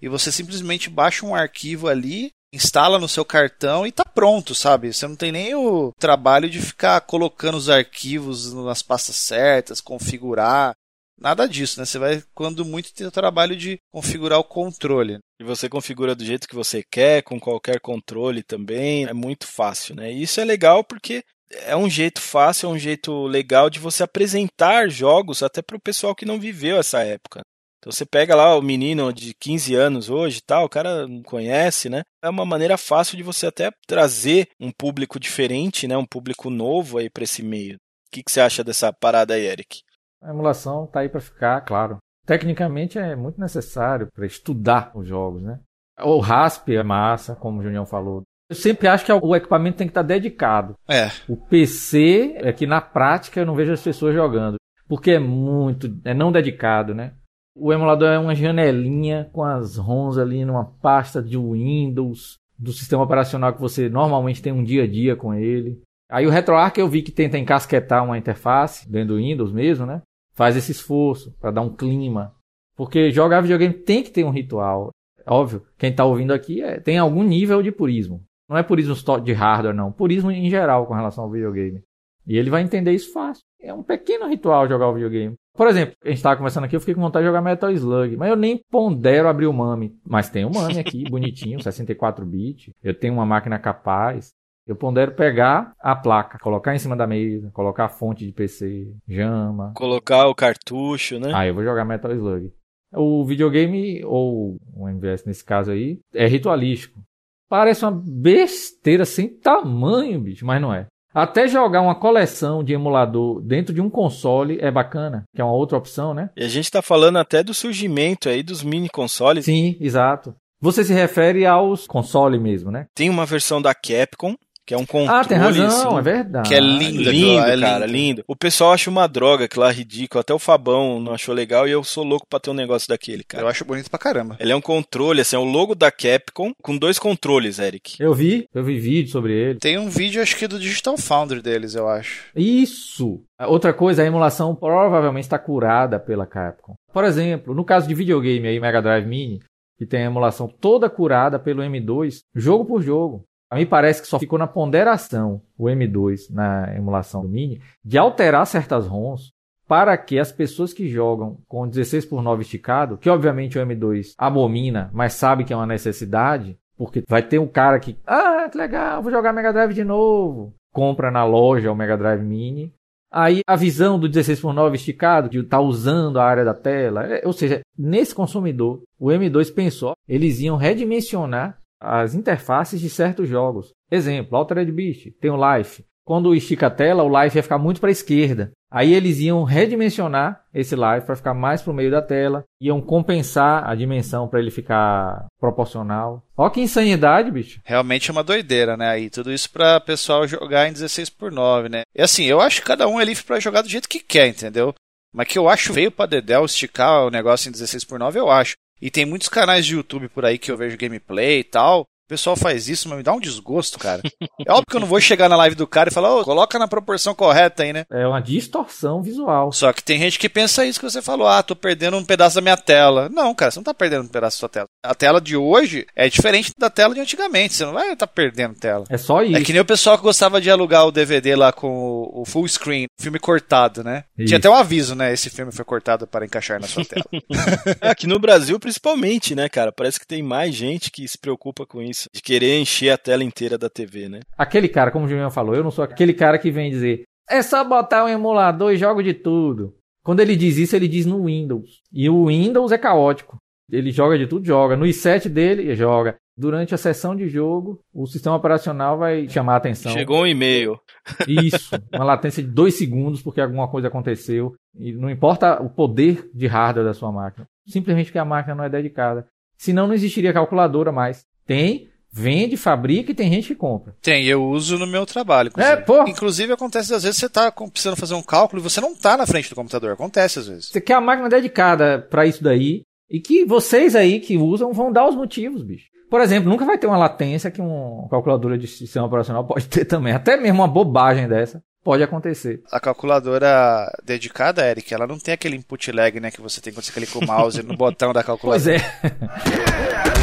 E 0.00 0.08
você 0.08 0.30
simplesmente 0.30 0.88
baixa 0.88 1.26
um 1.26 1.34
arquivo 1.34 1.88
ali, 1.88 2.30
instala 2.52 2.98
no 2.98 3.08
seu 3.08 3.24
cartão 3.24 3.86
e 3.86 3.92
tá 3.92 4.04
pronto, 4.04 4.54
sabe? 4.54 4.92
Você 4.92 5.06
não 5.06 5.16
tem 5.16 5.32
nem 5.32 5.54
o 5.54 5.92
trabalho 5.98 6.48
de 6.48 6.60
ficar 6.60 7.00
colocando 7.00 7.56
os 7.56 7.68
arquivos 7.68 8.52
nas 8.52 8.82
pastas 8.82 9.16
certas, 9.16 9.80
configurar. 9.80 10.74
Nada 11.20 11.48
disso, 11.48 11.78
né? 11.78 11.86
Você 11.86 11.98
vai, 11.98 12.22
quando 12.34 12.64
muito, 12.64 12.92
ter 12.92 13.06
o 13.06 13.12
trabalho 13.12 13.56
de 13.56 13.78
configurar 13.92 14.38
o 14.38 14.44
controle. 14.44 15.18
E 15.42 15.44
você 15.44 15.68
configura 15.68 16.14
do 16.14 16.24
jeito 16.24 16.46
que 16.46 16.54
você 16.54 16.84
quer, 16.88 17.24
com 17.24 17.40
qualquer 17.40 17.80
controle 17.80 18.44
também. 18.44 19.06
É 19.06 19.12
muito 19.12 19.44
fácil, 19.44 19.96
né? 19.96 20.12
E 20.12 20.22
isso 20.22 20.40
é 20.40 20.44
legal 20.44 20.84
porque 20.84 21.24
é 21.66 21.76
um 21.76 21.90
jeito 21.90 22.20
fácil, 22.20 22.68
é 22.68 22.72
um 22.72 22.78
jeito 22.78 23.26
legal 23.26 23.68
de 23.68 23.80
você 23.80 24.04
apresentar 24.04 24.88
jogos 24.88 25.42
até 25.42 25.60
para 25.60 25.76
o 25.76 25.80
pessoal 25.80 26.14
que 26.14 26.24
não 26.24 26.38
viveu 26.38 26.78
essa 26.78 27.02
época. 27.02 27.40
Então 27.78 27.90
você 27.90 28.06
pega 28.06 28.36
lá 28.36 28.56
o 28.56 28.62
menino 28.62 29.12
de 29.12 29.34
15 29.34 29.74
anos 29.74 30.08
hoje 30.08 30.40
tal, 30.40 30.66
o 30.66 30.68
cara 30.68 31.08
não 31.08 31.24
conhece, 31.24 31.90
né? 31.90 32.02
É 32.22 32.28
uma 32.28 32.46
maneira 32.46 32.78
fácil 32.78 33.16
de 33.16 33.24
você 33.24 33.48
até 33.48 33.72
trazer 33.88 34.48
um 34.60 34.70
público 34.70 35.18
diferente, 35.18 35.88
né? 35.88 35.96
Um 35.96 36.06
público 36.06 36.50
novo 36.50 36.98
aí 36.98 37.10
para 37.10 37.24
esse 37.24 37.42
meio. 37.42 37.74
O 37.74 37.78
que, 38.12 38.22
que 38.22 38.30
você 38.30 38.40
acha 38.40 38.62
dessa 38.62 38.92
parada 38.92 39.34
aí, 39.34 39.44
Eric? 39.44 39.80
A 40.22 40.30
emulação 40.30 40.84
está 40.84 41.00
aí 41.00 41.08
para 41.08 41.20
ficar, 41.20 41.60
claro. 41.62 41.98
Tecnicamente 42.32 42.98
é 42.98 43.14
muito 43.14 43.38
necessário 43.38 44.08
para 44.10 44.24
estudar 44.24 44.90
os 44.94 45.06
jogos, 45.06 45.42
né? 45.42 45.60
O 46.00 46.18
RASP 46.18 46.74
é 46.74 46.82
massa, 46.82 47.36
como 47.36 47.60
o 47.60 47.62
Junião 47.62 47.84
falou. 47.84 48.22
Eu 48.48 48.56
sempre 48.56 48.88
acho 48.88 49.04
que 49.04 49.12
o 49.12 49.36
equipamento 49.36 49.76
tem 49.76 49.86
que 49.86 49.90
estar 49.90 50.00
tá 50.00 50.06
dedicado. 50.06 50.74
É. 50.88 51.10
O 51.28 51.36
PC 51.36 52.36
é 52.36 52.50
que 52.50 52.66
na 52.66 52.80
prática 52.80 53.38
eu 53.38 53.44
não 53.44 53.54
vejo 53.54 53.72
as 53.72 53.82
pessoas 53.82 54.14
jogando, 54.14 54.56
porque 54.88 55.10
é 55.10 55.18
muito, 55.18 55.94
é 56.06 56.14
não 56.14 56.32
dedicado, 56.32 56.94
né? 56.94 57.12
O 57.54 57.70
emulador 57.70 58.08
é 58.08 58.18
uma 58.18 58.34
janelinha 58.34 59.28
com 59.30 59.44
as 59.44 59.76
ROMs 59.76 60.18
ali 60.18 60.42
numa 60.42 60.64
pasta 60.64 61.22
de 61.22 61.36
Windows, 61.36 62.36
do 62.58 62.72
sistema 62.72 63.02
operacional 63.02 63.52
que 63.52 63.60
você 63.60 63.90
normalmente 63.90 64.40
tem 64.40 64.54
um 64.54 64.64
dia 64.64 64.84
a 64.84 64.86
dia 64.86 65.14
com 65.14 65.34
ele. 65.34 65.82
Aí 66.10 66.26
o 66.26 66.30
RetroArch 66.30 66.80
eu 66.80 66.88
vi 66.88 67.02
que 67.02 67.12
tenta 67.12 67.36
encasquetar 67.36 68.02
uma 68.02 68.16
interface 68.16 68.90
dentro 68.90 69.08
do 69.08 69.16
Windows 69.16 69.52
mesmo, 69.52 69.84
né? 69.84 70.00
Faz 70.34 70.56
esse 70.56 70.72
esforço 70.72 71.34
para 71.40 71.50
dar 71.50 71.62
um 71.62 71.74
clima. 71.74 72.34
Porque 72.76 73.10
jogar 73.10 73.40
videogame 73.40 73.74
tem 73.74 74.02
que 74.02 74.10
ter 74.10 74.24
um 74.24 74.30
ritual. 74.30 74.90
Óbvio, 75.26 75.62
quem 75.78 75.90
está 75.90 76.04
ouvindo 76.04 76.32
aqui 76.32 76.62
é, 76.62 76.80
tem 76.80 76.98
algum 76.98 77.22
nível 77.22 77.62
de 77.62 77.70
purismo. 77.70 78.22
Não 78.48 78.56
é 78.56 78.62
purismo 78.62 78.94
de 79.20 79.32
hardware, 79.32 79.74
não. 79.74 79.92
Purismo 79.92 80.30
em 80.30 80.50
geral 80.50 80.86
com 80.86 80.94
relação 80.94 81.24
ao 81.24 81.30
videogame. 81.30 81.82
E 82.26 82.36
ele 82.36 82.50
vai 82.50 82.62
entender 82.62 82.92
isso 82.92 83.12
fácil. 83.12 83.42
É 83.60 83.72
um 83.72 83.82
pequeno 83.82 84.28
ritual 84.28 84.68
jogar 84.68 84.88
o 84.88 84.94
videogame. 84.94 85.34
Por 85.54 85.66
exemplo, 85.66 85.94
a 86.02 86.08
gente 86.08 86.16
estava 86.16 86.36
conversando 86.36 86.64
aqui, 86.64 86.74
eu 86.74 86.80
fiquei 86.80 86.94
com 86.94 87.00
vontade 87.00 87.24
de 87.24 87.28
jogar 87.28 87.42
Metal 87.42 87.70
Slug, 87.70 88.16
mas 88.16 88.30
eu 88.30 88.36
nem 88.36 88.60
pondero 88.70 89.28
abrir 89.28 89.46
o 89.46 89.52
MAME. 89.52 89.94
Mas 90.04 90.30
tem 90.30 90.44
o 90.44 90.50
MAME 90.50 90.78
aqui, 90.78 91.04
bonitinho, 91.10 91.62
64 91.62 92.24
bits. 92.24 92.72
Eu 92.82 92.94
tenho 92.94 93.14
uma 93.14 93.26
máquina 93.26 93.58
capaz. 93.58 94.30
Eu 94.66 94.76
pondero 94.76 95.12
pegar 95.12 95.72
a 95.80 95.96
placa, 95.96 96.38
colocar 96.38 96.74
em 96.74 96.78
cima 96.78 96.96
da 96.96 97.06
mesa, 97.06 97.50
colocar 97.52 97.86
a 97.86 97.88
fonte 97.88 98.24
de 98.24 98.32
PC, 98.32 98.94
jama. 99.08 99.72
Colocar 99.74 100.28
o 100.28 100.34
cartucho, 100.34 101.18
né? 101.18 101.32
Aí 101.34 101.48
eu 101.48 101.54
vou 101.54 101.64
jogar 101.64 101.84
Metal 101.84 102.12
Slug. 102.12 102.52
O 102.94 103.24
videogame, 103.24 104.04
ou 104.04 104.56
o 104.74 104.88
MVS 104.88 105.24
nesse 105.24 105.44
caso 105.44 105.72
aí, 105.72 105.98
é 106.14 106.26
ritualístico. 106.28 107.00
Parece 107.48 107.84
uma 107.84 107.90
besteira 107.92 109.04
sem 109.04 109.28
tamanho, 109.28 110.20
bicho, 110.20 110.46
mas 110.46 110.60
não 110.60 110.72
é. 110.72 110.86
Até 111.12 111.46
jogar 111.46 111.82
uma 111.82 111.94
coleção 111.94 112.62
de 112.64 112.72
emulador 112.72 113.42
dentro 113.42 113.74
de 113.74 113.80
um 113.80 113.90
console 113.90 114.58
é 114.60 114.70
bacana, 114.70 115.24
que 115.34 115.42
é 115.42 115.44
uma 115.44 115.52
outra 115.52 115.76
opção, 115.76 116.14
né? 116.14 116.30
E 116.36 116.44
a 116.44 116.48
gente 116.48 116.70
tá 116.70 116.80
falando 116.80 117.18
até 117.18 117.42
do 117.42 117.52
surgimento 117.52 118.28
aí 118.28 118.42
dos 118.42 118.62
mini 118.62 118.88
consoles. 118.88 119.44
Sim, 119.44 119.76
exato. 119.80 120.34
Você 120.60 120.84
se 120.84 120.94
refere 120.94 121.44
aos 121.44 121.86
consoles 121.86 122.40
mesmo, 122.40 122.70
né? 122.70 122.86
Tem 122.94 123.10
uma 123.10 123.26
versão 123.26 123.60
da 123.60 123.74
Capcom 123.74 124.36
que 124.66 124.74
é 124.74 124.76
um 124.76 124.86
controle. 124.86 125.20
Ah, 125.20 125.24
tem 125.24 125.38
razão, 125.38 125.66
assim, 125.66 125.98
é 125.98 126.02
verdade. 126.02 126.48
Que 126.48 126.54
é 126.54 126.60
lindo, 126.60 127.10
lindo, 127.10 127.40
é 127.40 127.60
cara, 127.60 127.86
lindo. 127.86 127.92
lindo. 127.92 128.24
O 128.26 128.36
pessoal 128.36 128.72
acha 128.72 128.88
uma 128.88 129.06
droga, 129.06 129.44
aquilo 129.44 129.64
lá 129.64 129.72
ridículo. 129.72 130.20
Até 130.20 130.32
o 130.32 130.38
Fabão 130.38 131.00
não 131.00 131.12
achou 131.12 131.34
legal 131.34 131.66
e 131.66 131.72
eu 131.72 131.82
sou 131.82 132.04
louco 132.04 132.26
pra 132.28 132.38
ter 132.38 132.50
um 132.50 132.54
negócio 132.54 132.88
daquele, 132.88 133.24
cara. 133.24 133.44
Eu 133.44 133.48
acho 133.48 133.64
bonito 133.64 133.90
pra 133.90 133.98
caramba. 133.98 134.36
Ele 134.38 134.52
é 134.52 134.56
um 134.56 134.60
controle, 134.60 135.20
assim, 135.20 135.36
é 135.36 135.38
o 135.38 135.44
logo 135.44 135.74
da 135.74 135.90
Capcom 135.90 136.52
com 136.62 136.76
dois 136.76 136.98
controles, 136.98 137.58
Eric. 137.58 137.96
Eu 138.00 138.14
vi, 138.14 138.46
eu 138.54 138.64
vi 138.64 138.78
vídeo 138.78 139.10
sobre 139.10 139.32
ele. 139.32 139.58
Tem 139.58 139.78
um 139.78 139.88
vídeo, 139.88 140.22
acho 140.22 140.36
que 140.36 140.46
do 140.46 140.58
Digital 140.58 140.96
Foundry 140.96 141.42
deles, 141.42 141.74
eu 141.74 141.88
acho. 141.88 142.24
Isso! 142.36 143.22
Outra 143.40 143.72
coisa, 143.72 144.02
a 144.02 144.06
emulação 144.06 144.54
provavelmente 144.54 145.24
está 145.24 145.38
curada 145.38 145.98
pela 145.98 146.26
Capcom. 146.26 146.74
Por 146.92 147.04
exemplo, 147.04 147.54
no 147.54 147.64
caso 147.64 147.88
de 147.88 147.94
videogame 147.94 148.46
aí, 148.46 148.60
Mega 148.60 148.80
Drive 148.80 149.06
Mini, 149.06 149.40
que 149.76 149.86
tem 149.86 150.02
a 150.02 150.06
emulação 150.06 150.46
toda 150.46 150.88
curada 150.88 151.38
pelo 151.38 151.62
M2, 151.62 152.20
jogo 152.34 152.64
por 152.64 152.82
jogo. 152.82 153.24
A 153.52 153.56
mim 153.56 153.66
parece 153.66 154.00
que 154.00 154.08
só 154.08 154.18
ficou 154.18 154.38
na 154.38 154.46
ponderação 154.46 155.42
o 155.58 155.64
M2 155.64 156.30
na 156.30 156.74
emulação 156.74 157.20
do 157.20 157.28
Mini 157.28 157.60
de 157.84 157.98
alterar 157.98 158.46
certas 158.46 158.86
ROMs 158.86 159.30
para 159.68 159.94
que 159.98 160.18
as 160.18 160.32
pessoas 160.32 160.72
que 160.72 160.88
jogam 160.88 161.36
com 161.46 161.68
16 161.68 162.06
por 162.06 162.22
9 162.22 162.40
esticado, 162.40 162.96
que 162.96 163.10
obviamente 163.10 163.58
o 163.58 163.62
M2 163.62 164.14
abomina, 164.16 164.88
mas 164.94 165.12
sabe 165.12 165.44
que 165.44 165.52
é 165.52 165.56
uma 165.56 165.66
necessidade, 165.66 166.56
porque 166.78 167.04
vai 167.06 167.22
ter 167.22 167.38
um 167.38 167.46
cara 167.46 167.78
que, 167.78 167.98
ah, 168.06 168.48
que 168.50 168.56
legal, 168.56 169.02
vou 169.02 169.12
jogar 169.12 169.34
Mega 169.34 169.52
Drive 169.52 169.74
de 169.74 169.84
novo, 169.84 170.54
compra 170.72 171.10
na 171.10 171.26
loja 171.26 171.70
o 171.70 171.76
Mega 171.76 171.98
Drive 171.98 172.22
Mini. 172.22 172.72
Aí 173.12 173.42
a 173.46 173.54
visão 173.54 174.00
do 174.00 174.08
16 174.08 174.40
por 174.40 174.54
9 174.54 174.76
esticado, 174.76 175.28
de 175.28 175.40
estar 175.40 175.58
tá 175.58 175.62
usando 175.62 176.18
a 176.18 176.24
área 176.24 176.42
da 176.42 176.54
tela, 176.54 177.04
é, 177.04 177.20
ou 177.26 177.34
seja, 177.34 177.60
nesse 177.76 178.14
consumidor, 178.14 178.80
o 178.98 179.08
M2 179.08 179.54
pensou, 179.54 179.92
eles 180.08 180.40
iam 180.40 180.56
redimensionar 180.56 181.60
as 181.82 182.14
interfaces 182.14 182.80
de 182.80 182.88
certos 182.88 183.28
jogos. 183.28 183.72
Exemplo, 183.90 184.36
Altered 184.36 184.70
Beast, 184.70 185.10
tem 185.20 185.30
o 185.30 185.58
Life. 185.58 185.84
Quando 186.04 186.34
estica 186.34 186.66
a 186.66 186.70
tela, 186.70 187.04
o 187.04 187.22
Life 187.22 187.36
ia 187.36 187.42
ficar 187.42 187.58
muito 187.58 187.80
para 187.80 187.88
a 187.88 187.92
esquerda. 187.92 188.50
Aí 188.70 188.94
eles 188.94 189.18
iam 189.18 189.44
redimensionar 189.44 190.44
esse 190.52 190.74
Life 190.74 191.04
para 191.04 191.14
ficar 191.14 191.34
mais 191.34 191.60
para 191.60 191.70
o 191.70 191.74
meio 191.74 191.90
da 191.90 192.00
tela, 192.00 192.42
iam 192.60 192.80
compensar 192.80 193.68
a 193.68 193.74
dimensão 193.74 194.26
para 194.26 194.40
ele 194.40 194.50
ficar 194.50 195.26
proporcional. 195.38 196.22
Ó 196.36 196.48
que 196.48 196.60
insanidade, 196.60 197.30
bicho. 197.30 197.60
Realmente 197.64 198.10
é 198.10 198.12
uma 198.12 198.24
doideira, 198.24 198.76
né? 198.76 198.88
Aí 198.88 199.10
tudo 199.10 199.30
isso 199.30 199.50
para 199.50 199.78
pessoal 199.78 200.26
jogar 200.26 200.68
em 200.68 200.72
16 200.72 201.10
por 201.10 201.30
9, 201.30 201.68
né? 201.68 201.82
E 201.94 202.00
assim, 202.00 202.24
eu 202.24 202.40
acho 202.40 202.62
que 202.62 202.66
cada 202.66 202.88
um 202.88 202.98
é 202.98 203.04
livre 203.04 203.22
para 203.22 203.38
jogar 203.38 203.60
do 203.60 203.68
jeito 203.68 203.88
que 203.88 204.00
quer, 204.00 204.26
entendeu? 204.26 204.74
Mas 205.14 205.28
que 205.28 205.38
eu 205.38 205.48
acho 205.48 205.74
feio 205.74 205.92
para 205.92 206.06
Dedel 206.06 206.44
esticar 206.46 207.04
o 207.04 207.10
negócio 207.10 207.48
em 207.48 207.52
16 207.52 207.84
por 207.84 207.98
9, 207.98 208.18
eu 208.18 208.30
acho. 208.30 208.54
E 208.82 208.90
tem 208.90 209.06
muitos 209.06 209.28
canais 209.28 209.64
de 209.64 209.76
YouTube 209.76 210.08
por 210.08 210.24
aí 210.24 210.36
que 210.36 210.50
eu 210.50 210.56
vejo 210.56 210.76
gameplay 210.76 211.38
e 211.38 211.44
tal. 211.44 211.86
O 212.12 212.14
pessoal 212.14 212.36
faz 212.36 212.68
isso, 212.68 212.88
mas 212.88 212.98
me 212.98 213.02
dá 213.02 213.12
um 213.12 213.20
desgosto, 213.20 213.78
cara. 213.78 214.02
É 214.46 214.52
óbvio 214.52 214.66
que 214.68 214.76
eu 214.76 214.80
não 214.80 214.86
vou 214.86 215.00
chegar 215.00 215.28
na 215.28 215.36
live 215.36 215.56
do 215.56 215.66
cara 215.66 215.88
e 215.88 215.92
falar, 215.92 216.14
ô, 216.14 216.22
coloca 216.24 216.58
na 216.58 216.68
proporção 216.68 217.14
correta 217.14 217.62
aí, 217.62 217.72
né? 217.72 217.86
É 217.90 218.06
uma 218.06 218.20
distorção 218.20 219.02
visual. 219.02 219.50
Só 219.52 219.72
que 219.72 219.82
tem 219.82 219.98
gente 219.98 220.18
que 220.18 220.28
pensa 220.28 220.66
isso 220.66 220.78
que 220.78 220.84
você 220.84 221.00
falou, 221.00 221.26
ah, 221.26 221.42
tô 221.42 221.56
perdendo 221.56 221.96
um 221.96 222.04
pedaço 222.04 222.34
da 222.34 222.42
minha 222.42 222.56
tela. 222.56 223.08
Não, 223.08 223.34
cara, 223.34 223.50
você 223.50 223.58
não 223.58 223.64
tá 223.64 223.72
perdendo 223.72 224.04
um 224.04 224.08
pedaço 224.08 224.36
da 224.36 224.40
sua 224.40 224.48
tela. 224.48 224.68
A 224.82 224.94
tela 224.94 225.20
de 225.20 225.36
hoje 225.36 225.86
é 225.96 226.08
diferente 226.08 226.52
da 226.58 226.68
tela 226.68 226.94
de 226.94 227.00
antigamente, 227.00 227.54
você 227.54 227.64
não 227.64 227.72
vai 227.72 227.92
estar 227.92 228.06
tá 228.06 228.12
perdendo 228.12 228.54
tela. 228.56 228.84
É 228.90 228.98
só 228.98 229.22
isso. 229.22 229.36
É 229.36 229.42
que 229.42 229.52
nem 229.52 229.62
o 229.62 229.64
pessoal 229.64 229.96
que 229.96 230.02
gostava 230.02 230.40
de 230.40 230.50
alugar 230.50 230.86
o 230.86 230.92
DVD 230.92 231.34
lá 231.34 231.52
com 231.52 232.10
o 232.12 232.24
full 232.26 232.46
screen, 232.46 232.86
filme 233.00 233.18
cortado, 233.18 233.82
né? 233.82 234.04
Isso. 234.18 234.28
Tinha 234.28 234.38
até 234.38 234.50
um 234.50 234.54
aviso, 234.54 234.94
né? 234.94 235.12
Esse 235.12 235.30
filme 235.30 235.50
foi 235.50 235.64
cortado 235.64 236.06
para 236.06 236.26
encaixar 236.26 236.60
na 236.60 236.66
sua 236.66 236.84
tela. 236.84 237.04
é, 237.80 237.88
aqui 237.88 238.06
no 238.06 238.18
Brasil, 238.18 238.58
principalmente, 238.58 239.34
né, 239.34 239.48
cara? 239.48 239.72
Parece 239.72 239.98
que 239.98 240.06
tem 240.06 240.22
mais 240.22 240.54
gente 240.54 240.90
que 240.90 241.06
se 241.08 241.18
preocupa 241.18 241.66
com 241.66 241.80
isso, 241.80 242.01
de 242.12 242.22
querer 242.22 242.58
encher 242.58 242.90
a 242.90 242.98
tela 242.98 243.22
inteira 243.22 243.58
da 243.58 243.68
TV, 243.68 244.08
né? 244.08 244.20
Aquele 244.36 244.68
cara, 244.68 244.90
como 244.90 245.04
o 245.04 245.08
Julião 245.08 245.30
falou, 245.30 245.54
eu 245.54 245.64
não 245.64 245.70
sou 245.70 245.84
aquele 245.84 246.14
cara 246.14 246.38
que 246.38 246.50
vem 246.50 246.70
dizer 246.70 247.04
é 247.32 247.42
só 247.42 247.64
botar 247.64 248.04
um 248.04 248.08
emulador 248.08 248.72
e 248.72 248.76
jogo 248.76 249.02
de 249.02 249.14
tudo. 249.14 249.74
Quando 250.04 250.20
ele 250.20 250.36
diz 250.36 250.58
isso, 250.58 250.76
ele 250.76 250.88
diz 250.88 251.06
no 251.06 251.24
Windows. 251.24 251.80
E 251.92 252.08
o 252.10 252.26
Windows 252.26 252.72
é 252.72 252.78
caótico. 252.78 253.38
Ele 253.70 253.90
joga 253.90 254.18
de 254.18 254.26
tudo, 254.26 254.44
joga. 254.44 254.76
No 254.76 254.84
i7 254.84 255.28
dele, 255.28 255.74
joga. 255.74 256.16
Durante 256.36 256.74
a 256.74 256.78
sessão 256.78 257.14
de 257.14 257.28
jogo, 257.28 257.80
o 257.92 258.06
sistema 258.06 258.36
operacional 258.36 258.98
vai 258.98 259.28
chamar 259.28 259.54
a 259.54 259.56
atenção. 259.56 259.92
Chegou 259.92 260.22
um 260.22 260.26
e-mail. 260.26 260.78
Isso, 261.28 261.74
uma 261.94 262.04
latência 262.04 262.42
de 262.42 262.50
dois 262.50 262.74
segundos 262.76 263.22
porque 263.22 263.40
alguma 263.40 263.68
coisa 263.68 263.88
aconteceu. 263.88 264.54
E 264.78 264.92
não 264.92 265.08
importa 265.08 265.62
o 265.62 265.70
poder 265.70 266.28
de 266.34 266.46
hardware 266.46 266.86
da 266.86 266.94
sua 266.94 267.12
máquina. 267.12 267.46
Simplesmente 267.66 268.10
que 268.10 268.18
a 268.18 268.24
máquina 268.24 268.54
não 268.54 268.64
é 268.64 268.68
dedicada. 268.68 269.26
Senão 269.56 269.86
não 269.86 269.94
existiria 269.94 270.32
calculadora 270.32 270.90
mais. 270.90 271.24
Tem, 271.46 271.88
vende, 272.12 272.56
fabrica 272.56 273.10
e 273.10 273.14
tem 273.14 273.30
gente 273.30 273.48
que 273.48 273.54
compra. 273.54 273.94
Tem, 274.02 274.26
eu 274.26 274.44
uso 274.44 274.78
no 274.78 274.86
meu 274.86 275.06
trabalho. 275.06 275.48
Inclusive. 275.48 275.72
É, 275.72 275.76
pô. 275.76 276.04
Inclusive 276.06 276.52
acontece 276.52 276.94
às 276.94 277.02
vezes 277.02 277.18
você 277.18 277.26
está 277.26 277.50
precisando 277.50 277.96
fazer 277.96 278.14
um 278.14 278.22
cálculo 278.22 278.60
e 278.60 278.62
você 278.62 278.80
não 278.80 278.92
está 278.92 279.16
na 279.16 279.26
frente 279.26 279.48
do 279.48 279.54
computador. 279.54 279.92
Acontece 279.92 280.38
às 280.38 280.46
vezes. 280.46 280.68
Você 280.68 280.80
quer 280.80 280.94
a 280.94 281.00
máquina 281.00 281.28
dedicada 281.28 282.06
para 282.10 282.26
isso 282.26 282.44
daí 282.44 282.82
e 283.10 283.20
que 283.20 283.44
vocês 283.44 283.96
aí 283.96 284.20
que 284.20 284.36
usam 284.36 284.72
vão 284.72 284.92
dar 284.92 285.08
os 285.08 285.16
motivos, 285.16 285.62
bicho. 285.62 285.86
Por 286.10 286.20
exemplo, 286.20 286.50
nunca 286.50 286.66
vai 286.66 286.76
ter 286.76 286.86
uma 286.86 286.98
latência 286.98 287.50
que 287.50 287.60
uma 287.60 288.06
calculadora 288.10 288.58
de 288.58 288.66
sistema 288.66 289.06
operacional 289.06 289.46
pode 289.46 289.66
ter 289.66 289.86
também. 289.86 290.12
Até 290.12 290.36
mesmo 290.36 290.60
uma 290.60 290.68
bobagem 290.68 291.26
dessa 291.26 291.62
pode 291.82 292.02
acontecer. 292.02 292.62
A 292.70 292.78
calculadora 292.78 293.90
dedicada, 294.04 294.68
Eric, 294.68 294.92
ela 294.92 295.06
não 295.06 295.18
tem 295.18 295.32
aquele 295.32 295.56
input 295.56 295.90
lag, 295.90 296.20
né, 296.20 296.30
que 296.30 296.40
você 296.40 296.60
tem 296.60 296.72
quando 296.72 296.84
você 296.84 296.92
clica 296.92 297.18
o 297.18 297.26
mouse 297.26 297.62
no 297.62 297.76
botão 297.76 298.12
da 298.12 298.22
calculadora. 298.22 298.62
Pois 298.62 298.66
é. 298.68 300.18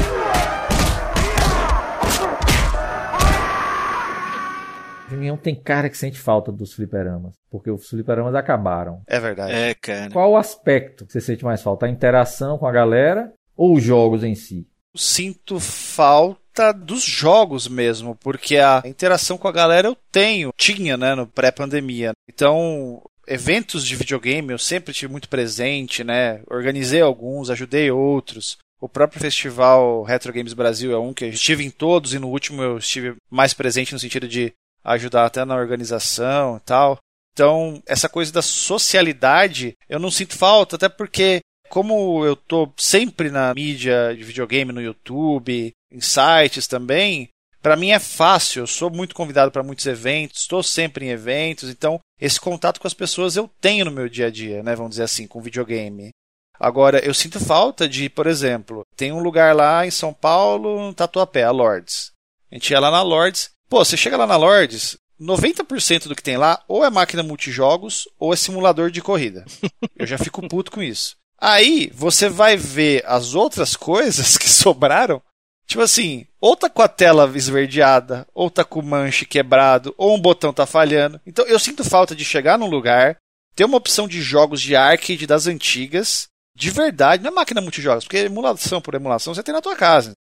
Julião 5.09 5.37
tem 5.37 5.55
cara 5.55 5.89
que 5.89 5.97
sente 5.97 6.19
falta 6.19 6.51
dos 6.51 6.73
fliperamas, 6.73 7.33
porque 7.49 7.71
os 7.71 7.87
fliperamas 7.87 8.35
acabaram. 8.35 9.01
É 9.07 9.19
verdade. 9.19 9.53
É, 9.53 9.73
cara. 9.73 10.11
Qual 10.11 10.31
o 10.31 10.37
aspecto 10.37 11.05
que 11.05 11.11
você 11.11 11.21
sente 11.21 11.43
mais 11.43 11.61
falta? 11.61 11.85
A 11.85 11.89
interação 11.89 12.57
com 12.57 12.67
a 12.67 12.71
galera 12.71 13.33
ou 13.55 13.75
os 13.75 13.83
jogos 13.83 14.23
em 14.23 14.35
si? 14.35 14.67
Sinto 14.95 15.59
falta 15.59 16.71
dos 16.71 17.03
jogos 17.03 17.67
mesmo, 17.67 18.15
porque 18.15 18.57
a 18.57 18.81
interação 18.85 19.37
com 19.37 19.47
a 19.47 19.51
galera 19.51 19.87
eu 19.87 19.97
tenho, 20.11 20.51
tinha, 20.57 20.97
né, 20.97 21.15
no 21.15 21.27
pré-pandemia. 21.27 22.11
Então, 22.27 23.01
eventos 23.27 23.85
de 23.85 23.95
videogame 23.95 24.51
eu 24.51 24.57
sempre 24.57 24.93
tive 24.93 25.11
muito 25.11 25.29
presente, 25.29 26.03
né? 26.03 26.41
Organizei 26.49 27.01
alguns, 27.01 27.49
ajudei 27.49 27.91
outros. 27.91 28.57
O 28.81 28.87
próprio 28.89 29.19
festival 29.19 30.03
Retro 30.03 30.33
Games 30.33 30.53
Brasil 30.53 30.93
é 30.93 30.97
um 30.97 31.13
que 31.13 31.25
eu 31.25 31.29
estive 31.29 31.65
em 31.65 31.69
todos 31.69 32.13
e 32.13 32.19
no 32.19 32.29
último 32.29 32.61
eu 32.61 32.77
estive 32.77 33.15
mais 33.29 33.53
presente 33.53 33.93
no 33.93 33.99
sentido 33.99 34.27
de 34.27 34.53
ajudar 34.93 35.25
até 35.25 35.45
na 35.45 35.55
organização 35.55 36.57
e 36.57 36.59
tal. 36.61 36.97
Então, 37.33 37.81
essa 37.85 38.09
coisa 38.09 38.33
da 38.33 38.41
socialidade, 38.41 39.75
eu 39.87 39.99
não 39.99 40.11
sinto 40.11 40.35
falta, 40.35 40.75
até 40.75 40.89
porque 40.89 41.39
como 41.69 42.25
eu 42.25 42.35
tô 42.35 42.71
sempre 42.75 43.29
na 43.29 43.53
mídia 43.53 44.13
de 44.15 44.23
videogame 44.23 44.73
no 44.73 44.81
YouTube, 44.81 45.71
em 45.91 46.01
sites 46.01 46.67
também, 46.67 47.29
para 47.61 47.75
mim 47.75 47.91
é 47.91 47.99
fácil, 47.99 48.63
eu 48.63 48.67
sou 48.67 48.89
muito 48.89 49.13
convidado 49.13 49.51
para 49.51 49.63
muitos 49.63 49.85
eventos, 49.85 50.41
estou 50.41 50.63
sempre 50.63 51.05
em 51.05 51.09
eventos, 51.09 51.69
então 51.69 51.99
esse 52.19 52.41
contato 52.41 52.79
com 52.79 52.87
as 52.87 52.93
pessoas 52.93 53.35
eu 53.35 53.49
tenho 53.61 53.85
no 53.85 53.91
meu 53.91 54.09
dia 54.09 54.27
a 54.27 54.31
dia, 54.31 54.63
né, 54.63 54.75
vamos 54.75 54.91
dizer 54.91 55.03
assim, 55.03 55.27
com 55.27 55.41
videogame. 55.41 56.09
Agora, 56.59 56.99
eu 56.99 57.13
sinto 57.13 57.39
falta 57.39 57.87
de, 57.87 58.09
por 58.09 58.27
exemplo, 58.27 58.81
tem 58.97 59.13
um 59.13 59.21
lugar 59.21 59.55
lá 59.55 59.85
em 59.85 59.91
São 59.91 60.13
Paulo, 60.13 60.87
no 60.87 60.93
Tatuapé, 60.93 61.43
a 61.43 61.51
Lords. 61.51 62.11
A 62.51 62.55
gente 62.55 62.71
ia 62.71 62.79
lá 62.79 62.91
na 62.91 63.01
Lords 63.01 63.51
Pô, 63.69 63.85
você 63.85 63.95
chega 63.95 64.17
lá 64.17 64.25
na 64.25 64.35
Lords, 64.35 64.97
90% 65.21 66.07
do 66.07 66.15
que 66.15 66.23
tem 66.23 66.37
lá 66.37 66.63
ou 66.67 66.83
é 66.83 66.89
máquina 66.89 67.21
multijogos 67.21 68.07
ou 68.17 68.33
é 68.33 68.35
simulador 68.35 68.89
de 68.89 69.01
corrida. 69.01 69.45
Eu 69.95 70.07
já 70.07 70.17
fico 70.17 70.47
puto 70.47 70.71
com 70.71 70.81
isso. 70.81 71.15
Aí 71.39 71.91
você 71.93 72.27
vai 72.27 72.57
ver 72.57 73.03
as 73.05 73.35
outras 73.35 73.75
coisas 73.75 74.35
que 74.39 74.49
sobraram. 74.49 75.21
Tipo 75.67 75.83
assim, 75.83 76.25
ou 76.41 76.55
tá 76.55 76.67
com 76.67 76.81
a 76.81 76.87
tela 76.87 77.31
esverdeada, 77.35 78.27
ou 78.33 78.49
tá 78.49 78.63
com 78.63 78.79
o 78.79 78.83
manche 78.83 79.23
quebrado, 79.23 79.93
ou 79.97 80.15
um 80.15 80.19
botão 80.19 80.51
tá 80.51 80.65
falhando. 80.65 81.21
Então 81.27 81.45
eu 81.45 81.59
sinto 81.59 81.83
falta 81.83 82.15
de 82.15 82.25
chegar 82.25 82.57
num 82.57 82.65
lugar, 82.65 83.17
ter 83.55 83.65
uma 83.65 83.77
opção 83.77 84.07
de 84.07 84.19
jogos 84.19 84.61
de 84.61 84.75
arcade 84.75 85.27
das 85.27 85.45
antigas, 85.45 86.27
de 86.55 86.71
verdade, 86.71 87.21
não 87.21 87.29
é 87.31 87.33
máquina 87.35 87.61
multijogos, 87.61 88.03
porque 88.03 88.17
emulação 88.17 88.81
por 88.81 88.95
emulação 88.95 89.33
você 89.33 89.43
tem 89.43 89.53
na 89.53 89.61
tua 89.61 89.75
casa. 89.75 90.13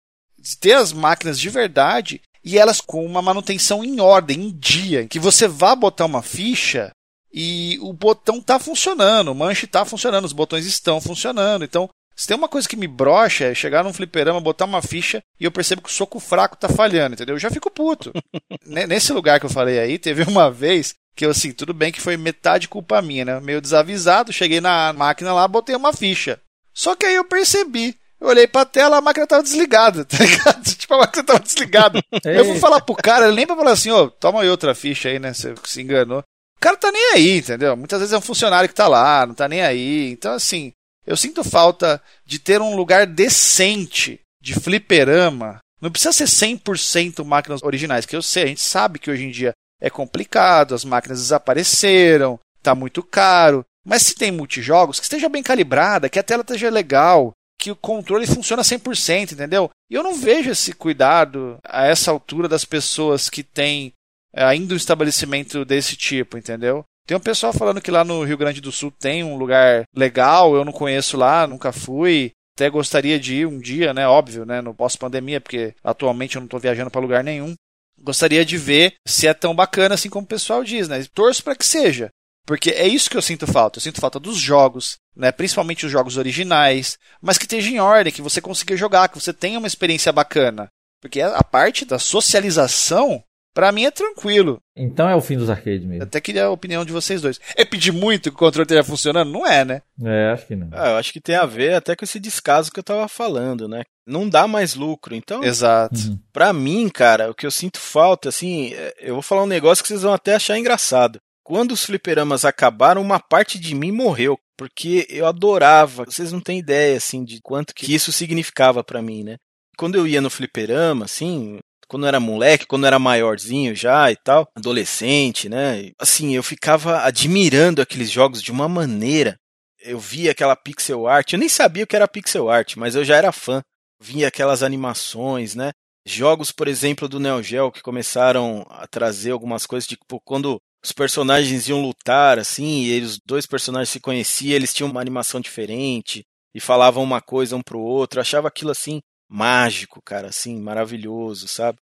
Ter 0.60 0.74
as 0.74 0.91
máquinas 0.91 1.40
de 1.40 1.49
verdade 1.49 2.22
e 2.48 2.57
elas 2.57 2.80
com 2.80 3.06
uma 3.06 3.22
manutenção 3.22 3.84
em 3.84 3.99
ordem, 3.99 4.45
em 4.45 4.57
dia, 4.57 5.02
em 5.02 5.07
que 5.07 5.19
você 5.19 5.49
vá 5.49 5.76
botar 5.76 6.06
uma 6.06 6.22
ficha 6.22 6.91
e 7.30 7.78
o 7.82 7.91
botão 7.91 8.38
está 8.38 8.57
funcionando, 8.57 9.34
o 9.34 9.36
manche 9.36 9.65
está 9.65 9.84
funcionando, 9.84 10.24
os 10.24 10.32
botões 10.32 10.65
estão 10.65 11.02
funcionando. 11.02 11.65
Então, 11.65 11.90
se 12.15 12.26
tem 12.26 12.38
uma 12.38 12.48
coisa 12.48 12.65
que 12.65 12.78
me 12.78 12.88
brocha 12.88 13.44
é 13.44 13.53
chegar 13.53 13.84
num 13.84 13.91
fliperama, 13.91 14.40
botar 14.40 14.64
uma 14.64 14.82
ficha 14.82 15.22
e 15.38 15.44
eu 15.44 15.52
percebo 15.52 15.82
que 15.82 15.90
o 15.90 15.91
soco 15.91 16.22
fraco 16.22 16.56
está 16.56 16.69
falhando, 16.69 17.15
entendeu? 17.15 17.36
Eu 17.36 17.40
já 17.40 17.52
fico 17.52 17.69
puto. 17.69 18.14
Nesse 18.65 19.11
lugar 19.11 19.41
que 19.41 19.45
eu 19.45 19.49
falei 19.49 19.78
aí, 19.78 19.99
teve 19.99 20.24
uma 20.24 20.49
vez 20.49 20.95
que 21.18 21.26
eu 21.26 21.32
assim, 21.32 21.52
tudo 21.52 21.74
bem 21.74 21.91
que 21.91 21.99
foi 21.99 22.15
metade 22.15 22.69
culpa 22.69 23.02
minha, 23.02 23.26
né? 23.26 23.41
Meio 23.41 23.60
desavisado, 23.60 24.32
cheguei 24.32 24.61
na 24.61 24.94
máquina 24.94 25.34
lá, 25.34 25.45
botei 25.49 25.76
uma 25.76 25.91
ficha. 25.91 26.40
Só 26.74 26.95
que 26.95 27.06
aí 27.06 27.15
eu 27.15 27.26
percebi 27.26 27.98
eu 28.19 28.27
olhei 28.27 28.48
pra 28.48 28.65
tela, 28.65 28.98
a 28.98 29.02
máquina 29.02 29.27
tava 29.27 29.44
desligada, 29.44 30.03
tá 30.06 30.18
ligado? 30.18 30.64
Tipo, 30.64 30.94
a 30.95 30.98
máquina 30.99 31.23
tava 31.23 31.39
desligada. 31.39 32.02
eu 32.23 32.45
fui 32.45 32.60
falar 32.60 32.81
pro 32.81 32.95
cara, 32.95 33.27
ele 33.27 33.35
nem 33.35 33.48
pra 33.48 33.56
falar 33.56 33.72
assim, 33.72 33.91
ô, 33.91 34.03
oh, 34.03 34.11
toma 34.11 34.41
aí 34.41 34.49
outra 34.49 34.73
ficha 34.73 35.10
aí, 35.10 35.19
né? 35.19 35.34
Você 35.34 35.53
se 35.64 35.81
enganou. 35.81 36.19
O 36.19 36.60
cara 36.60 36.76
tá 36.76 36.91
nem 36.91 37.14
aí, 37.14 37.38
entendeu? 37.38 37.77
Muitas 37.77 37.99
vezes 37.99 38.14
é 38.14 38.18
um 38.18 38.22
funcionário 38.22 38.68
que 38.68 38.76
tá 38.76 38.88
lá, 38.88 39.26
não 39.26 39.35
tá 39.35 39.48
nem 39.48 39.61
aí. 39.61 40.11
Então, 40.11 40.34
assim, 40.34 40.72
eu 41.06 41.15
sinto 41.15 41.44
falta 41.44 42.02
de 42.26 42.39
ter 42.39 42.61
um 42.61 42.76
lugar 42.76 43.06
decente 43.06 44.19
de 44.41 44.56
fliperama. 44.56 45.60
Não 45.80 45.91
precisa 45.91 46.11
ser 46.11 46.26
100% 46.26 47.23
máquinas 47.23 47.61
originais, 47.61 48.06
que 48.06 48.15
eu 48.15 48.22
sei, 48.22 48.44
a 48.44 48.48
gente 48.48 48.61
sabe 48.61 48.98
que 48.98 49.11
hoje 49.11 49.23
em 49.23 49.31
dia 49.31 49.53
é 49.80 49.89
complicado, 49.89 50.73
as 50.73 50.84
máquinas 50.84 51.19
desapareceram, 51.19 52.39
tá 52.64 52.73
muito 52.73 53.03
caro. 53.03 53.64
Mas 53.85 54.02
se 54.02 54.15
tem 54.15 54.31
multijogos, 54.31 54.99
que 54.99 55.06
esteja 55.06 55.30
bem 55.30 55.44
calibrada, 55.44 56.10
que 56.10 56.19
a 56.19 56.23
tela 56.23 56.41
esteja 56.41 56.69
legal, 56.69 57.31
que 57.58 57.72
o 57.72 57.76
controle 57.76 58.28
funciona 58.28 58.62
100%, 58.62 59.32
entendeu? 59.32 59.70
E 59.90 59.96
eu 59.96 60.04
não 60.04 60.16
vejo 60.16 60.52
esse 60.52 60.74
cuidado 60.74 61.58
a 61.64 61.86
essa 61.86 62.12
altura 62.12 62.48
das 62.48 62.64
pessoas 62.64 63.30
que 63.30 63.44
têm 63.44 63.94
é, 64.34 64.44
ainda 64.44 64.74
um 64.74 64.78
estabelecimento 64.78 65.66
desse 65.66 65.96
tipo, 65.96 66.38
entendeu? 66.38 66.86
Tem 67.08 67.16
um 67.16 67.22
pessoal 67.22 67.54
falando 67.54 67.82
que 67.82 67.90
lá 67.90 68.04
no 68.04 68.24
Rio 68.24 68.38
Grande 68.38 68.60
do 68.60 68.72
Sul 68.72 68.92
tem 68.92 69.24
um 69.24 69.38
lugar 69.38 69.84
legal, 69.96 70.56
eu 70.56 70.66
não 70.66 70.74
conheço 70.74 71.16
lá, 71.18 71.48
nunca 71.48 71.72
fui. 71.72 72.32
Até 72.56 72.70
gostaria 72.70 73.20
de 73.20 73.36
ir 73.36 73.48
um 73.48 73.60
dia, 73.60 73.94
né? 73.94 74.08
Óbvio, 74.08 74.46
né? 74.46 74.62
No 74.62 74.74
pós-pandemia, 74.74 75.40
porque 75.40 75.74
atualmente 75.84 76.36
eu 76.36 76.42
não 76.42 76.48
estou 76.48 76.60
viajando 76.60 76.92
para 76.92 77.00
lugar 77.00 77.24
nenhum. 77.24 77.54
Gostaria 78.02 78.44
de 78.44 78.58
ver 78.58 78.96
se 79.08 79.26
é 79.28 79.34
tão 79.34 79.56
bacana 79.56 79.96
assim 79.96 80.10
como 80.10 80.26
o 80.26 80.28
pessoal 80.28 80.64
diz, 80.64 80.88
né? 80.88 81.04
Torço 81.14 81.44
para 81.44 81.56
que 81.56 81.66
seja. 81.66 82.10
Porque 82.48 82.69
é 82.69 82.88
isso 82.88 83.10
que 83.10 83.18
eu 83.18 83.22
sinto 83.22 83.45
falta. 83.45 83.78
Eu 83.78 83.82
sinto 83.82 83.99
falta 83.99 84.18
dos 84.18 84.38
jogos, 84.38 84.98
né? 85.14 85.34
principalmente 85.34 85.86
os 85.86 85.91
jogos 85.91 86.15
originais, 86.15 86.98
mas 87.22 87.38
que 87.38 87.44
esteja 87.44 87.69
em 87.69 87.80
ordem, 87.80 88.14
que 88.14 88.22
você 88.22 88.40
consiga 88.40 88.78
jogar, 88.78 89.10
que 89.10 89.19
você 89.19 89.34
tenha 89.34 89.60
uma 89.60 89.68
experiência 89.68 90.14
bacana. 90.14 90.69
Porque 91.02 91.19
a 91.19 91.44
parte 91.44 91.84
da 91.84 91.99
socialização, 91.99 93.22
para 93.53 93.74
mim 93.74 93.84
é 93.84 93.91
tranquilo. 93.91 94.60
Então 94.78 95.10
é 95.10 95.15
o 95.15 95.19
fim 95.22 95.38
dos 95.38 95.49
arcades 95.49 95.84
mesmo. 95.84 96.03
Até 96.03 96.22
queria 96.22 96.45
a 96.45 96.49
opinião 96.49 96.86
de 96.86 96.94
vocês 96.94 97.22
dois. 97.22 97.38
É 97.53 97.65
pedir 97.65 97.91
muito 97.91 98.30
que 98.32 98.36
o 98.38 98.40
controle 98.40 98.64
esteja 98.64 98.84
funcionando? 98.84 99.30
Não 99.30 99.45
é, 99.45 99.65
né? 99.65 99.82
É, 100.02 100.32
acho 100.32 100.48
que 100.48 100.56
não. 100.56 100.69
Ah, 100.72 100.91
eu 100.91 100.98
acho 100.98 101.11
que 101.11 101.19
tem 101.19 101.36
a 101.36 101.45
ver 101.45 101.74
até 101.74 101.98
com 101.98 102.06
esse 102.06 102.18
descaso 102.19 102.72
que 102.72 102.80
eu 102.80 102.84
tava 102.84 103.10
falando, 103.10 103.68
né? 103.68 103.84
Não 104.07 104.28
dá 104.30 104.48
mais 104.48 104.74
lucro. 104.74 105.14
Então, 105.14 105.44
Exato. 105.44 105.99
Uhum. 105.99 106.18
Pra 106.32 106.53
mim, 106.53 106.88
cara, 106.88 107.30
o 107.30 107.36
que 107.36 107.45
eu 107.45 107.52
sinto 107.52 107.78
falta, 107.78 108.30
assim, 108.30 108.74
é, 108.74 108.95
eu 108.99 109.15
vou 109.15 109.22
falar 109.22 109.44
um 109.44 109.48
negócio 109.48 109.84
que 109.84 109.90
vocês 109.90 110.03
vão 110.03 110.14
até 110.14 110.36
achar 110.36 110.57
engraçado. 110.57 111.19
Quando 111.48 111.72
os 111.72 111.86
fliperamas 111.86 112.44
acabaram, 112.44 113.02
uma 113.02 113.22
parte 113.22 113.57
de 113.57 113.74
mim 113.74 113.90
morreu, 113.90 114.38
porque 114.57 115.07
eu 115.10 115.26
adorava. 115.26 116.03
Vocês 116.03 116.34
não 116.34 116.41
têm 116.41 116.60
ideia 116.60 116.98
assim 116.98 117.24
de 117.24 117.40
quanto 117.41 117.74
que 117.74 117.95
isso 117.95 118.11
significava 118.11 118.84
para 118.84 119.02
mim, 119.02 119.24
né? 119.24 119.38
Quando 119.78 119.95
eu 119.95 120.06
ia 120.06 120.19
no 120.19 120.30
fliperama, 120.30 121.06
assim, 121.06 121.57
quando 121.88 122.03
eu 122.03 122.10
era 122.10 122.19
moleque, 122.19 122.65
quando 122.65 122.84
eu 122.84 122.88
era 122.88 122.99
maiorzinho 122.99 123.74
já 123.74 124.11
e 124.11 124.18
tal, 124.18 124.45
adolescente, 124.57 125.48
né? 125.48 125.91
Assim, 125.98 126.36
eu 126.36 126.44
ficava 126.44 127.03
admirando 127.03 127.82
aqueles 127.82 128.11
jogos 128.11 128.41
de 128.44 128.52
uma 128.52 128.68
maneira. 128.68 129.38
Eu 129.80 129.99
via 129.99 130.32
aquela 130.32 130.53
pixel 130.53 131.07
art, 131.07 131.32
eu 131.32 131.40
nem 131.40 131.48
sabia 131.48 131.86
o 131.86 131.88
que 131.88 131.95
era 131.95 132.10
pixel 132.10 132.49
art, 132.49 132.76
mas 132.76 132.94
eu 132.94 133.06
já 133.06 133.15
era 133.15 133.32
fã. 133.32 133.61
Via 134.02 134.28
aquelas 134.28 134.64
animações, 134.64 135.56
né? 135.56 135.72
Jogos, 136.06 136.52
por 136.52 136.68
exemplo, 136.68 137.07
do 137.07 137.22
Neo 137.22 137.41
Geo 137.41 137.72
que 137.72 137.82
começaram 137.82 138.65
a 138.69 138.86
trazer 138.86 139.32
algumas 139.32 139.65
coisas, 139.65 139.88
tipo, 139.88 140.19
quando 140.26 140.60
os 140.84 140.91
personagens 140.91 141.68
iam 141.68 141.82
lutar, 141.82 142.40
assim, 142.40 142.84
e 142.84 143.02
os 143.02 143.20
dois 143.26 143.45
personagens 143.45 143.90
se 143.90 143.99
conheciam, 143.99 144.56
eles 144.56 144.74
tinham 144.74 144.90
uma 144.90 145.02
animação 145.02 145.41
diferente 145.41 146.24
e 146.54 146.60
falavam 146.60 147.04
uma 147.04 147.22
coisa 147.22 147.56
um 147.56 147.62
pro 147.62 147.80
outro. 147.80 148.20
Eu 148.20 148.22
achava 148.22 148.48
aquilo 148.48 148.72
assim 148.72 149.02
mágico, 149.30 150.02
cara, 150.02 150.30
assim, 150.30 150.60
maravilhoso, 150.62 151.48
sabe? 151.48 151.78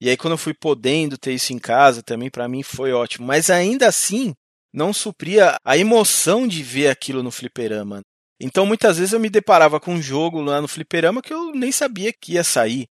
E 0.00 0.10
aí 0.10 0.16
quando 0.16 0.32
eu 0.32 0.38
fui 0.38 0.52
podendo 0.52 1.16
ter 1.16 1.32
isso 1.32 1.52
em 1.52 1.58
casa, 1.58 2.02
também 2.02 2.28
para 2.28 2.48
mim 2.48 2.62
foi 2.62 2.92
ótimo, 2.92 3.26
mas 3.26 3.48
ainda 3.50 3.86
assim 3.86 4.34
não 4.72 4.92
supria 4.92 5.56
a 5.64 5.76
emoção 5.76 6.46
de 6.48 6.62
ver 6.62 6.88
aquilo 6.88 7.22
no 7.22 7.30
fliperama. 7.30 8.00
Então 8.40 8.66
muitas 8.66 8.98
vezes 8.98 9.12
eu 9.12 9.20
me 9.20 9.30
deparava 9.30 9.78
com 9.78 9.94
um 9.94 10.02
jogo 10.02 10.40
lá 10.40 10.60
no 10.60 10.66
fliperama 10.66 11.22
que 11.22 11.32
eu 11.32 11.52
nem 11.52 11.70
sabia 11.70 12.12
que 12.12 12.32
ia 12.32 12.42
sair. 12.42 12.86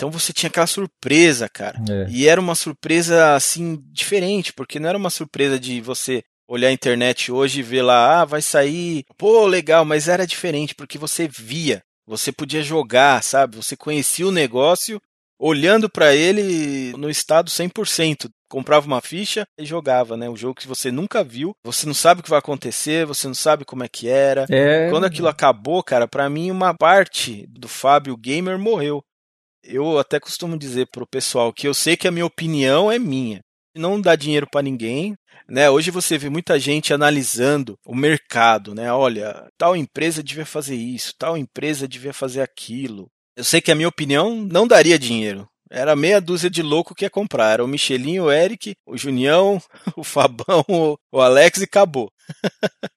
Então 0.00 0.10
você 0.10 0.32
tinha 0.32 0.48
aquela 0.48 0.66
surpresa, 0.66 1.46
cara. 1.46 1.78
É. 1.88 2.06
E 2.08 2.26
era 2.26 2.40
uma 2.40 2.54
surpresa 2.54 3.34
assim 3.34 3.78
diferente, 3.92 4.50
porque 4.52 4.80
não 4.80 4.88
era 4.88 4.96
uma 4.96 5.10
surpresa 5.10 5.60
de 5.60 5.80
você 5.82 6.22
olhar 6.48 6.68
a 6.68 6.72
internet 6.72 7.30
hoje 7.30 7.60
e 7.60 7.62
ver 7.62 7.82
lá, 7.82 8.20
ah, 8.20 8.24
vai 8.24 8.40
sair, 8.40 9.04
pô, 9.18 9.46
legal, 9.46 9.84
mas 9.84 10.08
era 10.08 10.26
diferente 10.26 10.74
porque 10.74 10.98
você 10.98 11.28
via 11.28 11.82
você 12.10 12.32
podia 12.32 12.60
jogar, 12.60 13.22
sabe? 13.22 13.54
Você 13.54 13.76
conhecia 13.76 14.26
o 14.26 14.32
negócio 14.32 15.00
olhando 15.38 15.88
para 15.88 16.14
ele 16.14 16.92
no 16.96 17.08
estado 17.08 17.48
100%. 17.48 18.28
Comprava 18.50 18.84
uma 18.84 19.00
ficha 19.00 19.46
e 19.56 19.64
jogava, 19.64 20.16
né? 20.16 20.28
Um 20.28 20.36
jogo 20.36 20.56
que 20.56 20.66
você 20.66 20.90
nunca 20.90 21.22
viu, 21.22 21.52
você 21.64 21.86
não 21.86 21.94
sabe 21.94 22.20
o 22.20 22.24
que 22.24 22.28
vai 22.28 22.40
acontecer, 22.40 23.06
você 23.06 23.28
não 23.28 23.34
sabe 23.34 23.64
como 23.64 23.84
é 23.84 23.88
que 23.88 24.08
era. 24.08 24.44
É... 24.50 24.90
Quando 24.90 25.04
aquilo 25.04 25.28
acabou, 25.28 25.84
cara, 25.84 26.08
para 26.08 26.28
mim 26.28 26.50
uma 26.50 26.74
parte 26.74 27.46
do 27.48 27.68
Fábio 27.68 28.16
Gamer 28.16 28.58
morreu. 28.58 29.00
Eu 29.62 29.98
até 29.98 30.18
costumo 30.18 30.58
dizer 30.58 30.88
pro 30.90 31.06
pessoal 31.06 31.52
que 31.52 31.68
eu 31.68 31.74
sei 31.74 31.96
que 31.96 32.08
a 32.08 32.10
minha 32.10 32.26
opinião 32.26 32.90
é 32.90 32.98
minha. 32.98 33.40
Não 33.74 34.00
dá 34.00 34.16
dinheiro 34.16 34.48
para 34.50 34.62
ninguém, 34.62 35.14
né? 35.48 35.70
Hoje 35.70 35.90
você 35.90 36.18
vê 36.18 36.28
muita 36.28 36.58
gente 36.58 36.92
analisando 36.92 37.76
o 37.86 37.94
mercado, 37.94 38.74
né? 38.74 38.92
Olha, 38.92 39.48
tal 39.56 39.76
empresa 39.76 40.22
devia 40.22 40.46
fazer 40.46 40.74
isso, 40.74 41.14
tal 41.18 41.36
empresa 41.36 41.86
devia 41.86 42.12
fazer 42.12 42.40
aquilo. 42.40 43.08
Eu 43.36 43.44
sei 43.44 43.60
que 43.60 43.70
a 43.70 43.74
minha 43.74 43.88
opinião 43.88 44.34
não 44.36 44.66
daria 44.66 44.98
dinheiro. 44.98 45.48
Era 45.70 45.94
meia 45.94 46.20
dúzia 46.20 46.50
de 46.50 46.62
louco 46.62 46.94
que 46.94 47.04
ia 47.04 47.10
comprar. 47.10 47.52
Era 47.52 47.64
o 47.64 47.68
Michelinho, 47.68 48.24
o 48.24 48.32
Eric, 48.32 48.74
o 48.84 48.96
Junião, 48.96 49.62
o 49.96 50.02
Fabão, 50.02 50.64
o 51.12 51.20
Alex 51.20 51.60
e 51.60 51.64
acabou. 51.64 52.10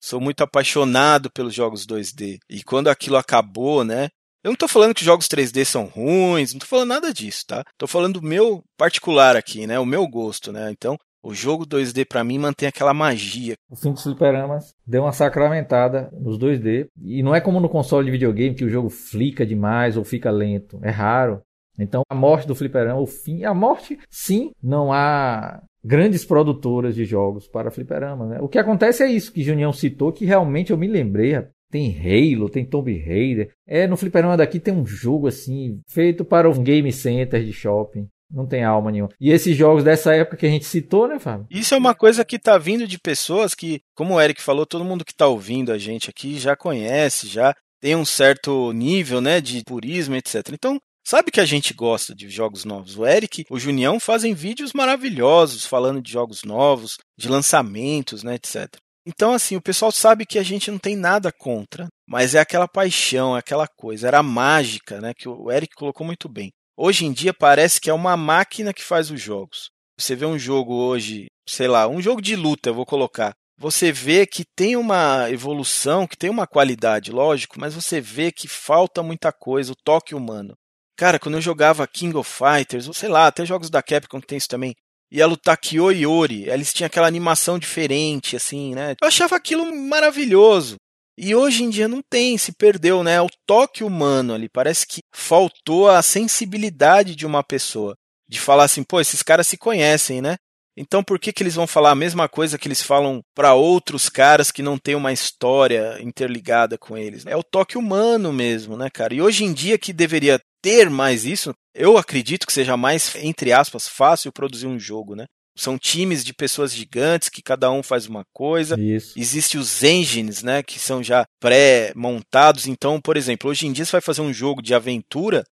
Sou 0.00 0.20
muito 0.20 0.42
apaixonado 0.42 1.30
pelos 1.30 1.54
jogos 1.54 1.86
2D. 1.86 2.38
E 2.48 2.62
quando 2.62 2.88
aquilo 2.88 3.16
acabou, 3.16 3.82
né? 3.82 4.08
Eu 4.48 4.52
não 4.52 4.56
tô 4.56 4.66
falando 4.66 4.94
que 4.94 5.04
jogos 5.04 5.28
3D 5.28 5.62
são 5.62 5.84
ruins, 5.84 6.54
não 6.54 6.60
tô 6.60 6.64
falando 6.64 6.88
nada 6.88 7.12
disso, 7.12 7.44
tá? 7.46 7.62
Tô 7.76 7.86
falando 7.86 8.18
do 8.18 8.26
meu 8.26 8.64
particular 8.78 9.36
aqui, 9.36 9.66
né? 9.66 9.78
O 9.78 9.84
meu 9.84 10.08
gosto, 10.08 10.50
né? 10.50 10.70
Então, 10.70 10.96
o 11.22 11.34
jogo 11.34 11.66
2D 11.66 12.06
para 12.08 12.24
mim 12.24 12.38
mantém 12.38 12.66
aquela 12.66 12.94
magia. 12.94 13.56
O 13.70 13.76
fim 13.76 13.92
dos 13.92 14.02
fliperamas 14.02 14.72
deu 14.86 15.02
uma 15.02 15.12
sacramentada 15.12 16.08
nos 16.18 16.38
2D. 16.38 16.86
E 16.98 17.22
não 17.22 17.34
é 17.34 17.42
como 17.42 17.60
no 17.60 17.68
console 17.68 18.06
de 18.06 18.10
videogame 18.10 18.54
que 18.54 18.64
o 18.64 18.70
jogo 18.70 18.88
flica 18.88 19.44
demais 19.44 19.98
ou 19.98 20.04
fica 20.04 20.30
lento. 20.30 20.80
É 20.82 20.88
raro. 20.88 21.42
Então 21.78 22.00
a 22.08 22.14
morte 22.14 22.48
do 22.48 22.54
fliperama, 22.54 22.98
o 22.98 23.06
fim. 23.06 23.44
A 23.44 23.52
morte, 23.52 23.98
sim, 24.08 24.52
não 24.62 24.90
há 24.94 25.62
grandes 25.84 26.24
produtoras 26.24 26.94
de 26.94 27.04
jogos 27.04 27.46
para 27.46 27.70
fliperama. 27.70 28.26
Né? 28.26 28.38
O 28.40 28.48
que 28.48 28.58
acontece 28.58 29.02
é 29.02 29.10
isso 29.10 29.30
que 29.30 29.44
Junião 29.44 29.74
citou, 29.74 30.10
que 30.10 30.24
realmente 30.24 30.72
eu 30.72 30.78
me 30.78 30.88
lembrei. 30.88 31.36
Tem 31.70 31.94
Halo, 31.98 32.48
tem 32.48 32.64
Tomb 32.64 32.96
Raider. 32.96 33.50
É, 33.66 33.86
no 33.86 33.96
fliperama 33.96 34.36
daqui 34.36 34.58
tem 34.58 34.74
um 34.74 34.86
jogo 34.86 35.26
assim, 35.26 35.80
feito 35.88 36.24
para 36.24 36.48
um 36.48 36.62
game 36.62 36.90
center 36.92 37.44
de 37.44 37.52
shopping. 37.52 38.08
Não 38.30 38.46
tem 38.46 38.62
alma 38.62 38.90
nenhuma. 38.90 39.10
E 39.18 39.30
esses 39.30 39.56
jogos 39.56 39.82
dessa 39.82 40.14
época 40.14 40.36
que 40.36 40.46
a 40.46 40.50
gente 40.50 40.66
citou, 40.66 41.08
né, 41.08 41.18
Fábio? 41.18 41.46
Isso 41.50 41.74
é 41.74 41.78
uma 41.78 41.94
coisa 41.94 42.24
que 42.24 42.38
tá 42.38 42.58
vindo 42.58 42.86
de 42.86 42.98
pessoas 42.98 43.54
que, 43.54 43.80
como 43.94 44.14
o 44.14 44.20
Eric 44.20 44.42
falou, 44.42 44.66
todo 44.66 44.84
mundo 44.84 45.04
que 45.04 45.14
tá 45.14 45.26
ouvindo 45.26 45.72
a 45.72 45.78
gente 45.78 46.10
aqui 46.10 46.38
já 46.38 46.54
conhece, 46.54 47.26
já 47.26 47.54
tem 47.80 47.96
um 47.96 48.04
certo 48.04 48.72
nível, 48.72 49.20
né, 49.20 49.40
de 49.40 49.62
purismo, 49.64 50.14
etc. 50.16 50.50
Então, 50.52 50.78
sabe 51.06 51.30
que 51.30 51.40
a 51.40 51.46
gente 51.46 51.72
gosta 51.72 52.14
de 52.14 52.28
jogos 52.28 52.64
novos. 52.64 52.98
O 52.98 53.06
Eric, 53.06 53.46
o 53.48 53.58
Junião 53.58 53.98
fazem 53.98 54.34
vídeos 54.34 54.72
maravilhosos 54.74 55.64
falando 55.64 56.02
de 56.02 56.12
jogos 56.12 56.42
novos, 56.44 56.98
de 57.16 57.28
lançamentos, 57.28 58.22
né, 58.22 58.34
etc. 58.34 58.76
Então, 59.10 59.32
assim, 59.32 59.56
o 59.56 59.62
pessoal 59.62 59.90
sabe 59.90 60.26
que 60.26 60.38
a 60.38 60.42
gente 60.42 60.70
não 60.70 60.78
tem 60.78 60.94
nada 60.94 61.32
contra, 61.32 61.88
mas 62.06 62.34
é 62.34 62.40
aquela 62.40 62.68
paixão, 62.68 63.34
é 63.34 63.38
aquela 63.38 63.66
coisa, 63.66 64.06
era 64.06 64.22
mágica, 64.22 65.00
né, 65.00 65.14
que 65.16 65.26
o 65.26 65.50
Eric 65.50 65.74
colocou 65.74 66.06
muito 66.06 66.28
bem. 66.28 66.50
Hoje 66.76 67.06
em 67.06 67.12
dia 67.12 67.32
parece 67.32 67.80
que 67.80 67.88
é 67.88 67.94
uma 67.94 68.18
máquina 68.18 68.70
que 68.70 68.84
faz 68.84 69.10
os 69.10 69.18
jogos. 69.18 69.70
Você 69.98 70.14
vê 70.14 70.26
um 70.26 70.38
jogo 70.38 70.74
hoje, 70.74 71.24
sei 71.48 71.66
lá, 71.66 71.88
um 71.88 72.02
jogo 72.02 72.20
de 72.20 72.36
luta, 72.36 72.68
eu 72.68 72.74
vou 72.74 72.84
colocar. 72.84 73.32
Você 73.58 73.90
vê 73.90 74.26
que 74.26 74.44
tem 74.54 74.76
uma 74.76 75.30
evolução, 75.30 76.06
que 76.06 76.16
tem 76.16 76.28
uma 76.28 76.46
qualidade, 76.46 77.10
lógico, 77.10 77.58
mas 77.58 77.74
você 77.74 78.02
vê 78.02 78.30
que 78.30 78.46
falta 78.46 79.02
muita 79.02 79.32
coisa, 79.32 79.72
o 79.72 79.82
toque 79.84 80.14
humano. 80.14 80.52
Cara, 80.98 81.18
quando 81.18 81.36
eu 81.36 81.40
jogava 81.40 81.88
King 81.88 82.14
of 82.14 82.30
Fighters, 82.30 82.86
ou 82.86 82.92
sei 82.92 83.08
lá, 83.08 83.26
até 83.26 83.46
jogos 83.46 83.70
da 83.70 83.82
Capcom 83.82 84.20
que 84.20 84.26
tem 84.26 84.36
isso 84.36 84.48
também, 84.48 84.74
ia 85.10 85.26
lutar 85.26 85.56
Kyo 85.56 85.90
e 85.92 86.06
Ori, 86.06 86.48
eles 86.48 86.72
tinham 86.72 86.86
aquela 86.86 87.06
animação 87.06 87.58
diferente, 87.58 88.36
assim, 88.36 88.74
né? 88.74 88.94
Eu 89.00 89.08
achava 89.08 89.36
aquilo 89.36 89.74
maravilhoso. 89.74 90.76
E 91.20 91.34
hoje 91.34 91.64
em 91.64 91.70
dia 91.70 91.88
não 91.88 92.00
tem, 92.00 92.38
se 92.38 92.52
perdeu, 92.52 93.02
né? 93.02 93.20
O 93.20 93.28
toque 93.44 93.82
humano 93.82 94.34
ali. 94.34 94.48
Parece 94.48 94.86
que 94.86 95.00
faltou 95.12 95.88
a 95.88 96.00
sensibilidade 96.00 97.16
de 97.16 97.26
uma 97.26 97.42
pessoa. 97.42 97.94
De 98.28 98.38
falar 98.38 98.64
assim, 98.64 98.84
pô, 98.84 99.00
esses 99.00 99.22
caras 99.22 99.48
se 99.48 99.56
conhecem, 99.56 100.20
né? 100.20 100.36
Então 100.76 101.02
por 101.02 101.18
que, 101.18 101.32
que 101.32 101.42
eles 101.42 101.56
vão 101.56 101.66
falar 101.66 101.90
a 101.90 101.96
mesma 101.96 102.28
coisa 102.28 102.56
que 102.56 102.68
eles 102.68 102.80
falam 102.80 103.20
para 103.34 103.52
outros 103.54 104.08
caras 104.08 104.52
que 104.52 104.62
não 104.62 104.78
tem 104.78 104.94
uma 104.94 105.12
história 105.12 105.98
interligada 106.00 106.78
com 106.78 106.96
eles? 106.96 107.26
É 107.26 107.36
o 107.36 107.42
toque 107.42 107.76
humano 107.76 108.32
mesmo, 108.32 108.76
né, 108.76 108.88
cara? 108.88 109.12
E 109.12 109.20
hoje 109.20 109.42
em 109.42 109.52
dia 109.52 109.76
que 109.76 109.92
deveria 109.92 110.40
ter 110.62 110.88
mais 110.88 111.24
isso, 111.24 111.52
eu 111.78 111.96
acredito 111.96 112.46
que 112.46 112.52
seja 112.52 112.76
mais, 112.76 113.14
entre 113.16 113.52
aspas, 113.52 113.88
fácil 113.88 114.32
produzir 114.32 114.66
um 114.66 114.78
jogo, 114.78 115.14
né? 115.14 115.26
São 115.56 115.78
times 115.78 116.24
de 116.24 116.34
pessoas 116.34 116.72
gigantes 116.72 117.28
que 117.28 117.42
cada 117.42 117.70
um 117.70 117.82
faz 117.82 118.06
uma 118.06 118.24
coisa. 118.32 118.78
Isso. 118.78 119.18
Existem 119.18 119.60
os 119.60 119.82
engines, 119.82 120.42
né, 120.42 120.62
que 120.62 120.78
são 120.78 121.02
já 121.02 121.24
pré-montados. 121.40 122.66
Então, 122.66 123.00
por 123.00 123.16
exemplo, 123.16 123.50
hoje 123.50 123.66
em 123.66 123.72
dia 123.72 123.84
você 123.84 123.92
vai 123.92 124.00
fazer 124.00 124.20
um 124.20 124.32
jogo 124.32 124.62
de 124.62 124.72
aventura, 124.74 125.44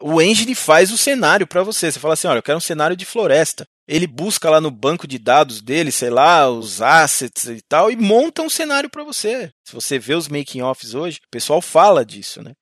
o 0.00 0.20
engine 0.20 0.54
faz 0.54 0.90
o 0.90 0.98
cenário 0.98 1.46
para 1.46 1.62
você. 1.62 1.90
Você 1.90 2.00
fala 2.00 2.14
assim, 2.14 2.28
olha, 2.28 2.38
eu 2.38 2.42
quero 2.42 2.58
um 2.58 2.60
cenário 2.60 2.96
de 2.96 3.04
floresta. 3.04 3.66
Ele 3.86 4.06
busca 4.06 4.48
lá 4.48 4.60
no 4.60 4.70
banco 4.70 5.06
de 5.06 5.18
dados 5.18 5.60
dele, 5.60 5.90
sei 5.90 6.10
lá, 6.10 6.48
os 6.48 6.80
assets 6.80 7.44
e 7.46 7.60
tal, 7.68 7.90
e 7.90 7.96
monta 7.96 8.40
um 8.40 8.48
cenário 8.48 8.88
para 8.88 9.04
você. 9.04 9.50
Se 9.66 9.74
você 9.74 9.98
vê 9.98 10.14
os 10.14 10.28
making 10.28 10.62
offs 10.62 10.94
hoje, 10.94 11.18
o 11.18 11.30
pessoal 11.30 11.60
fala 11.60 12.04
disso, 12.04 12.42
né? 12.42 12.52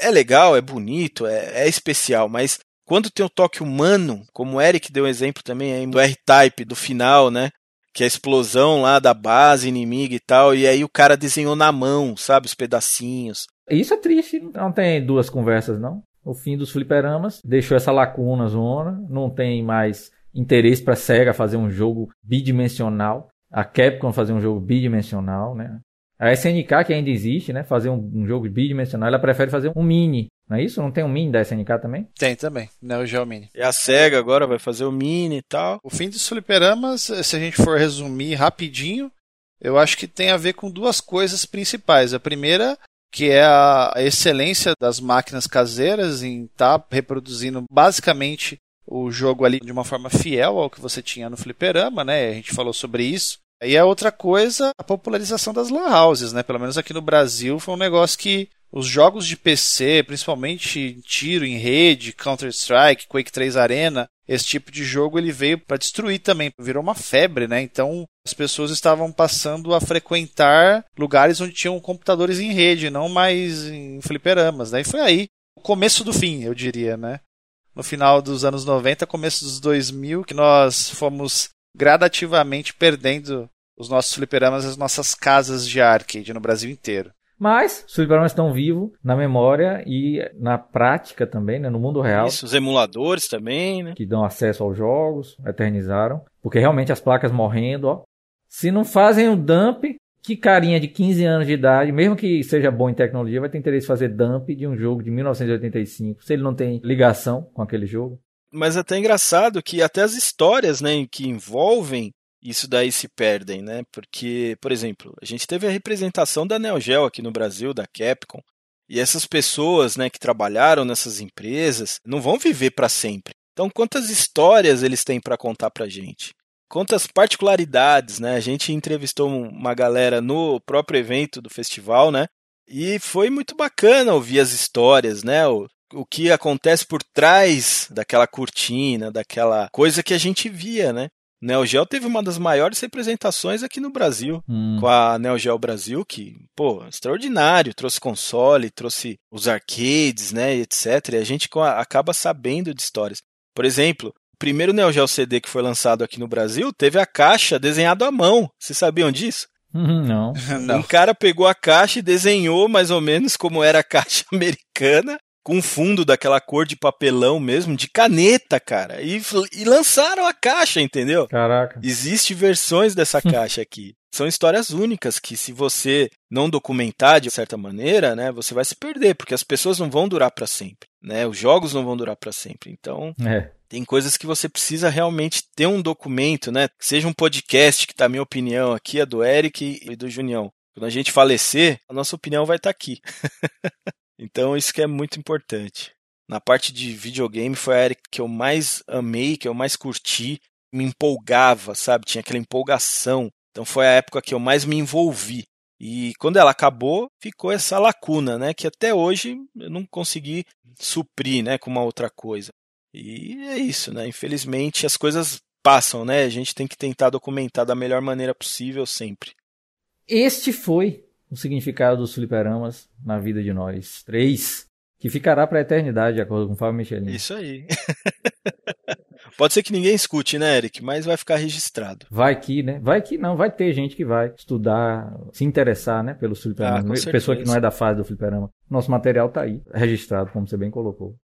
É 0.00 0.10
legal, 0.10 0.56
é 0.56 0.60
bonito, 0.60 1.26
é, 1.26 1.64
é 1.64 1.68
especial, 1.68 2.28
mas 2.28 2.58
quando 2.84 3.10
tem 3.10 3.24
o 3.24 3.30
toque 3.30 3.62
humano, 3.62 4.22
como 4.32 4.56
o 4.56 4.60
Eric 4.60 4.92
deu 4.92 5.04
um 5.04 5.08
exemplo 5.08 5.42
também 5.42 5.72
aí 5.72 5.86
do 5.86 5.98
R-Type, 5.98 6.64
do 6.64 6.76
final, 6.76 7.30
né? 7.30 7.50
Que 7.94 8.02
é 8.02 8.06
a 8.06 8.08
explosão 8.08 8.82
lá 8.82 8.98
da 8.98 9.14
base 9.14 9.68
inimiga 9.68 10.14
e 10.14 10.20
tal, 10.20 10.54
e 10.54 10.66
aí 10.66 10.84
o 10.84 10.88
cara 10.88 11.16
desenhou 11.16 11.56
na 11.56 11.72
mão, 11.72 12.16
sabe, 12.16 12.46
os 12.46 12.54
pedacinhos. 12.54 13.46
Isso 13.70 13.94
é 13.94 13.96
triste, 13.96 14.40
não 14.52 14.70
tem 14.70 15.04
duas 15.04 15.30
conversas, 15.30 15.80
não. 15.80 16.02
O 16.24 16.34
fim 16.34 16.56
dos 16.56 16.70
fliperamas 16.70 17.40
deixou 17.44 17.76
essa 17.76 17.92
lacuna 17.92 18.48
zona, 18.48 19.00
não 19.08 19.30
tem 19.30 19.62
mais 19.62 20.10
interesse 20.34 20.82
para 20.82 20.96
Sega 20.96 21.32
fazer 21.32 21.56
um 21.56 21.70
jogo 21.70 22.10
bidimensional, 22.22 23.28
a 23.50 23.64
Capcom 23.64 24.12
fazer 24.12 24.32
um 24.32 24.40
jogo 24.40 24.60
bidimensional, 24.60 25.54
né? 25.54 25.78
A 26.24 26.32
SNK, 26.32 26.86
que 26.86 26.94
ainda 26.94 27.10
existe, 27.10 27.52
né? 27.52 27.62
Fazer 27.64 27.90
um, 27.90 28.10
um 28.14 28.26
jogo 28.26 28.48
bidimensional, 28.48 29.08
ela 29.08 29.18
prefere 29.18 29.50
fazer 29.50 29.70
um 29.76 29.82
mini. 29.82 30.28
Não 30.48 30.56
é 30.56 30.64
isso? 30.64 30.80
Não 30.80 30.90
tem 30.90 31.04
um 31.04 31.08
mini 31.08 31.30
da 31.30 31.42
SNK 31.42 31.78
também? 31.82 32.08
Tem 32.18 32.34
também, 32.34 32.70
Neo 32.80 33.04
Geo 33.04 33.26
Mini. 33.26 33.50
E 33.54 33.60
a 33.60 33.70
SEGA 33.70 34.18
agora 34.18 34.46
vai 34.46 34.58
fazer 34.58 34.86
o 34.86 34.92
mini 34.92 35.38
e 35.38 35.42
tal. 35.42 35.78
O 35.84 35.90
fim 35.90 36.08
dos 36.08 36.26
fliperamas, 36.26 37.02
se 37.02 37.36
a 37.36 37.38
gente 37.38 37.56
for 37.56 37.78
resumir 37.78 38.36
rapidinho, 38.36 39.12
eu 39.60 39.76
acho 39.78 39.98
que 39.98 40.08
tem 40.08 40.30
a 40.30 40.38
ver 40.38 40.54
com 40.54 40.70
duas 40.70 40.98
coisas 40.98 41.44
principais. 41.44 42.14
A 42.14 42.20
primeira, 42.20 42.78
que 43.12 43.28
é 43.28 43.44
a 43.44 43.92
excelência 43.98 44.72
das 44.80 45.00
máquinas 45.00 45.46
caseiras 45.46 46.22
em 46.22 46.44
estar 46.44 46.78
tá 46.78 46.86
reproduzindo 46.90 47.64
basicamente 47.70 48.56
o 48.86 49.10
jogo 49.10 49.44
ali 49.44 49.60
de 49.60 49.72
uma 49.72 49.84
forma 49.84 50.08
fiel 50.08 50.58
ao 50.58 50.70
que 50.70 50.80
você 50.80 51.02
tinha 51.02 51.28
no 51.28 51.36
fliperama, 51.36 52.02
né? 52.02 52.30
A 52.30 52.32
gente 52.32 52.54
falou 52.54 52.72
sobre 52.72 53.04
isso. 53.04 53.43
E 53.66 53.76
a 53.76 53.84
outra 53.84 54.12
coisa, 54.12 54.70
a 54.78 54.84
popularização 54.84 55.52
das 55.52 55.70
lan 55.70 55.88
houses, 55.88 56.32
né? 56.32 56.42
Pelo 56.42 56.60
menos 56.60 56.76
aqui 56.78 56.92
no 56.92 57.00
Brasil 57.00 57.58
foi 57.58 57.74
um 57.74 57.78
negócio 57.78 58.18
que 58.18 58.48
Os 58.76 58.86
jogos 58.86 59.24
de 59.24 59.36
PC, 59.36 60.02
principalmente 60.02 61.00
tiro 61.06 61.44
em 61.44 61.56
rede, 61.56 62.12
Counter-Strike, 62.12 63.06
Quake 63.06 63.30
3 63.30 63.56
Arena, 63.56 64.08
esse 64.26 64.44
tipo 64.46 64.72
de 64.72 64.82
jogo 64.82 65.16
ele 65.16 65.30
veio 65.30 65.56
para 65.60 65.76
destruir 65.76 66.18
também, 66.18 66.50
virou 66.58 66.82
uma 66.82 66.94
febre, 66.96 67.46
né? 67.46 67.62
Então 67.62 68.04
as 68.26 68.34
pessoas 68.34 68.72
estavam 68.72 69.12
passando 69.12 69.72
a 69.72 69.80
frequentar 69.80 70.84
lugares 70.98 71.40
onde 71.40 71.52
tinham 71.52 71.78
computadores 71.78 72.40
em 72.40 72.52
rede, 72.52 72.90
não 72.90 73.08
mais 73.08 73.66
em 73.66 74.00
fliperamas, 74.00 74.72
né? 74.72 74.80
E 74.80 74.84
foi 74.84 74.98
aí 74.98 75.26
o 75.56 75.60
começo 75.60 76.02
do 76.02 76.12
fim, 76.12 76.42
eu 76.42 76.52
diria, 76.52 76.96
né? 76.96 77.20
No 77.76 77.84
final 77.84 78.20
dos 78.20 78.44
anos 78.44 78.64
90, 78.64 79.06
começo 79.06 79.44
dos 79.44 79.60
2000, 79.60 80.24
que 80.24 80.34
nós 80.34 80.90
fomos 80.90 81.50
gradativamente 81.76 82.74
perdendo 82.74 83.48
os 83.76 83.88
nossos 83.88 84.14
fliperamas, 84.14 84.64
as 84.64 84.76
nossas 84.76 85.14
casas 85.14 85.68
de 85.68 85.80
arcade 85.80 86.32
no 86.32 86.40
Brasil 86.40 86.70
inteiro. 86.70 87.10
Mas 87.38 87.84
os 87.88 87.94
fliperamas 87.94 88.32
estão 88.32 88.52
vivos 88.52 88.92
na 89.02 89.16
memória 89.16 89.82
e 89.86 90.20
na 90.38 90.56
prática 90.56 91.26
também, 91.26 91.58
né, 91.58 91.68
no 91.68 91.80
mundo 91.80 92.00
real. 92.00 92.26
Isso, 92.26 92.46
os 92.46 92.54
emuladores 92.54 93.28
também, 93.28 93.82
né? 93.82 93.94
Que 93.96 94.06
dão 94.06 94.24
acesso 94.24 94.62
aos 94.62 94.76
jogos, 94.76 95.36
eternizaram. 95.46 96.22
Porque 96.42 96.58
realmente 96.58 96.92
as 96.92 97.00
placas 97.00 97.32
morrendo, 97.32 97.88
ó. 97.88 98.02
Se 98.48 98.70
não 98.70 98.84
fazem 98.84 99.28
o 99.28 99.36
dump, 99.36 99.96
que 100.22 100.36
carinha 100.36 100.78
de 100.78 100.88
15 100.88 101.24
anos 101.24 101.46
de 101.46 101.52
idade, 101.52 101.92
mesmo 101.92 102.16
que 102.16 102.42
seja 102.44 102.70
bom 102.70 102.88
em 102.88 102.94
tecnologia, 102.94 103.40
vai 103.40 103.50
ter 103.50 103.58
interesse 103.58 103.84
em 103.84 103.88
fazer 103.88 104.08
dump 104.08 104.48
de 104.54 104.66
um 104.66 104.76
jogo 104.76 105.02
de 105.02 105.10
1985, 105.10 106.24
se 106.24 106.32
ele 106.32 106.42
não 106.42 106.54
tem 106.54 106.80
ligação 106.84 107.42
com 107.52 107.62
aquele 107.62 107.84
jogo. 107.84 108.18
Mas 108.50 108.76
é 108.76 108.80
até 108.80 108.96
engraçado 108.96 109.62
que 109.62 109.82
até 109.82 110.02
as 110.02 110.14
histórias, 110.14 110.80
né, 110.80 111.04
que 111.10 111.28
envolvem 111.28 112.12
isso 112.44 112.68
daí 112.68 112.92
se 112.92 113.08
perdem, 113.08 113.62
né? 113.62 113.82
Porque, 113.90 114.56
por 114.60 114.70
exemplo, 114.70 115.14
a 115.20 115.24
gente 115.24 115.46
teve 115.46 115.66
a 115.66 115.70
representação 115.70 116.46
da 116.46 116.58
Neo 116.58 116.78
Geo 116.78 117.06
aqui 117.06 117.22
no 117.22 117.32
Brasil, 117.32 117.72
da 117.72 117.86
Capcom, 117.86 118.42
e 118.86 119.00
essas 119.00 119.24
pessoas, 119.24 119.96
né, 119.96 120.10
que 120.10 120.18
trabalharam 120.18 120.84
nessas 120.84 121.20
empresas, 121.20 121.98
não 122.04 122.20
vão 122.20 122.38
viver 122.38 122.72
para 122.72 122.88
sempre. 122.88 123.32
Então, 123.52 123.70
quantas 123.70 124.10
histórias 124.10 124.82
eles 124.82 125.02
têm 125.04 125.20
para 125.20 125.38
contar 125.38 125.70
pra 125.70 125.88
gente? 125.88 126.34
Quantas 126.68 127.06
particularidades, 127.06 128.18
né? 128.18 128.34
A 128.34 128.40
gente 128.40 128.72
entrevistou 128.72 129.28
uma 129.28 129.74
galera 129.74 130.20
no 130.20 130.60
próprio 130.60 130.98
evento 130.98 131.40
do 131.40 131.48
festival, 131.48 132.10
né? 132.10 132.26
E 132.68 132.98
foi 132.98 133.30
muito 133.30 133.54
bacana 133.54 134.12
ouvir 134.12 134.40
as 134.40 134.50
histórias, 134.50 135.22
né? 135.22 135.46
O, 135.46 135.66
o 135.92 136.04
que 136.04 136.30
acontece 136.32 136.84
por 136.84 137.02
trás 137.14 137.86
daquela 137.90 138.26
cortina, 138.26 139.10
daquela 139.10 139.68
coisa 139.70 140.02
que 140.02 140.12
a 140.12 140.18
gente 140.18 140.48
via, 140.48 140.92
né? 140.92 141.08
Neo 141.44 141.66
Geo 141.66 141.84
teve 141.84 142.06
uma 142.06 142.22
das 142.22 142.38
maiores 142.38 142.80
representações 142.80 143.62
aqui 143.62 143.78
no 143.78 143.90
Brasil, 143.90 144.42
hum. 144.48 144.78
com 144.80 144.88
a 144.88 145.18
Neo 145.18 145.36
Geo 145.36 145.58
Brasil, 145.58 146.02
que, 146.02 146.34
pô, 146.56 146.82
extraordinário, 146.88 147.74
trouxe 147.74 148.00
console, 148.00 148.70
trouxe 148.70 149.18
os 149.30 149.46
arcades, 149.46 150.32
né, 150.32 150.54
etc. 150.56 151.10
E 151.12 151.16
a 151.16 151.24
gente 151.24 151.48
acaba 151.76 152.14
sabendo 152.14 152.72
de 152.72 152.80
histórias. 152.80 153.20
Por 153.54 153.66
exemplo, 153.66 154.08
o 154.08 154.38
primeiro 154.38 154.72
Neo 154.72 154.90
Geo 154.90 155.06
CD 155.06 155.38
que 155.38 155.50
foi 155.50 155.60
lançado 155.60 156.02
aqui 156.02 156.18
no 156.18 156.26
Brasil 156.26 156.72
teve 156.72 156.98
a 156.98 157.04
caixa 157.04 157.58
desenhada 157.58 158.06
à 158.06 158.10
mão. 158.10 158.48
Vocês 158.58 158.78
sabiam 158.78 159.12
disso? 159.12 159.46
Não. 159.70 160.78
Um 160.78 160.82
cara 160.82 161.14
pegou 161.14 161.46
a 161.46 161.54
caixa 161.54 161.98
e 161.98 162.02
desenhou 162.02 162.68
mais 162.68 162.90
ou 162.90 163.02
menos 163.02 163.36
como 163.36 163.62
era 163.62 163.80
a 163.80 163.84
caixa 163.84 164.24
americana 164.32 165.18
com 165.44 165.60
fundo 165.60 166.04
daquela 166.04 166.40
cor 166.40 166.66
de 166.66 166.74
papelão 166.74 167.38
mesmo, 167.38 167.76
de 167.76 167.86
caneta, 167.86 168.58
cara. 168.58 169.02
E, 169.02 169.20
e 169.52 169.64
lançaram 169.64 170.26
a 170.26 170.32
caixa, 170.32 170.80
entendeu? 170.80 171.28
Caraca. 171.28 171.78
Existem 171.82 172.34
versões 172.34 172.94
dessa 172.94 173.20
caixa 173.22 173.60
aqui. 173.60 173.94
São 174.10 174.26
histórias 174.26 174.70
únicas 174.70 175.18
que, 175.18 175.36
se 175.36 175.52
você 175.52 176.08
não 176.30 176.48
documentar 176.48 177.20
de 177.20 177.30
certa 177.30 177.56
maneira, 177.56 178.16
né, 178.16 178.32
você 178.32 178.54
vai 178.54 178.64
se 178.64 178.74
perder, 178.74 179.14
porque 179.16 179.34
as 179.34 179.42
pessoas 179.42 179.78
não 179.78 179.90
vão 179.90 180.08
durar 180.08 180.30
para 180.30 180.46
sempre, 180.46 180.88
né? 181.02 181.26
Os 181.26 181.36
jogos 181.36 181.74
não 181.74 181.84
vão 181.84 181.96
durar 181.96 182.16
para 182.16 182.30
sempre. 182.30 182.70
Então, 182.70 183.12
é. 183.20 183.50
tem 183.68 183.84
coisas 183.84 184.16
que 184.16 184.26
você 184.26 184.48
precisa 184.48 184.88
realmente 184.88 185.42
ter 185.54 185.66
um 185.66 185.82
documento, 185.82 186.52
né? 186.52 186.68
Seja 186.78 187.08
um 187.08 187.12
podcast, 187.12 187.86
que 187.86 187.94
tá 187.94 188.06
a 188.06 188.08
minha 188.08 188.22
opinião 188.22 188.72
aqui, 188.72 189.00
a 189.00 189.04
do 189.04 189.22
Eric 189.22 189.80
e 189.82 189.96
do 189.96 190.08
Junião. 190.08 190.50
Quando 190.74 190.86
a 190.86 190.90
gente 190.90 191.12
falecer, 191.12 191.78
a 191.88 191.92
nossa 191.92 192.16
opinião 192.16 192.46
vai 192.46 192.56
estar 192.56 192.68
tá 192.68 192.70
aqui. 192.70 193.00
Então 194.18 194.56
isso 194.56 194.72
que 194.72 194.82
é 194.82 194.86
muito 194.86 195.18
importante. 195.18 195.92
Na 196.28 196.40
parte 196.40 196.72
de 196.72 196.92
videogame 196.92 197.54
foi 197.54 197.74
a 197.74 197.78
era 197.78 197.94
que 198.10 198.20
eu 198.20 198.28
mais 198.28 198.82
amei, 198.86 199.36
que 199.36 199.46
eu 199.46 199.54
mais 199.54 199.76
curti, 199.76 200.40
me 200.72 200.84
empolgava, 200.84 201.74
sabe? 201.74 202.06
Tinha 202.06 202.20
aquela 202.20 202.38
empolgação. 202.38 203.30
Então 203.50 203.64
foi 203.64 203.86
a 203.86 203.92
época 203.92 204.22
que 204.22 204.34
eu 204.34 204.38
mais 204.38 204.64
me 204.64 204.76
envolvi. 204.76 205.44
E 205.78 206.12
quando 206.18 206.38
ela 206.38 206.50
acabou, 206.50 207.08
ficou 207.20 207.52
essa 207.52 207.78
lacuna, 207.78 208.38
né? 208.38 208.54
Que 208.54 208.66
até 208.66 208.94
hoje 208.94 209.36
eu 209.56 209.70
não 209.70 209.84
consegui 209.86 210.44
suprir, 210.78 211.44
né? 211.44 211.58
Com 211.58 211.70
uma 211.70 211.82
outra 211.82 212.08
coisa. 212.08 212.50
E 212.92 213.36
é 213.48 213.58
isso, 213.58 213.92
né? 213.92 214.06
Infelizmente 214.06 214.86
as 214.86 214.96
coisas 214.96 215.40
passam, 215.62 216.04
né? 216.04 216.22
A 216.22 216.28
gente 216.28 216.54
tem 216.54 216.66
que 216.66 216.76
tentar 216.76 217.10
documentar 217.10 217.66
da 217.66 217.74
melhor 217.74 218.00
maneira 218.00 218.34
possível 218.34 218.86
sempre. 218.86 219.32
Este 220.06 220.52
foi 220.52 221.03
o 221.34 221.36
significado 221.36 221.98
dos 221.98 222.14
fliperamas 222.14 222.88
na 223.04 223.18
vida 223.18 223.42
de 223.42 223.52
nós 223.52 224.02
três, 224.02 224.66
que 224.98 225.10
ficará 225.10 225.46
para 225.46 225.58
a 225.58 225.62
eternidade, 225.62 226.16
de 226.16 226.22
acordo 226.22 226.46
com 226.46 226.54
o 226.54 226.56
Fábio 226.56 226.74
Michelin. 226.74 227.10
Isso 227.10 227.34
aí. 227.34 227.66
Pode 229.36 229.52
ser 229.52 229.64
que 229.64 229.72
ninguém 229.72 229.94
escute, 229.94 230.38
né, 230.38 230.56
Eric? 230.56 230.82
Mas 230.82 231.04
vai 231.04 231.16
ficar 231.16 231.36
registrado. 231.36 232.06
Vai 232.08 232.38
que, 232.38 232.62
né? 232.62 232.78
Vai 232.80 233.02
que 233.02 233.18
não, 233.18 233.36
vai 233.36 233.50
ter 233.50 233.72
gente 233.72 233.96
que 233.96 234.04
vai 234.04 234.32
estudar, 234.36 235.12
se 235.32 235.44
interessar, 235.44 236.04
né, 236.04 236.14
pelo 236.14 236.36
fliperama. 236.36 236.94
Ah, 236.94 237.10
Pessoa 237.10 237.36
que 237.36 237.44
não 237.44 237.56
é 237.56 237.60
da 237.60 237.72
fase 237.72 237.98
do 237.98 238.04
fliperama. 238.04 238.48
Nosso 238.70 238.90
material 238.90 239.28
tá 239.28 239.42
aí, 239.42 239.60
registrado, 239.72 240.30
como 240.30 240.46
você 240.46 240.56
bem 240.56 240.70
colocou. 240.70 241.16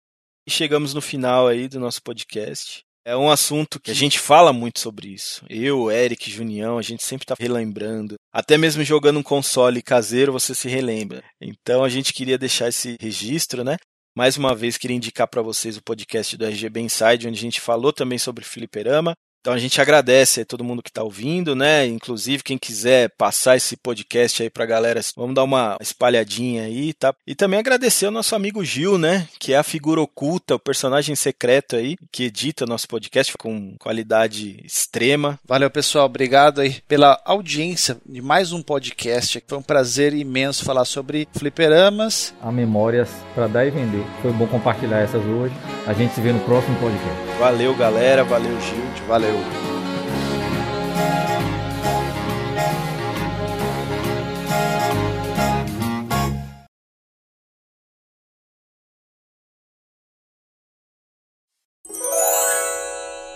E 0.46 0.50
chegamos 0.50 0.94
no 0.94 1.02
final 1.02 1.46
aí 1.46 1.68
do 1.68 1.78
nosso 1.78 2.02
podcast. 2.02 2.82
É 3.08 3.16
um 3.16 3.30
assunto 3.30 3.80
que 3.80 3.90
a 3.90 3.94
gente 3.94 4.18
fala 4.18 4.52
muito 4.52 4.80
sobre 4.80 5.08
isso. 5.08 5.42
Eu, 5.48 5.90
Eric, 5.90 6.30
Junião, 6.30 6.76
a 6.76 6.82
gente 6.82 7.02
sempre 7.02 7.24
está 7.24 7.34
relembrando. 7.38 8.16
Até 8.30 8.58
mesmo 8.58 8.84
jogando 8.84 9.18
um 9.18 9.22
console 9.22 9.80
caseiro, 9.80 10.30
você 10.30 10.54
se 10.54 10.68
relembra. 10.68 11.24
Então 11.40 11.82
a 11.82 11.88
gente 11.88 12.12
queria 12.12 12.36
deixar 12.36 12.68
esse 12.68 12.98
registro, 13.00 13.64
né? 13.64 13.78
Mais 14.14 14.36
uma 14.36 14.54
vez, 14.54 14.76
queria 14.76 14.94
indicar 14.94 15.26
para 15.26 15.40
vocês 15.40 15.78
o 15.78 15.82
podcast 15.82 16.36
do 16.36 16.44
RGB 16.44 16.80
Inside, 16.80 17.28
onde 17.28 17.38
a 17.38 17.40
gente 17.40 17.62
falou 17.62 17.94
também 17.94 18.18
sobre 18.18 18.44
fliperama. 18.44 19.14
Então 19.48 19.56
a 19.56 19.58
gente 19.58 19.80
agradece 19.80 20.42
a 20.42 20.44
todo 20.44 20.62
mundo 20.62 20.82
que 20.82 20.90
está 20.90 21.02
ouvindo, 21.02 21.56
né? 21.56 21.86
Inclusive, 21.86 22.42
quem 22.42 22.58
quiser 22.58 23.08
passar 23.16 23.56
esse 23.56 23.78
podcast 23.78 24.42
aí 24.42 24.50
pra 24.50 24.66
galera, 24.66 25.00
vamos 25.16 25.34
dar 25.34 25.42
uma 25.42 25.78
espalhadinha 25.80 26.64
aí, 26.64 26.92
tá? 26.92 27.14
E 27.26 27.34
também 27.34 27.58
agradecer 27.58 28.04
ao 28.04 28.12
nosso 28.12 28.36
amigo 28.36 28.62
Gil, 28.62 28.98
né? 28.98 29.26
Que 29.38 29.54
é 29.54 29.56
a 29.56 29.62
figura 29.62 30.02
oculta, 30.02 30.56
o 30.56 30.58
personagem 30.58 31.16
secreto 31.16 31.76
aí, 31.76 31.96
que 32.12 32.24
edita 32.24 32.66
nosso 32.66 32.86
podcast 32.88 33.32
com 33.38 33.74
qualidade 33.78 34.60
extrema. 34.62 35.40
Valeu, 35.46 35.70
pessoal. 35.70 36.04
Obrigado 36.04 36.60
aí 36.60 36.82
pela 36.86 37.18
audiência 37.24 37.96
de 38.04 38.20
mais 38.20 38.52
um 38.52 38.60
podcast. 38.60 39.42
Foi 39.48 39.56
um 39.56 39.62
prazer 39.62 40.12
imenso 40.12 40.62
falar 40.62 40.84
sobre 40.84 41.26
fliperamas. 41.32 42.34
Há 42.42 42.52
memórias 42.52 43.08
para 43.34 43.46
dar 43.46 43.64
e 43.64 43.70
vender. 43.70 44.04
Foi 44.20 44.30
bom 44.30 44.46
compartilhar 44.46 44.98
essas 44.98 45.24
hoje. 45.24 45.54
A 45.86 45.94
gente 45.94 46.14
se 46.14 46.20
vê 46.20 46.32
no 46.32 46.40
próximo 46.40 46.78
podcast. 46.78 47.38
Valeu, 47.38 47.74
galera. 47.74 48.22
Valeu, 48.24 48.60
Gil. 48.60 49.06
Valeu. 49.06 49.37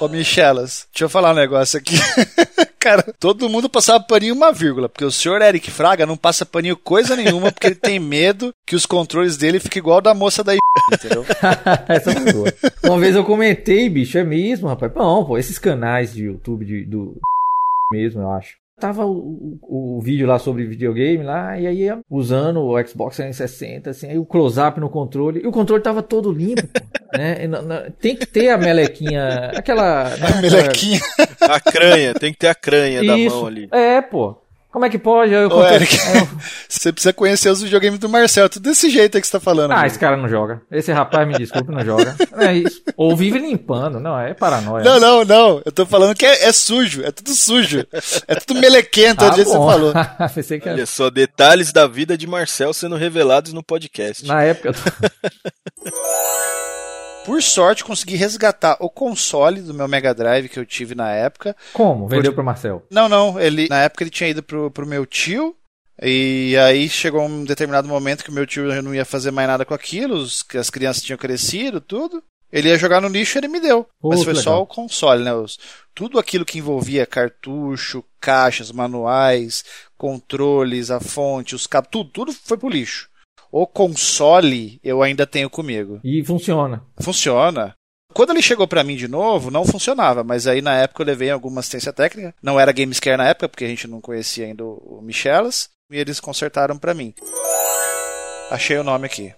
Ô, 0.03 0.09
Michelas, 0.09 0.89
deixa 0.93 1.05
eu 1.05 1.09
falar 1.09 1.31
um 1.31 1.37
negócio 1.37 1.79
aqui. 1.79 1.95
Cara, 2.83 3.15
todo 3.21 3.49
mundo 3.49 3.69
passava 3.69 4.03
paninho 4.03 4.35
uma 4.35 4.53
vírgula, 4.53 4.89
porque 4.89 5.05
o 5.05 5.11
senhor 5.13 5.41
Eric 5.41 5.71
Fraga 5.71 6.05
não 6.05 6.17
passa 6.17 6.45
paninho 6.45 6.77
coisa 6.77 7.15
nenhuma, 7.15 7.53
porque 7.53 7.69
ele 7.69 7.77
tem 7.77 8.01
medo 8.01 8.53
que 8.67 8.75
os 8.75 8.85
controles 8.85 9.37
dele 9.37 9.61
fiquem 9.61 9.79
igual 9.79 10.01
da 10.01 10.13
moça 10.13 10.43
da 10.43 10.53
entendeu? 10.93 11.25
Essa 11.89 12.11
é 12.11 12.33
boa. 12.33 12.53
Uma 12.83 12.99
vez 12.99 13.15
eu 13.15 13.23
comentei, 13.25 13.89
bicho, 13.89 14.19
é 14.19 14.25
mesmo, 14.25 14.67
rapaz. 14.67 14.93
Não, 14.97 15.25
pô, 15.25 15.39
esses 15.39 15.61
canais 15.61 16.13
de 16.13 16.25
YouTube 16.25 16.65
de, 16.65 16.85
do 16.85 17.15
mesmo, 17.93 18.23
eu 18.23 18.33
acho. 18.33 18.62
Tava 18.81 19.05
o, 19.05 19.59
o, 19.63 19.99
o, 19.99 20.01
vídeo 20.01 20.27
lá 20.27 20.39
sobre 20.39 20.65
videogame 20.65 21.23
lá, 21.23 21.59
e 21.59 21.67
aí 21.67 21.89
usando 22.11 22.61
o 22.61 22.87
Xbox 22.87 23.17
360, 23.17 23.91
assim, 23.91 24.09
aí 24.09 24.19
o 24.19 24.27
close-up 24.27 24.81
no 24.81 24.89
controle, 24.89 25.41
e 25.41 25.47
o 25.47 25.53
controle 25.53 25.83
tava 25.83 26.03
todo 26.03 26.33
limpo, 26.33 26.67
pô, 26.67 26.81
né? 27.17 27.37
tem 28.01 28.17
que 28.17 28.27
ter 28.27 28.49
a 28.49 28.59
melequinha, 28.59 29.53
aquela... 29.55 30.13
A 30.15 30.41
melequinha. 30.41 31.01
A 31.41 31.61
cranha, 31.61 32.15
tem 32.15 32.33
que 32.33 32.39
ter 32.39 32.49
a 32.49 32.55
cranha 32.55 33.01
Isso, 33.03 33.31
da 33.31 33.37
mão 33.37 33.47
ali. 33.47 33.69
É, 33.71 34.01
pô. 34.01 34.43
Como 34.73 34.87
é 34.87 34.89
que 34.89 34.99
pode? 34.99 35.31
Eu, 35.35 35.51
Ô, 35.51 35.67
Eric, 35.67 35.95
eu... 35.95 36.29
você 36.67 36.91
precisa 36.91 37.13
conhecer 37.13 37.51
os 37.51 37.61
videogames 37.61 37.99
do 37.99 38.09
Marcel. 38.09 38.49
Tudo 38.49 38.71
desse 38.71 38.89
jeito 38.89 39.17
aí 39.17 39.21
que 39.21 39.27
você 39.27 39.33
tá 39.33 39.39
falando. 39.39 39.71
Ah, 39.71 39.75
amigo. 39.75 39.89
esse 39.89 39.99
cara 39.99 40.17
não 40.17 40.27
joga. 40.27 40.63
Esse 40.71 40.91
rapaz, 40.91 41.29
me 41.29 41.35
desculpe, 41.35 41.71
não 41.71 41.85
joga. 41.85 42.17
É 42.39 42.55
isso. 42.55 42.83
Ou 42.97 43.15
vive 43.15 43.39
limpando. 43.39 44.01
Não, 44.01 44.19
é 44.19 44.33
paranoia. 44.33 44.83
Não, 44.83 44.99
não, 44.99 45.25
não. 45.27 45.63
Eu 45.63 45.71
tô 45.71 45.85
falando 45.85 46.15
que 46.15 46.25
é, 46.25 46.45
é 46.45 46.53
sujo. 46.53 47.05
É 47.05 47.13
tudo 47.13 47.35
sujo. 47.35 47.87
É 48.27 48.35
tudo 48.37 48.59
melequento, 48.59 49.23
ah, 49.27 49.29
do 49.29 49.37
jeito 49.37 49.51
que 49.51 49.57
você 49.57 49.73
falou. 49.73 49.93
Pensei 50.35 50.59
que 50.59 50.71
Olha 50.71 50.87
só, 50.87 51.11
detalhes 51.11 51.71
da 51.71 51.87
vida 51.87 52.17
de 52.17 52.27
Marcel 52.27 52.73
sendo 52.73 52.97
revelados 52.97 53.53
no 53.53 53.63
podcast. 53.63 54.27
Na 54.27 54.43
época. 54.43 54.69
Eu 54.69 54.75
tô... 54.75 55.91
Por 57.25 57.41
sorte, 57.41 57.85
consegui 57.85 58.17
resgatar 58.17 58.77
o 58.81 58.91
console 58.91 59.61
do 59.61 59.73
meu 59.73 59.87
Mega 59.87 60.13
Drive 60.13 60.49
que 60.49 60.59
eu 60.59 60.67
tive 60.67 60.95
na 60.95 61.13
época. 61.13 61.57
Como? 61.73 62.09
Vendeu 62.09 62.33
pro 62.33 62.43
Marcel? 62.43 62.85
Não, 62.91 63.09
não. 63.09 63.39
Ele, 63.39 63.69
na 63.69 63.83
época 63.83 64.03
ele 64.03 64.11
tinha 64.11 64.29
ido 64.29 64.43
pro, 64.43 64.71
pro 64.71 64.87
meu 64.87 65.07
tio. 65.07 65.57
E 66.03 66.57
aí 66.57 66.89
chegou 66.89 67.23
um 67.23 67.45
determinado 67.45 67.87
momento 67.87 68.25
que 68.25 68.31
o 68.31 68.33
meu 68.33 68.45
tio 68.45 68.83
não 68.83 68.93
ia 68.93 69.05
fazer 69.05 69.31
mais 69.31 69.47
nada 69.47 69.65
com 69.65 69.73
aquilo, 69.73 70.27
que 70.49 70.59
as 70.59 70.69
crianças 70.69 71.03
tinham 71.03 71.19
crescido, 71.19 71.81
tudo. 71.81 72.23
Ele 72.51 72.69
ia 72.69 72.77
jogar 72.77 73.01
no 73.01 73.09
lixo 73.09 73.39
e 73.39 73.41
ele 73.41 73.49
me 73.49 73.61
deu. 73.61 73.87
Oh, 74.03 74.09
Mas 74.09 74.25
foi 74.25 74.35
só 74.35 74.61
o 74.61 74.67
console, 74.67 75.23
né? 75.23 75.33
Os, 75.33 75.59
tudo 75.95 76.19
aquilo 76.19 76.45
que 76.45 76.59
envolvia 76.59 77.07
cartucho, 77.07 78.05
caixas, 78.21 78.73
manuais, 78.73 79.65
controles, 79.97 80.91
a 80.91 80.99
fonte, 80.99 81.55
os 81.55 81.67
cabos, 81.67 81.89
tudo, 81.91 82.11
tudo 82.11 82.33
foi 82.33 82.59
pro 82.59 82.69
lixo 82.69 83.12
o 83.53 83.67
console 83.67 84.81
eu 84.83 85.03
ainda 85.03 85.27
tenho 85.27 85.51
comigo. 85.51 86.01
E 86.03 86.25
funciona. 86.25 86.83
Funciona. 86.99 87.77
Quando 88.15 88.31
ele 88.31 88.43
chegou 88.43 88.67
para 88.67 88.83
mim 88.83 88.97
de 88.97 89.07
novo, 89.07 89.51
não 89.51 89.65
funcionava, 89.65 90.25
mas 90.25 90.47
aí 90.47 90.61
na 90.61 90.77
época 90.77 91.03
eu 91.03 91.07
levei 91.07 91.31
alguma 91.31 91.61
assistência 91.61 91.93
técnica. 91.93 92.35
Não 92.43 92.59
era 92.59 92.73
Gamescare 92.73 93.17
na 93.17 93.29
época, 93.29 93.49
porque 93.49 93.65
a 93.65 93.69
gente 93.69 93.87
não 93.87 94.01
conhecia 94.01 94.47
ainda 94.47 94.65
o 94.65 95.01
Michelas, 95.03 95.71
e 95.91 95.99
eles 95.99 96.19
consertaram 96.19 96.79
para 96.79 96.95
mim. 96.95 97.15
Achei 98.51 98.77
o 98.77 98.85
nome 98.85 99.07
aqui. 99.07 99.35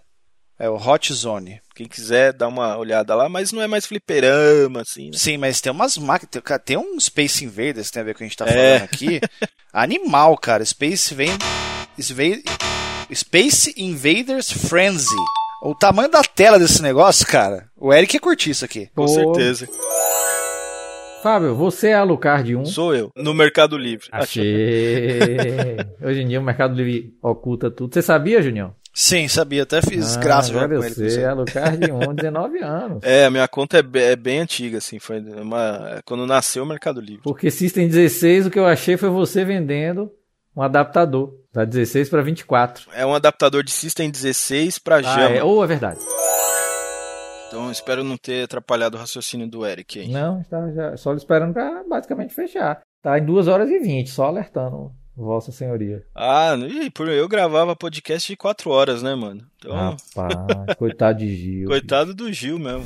É 0.58 0.68
o 0.68 0.76
Hot 0.76 1.12
Zone. 1.12 1.60
Quem 1.74 1.88
quiser 1.88 2.32
dar 2.32 2.46
uma 2.46 2.76
olhada 2.76 3.14
lá, 3.14 3.28
mas 3.28 3.50
não 3.50 3.60
é 3.60 3.66
mais 3.66 3.86
fliperama, 3.86 4.82
assim. 4.82 5.06
Né? 5.06 5.12
Sim, 5.14 5.36
mas 5.36 5.60
tem 5.60 5.72
umas 5.72 5.98
máquinas. 5.98 6.42
Tem 6.64 6.76
um 6.76 6.98
Space 6.98 7.44
Invaders, 7.44 7.90
tem 7.90 8.00
a 8.00 8.04
ver 8.04 8.14
com 8.14 8.16
o 8.16 8.18
que 8.18 8.24
a 8.24 8.28
gente 8.28 8.36
tá 8.36 8.46
falando 8.46 8.60
é. 8.60 8.76
aqui. 8.76 9.20
Animal, 9.72 10.36
cara. 10.38 10.64
Space 10.64 11.12
vem. 11.14 11.30
Space 12.00 12.44
Space 13.12 13.74
Invaders 13.76 14.50
Frenzy. 14.50 15.14
O 15.62 15.74
tamanho 15.74 16.10
da 16.10 16.22
tela 16.22 16.58
desse 16.58 16.82
negócio, 16.82 17.26
cara. 17.26 17.68
O 17.76 17.92
Eric 17.92 18.14
ia 18.14 18.20
curtir 18.20 18.50
isso 18.50 18.64
aqui. 18.64 18.88
Com 18.94 19.06
certeza. 19.08 19.68
Fábio, 21.22 21.54
você 21.54 21.88
é 21.88 21.94
Alucard 21.94 22.54
1? 22.54 22.66
Sou 22.66 22.94
eu, 22.94 23.10
no 23.16 23.32
Mercado 23.32 23.78
Livre. 23.78 24.08
Achei. 24.12 25.18
Hoje 26.02 26.20
em 26.20 26.28
dia 26.28 26.38
o 26.38 26.42
Mercado 26.42 26.74
Livre 26.74 27.14
oculta 27.22 27.70
tudo. 27.70 27.94
Você 27.94 28.02
sabia, 28.02 28.42
Junião? 28.42 28.74
Sim, 28.92 29.26
sabia. 29.26 29.62
Até 29.62 29.80
fiz 29.80 30.16
ah, 30.16 30.20
graça 30.20 30.52
com 30.52 30.60
ele. 30.62 30.90
Você 30.90 31.22
é 31.22 31.26
Alucard 31.26 31.80
1, 31.90 32.14
19 32.14 32.58
anos. 32.58 32.98
É, 33.02 33.24
a 33.24 33.30
minha 33.30 33.48
conta 33.48 33.78
é 33.78 33.82
bem, 33.82 34.02
é 34.02 34.16
bem 34.16 34.40
antiga, 34.40 34.78
assim. 34.78 34.98
Foi 34.98 35.18
uma, 35.20 36.00
quando 36.04 36.26
nasceu 36.26 36.62
o 36.62 36.66
Mercado 36.66 37.00
Livre. 37.00 37.22
Porque 37.22 37.50
System 37.50 37.88
16, 37.88 38.46
o 38.46 38.50
que 38.50 38.58
eu 38.58 38.66
achei 38.66 38.96
foi 38.96 39.08
você 39.08 39.44
vendendo 39.44 40.12
um 40.54 40.62
adaptador. 40.62 41.32
Da 41.54 41.64
16 41.64 42.08
para 42.08 42.20
24. 42.20 42.88
É 42.92 43.06
um 43.06 43.14
adaptador 43.14 43.62
de 43.62 43.70
System 43.70 44.10
16 44.10 44.80
para 44.80 44.96
ah, 44.96 45.30
É, 45.30 45.44
ou 45.44 45.62
é 45.62 45.66
verdade. 45.68 46.00
Então 47.46 47.70
espero 47.70 48.02
não 48.02 48.16
ter 48.16 48.42
atrapalhado 48.42 48.96
o 48.96 49.00
raciocínio 49.00 49.46
do 49.48 49.64
Eric 49.64 50.00
aí. 50.00 50.08
Não, 50.08 50.40
está 50.40 50.72
já, 50.72 50.96
só 50.96 51.14
esperando 51.14 51.52
para 51.52 51.84
basicamente 51.84 52.34
fechar. 52.34 52.80
Tá 53.00 53.16
em 53.20 53.24
2 53.24 53.46
horas 53.46 53.70
e 53.70 53.78
20, 53.78 54.10
só 54.10 54.24
alertando 54.24 54.90
Vossa 55.16 55.52
Senhoria. 55.52 56.04
Ah, 56.12 56.56
eu 57.16 57.28
gravava 57.28 57.76
podcast 57.76 58.26
de 58.26 58.36
4 58.36 58.68
horas, 58.70 59.00
né, 59.04 59.14
mano? 59.14 59.46
Então... 59.58 59.72
Rapaz, 59.72 60.76
coitado 60.76 61.20
de 61.20 61.36
Gil. 61.36 61.68
Coitado 61.70 62.12
do 62.12 62.32
Gil 62.32 62.58
mesmo. 62.58 62.84